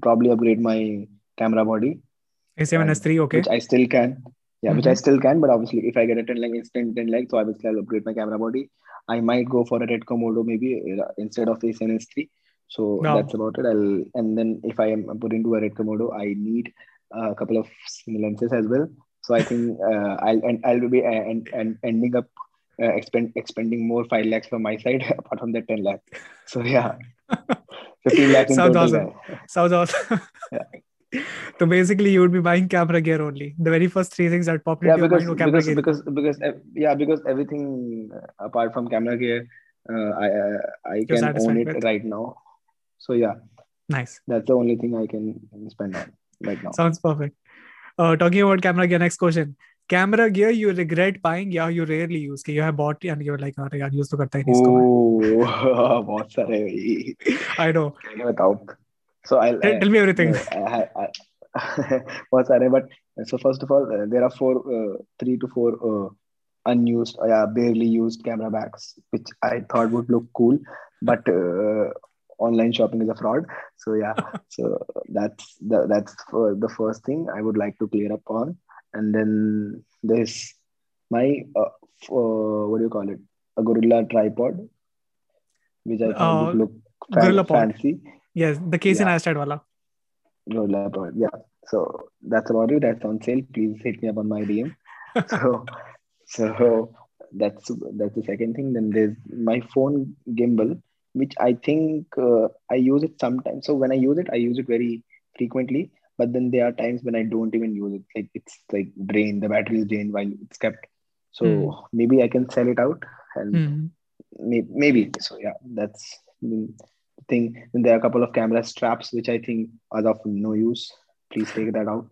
probably 0.06 0.32
upgrade 0.36 0.64
my 0.70 0.80
camera 1.42 1.64
body, 1.70 1.92
A7 2.58 2.82
and 2.86 2.94
S3 2.96 3.20
okay 3.26 3.40
which 3.40 3.48
I 3.56 3.60
still 3.68 3.86
can. 3.96 4.18
Yeah, 4.63 4.73
which 4.75 4.87
I 4.87 4.93
Mhm. 4.93 4.99
still 4.99 5.19
can, 5.21 5.41
but 5.41 5.51
obviously 5.51 5.81
if 5.89 5.97
I 5.97 6.07
get 6.07 6.19
a 6.19 6.23
10 6.23 6.41
like 6.41 6.55
instant 6.55 6.95
10 6.97 7.09
like, 7.09 7.29
so 7.31 7.39
I 7.39 7.43
will 7.43 7.55
still 7.59 7.79
upgrade 7.81 8.05
my 8.05 8.15
camera 8.15 8.39
body. 8.39 8.71
I 9.09 9.21
might 9.21 9.49
go 9.49 9.65
for 9.65 9.83
a 9.83 9.87
Red 9.87 10.05
Komodo 10.11 10.45
maybe 10.45 10.71
uh, 11.01 11.09
instead 11.19 11.49
of 11.49 11.59
A7 11.59 11.97
S3. 11.97 12.29
So 12.69 13.01
Wow. 13.03 13.17
that's 13.17 13.35
about 13.35 13.59
it. 13.59 13.67
I'll 13.67 14.05
and 14.15 14.39
then 14.39 14.61
if 14.65 14.79
I 14.79 14.87
am 14.93 15.03
put 15.25 15.33
into 15.33 15.57
a 15.57 15.61
Red 15.61 15.75
Komodo, 15.75 16.13
I 16.19 16.27
need 16.51 16.73
a 17.13 17.35
couple 17.35 17.59
of 17.59 17.69
lenses 18.07 18.53
as 18.53 18.69
well. 18.69 18.87
So 19.23 19.35
I 19.35 19.43
think 19.43 19.79
uh, 19.91 20.15
I'll 20.29 20.41
and 20.53 20.65
I'll 20.65 20.89
be 20.89 21.05
uh, 21.05 21.11
and, 21.33 21.49
and 21.53 21.79
ending 21.83 22.15
up 22.17 22.29
uh, 22.81 22.93
expend 23.01 23.33
expending 23.35 23.87
more 23.89 24.05
five 24.05 24.27
lakhs 24.27 24.47
from 24.47 24.63
my 24.63 24.77
side 24.77 25.03
apart 25.19 25.41
from 25.41 25.53
that 25.53 25.67
10 25.69 25.83
lakhs. 25.83 26.05
So 26.47 26.63
yeah, 26.63 26.95
15 28.05 28.33
lakhs 28.33 28.51
in 28.53 28.57
Sounds 28.57 28.77
total. 28.77 29.15
awesome. 29.27 29.39
Sounds 29.49 29.73
awesome. 29.73 30.21
so 31.60 31.66
basically, 31.66 32.12
you 32.12 32.22
would 32.22 32.32
be 32.32 32.40
buying 32.40 32.68
camera 32.68 33.00
gear 33.02 33.22
only. 33.22 33.56
The 33.58 33.72
very 33.72 33.88
first 33.88 34.14
three 34.14 34.30
things 34.30 34.46
that 34.48 34.64
popped 34.66 34.84
Yeah, 34.84 34.96
into 34.96 35.02
your 35.04 35.10
because 35.10 35.24
mind 35.26 35.30
were 35.30 35.36
camera 35.36 35.52
because 35.52 35.68
gear. 35.68 35.76
because 35.76 36.02
because 36.02 36.42
uh, 36.42 36.52
yeah 36.76 36.96
because 36.96 37.22
everything 37.26 38.12
uh, 38.14 38.46
apart 38.46 38.74
from 38.74 38.90
camera 38.90 39.18
gear, 39.18 39.48
uh, 39.90 40.10
I 40.26 40.30
uh, 40.30 40.58
I 40.86 41.06
can 41.06 41.18
satisfied 41.18 41.52
own 41.52 41.58
it 41.58 41.68
with. 41.68 41.84
right 41.84 42.04
now. 42.04 42.38
So 42.98 43.14
yeah, 43.14 43.36
nice. 43.90 44.20
that's 44.28 44.48
the 44.48 44.54
only 44.54 44.76
thing 44.76 44.96
I 44.96 45.08
can 45.08 45.70
spend 45.70 45.96
on 45.96 46.12
right 46.42 46.62
now. 46.64 46.72
Sounds 46.72 47.00
perfect. 47.00 47.36
Uh, 47.98 48.16
talking 48.16 48.42
about 48.42 48.62
camera 48.62 48.88
gear, 48.88 49.00
next 49.00 49.18
question. 49.18 49.56
Camera 49.90 50.30
gear 50.30 50.50
you 50.50 50.74
regret 50.74 51.22
buying, 51.22 51.52
yeah, 51.52 51.70
you 51.70 51.86
rarely 51.86 52.18
use. 52.18 52.44
कि 52.44 52.54
You 52.54 52.62
have 52.62 52.76
bought 52.76 53.06
and 53.06 53.22
you're 53.22 53.38
like, 53.38 53.56
अरे 53.60 53.80
यार 53.80 53.94
use 53.94 54.10
तो 54.10 54.18
करता 54.18 54.38
ही 54.40 54.44
नहीं 54.44 54.56
इसको 54.56 54.72
मैं." 54.72 54.84
Oh, 55.38 56.04
बहुत 56.04 56.34
सारे 56.34 56.60
भाई 56.64 57.16
I 57.58 57.72
know. 57.72 57.88
so 59.25 59.39
I'll 59.39 59.61
tell, 59.61 59.81
tell 59.81 59.89
me 59.89 59.99
uh, 59.99 60.03
everything. 60.03 60.35
I, 60.53 60.89
I, 60.97 61.09
I, 61.55 62.03
what's 62.31 62.49
that? 62.49 62.67
But 62.71 63.27
so 63.29 63.39
first 63.39 63.63
of 63.63 63.71
all, 63.71 63.85
uh, 63.93 64.07
there 64.07 64.25
are 64.25 64.31
four, 64.31 64.59
uh, 64.59 64.97
three 65.19 65.37
to 65.39 65.49
four 65.49 66.15
unused, 66.65 67.19
yeah, 67.27 67.47
barely 67.47 67.87
used 67.87 68.25
camera 68.25 68.51
bags, 68.51 68.95
which 69.11 69.27
I 69.43 69.61
thought 69.71 69.91
would 69.91 70.09
look 70.09 70.27
cool, 70.35 70.59
but 71.03 71.27
online 72.39 72.73
shopping 72.73 73.03
is 73.03 73.09
a 73.09 73.15
fraud. 73.15 73.45
So 73.77 73.95
yeah, 73.95 74.15
so 74.49 74.85
that's 75.09 75.57
the, 75.57 75.87
that's 75.87 76.15
the 76.33 76.73
first 76.77 77.05
thing 77.05 77.27
I 77.35 77.43
would 77.43 77.57
like 77.57 77.79
to 77.79 77.89
clear 77.89 78.13
up 78.13 78.23
on, 78.27 78.57
and 78.95 79.15
then 79.15 79.85
this, 80.03 80.55
my 81.11 81.45
uh, 81.57 81.71
uh, 82.11 82.67
what 82.69 82.79
do 82.79 82.85
you 82.85 82.91
call 82.91 83.09
it? 83.09 83.19
A 83.57 83.63
gorilla 83.63 84.05
tripod, 84.05 84.69
which 85.85 86.01
I 86.01 86.13
thought 86.13 86.21
uh, 86.21 86.47
would 86.47 86.59
look 86.59 86.73
fan- 87.13 87.45
fancy. 87.47 87.95
Pod. 87.95 88.13
Yes, 88.35 88.59
the 88.75 88.79
case 88.79 89.01
in 89.01 89.07
Yeah. 89.09 89.15
Astad 89.15 89.37
wala. 89.37 89.63
Gorilla 90.51 90.91
Pod. 90.91 91.15
Yeah. 91.17 91.29
So 91.69 92.09
that's 92.23 92.51
about 92.51 92.73
it. 92.73 92.81
That's 92.83 93.05
on 93.05 93.21
sale. 93.23 93.43
Please 93.55 93.81
hit 93.83 94.03
me 94.03 94.09
up 94.09 94.19
on 94.19 94.29
my 94.29 94.43
DM. 94.43 94.75
So, 95.29 95.67
so 96.27 96.95
that's 97.33 97.71
that's 97.99 98.15
the 98.15 98.23
second 98.25 98.55
thing. 98.55 98.73
Then 98.73 98.91
there's 98.91 99.17
my 99.51 99.61
phone 99.75 100.17
gimbal, 100.31 100.81
which 101.13 101.35
I 101.39 101.53
think 101.55 102.07
uh, 102.17 102.49
I 102.71 102.77
use 102.77 103.03
it 103.03 103.21
sometimes. 103.21 103.67
So 103.67 103.75
when 103.75 103.93
I 103.93 103.97
use 103.97 104.19
it, 104.19 104.29
I 104.33 104.37
use 104.37 104.59
it 104.59 104.67
very 104.67 105.03
frequently. 105.37 105.91
But 106.19 106.33
then 106.33 106.51
there 106.51 106.67
are 106.67 106.73
times 106.73 107.03
when 107.03 107.15
I 107.15 107.25
don't 107.25 107.55
even 107.55 107.75
use 107.75 107.95
it. 108.01 108.03
Like 108.17 108.31
it's 108.35 108.59
like 108.73 108.89
drained. 109.07 109.43
The 109.43 109.49
battery 109.51 109.81
is 109.81 109.87
drained 109.87 110.13
while 110.15 110.31
it's 110.47 110.57
kept. 110.57 110.87
So 111.33 111.47
Hmm. 111.47 111.97
maybe 112.01 112.23
I 112.23 112.29
can 112.29 112.49
sell 112.51 112.69
it 112.69 112.79
out, 112.79 113.03
and 113.35 113.55
Hmm. 113.57 113.87
may- 114.51 114.67
maybe. 114.85 115.11
So 115.21 115.39
yeah, 115.39 115.55
that's 115.81 116.19
the 116.41 116.69
thing. 117.29 117.69
Then 117.73 117.83
there 117.83 117.95
are 117.95 117.99
a 117.99 118.01
couple 118.03 118.23
of 118.23 118.33
camera 118.33 118.63
straps 118.65 119.13
which 119.13 119.29
I 119.29 119.39
think 119.39 119.71
are 119.91 120.07
of 120.07 120.21
no 120.25 120.53
use. 120.53 120.91
Please 121.33 121.51
take 121.53 121.73
that 121.73 121.89
out. 121.89 122.09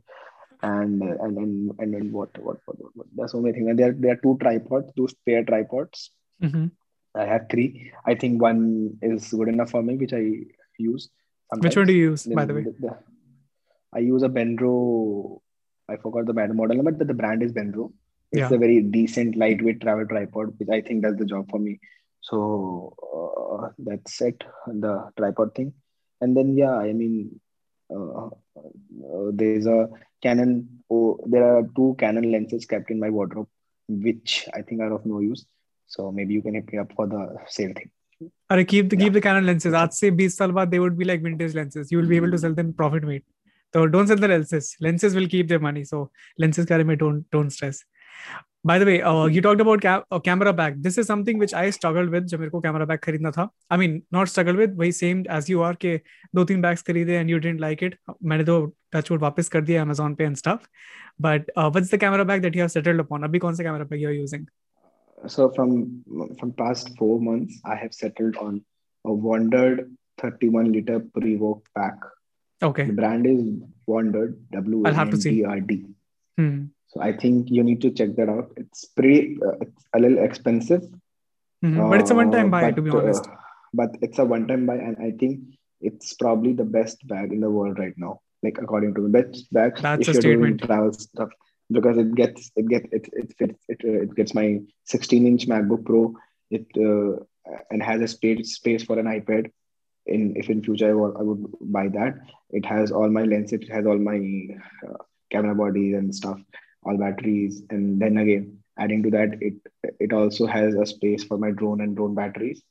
And 0.63 1.03
and 1.03 1.37
then 1.37 1.71
and 1.79 1.95
then 1.95 2.13
what 2.13 2.37
what 2.39 2.59
what 2.67 2.79
what, 2.81 2.97
what? 2.97 3.07
There's 3.15 3.33
so 3.33 3.41
many 3.41 3.55
things. 3.55 3.69
And 3.69 3.79
there 3.79 3.93
there 3.93 4.13
are 4.13 4.17
two 4.25 4.37
tripods, 4.41 4.93
two 4.97 5.09
spare 5.09 5.45
tripods. 5.45 6.11
Mhm. 6.43 6.71
I 7.15 7.25
have 7.27 7.47
three. 7.51 7.93
I 8.07 8.15
think 8.15 8.41
one 8.41 8.99
is 9.03 9.31
good 9.33 9.49
enough 9.49 9.71
for 9.71 9.83
me, 9.83 9.97
which 9.97 10.13
I 10.13 10.25
use. 10.79 11.09
Which 11.59 11.77
one 11.77 11.87
do 11.87 11.93
you 11.93 12.11
use, 12.11 12.25
Then 12.25 12.37
by 12.37 12.45
the 12.45 12.55
way? 12.55 12.67
I 13.93 13.99
use 13.99 14.23
a 14.23 14.29
Benro. 14.29 15.41
I 15.89 15.97
forgot 15.97 16.27
the 16.27 16.33
brand 16.33 16.55
model 16.55 16.77
number, 16.77 16.93
but 16.93 17.09
the 17.09 17.15
brand 17.15 17.43
is 17.43 17.53
Benro. 17.53 17.93
It's 18.31 18.41
Yeah. 18.43 18.55
a 18.55 18.59
very 18.59 18.81
decent, 18.81 19.35
lightweight 19.37 19.81
travel 19.81 20.07
tripod, 20.07 20.55
which 20.59 20.69
I 20.69 20.81
think 20.81 21.03
does 21.03 21.17
the 21.17 21.25
job 21.25 21.51
for 21.51 21.59
me 21.59 21.81
so 22.21 22.95
uh, 23.17 23.69
that's 23.79 24.21
it 24.21 24.43
the 24.85 24.95
tripod 25.17 25.55
thing 25.55 25.73
and 26.21 26.37
then 26.37 26.57
yeah 26.57 26.77
i 26.89 26.93
mean 26.93 27.41
uh, 27.95 28.27
uh 28.27 29.29
there's 29.33 29.67
a 29.67 29.89
canon 30.23 30.69
oh, 30.91 31.19
there 31.27 31.45
are 31.45 31.63
two 31.77 31.97
canon 31.99 32.31
lenses 32.33 32.67
kept 32.67 32.91
in 32.91 33.01
my 33.05 33.11
wardrobe 33.11 33.49
which 33.89 34.49
i 34.55 34.63
think 34.63 34.81
are 34.81 34.93
of 34.93 35.07
no 35.07 35.21
use 35.21 35.47
so 35.87 36.13
maybe 36.13 36.35
you 36.35 36.43
can 36.43 36.55
hit 36.55 36.71
me 36.73 36.79
up 36.79 36.93
for 36.99 37.07
the 37.07 37.23
same 37.47 37.75
thing 37.75 37.91
Or 38.53 38.63
keep 38.65 38.91
the 38.91 38.97
yeah. 38.97 39.05
keep 39.05 39.13
the 39.15 39.21
canon 39.27 39.47
lenses. 39.47 39.75
Aaj 39.81 39.93
se 39.99 40.09
20 40.11 40.29
saal 40.33 40.67
they 40.73 40.81
would 40.83 40.97
be 41.03 41.07
like 41.11 41.23
vintage 41.27 41.55
lenses. 41.59 41.93
You 41.93 41.99
will 42.01 42.11
be 42.13 42.17
able 42.17 42.33
to 42.35 42.41
sell 42.43 42.57
them 42.59 42.73
profit 42.81 43.05
made. 43.11 43.23
So 43.75 43.87
don't 43.95 44.09
sell 44.11 44.21
the 44.25 44.29
lenses. 44.33 44.77
Lenses 44.87 45.15
will 45.19 45.29
keep 45.35 45.49
their 45.53 45.63
money. 45.69 45.85
So 45.93 46.11
lenses 46.45 46.67
care 46.71 46.85
me 46.91 46.97
don't 46.97 47.25
don't 47.37 47.51
stress. 47.57 47.79
By 48.63 48.79
the 48.79 48.85
way, 48.85 49.01
uh, 49.01 49.25
you 49.25 49.41
talked 49.41 49.61
about 49.63 49.85
a 49.85 50.05
uh, 50.11 50.19
camera 50.19 50.53
bag. 50.53 50.83
This 50.83 50.99
is 50.99 51.07
something 51.07 51.39
which 51.39 51.55
I 51.55 51.71
struggled 51.71 52.11
with. 52.11 52.29
Jamirko 52.29 52.63
camera 52.63 52.87
bag. 52.87 53.49
I 53.71 53.77
mean, 53.79 54.03
not 54.13 54.29
struggled 54.29 54.57
with, 54.57 54.77
but 54.77 54.93
same 54.95 55.25
as 55.31 55.49
you 55.49 55.63
are. 55.63 55.75
Ke 55.75 56.03
do 56.35 56.45
teen 56.45 56.61
bags 56.61 56.83
kharide 56.83 57.19
and 57.19 57.31
you 57.31 57.41
didn't 57.41 57.61
like 57.61 57.81
it. 57.81 57.95
Maine 58.21 58.45
to 58.45 58.75
touchwood 58.93 59.21
wapis 59.21 59.49
kar 59.51 59.63
Amazon 59.79 60.15
and 60.19 60.37
stuff. 60.37 60.69
But 61.19 61.49
uh, 61.57 61.71
what's 61.71 61.89
the 61.89 61.97
camera 61.97 62.25
bag 62.27 62.43
that 62.43 62.55
you 62.55 62.61
have 62.61 62.71
settled 62.71 63.01
upon? 63.01 63.23
Abhi 63.23 63.41
kaun 63.41 63.57
sa 63.57 63.63
camera 63.63 63.87
bag 63.87 64.01
you 64.01 64.09
are 64.09 64.13
using? 64.13 64.47
So 65.27 65.51
from 65.51 66.05
past 66.59 66.97
four 66.99 67.19
months, 67.19 67.61
I 67.65 67.77
have 67.77 67.95
settled 67.95 68.37
on 68.37 68.63
a 69.07 69.11
WANDRD 69.11 69.89
31 70.19 70.73
liter 70.73 71.01
PRVKE 71.01 71.63
pack. 71.75 71.95
Okay. 72.63 72.85
The 72.85 72.93
brand 72.93 73.27
is 73.27 73.41
WANDRD. 73.89 74.37
W 74.53 74.83
A 74.85 74.93
N 74.93 75.11
D 75.11 75.45
R 75.45 75.61
D. 75.61 75.87
Hmm. 76.37 76.65
So 76.91 77.01
I 77.01 77.13
think 77.17 77.51
you 77.51 77.63
need 77.63 77.81
to 77.83 77.91
check 77.91 78.17
that 78.17 78.29
out. 78.29 78.53
It's 78.57 78.85
pretty. 78.85 79.39
Uh, 79.47 79.57
it's 79.65 79.85
a 79.95 80.01
little 80.05 80.19
expensive, 80.29 80.83
Mhm. 81.65 81.91
but 81.91 82.01
it's 82.01 82.11
a 82.11 82.15
one-time 82.21 82.49
uh, 82.49 82.55
buy, 82.57 82.63
but, 82.71 82.77
to 82.77 82.83
be 82.83 82.91
honest. 82.91 83.27
uh, 83.29 83.37
but 83.81 83.97
it's 84.03 84.19
a 84.19 84.25
one-time 84.25 84.67
buy, 84.67 84.77
and 84.77 84.97
I 84.99 85.11
think 85.13 85.41
it's 85.81 86.15
probably 86.15 86.53
the 86.53 86.65
best 86.79 87.07
bag 87.13 87.33
in 87.33 87.41
the 87.41 87.51
world 87.51 87.79
right 87.79 87.97
now. 87.97 88.21
Like 88.43 88.59
according 88.65 88.95
to 88.95 89.03
me, 89.03 89.11
best 89.21 89.53
bag 89.53 89.77
That's 89.81 90.03
if 90.03 90.09
a 90.09 90.13
you're 90.15 90.23
doing 90.23 90.59
statement. 90.59 90.63
travel 90.63 90.93
stuff 90.93 91.31
because 91.71 91.97
it 91.99 92.15
gets 92.21 92.51
it 92.57 92.67
gets 92.69 92.89
it 92.99 93.09
it 93.13 93.29
fits 93.39 93.65
it, 93.69 93.81
uh, 93.85 93.99
it 94.07 94.15
gets 94.17 94.35
my 94.35 94.47
16 94.85 95.27
inch 95.27 95.47
MacBook 95.47 95.85
Pro. 95.85 96.03
It 96.51 96.67
uh, 96.77 97.23
and 97.71 97.83
has 97.83 98.01
a 98.01 98.09
space 98.09 98.55
space 98.57 98.83
for 98.83 98.99
an 98.99 99.07
iPad. 99.07 99.51
In 100.07 100.35
if 100.37 100.49
in 100.51 100.63
future 100.63 100.89
I, 100.89 101.21
I 101.21 101.23
would 101.23 101.45
buy 101.61 101.87
that. 101.89 102.19
It 102.51 102.65
has 102.67 102.91
all 102.91 103.09
my 103.19 103.25
lenses. 103.33 103.61
It 103.61 103.71
has 103.71 103.87
all 103.87 103.99
my 103.99 104.19
uh, 104.89 104.97
camera 105.31 105.55
bodies 105.55 105.95
and 105.95 106.13
stuff, 106.15 106.41
all 106.85 106.97
batteries, 106.97 107.63
and 107.71 108.01
then 108.01 108.19
again 108.19 108.57
adding 108.79 109.03
to 109.03 109.11
that, 109.11 109.35
it 109.43 109.55
it 109.99 110.13
also 110.13 110.47
has 110.47 110.75
a 110.75 110.87
space 110.87 111.25
for 111.25 111.37
my 111.39 111.51
drone 111.51 111.81
and 111.83 111.97
drone 111.97 112.15
batteries. 112.15 112.63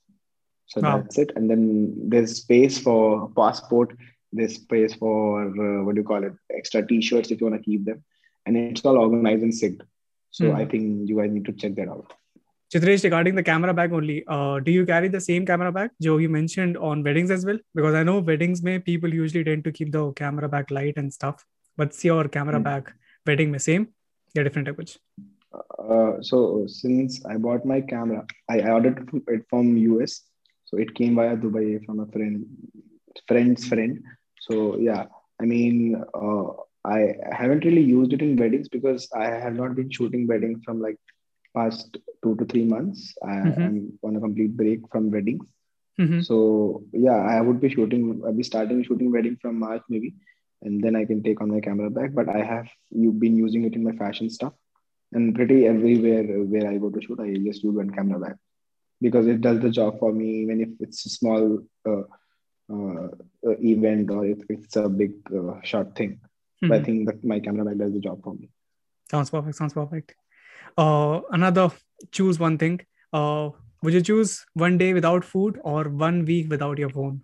So 0.68 0.81
Wow. 0.81 0.98
that's 0.98 1.18
it. 1.18 1.31
And 1.36 1.49
then 1.49 1.64
there's 2.10 2.36
space 2.38 2.80
for 2.80 3.30
passport. 3.36 3.95
There's 4.31 4.56
space 4.56 4.94
for 4.94 5.45
uh, 5.48 5.84
what 5.84 5.95
do 5.95 6.02
you 6.02 6.07
call 6.07 6.23
it? 6.23 6.34
Extra 6.56 6.86
T-shirts 6.86 7.31
if 7.31 7.41
you 7.41 7.48
want 7.48 7.60
to 7.61 7.65
keep 7.69 7.86
them, 7.86 8.03
and 8.45 8.57
it's 8.57 8.86
all 8.86 8.98
organized 8.98 9.44
and 9.44 9.52
synced. 9.52 9.81
So 10.31 10.49
Hmm. 10.52 10.56
I 10.61 10.65
think 10.65 11.10
you 11.10 11.18
guys 11.19 11.31
need 11.31 11.45
to 11.45 11.53
check 11.53 11.76
that 11.76 11.90
out. 11.90 12.14
Chitresh, 12.73 13.03
regarding 13.03 13.34
the 13.34 13.41
camera 13.41 13.73
bag 13.73 13.94
only, 13.99 14.23
uh, 14.27 14.60
do 14.60 14.72
you 14.72 14.86
carry 14.86 15.07
the 15.07 15.19
same 15.19 15.44
camera 15.44 15.72
bag, 15.72 15.90
Joe, 15.99 16.18
you 16.18 16.30
mentioned 16.30 16.77
on 16.77 17.02
weddings 17.03 17.31
as 17.31 17.44
well? 17.44 17.57
Because 17.73 17.95
I 17.95 18.03
know 18.03 18.19
weddings 18.19 18.61
may 18.61 18.77
people 18.77 19.11
usually 19.11 19.44
tend 19.44 19.64
to 19.64 19.72
keep 19.72 19.91
the 19.91 20.11
camera 20.11 20.48
bag 20.48 20.69
light 20.69 20.98
and 20.98 21.11
stuff. 21.11 21.44
What's 21.77 22.06
your 22.06 22.27
camera 22.27 22.57
Hmm. 22.57 22.64
bag 22.69 22.91
wedding 23.26 23.57
same? 23.57 23.88
yeah 24.35 24.43
different 24.43 24.68
of 24.68 24.77
uh, 25.53 26.22
so 26.22 26.65
since 26.68 27.26
I 27.26 27.38
bought 27.38 27.65
my 27.65 27.81
camera, 27.81 28.26
I 28.49 28.61
ordered 28.69 29.10
it 29.27 29.45
from 29.49 29.77
US. 29.77 30.22
So 30.65 30.77
it 30.77 30.93
came 30.93 31.15
via 31.15 31.35
Dubai 31.35 31.84
from 31.85 31.99
a 31.99 32.06
friend, 32.07 32.45
friend's 33.27 33.68
friend. 33.68 34.03
So 34.39 34.77
yeah, 34.77 35.06
I 35.41 35.45
mean, 35.45 36.03
uh, 36.14 36.47
I 36.85 37.15
haven't 37.31 37.65
really 37.65 37.81
used 37.81 38.14
it 38.14 38.22
in 38.22 38.35
weddings 38.35 38.69
because 38.69 39.10
I 39.15 39.26
have 39.26 39.56
not 39.56 39.76
been 39.76 39.89
shooting 39.89 40.27
weddings 40.27 40.64
from 40.64 40.81
like 40.81 40.97
past 41.56 41.97
two 42.23 42.35
to 42.35 42.45
three 42.45 42.65
months. 42.65 43.14
I, 43.23 43.31
mm-hmm. 43.31 43.61
am 43.61 43.73
mm-hmm. 43.73 44.07
on 44.07 44.15
a 44.15 44.19
complete 44.19 44.56
break 44.56 44.81
from 44.91 45.11
weddings. 45.11 45.45
Mm-hmm. 45.99 46.22
So 46.22 46.84
yeah, 46.93 47.18
I 47.18 47.41
would 47.41 47.60
be 47.60 47.69
shooting. 47.69 48.22
I'll 48.26 48.34
be 48.34 48.43
starting 48.43 48.84
shooting 48.84 49.11
wedding 49.11 49.38
from 49.41 49.60
March 49.60 49.81
maybe 49.89 50.14
and 50.61 50.84
then 50.84 50.95
I 50.95 51.06
can 51.06 51.23
take 51.23 51.41
on 51.41 51.52
my 51.52 51.60
camera 51.61 51.90
back. 51.90 52.14
But 52.14 52.30
I 52.30 52.44
have 52.44 52.68
you 52.91 53.11
been 53.11 53.36
using 53.38 53.65
it 53.65 53.76
in 53.76 53.84
my 53.84 53.94
fashion 53.94 54.30
stuff, 54.30 54.53
and 55.14 55.36
pretty 55.36 55.65
everywhere 55.68 56.23
where 56.44 56.68
I 56.69 56.77
go 56.77 56.90
to 56.90 57.02
shoot, 57.02 57.19
I 57.19 57.34
just 57.34 57.64
use 57.64 57.76
one 57.76 57.90
camera 57.91 58.19
back 58.19 58.38
because 59.02 59.27
it 59.27 59.41
does 59.41 59.60
the 59.60 59.69
job 59.69 59.99
for 59.99 60.11
me. 60.14 60.30
Even 60.44 60.61
if 60.61 60.69
it's 60.80 61.06
a 61.06 61.10
small 61.10 61.60
uh, 61.88 62.03
uh, 62.72 63.07
uh, 63.48 63.56
event 63.61 64.11
or 64.11 64.26
if 64.26 64.40
it's 64.49 64.76
a 64.76 64.88
big 64.90 65.14
uh, 65.36 65.60
short 65.64 65.95
thing, 65.95 66.19
but 66.61 66.72
I 66.76 66.80
Mhm. 66.80 66.86
think 66.86 67.06
that 67.07 67.23
my 67.23 67.40
camera 67.40 67.65
bag 67.65 67.80
does 67.80 67.94
the 67.94 67.99
job 67.99 68.23
for 68.23 68.34
me. 68.36 68.49
Sounds 69.11 69.30
perfect. 69.30 69.56
Sounds 69.56 69.73
perfect. 69.73 70.15
Uh, 70.77 71.22
another 71.31 71.72
choose 72.11 72.40
one 72.40 72.57
thing. 72.57 72.81
Uh, 73.11 73.49
would 73.81 73.94
you 73.94 74.02
choose 74.02 74.45
one 74.53 74.77
day 74.77 74.94
without 74.94 75.26
food 75.26 75.60
or 75.64 75.86
one 75.86 76.26
week 76.26 76.49
without 76.49 76.77
your 76.77 76.90
phone? 76.90 77.23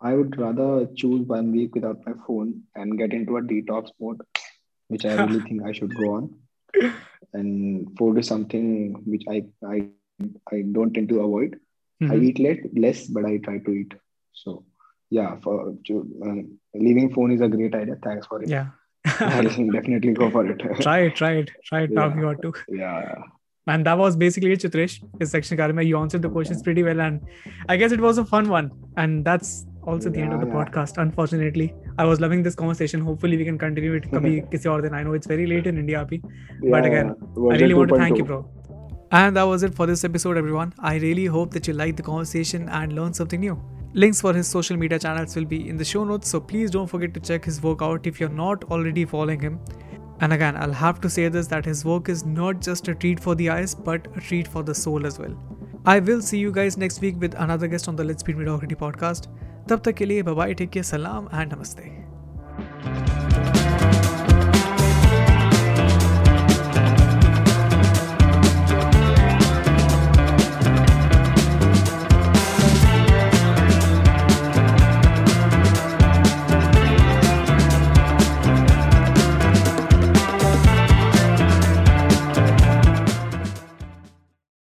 I 0.00 0.14
would 0.14 0.38
rather 0.38 0.86
choose 0.94 1.26
one 1.26 1.52
week 1.52 1.74
without 1.74 2.04
my 2.06 2.12
phone 2.26 2.62
and 2.74 2.98
get 2.98 3.12
into 3.12 3.36
a 3.38 3.42
detox 3.42 3.90
mode, 4.00 4.20
which 4.88 5.04
I 5.06 5.14
really 5.24 5.40
think 5.40 5.62
I 5.64 5.72
should 5.72 5.94
go 5.94 6.14
on. 6.16 6.34
And 7.32 7.96
food 7.98 8.18
is 8.18 8.28
something 8.28 8.94
which 9.06 9.24
I 9.28 9.44
I, 9.66 9.88
I 10.52 10.62
don't 10.72 10.92
tend 10.94 11.08
to 11.10 11.20
avoid. 11.20 11.58
I 12.02 12.04
Mhm. 12.04 12.24
eat 12.24 12.38
less, 12.38 12.58
less, 12.74 13.06
but 13.06 13.24
I 13.24 13.38
try 13.38 13.58
to 13.58 13.70
eat. 13.70 13.94
So 14.34 14.64
yeah, 15.10 15.36
for 15.36 15.54
um, 15.70 16.58
leaving 16.74 17.12
phone 17.14 17.30
is 17.32 17.40
a 17.40 17.48
great 17.48 17.74
idea. 17.74 17.96
Thanks 18.02 18.26
for 18.26 18.42
it. 18.42 18.48
Yeah. 18.50 18.66
I'll 19.20 19.42
definitely 19.78 20.12
go 20.12 20.30
for 20.30 20.46
it. 20.46 20.58
try 20.80 20.98
it. 21.00 21.14
Try 21.16 21.32
it. 21.36 21.50
Try 21.64 21.82
it 21.82 21.90
now. 21.90 22.08
Yeah. 22.08 22.16
You 22.16 22.22
got 22.22 22.42
to. 22.42 22.52
yeah. 22.68 23.14
And 23.68 23.84
that 23.86 23.98
was 23.98 24.14
basically 24.16 24.52
it, 24.52 24.60
Chitresh. 24.60 25.02
His 25.18 25.30
section 25.32 25.56
Karima, 25.58 25.84
you 25.84 25.98
answered 25.98 26.22
the 26.22 26.28
questions 26.28 26.62
pretty 26.62 26.84
well, 26.84 27.00
and 27.00 27.20
I 27.68 27.76
guess 27.76 27.90
it 27.90 28.00
was 28.00 28.18
a 28.18 28.24
fun 28.24 28.48
one. 28.48 28.70
And 28.96 29.24
that's 29.24 29.66
also 29.86 30.10
the 30.10 30.20
end 30.26 30.32
of 30.36 30.40
the 30.40 30.46
Yeah, 30.46 30.54
podcast. 30.58 30.98
Unfortunately, 31.04 31.66
I 31.98 32.04
was 32.04 32.20
loving 32.20 32.42
this 32.42 32.54
conversation. 32.54 33.00
Hopefully, 33.00 33.36
we 33.36 33.44
can 33.44 33.58
continue 33.58 33.94
it. 34.00 34.10
Kabhi, 34.16 34.34
kisi 34.54 34.70
aur 34.72 34.80
din. 34.86 34.94
I 34.94 35.02
know 35.08 35.14
it's 35.20 35.26
very 35.34 35.46
late 35.54 35.66
in 35.72 35.78
India, 35.84 36.04
abhi. 36.04 36.20
yeah 36.62 36.78
again, 36.90 37.14
yeah. 37.16 37.54
I 37.56 37.58
really 37.64 37.74
want 37.80 37.90
to 37.94 37.98
thank 38.04 38.16
2.0. 38.16 38.18
you, 38.18 38.24
bro. 38.32 38.40
And 39.12 39.36
that 39.36 39.44
was 39.54 39.62
it 39.62 39.74
for 39.80 39.86
this 39.86 40.04
episode, 40.10 40.36
everyone. 40.36 40.72
I 40.78 40.96
really 41.06 41.26
hope 41.38 41.52
that 41.58 41.68
you 41.68 41.74
liked 41.80 41.96
the 41.96 42.02
conversation 42.10 42.68
and 42.80 42.94
learned 43.00 43.16
something 43.22 43.40
new. 43.40 43.56
Links 44.04 44.20
for 44.20 44.32
his 44.34 44.48
social 44.54 44.76
media 44.76 44.98
channels 44.98 45.36
will 45.36 45.44
be 45.44 45.68
in 45.68 45.76
the 45.82 45.84
show 45.90 46.04
notes, 46.04 46.28
so 46.28 46.40
please 46.40 46.70
don't 46.70 46.86
forget 46.94 47.14
to 47.14 47.20
check 47.20 47.44
his 47.50 47.62
work 47.66 47.82
out 47.90 48.06
if 48.06 48.18
you're 48.20 48.28
not 48.40 48.64
already 48.64 49.04
following 49.04 49.40
him. 49.40 49.60
And 50.20 50.32
again, 50.32 50.56
I'll 50.56 50.72
have 50.72 51.00
to 51.02 51.08
say 51.10 51.28
this 51.28 51.46
that 51.48 51.64
his 51.64 51.84
work 51.84 52.08
is 52.08 52.24
not 52.26 52.60
just 52.60 52.88
a 52.88 52.94
treat 52.94 53.20
for 53.20 53.34
the 53.34 53.48
eyes, 53.50 53.74
but 53.74 54.06
a 54.16 54.20
treat 54.20 54.48
for 54.48 54.62
the 54.62 54.74
soul 54.74 55.06
as 55.06 55.18
well. 55.18 55.34
I 55.94 56.00
will 56.00 56.20
see 56.20 56.38
you 56.38 56.50
guys 56.50 56.76
next 56.76 57.00
week 57.00 57.18
with 57.20 57.34
another 57.34 57.68
guest 57.68 57.86
on 57.88 57.96
the 57.96 58.04
Let's 58.04 58.20
Speed 58.20 58.36
Mediocrity 58.38 58.74
podcast. 58.74 59.28
तब 59.68 59.80
तक 59.80 59.94
के 59.94 60.04
लिए 60.04 60.22
Babai 60.22 60.54
take 60.54 60.70
के 60.70 60.82
सलाम 60.82 61.28
and 61.34 61.52
नमस्ते 61.52 63.15